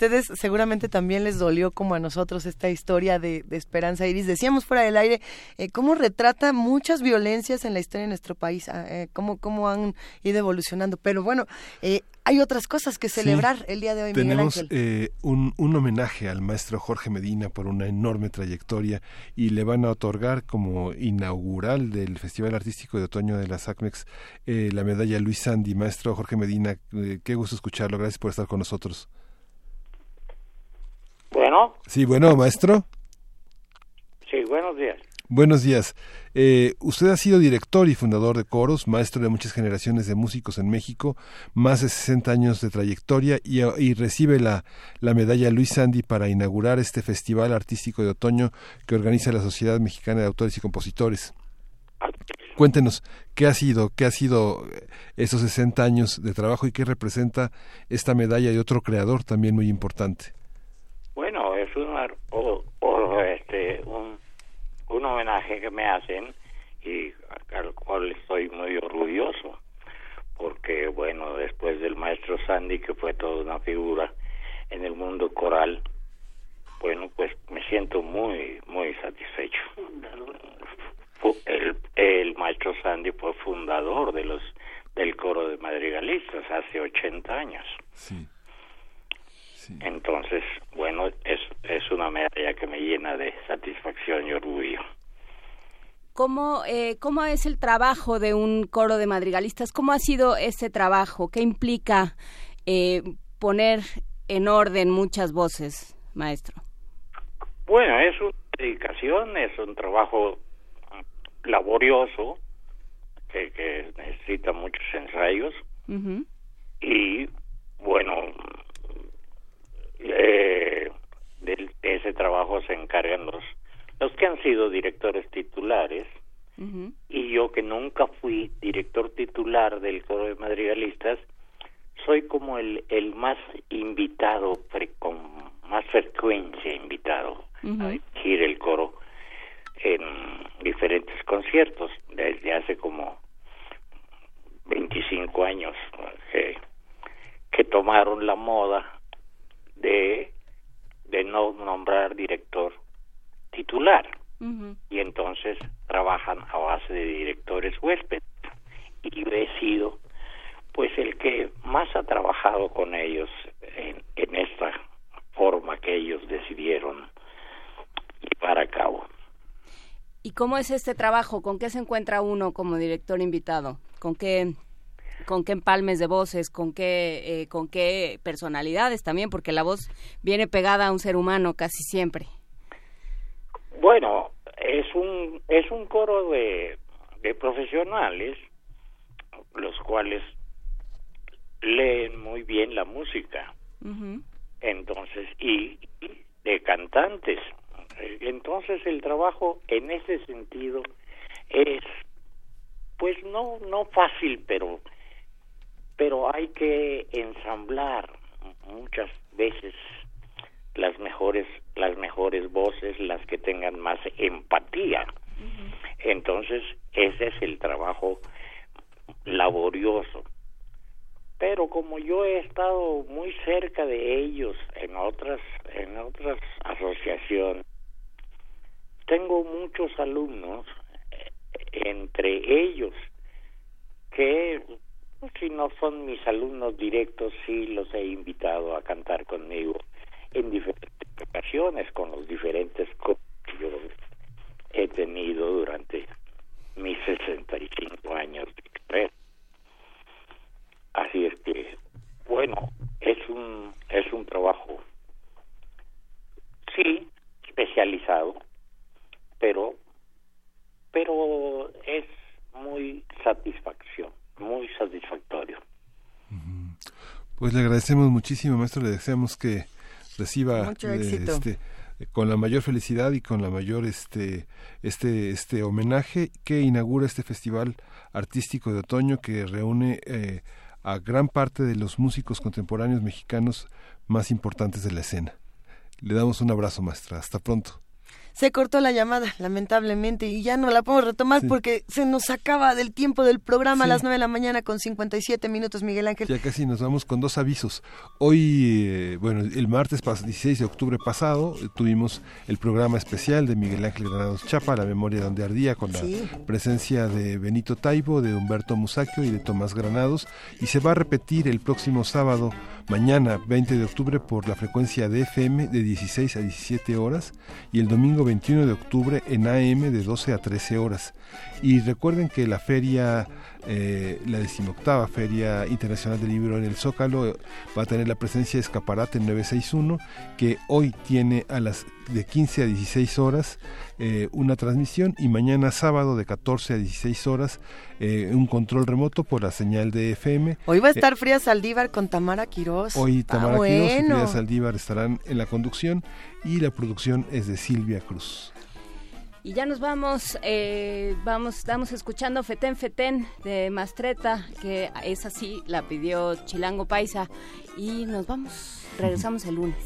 Ustedes 0.00 0.30
seguramente 0.40 0.88
también 0.88 1.24
les 1.24 1.38
dolió 1.38 1.72
como 1.72 1.94
a 1.94 2.00
nosotros 2.00 2.46
esta 2.46 2.70
historia 2.70 3.18
de, 3.18 3.44
de 3.46 3.58
Esperanza 3.58 4.06
Iris. 4.06 4.26
Decíamos 4.26 4.64
fuera 4.64 4.82
del 4.82 4.96
aire 4.96 5.20
eh, 5.58 5.68
cómo 5.68 5.94
retrata 5.94 6.54
muchas 6.54 7.02
violencias 7.02 7.66
en 7.66 7.74
la 7.74 7.80
historia 7.80 8.02
de 8.02 8.08
nuestro 8.08 8.34
país, 8.34 8.70
ah, 8.70 8.86
eh, 8.88 9.08
cómo, 9.12 9.36
cómo 9.36 9.68
han 9.68 9.94
ido 10.22 10.38
evolucionando. 10.38 10.96
Pero 10.96 11.22
bueno, 11.22 11.44
eh, 11.82 12.00
hay 12.24 12.40
otras 12.40 12.66
cosas 12.66 12.96
que 12.98 13.10
celebrar 13.10 13.58
Sí. 13.58 13.64
el 13.68 13.80
día 13.82 13.94
de 13.94 14.04
hoy, 14.04 14.10
Miguel 14.14 14.28
Tenemos 14.28 14.56
Ángel. 14.56 14.68
eh, 14.70 15.10
un, 15.20 15.52
un 15.58 15.76
homenaje 15.76 16.30
al 16.30 16.40
maestro 16.40 16.80
Jorge 16.80 17.10
Medina 17.10 17.50
por 17.50 17.66
una 17.66 17.86
enorme 17.86 18.30
trayectoria 18.30 19.02
y 19.36 19.50
le 19.50 19.64
van 19.64 19.84
a 19.84 19.90
otorgar 19.90 20.44
como 20.44 20.94
inaugural 20.94 21.90
del 21.90 22.18
Festival 22.18 22.54
Artístico 22.54 22.96
de 22.96 23.04
Otoño 23.04 23.36
de 23.36 23.48
la 23.48 23.58
SACMEX 23.58 24.06
eh, 24.46 24.70
la 24.72 24.82
medalla 24.82 25.18
Luis 25.20 25.40
Sandy. 25.40 25.74
Maestro 25.74 26.14
Jorge 26.14 26.36
Medina, 26.36 26.78
eh, 26.94 27.18
qué 27.22 27.34
gusto 27.34 27.54
escucharlo. 27.54 27.98
Gracias 27.98 28.18
por 28.18 28.30
estar 28.30 28.46
con 28.46 28.60
nosotros. 28.60 29.10
Bueno, 31.32 31.74
Sí, 31.86 32.04
bueno, 32.04 32.36
maestro. 32.36 32.84
sí, 34.30 34.38
buenos 34.48 34.76
días. 34.76 34.96
Buenos 35.28 35.62
días. 35.62 35.94
Eh, 36.34 36.74
usted 36.80 37.08
ha 37.08 37.16
sido 37.16 37.38
director 37.38 37.88
y 37.88 37.94
fundador 37.94 38.36
de 38.36 38.44
coros, 38.44 38.88
maestro 38.88 39.22
de 39.22 39.28
muchas 39.28 39.52
generaciones 39.52 40.06
de 40.08 40.16
músicos 40.16 40.58
en 40.58 40.68
México, 40.68 41.16
más 41.54 41.82
de 41.82 41.88
60 41.88 42.32
años 42.32 42.60
de 42.60 42.70
trayectoria 42.70 43.38
y, 43.44 43.60
y 43.62 43.94
recibe 43.94 44.40
la, 44.40 44.64
la 45.00 45.14
medalla 45.14 45.50
Luis 45.50 45.70
Sandy 45.70 46.02
para 46.02 46.28
inaugurar 46.28 46.80
este 46.80 47.00
festival 47.02 47.52
artístico 47.52 48.02
de 48.02 48.10
otoño 48.10 48.50
que 48.86 48.96
organiza 48.96 49.30
la 49.30 49.40
Sociedad 49.40 49.78
Mexicana 49.78 50.20
de 50.22 50.26
Autores 50.26 50.56
y 50.56 50.60
Compositores. 50.60 51.32
Cuéntenos 52.56 53.04
qué 53.34 53.46
ha 53.46 53.54
sido, 53.54 53.90
qué 53.94 54.06
ha 54.06 54.10
sido 54.10 54.66
esos 55.16 55.42
60 55.42 55.82
años 55.84 56.20
de 56.22 56.34
trabajo 56.34 56.66
y 56.66 56.72
qué 56.72 56.84
representa 56.84 57.52
esta 57.88 58.14
medalla 58.14 58.50
de 58.50 58.58
otro 58.58 58.80
creador 58.82 59.22
también 59.22 59.54
muy 59.54 59.68
importante. 59.68 60.32
O- 62.30 62.64
este, 63.20 63.80
un, 63.84 64.18
un 64.88 65.04
homenaje 65.04 65.60
que 65.60 65.70
me 65.70 65.84
hacen 65.86 66.34
y 66.82 67.12
al 67.54 67.74
cual 67.74 68.10
estoy 68.12 68.48
muy 68.50 68.76
orgulloso. 68.78 69.58
Porque 70.36 70.88
bueno 70.88 71.36
después 71.36 71.80
del 71.80 71.96
maestro 71.96 72.36
Sandy 72.46 72.78
que 72.78 72.94
fue 72.94 73.12
toda 73.14 73.42
una 73.42 73.58
figura 73.60 74.12
en 74.70 74.84
el 74.84 74.94
mundo 74.94 75.28
coral 75.34 75.82
bueno 76.80 77.10
pues 77.14 77.32
me 77.50 77.62
siento 77.68 78.00
muy 78.02 78.58
muy 78.66 78.94
satisfecho. 78.94 79.60
El, 81.44 81.76
el 81.96 82.34
maestro 82.36 82.72
Sandy 82.82 83.12
fue 83.12 83.34
fundador 83.34 84.12
de 84.12 84.24
los 84.24 84.42
del 84.94 85.14
coro 85.16 85.48
de 85.48 85.58
madrigalistas 85.58 86.44
hace 86.50 86.80
80 86.80 87.32
años. 87.32 87.64
Sí. 87.92 88.26
Entonces 89.80 90.42
bueno 90.74 91.08
es 91.24 91.40
es 91.62 91.90
una 91.90 92.10
medalla 92.10 92.54
que 92.54 92.66
me 92.66 92.78
llena 92.80 93.16
de 93.16 93.34
satisfacción 93.46 94.26
y 94.26 94.32
orgullo 94.32 94.80
¿Cómo, 96.12 96.64
eh, 96.66 96.98
¿Cómo 97.00 97.24
es 97.24 97.46
el 97.46 97.58
trabajo 97.58 98.18
de 98.18 98.34
un 98.34 98.66
coro 98.66 98.98
de 98.98 99.06
madrigalistas? 99.06 99.72
¿Cómo 99.72 99.92
ha 99.92 99.98
sido 99.98 100.36
ese 100.36 100.68
trabajo? 100.68 101.30
¿Qué 101.30 101.40
implica 101.40 102.16
eh, 102.66 103.02
poner 103.38 103.80
en 104.28 104.48
orden 104.48 104.90
muchas 104.90 105.32
voces, 105.32 105.96
maestro? 106.14 106.62
Bueno, 107.66 107.98
es 108.00 108.20
una 108.20 108.32
dedicación, 108.58 109.36
es 109.36 109.58
un 109.58 109.74
trabajo 109.74 110.38
laborioso 111.44 112.38
que, 113.32 113.50
que 113.52 113.92
necesita 113.96 114.52
muchos 114.52 114.82
ensayos 114.92 115.54
y 116.80 117.28
bueno, 117.78 118.12
eh, 120.02 120.90
de 121.40 121.70
ese 121.82 122.12
trabajo 122.12 122.60
se 122.62 122.74
encargan 122.74 123.26
los 123.26 123.42
los 124.00 124.12
que 124.12 124.26
han 124.26 124.42
sido 124.42 124.70
directores 124.70 125.30
titulares 125.30 126.06
y 127.08 127.32
yo 127.32 127.50
que 127.52 127.62
nunca 127.62 128.06
fui 128.20 128.50
director 128.60 129.08
titular 129.10 129.80
del 129.80 130.04
coro 130.04 130.26
de 130.26 130.34
madrigalistas 130.34 131.18
soy 132.04 132.26
como 132.26 132.58
el, 132.58 132.84
el 132.90 133.14
más 133.14 133.38
invitado 133.70 134.60
con 134.98 135.16
más 135.70 135.86
frecuencia 135.86 136.74
invitado 136.74 137.44
a 137.62 137.88
dirigir 137.88 138.42
el 138.42 138.58
coro 138.58 138.92
en 139.82 140.02
diferentes 140.62 141.22
conciertos 141.24 141.90
desde 142.10 142.52
hace 142.52 142.76
como 142.76 143.18
25 144.66 145.42
años 145.42 145.74
que, 146.30 146.58
que 147.52 147.64
tomaron 147.64 148.26
la 148.26 148.34
moda 148.34 148.99
de 149.80 150.32
de 151.04 151.24
no 151.24 151.52
nombrar 151.52 152.14
director 152.14 152.72
titular 153.50 154.06
y 154.88 155.00
entonces 155.00 155.58
trabajan 155.86 156.38
a 156.50 156.56
base 156.56 156.94
de 156.94 157.04
directores 157.04 157.74
huéspedes 157.82 158.22
y 159.02 159.10
yo 159.10 159.30
he 159.30 159.60
sido 159.60 159.98
pues 160.72 160.90
el 160.96 161.18
que 161.18 161.50
más 161.64 161.94
ha 161.94 162.04
trabajado 162.04 162.70
con 162.70 162.94
ellos 162.94 163.28
en, 163.76 164.02
en 164.16 164.36
esta 164.36 164.72
forma 165.32 165.76
que 165.78 165.94
ellos 165.94 166.26
decidieron 166.26 167.06
llevar 168.22 168.58
a 168.58 168.66
cabo 168.68 169.04
¿Y 170.22 170.32
cómo 170.32 170.58
es 170.58 170.70
este 170.70 170.94
trabajo? 170.94 171.40
¿Con 171.40 171.58
qué 171.58 171.70
se 171.70 171.78
encuentra 171.78 172.20
uno 172.20 172.52
como 172.52 172.76
director 172.76 173.22
invitado? 173.22 173.78
¿Con 173.98 174.14
qué, 174.14 174.52
con 175.26 175.44
qué 175.44 175.52
empalmes 175.52 175.98
de 175.98 176.06
voces? 176.06 176.50
¿Con 176.50 176.72
qué, 176.72 177.42
eh, 177.42 177.48
¿Con 177.48 177.68
qué 177.68 178.18
personalidades 178.22 179.02
también? 179.02 179.30
Porque 179.30 179.52
la 179.52 179.62
voz 179.62 179.90
viene 180.22 180.46
pegada 180.48 180.86
a 180.86 180.92
un 180.92 180.98
ser 180.98 181.16
humano 181.16 181.54
casi 181.54 181.82
siempre. 181.84 182.26
bueno 183.80 184.30
es 184.60 184.86
un 184.94 185.40
es 185.48 185.70
un 185.70 185.86
coro 185.86 186.30
de, 186.30 186.78
de 187.22 187.34
profesionales 187.34 188.36
los 189.54 189.76
cuales 189.80 190.22
leen 191.62 192.20
muy 192.20 192.42
bien 192.42 192.74
la 192.74 192.84
música 192.84 193.54
entonces 194.60 195.26
y, 195.38 195.78
y 196.00 196.24
de 196.44 196.60
cantantes 196.62 197.38
entonces 198.20 198.84
el 198.86 199.00
trabajo 199.00 199.60
en 199.68 199.90
ese 199.90 200.24
sentido 200.26 200.82
es 201.48 201.82
pues 202.98 203.16
no 203.24 203.58
no 203.68 203.86
fácil 203.86 204.44
pero 204.46 204.80
pero 206.00 206.34
hay 206.34 206.48
que 206.48 207.06
ensamblar 207.12 208.10
muchas 208.68 209.10
veces 209.32 209.74
las 210.74 210.98
mejores 210.98 211.46
las 211.76 211.94
mejores 211.98 212.50
voces 212.50 212.98
las 212.98 213.20
que 213.26 213.36
tengan 213.36 213.78
más 213.78 213.98
empatía. 214.16 215.04
Entonces 215.98 216.62
ese 216.94 217.26
es 217.26 217.34
el 217.42 217.58
trabajo 217.58 218.18
laborioso. 219.26 220.24
Pero 221.38 221.68
como 221.68 221.98
yo 221.98 222.24
he 222.24 222.38
estado 222.38 223.04
muy 223.10 223.34
cerca 223.44 223.84
de 223.84 224.20
ellos 224.20 224.56
en 224.76 224.96
otras 224.96 225.40
en 225.74 225.98
otras 225.98 226.38
asociaciones 226.64 227.66
tengo 229.06 229.44
muchos 229.44 229.90
alumnos 230.00 230.64
eh, 231.10 231.30
entre 231.72 232.38
ellos 232.62 232.94
que 234.12 234.62
si 235.38 235.50
no 235.50 235.68
son 235.78 236.06
mis 236.06 236.26
alumnos 236.26 236.76
directos 236.78 237.32
sí 237.44 237.66
los 237.68 237.92
he 237.92 238.04
invitado 238.04 238.74
a 238.74 238.82
cantar 238.82 239.26
conmigo 239.26 239.78
en 240.32 240.50
diferentes 240.50 241.28
ocasiones 241.28 241.92
con 241.92 242.10
los 242.10 242.26
diferentes 242.26 242.88
coros 242.96 243.20
que 243.44 243.58
yo 243.58 243.68
he 244.72 244.88
tenido 244.88 245.46
durante 245.46 246.06
mis 246.76 246.96
65 247.04 248.14
años 248.14 248.46
de 248.56 248.62
carrera. 248.62 249.12
Así 250.94 251.26
es 251.26 251.38
que 251.40 251.76
bueno 252.26 252.56
es 253.00 253.18
un 253.28 253.74
es 253.90 254.10
un 254.12 254.24
trabajo 254.24 254.82
sí 256.74 257.06
especializado 257.46 258.36
pero 259.38 259.74
pero 260.92 261.70
es 261.84 262.06
muy 262.54 263.04
satisfacción 263.22 264.19
muy 264.40 264.68
satisfactorio 264.78 265.58
Pues 267.36 267.52
le 267.54 267.60
agradecemos 267.60 268.10
muchísimo, 268.10 268.58
maestro. 268.58 268.82
Le 268.82 268.90
deseamos 268.90 269.36
que 269.36 269.64
reciba 270.18 270.64
Mucho 270.64 270.88
eh, 270.90 270.96
éxito. 270.96 271.32
este, 271.32 271.58
con 272.12 272.28
la 272.28 272.36
mayor 272.36 272.62
felicidad 272.62 273.12
y 273.12 273.20
con 273.20 273.40
la 273.42 273.50
mayor 273.50 273.84
este 273.86 274.46
este 274.82 275.30
este 275.30 275.62
homenaje 275.62 276.30
que 276.44 276.60
inaugura 276.60 277.06
este 277.06 277.22
festival 277.22 277.76
artístico 278.12 278.72
de 278.72 278.80
otoño 278.80 279.20
que 279.20 279.46
reúne 279.46 280.00
eh, 280.06 280.42
a 280.82 280.98
gran 280.98 281.28
parte 281.28 281.62
de 281.62 281.76
los 281.76 281.98
músicos 281.98 282.40
contemporáneos 282.40 283.02
mexicanos 283.02 283.68
más 284.06 284.30
importantes 284.30 284.82
de 284.82 284.92
la 284.92 285.00
escena. 285.00 285.34
Le 286.00 286.14
damos 286.14 286.40
un 286.40 286.50
abrazo, 286.50 286.80
maestra. 286.82 287.18
Hasta 287.18 287.38
pronto. 287.38 287.80
Se 288.40 288.52
cortó 288.52 288.80
la 288.80 288.90
llamada, 288.90 289.34
lamentablemente, 289.38 290.26
y 290.26 290.42
ya 290.42 290.56
no 290.56 290.70
la 290.70 290.80
podemos 290.80 291.04
retomar 291.04 291.42
porque 291.46 291.84
se 291.88 292.06
nos 292.06 292.30
acaba 292.30 292.74
del 292.74 292.90
tiempo 292.90 293.22
del 293.22 293.38
programa 293.38 293.84
a 293.84 293.86
las 293.86 294.02
9 294.02 294.14
de 294.14 294.18
la 294.18 294.28
mañana 294.28 294.62
con 294.62 294.78
57 294.78 295.46
minutos, 295.50 295.82
Miguel 295.82 296.08
Ángel. 296.08 296.26
Ya 296.26 296.38
casi 296.38 296.64
nos 296.64 296.80
vamos 296.80 297.04
con 297.04 297.20
dos 297.20 297.36
avisos. 297.36 297.82
Hoy, 298.16 298.86
eh, 298.88 299.18
bueno, 299.20 299.40
el 299.40 299.68
martes 299.68 300.00
16 300.00 300.58
de 300.58 300.64
octubre 300.64 300.96
pasado 301.04 301.54
eh, 301.62 301.68
tuvimos 301.76 302.22
el 302.48 302.56
programa 302.56 302.96
especial 302.96 303.44
de 303.46 303.56
Miguel 303.56 303.84
Ángel 303.84 304.08
Granados 304.08 304.46
Chapa, 304.46 304.74
La 304.74 304.86
memoria 304.86 305.20
donde 305.20 305.44
ardía, 305.44 305.74
con 305.74 305.92
la 305.92 305.98
Sí. 306.00 306.26
presencia 306.46 307.08
de 307.08 307.36
Benito 307.36 307.76
Taibo, 307.76 308.22
de 308.22 308.34
Humberto 308.34 308.74
Musacchio 308.74 309.22
y 309.22 309.30
de 309.30 309.40
Tomás 309.40 309.74
Granados. 309.74 310.26
Y 310.62 310.66
se 310.68 310.78
va 310.78 310.92
a 310.92 310.94
repetir 310.94 311.46
el 311.46 311.60
próximo 311.60 312.04
sábado, 312.04 312.54
mañana 312.90 313.40
20 313.46 313.78
de 313.78 313.84
octubre, 313.84 314.18
por 314.18 314.48
la 314.48 314.56
frecuencia 314.56 315.08
de 315.08 315.20
FM 315.20 315.68
de 315.68 315.80
16 315.84 316.34
a 316.34 316.40
17 316.40 316.96
horas 316.96 317.32
y 317.70 317.78
el 317.78 317.86
domingo 317.86 318.24
21 318.24 318.66
de 318.66 318.72
octubre 318.72 319.22
en 319.28 319.46
AM 319.46 319.92
de 319.92 320.02
12 320.02 320.32
a 320.32 320.38
13 320.38 320.76
horas. 320.76 321.14
Y 321.62 321.78
recuerden 321.78 322.28
que 322.28 322.48
la 322.48 322.58
feria, 322.58 323.28
eh, 323.68 324.20
la 324.26 324.40
decimoctava 324.40 325.06
Feria 325.06 325.68
Internacional 325.68 326.18
del 326.18 326.30
Libro 326.30 326.58
en 326.58 326.64
el 326.64 326.74
Zócalo, 326.74 327.28
eh, 327.28 327.36
va 327.78 327.84
a 327.84 327.86
tener 327.86 328.08
la 328.08 328.16
presencia 328.16 328.58
de 328.58 328.62
Escaparate 328.62 329.20
961, 329.20 329.98
que 330.36 330.58
hoy 330.66 330.92
tiene 331.06 331.46
a 331.48 331.60
las 331.60 331.86
de 332.08 332.24
15 332.24 332.64
a 332.64 332.66
16 332.66 333.20
horas 333.20 333.60
eh, 334.00 334.28
una 334.32 334.56
transmisión 334.56 335.14
y 335.18 335.28
mañana 335.28 335.70
sábado 335.70 336.16
de 336.16 336.24
14 336.24 336.74
a 336.74 336.76
16 336.78 337.26
horas 337.26 337.60
eh, 338.00 338.30
un 338.34 338.46
control 338.46 338.86
remoto 338.86 339.24
por 339.24 339.42
la 339.42 339.50
señal 339.50 339.90
de 339.90 340.12
FM. 340.12 340.56
Hoy 340.66 340.80
va 340.80 340.88
a 340.88 340.90
Eh, 340.90 340.94
estar 340.96 341.16
Fría 341.16 341.38
Saldívar 341.38 341.90
con 341.90 342.08
Tamara 342.08 342.46
Quirós. 342.46 342.96
Hoy 342.96 343.20
Ah, 343.28 343.32
Tamara 343.32 343.54
Quiroz 343.58 343.90
y. 343.92 344.04
Frida 344.06 344.26
Saldívar 344.26 344.74
estarán 344.74 345.20
en 345.26 345.38
la 345.38 345.46
conducción 345.46 346.02
y 346.44 346.60
la 346.60 346.70
producción 346.70 347.26
es 347.30 347.46
de 347.46 347.56
Silvia 347.56 348.00
Cruz. 348.00 348.52
Y 349.42 349.54
ya 349.54 349.64
nos 349.64 349.80
vamos, 349.80 350.38
eh, 350.42 351.16
vamos, 351.24 351.56
estamos 351.58 351.92
escuchando 351.92 352.42
Fetén 352.42 352.76
Fetén 352.76 353.26
de 353.42 353.70
Mastreta, 353.70 354.46
que 354.60 354.90
es 355.02 355.24
así, 355.24 355.62
la 355.66 355.80
pidió 355.88 356.34
Chilango 356.44 356.84
Paisa. 356.84 357.28
Y 357.76 358.04
nos 358.04 358.26
vamos, 358.26 358.82
regresamos 358.98 359.46
el 359.46 359.54
lunes. 359.54 359.76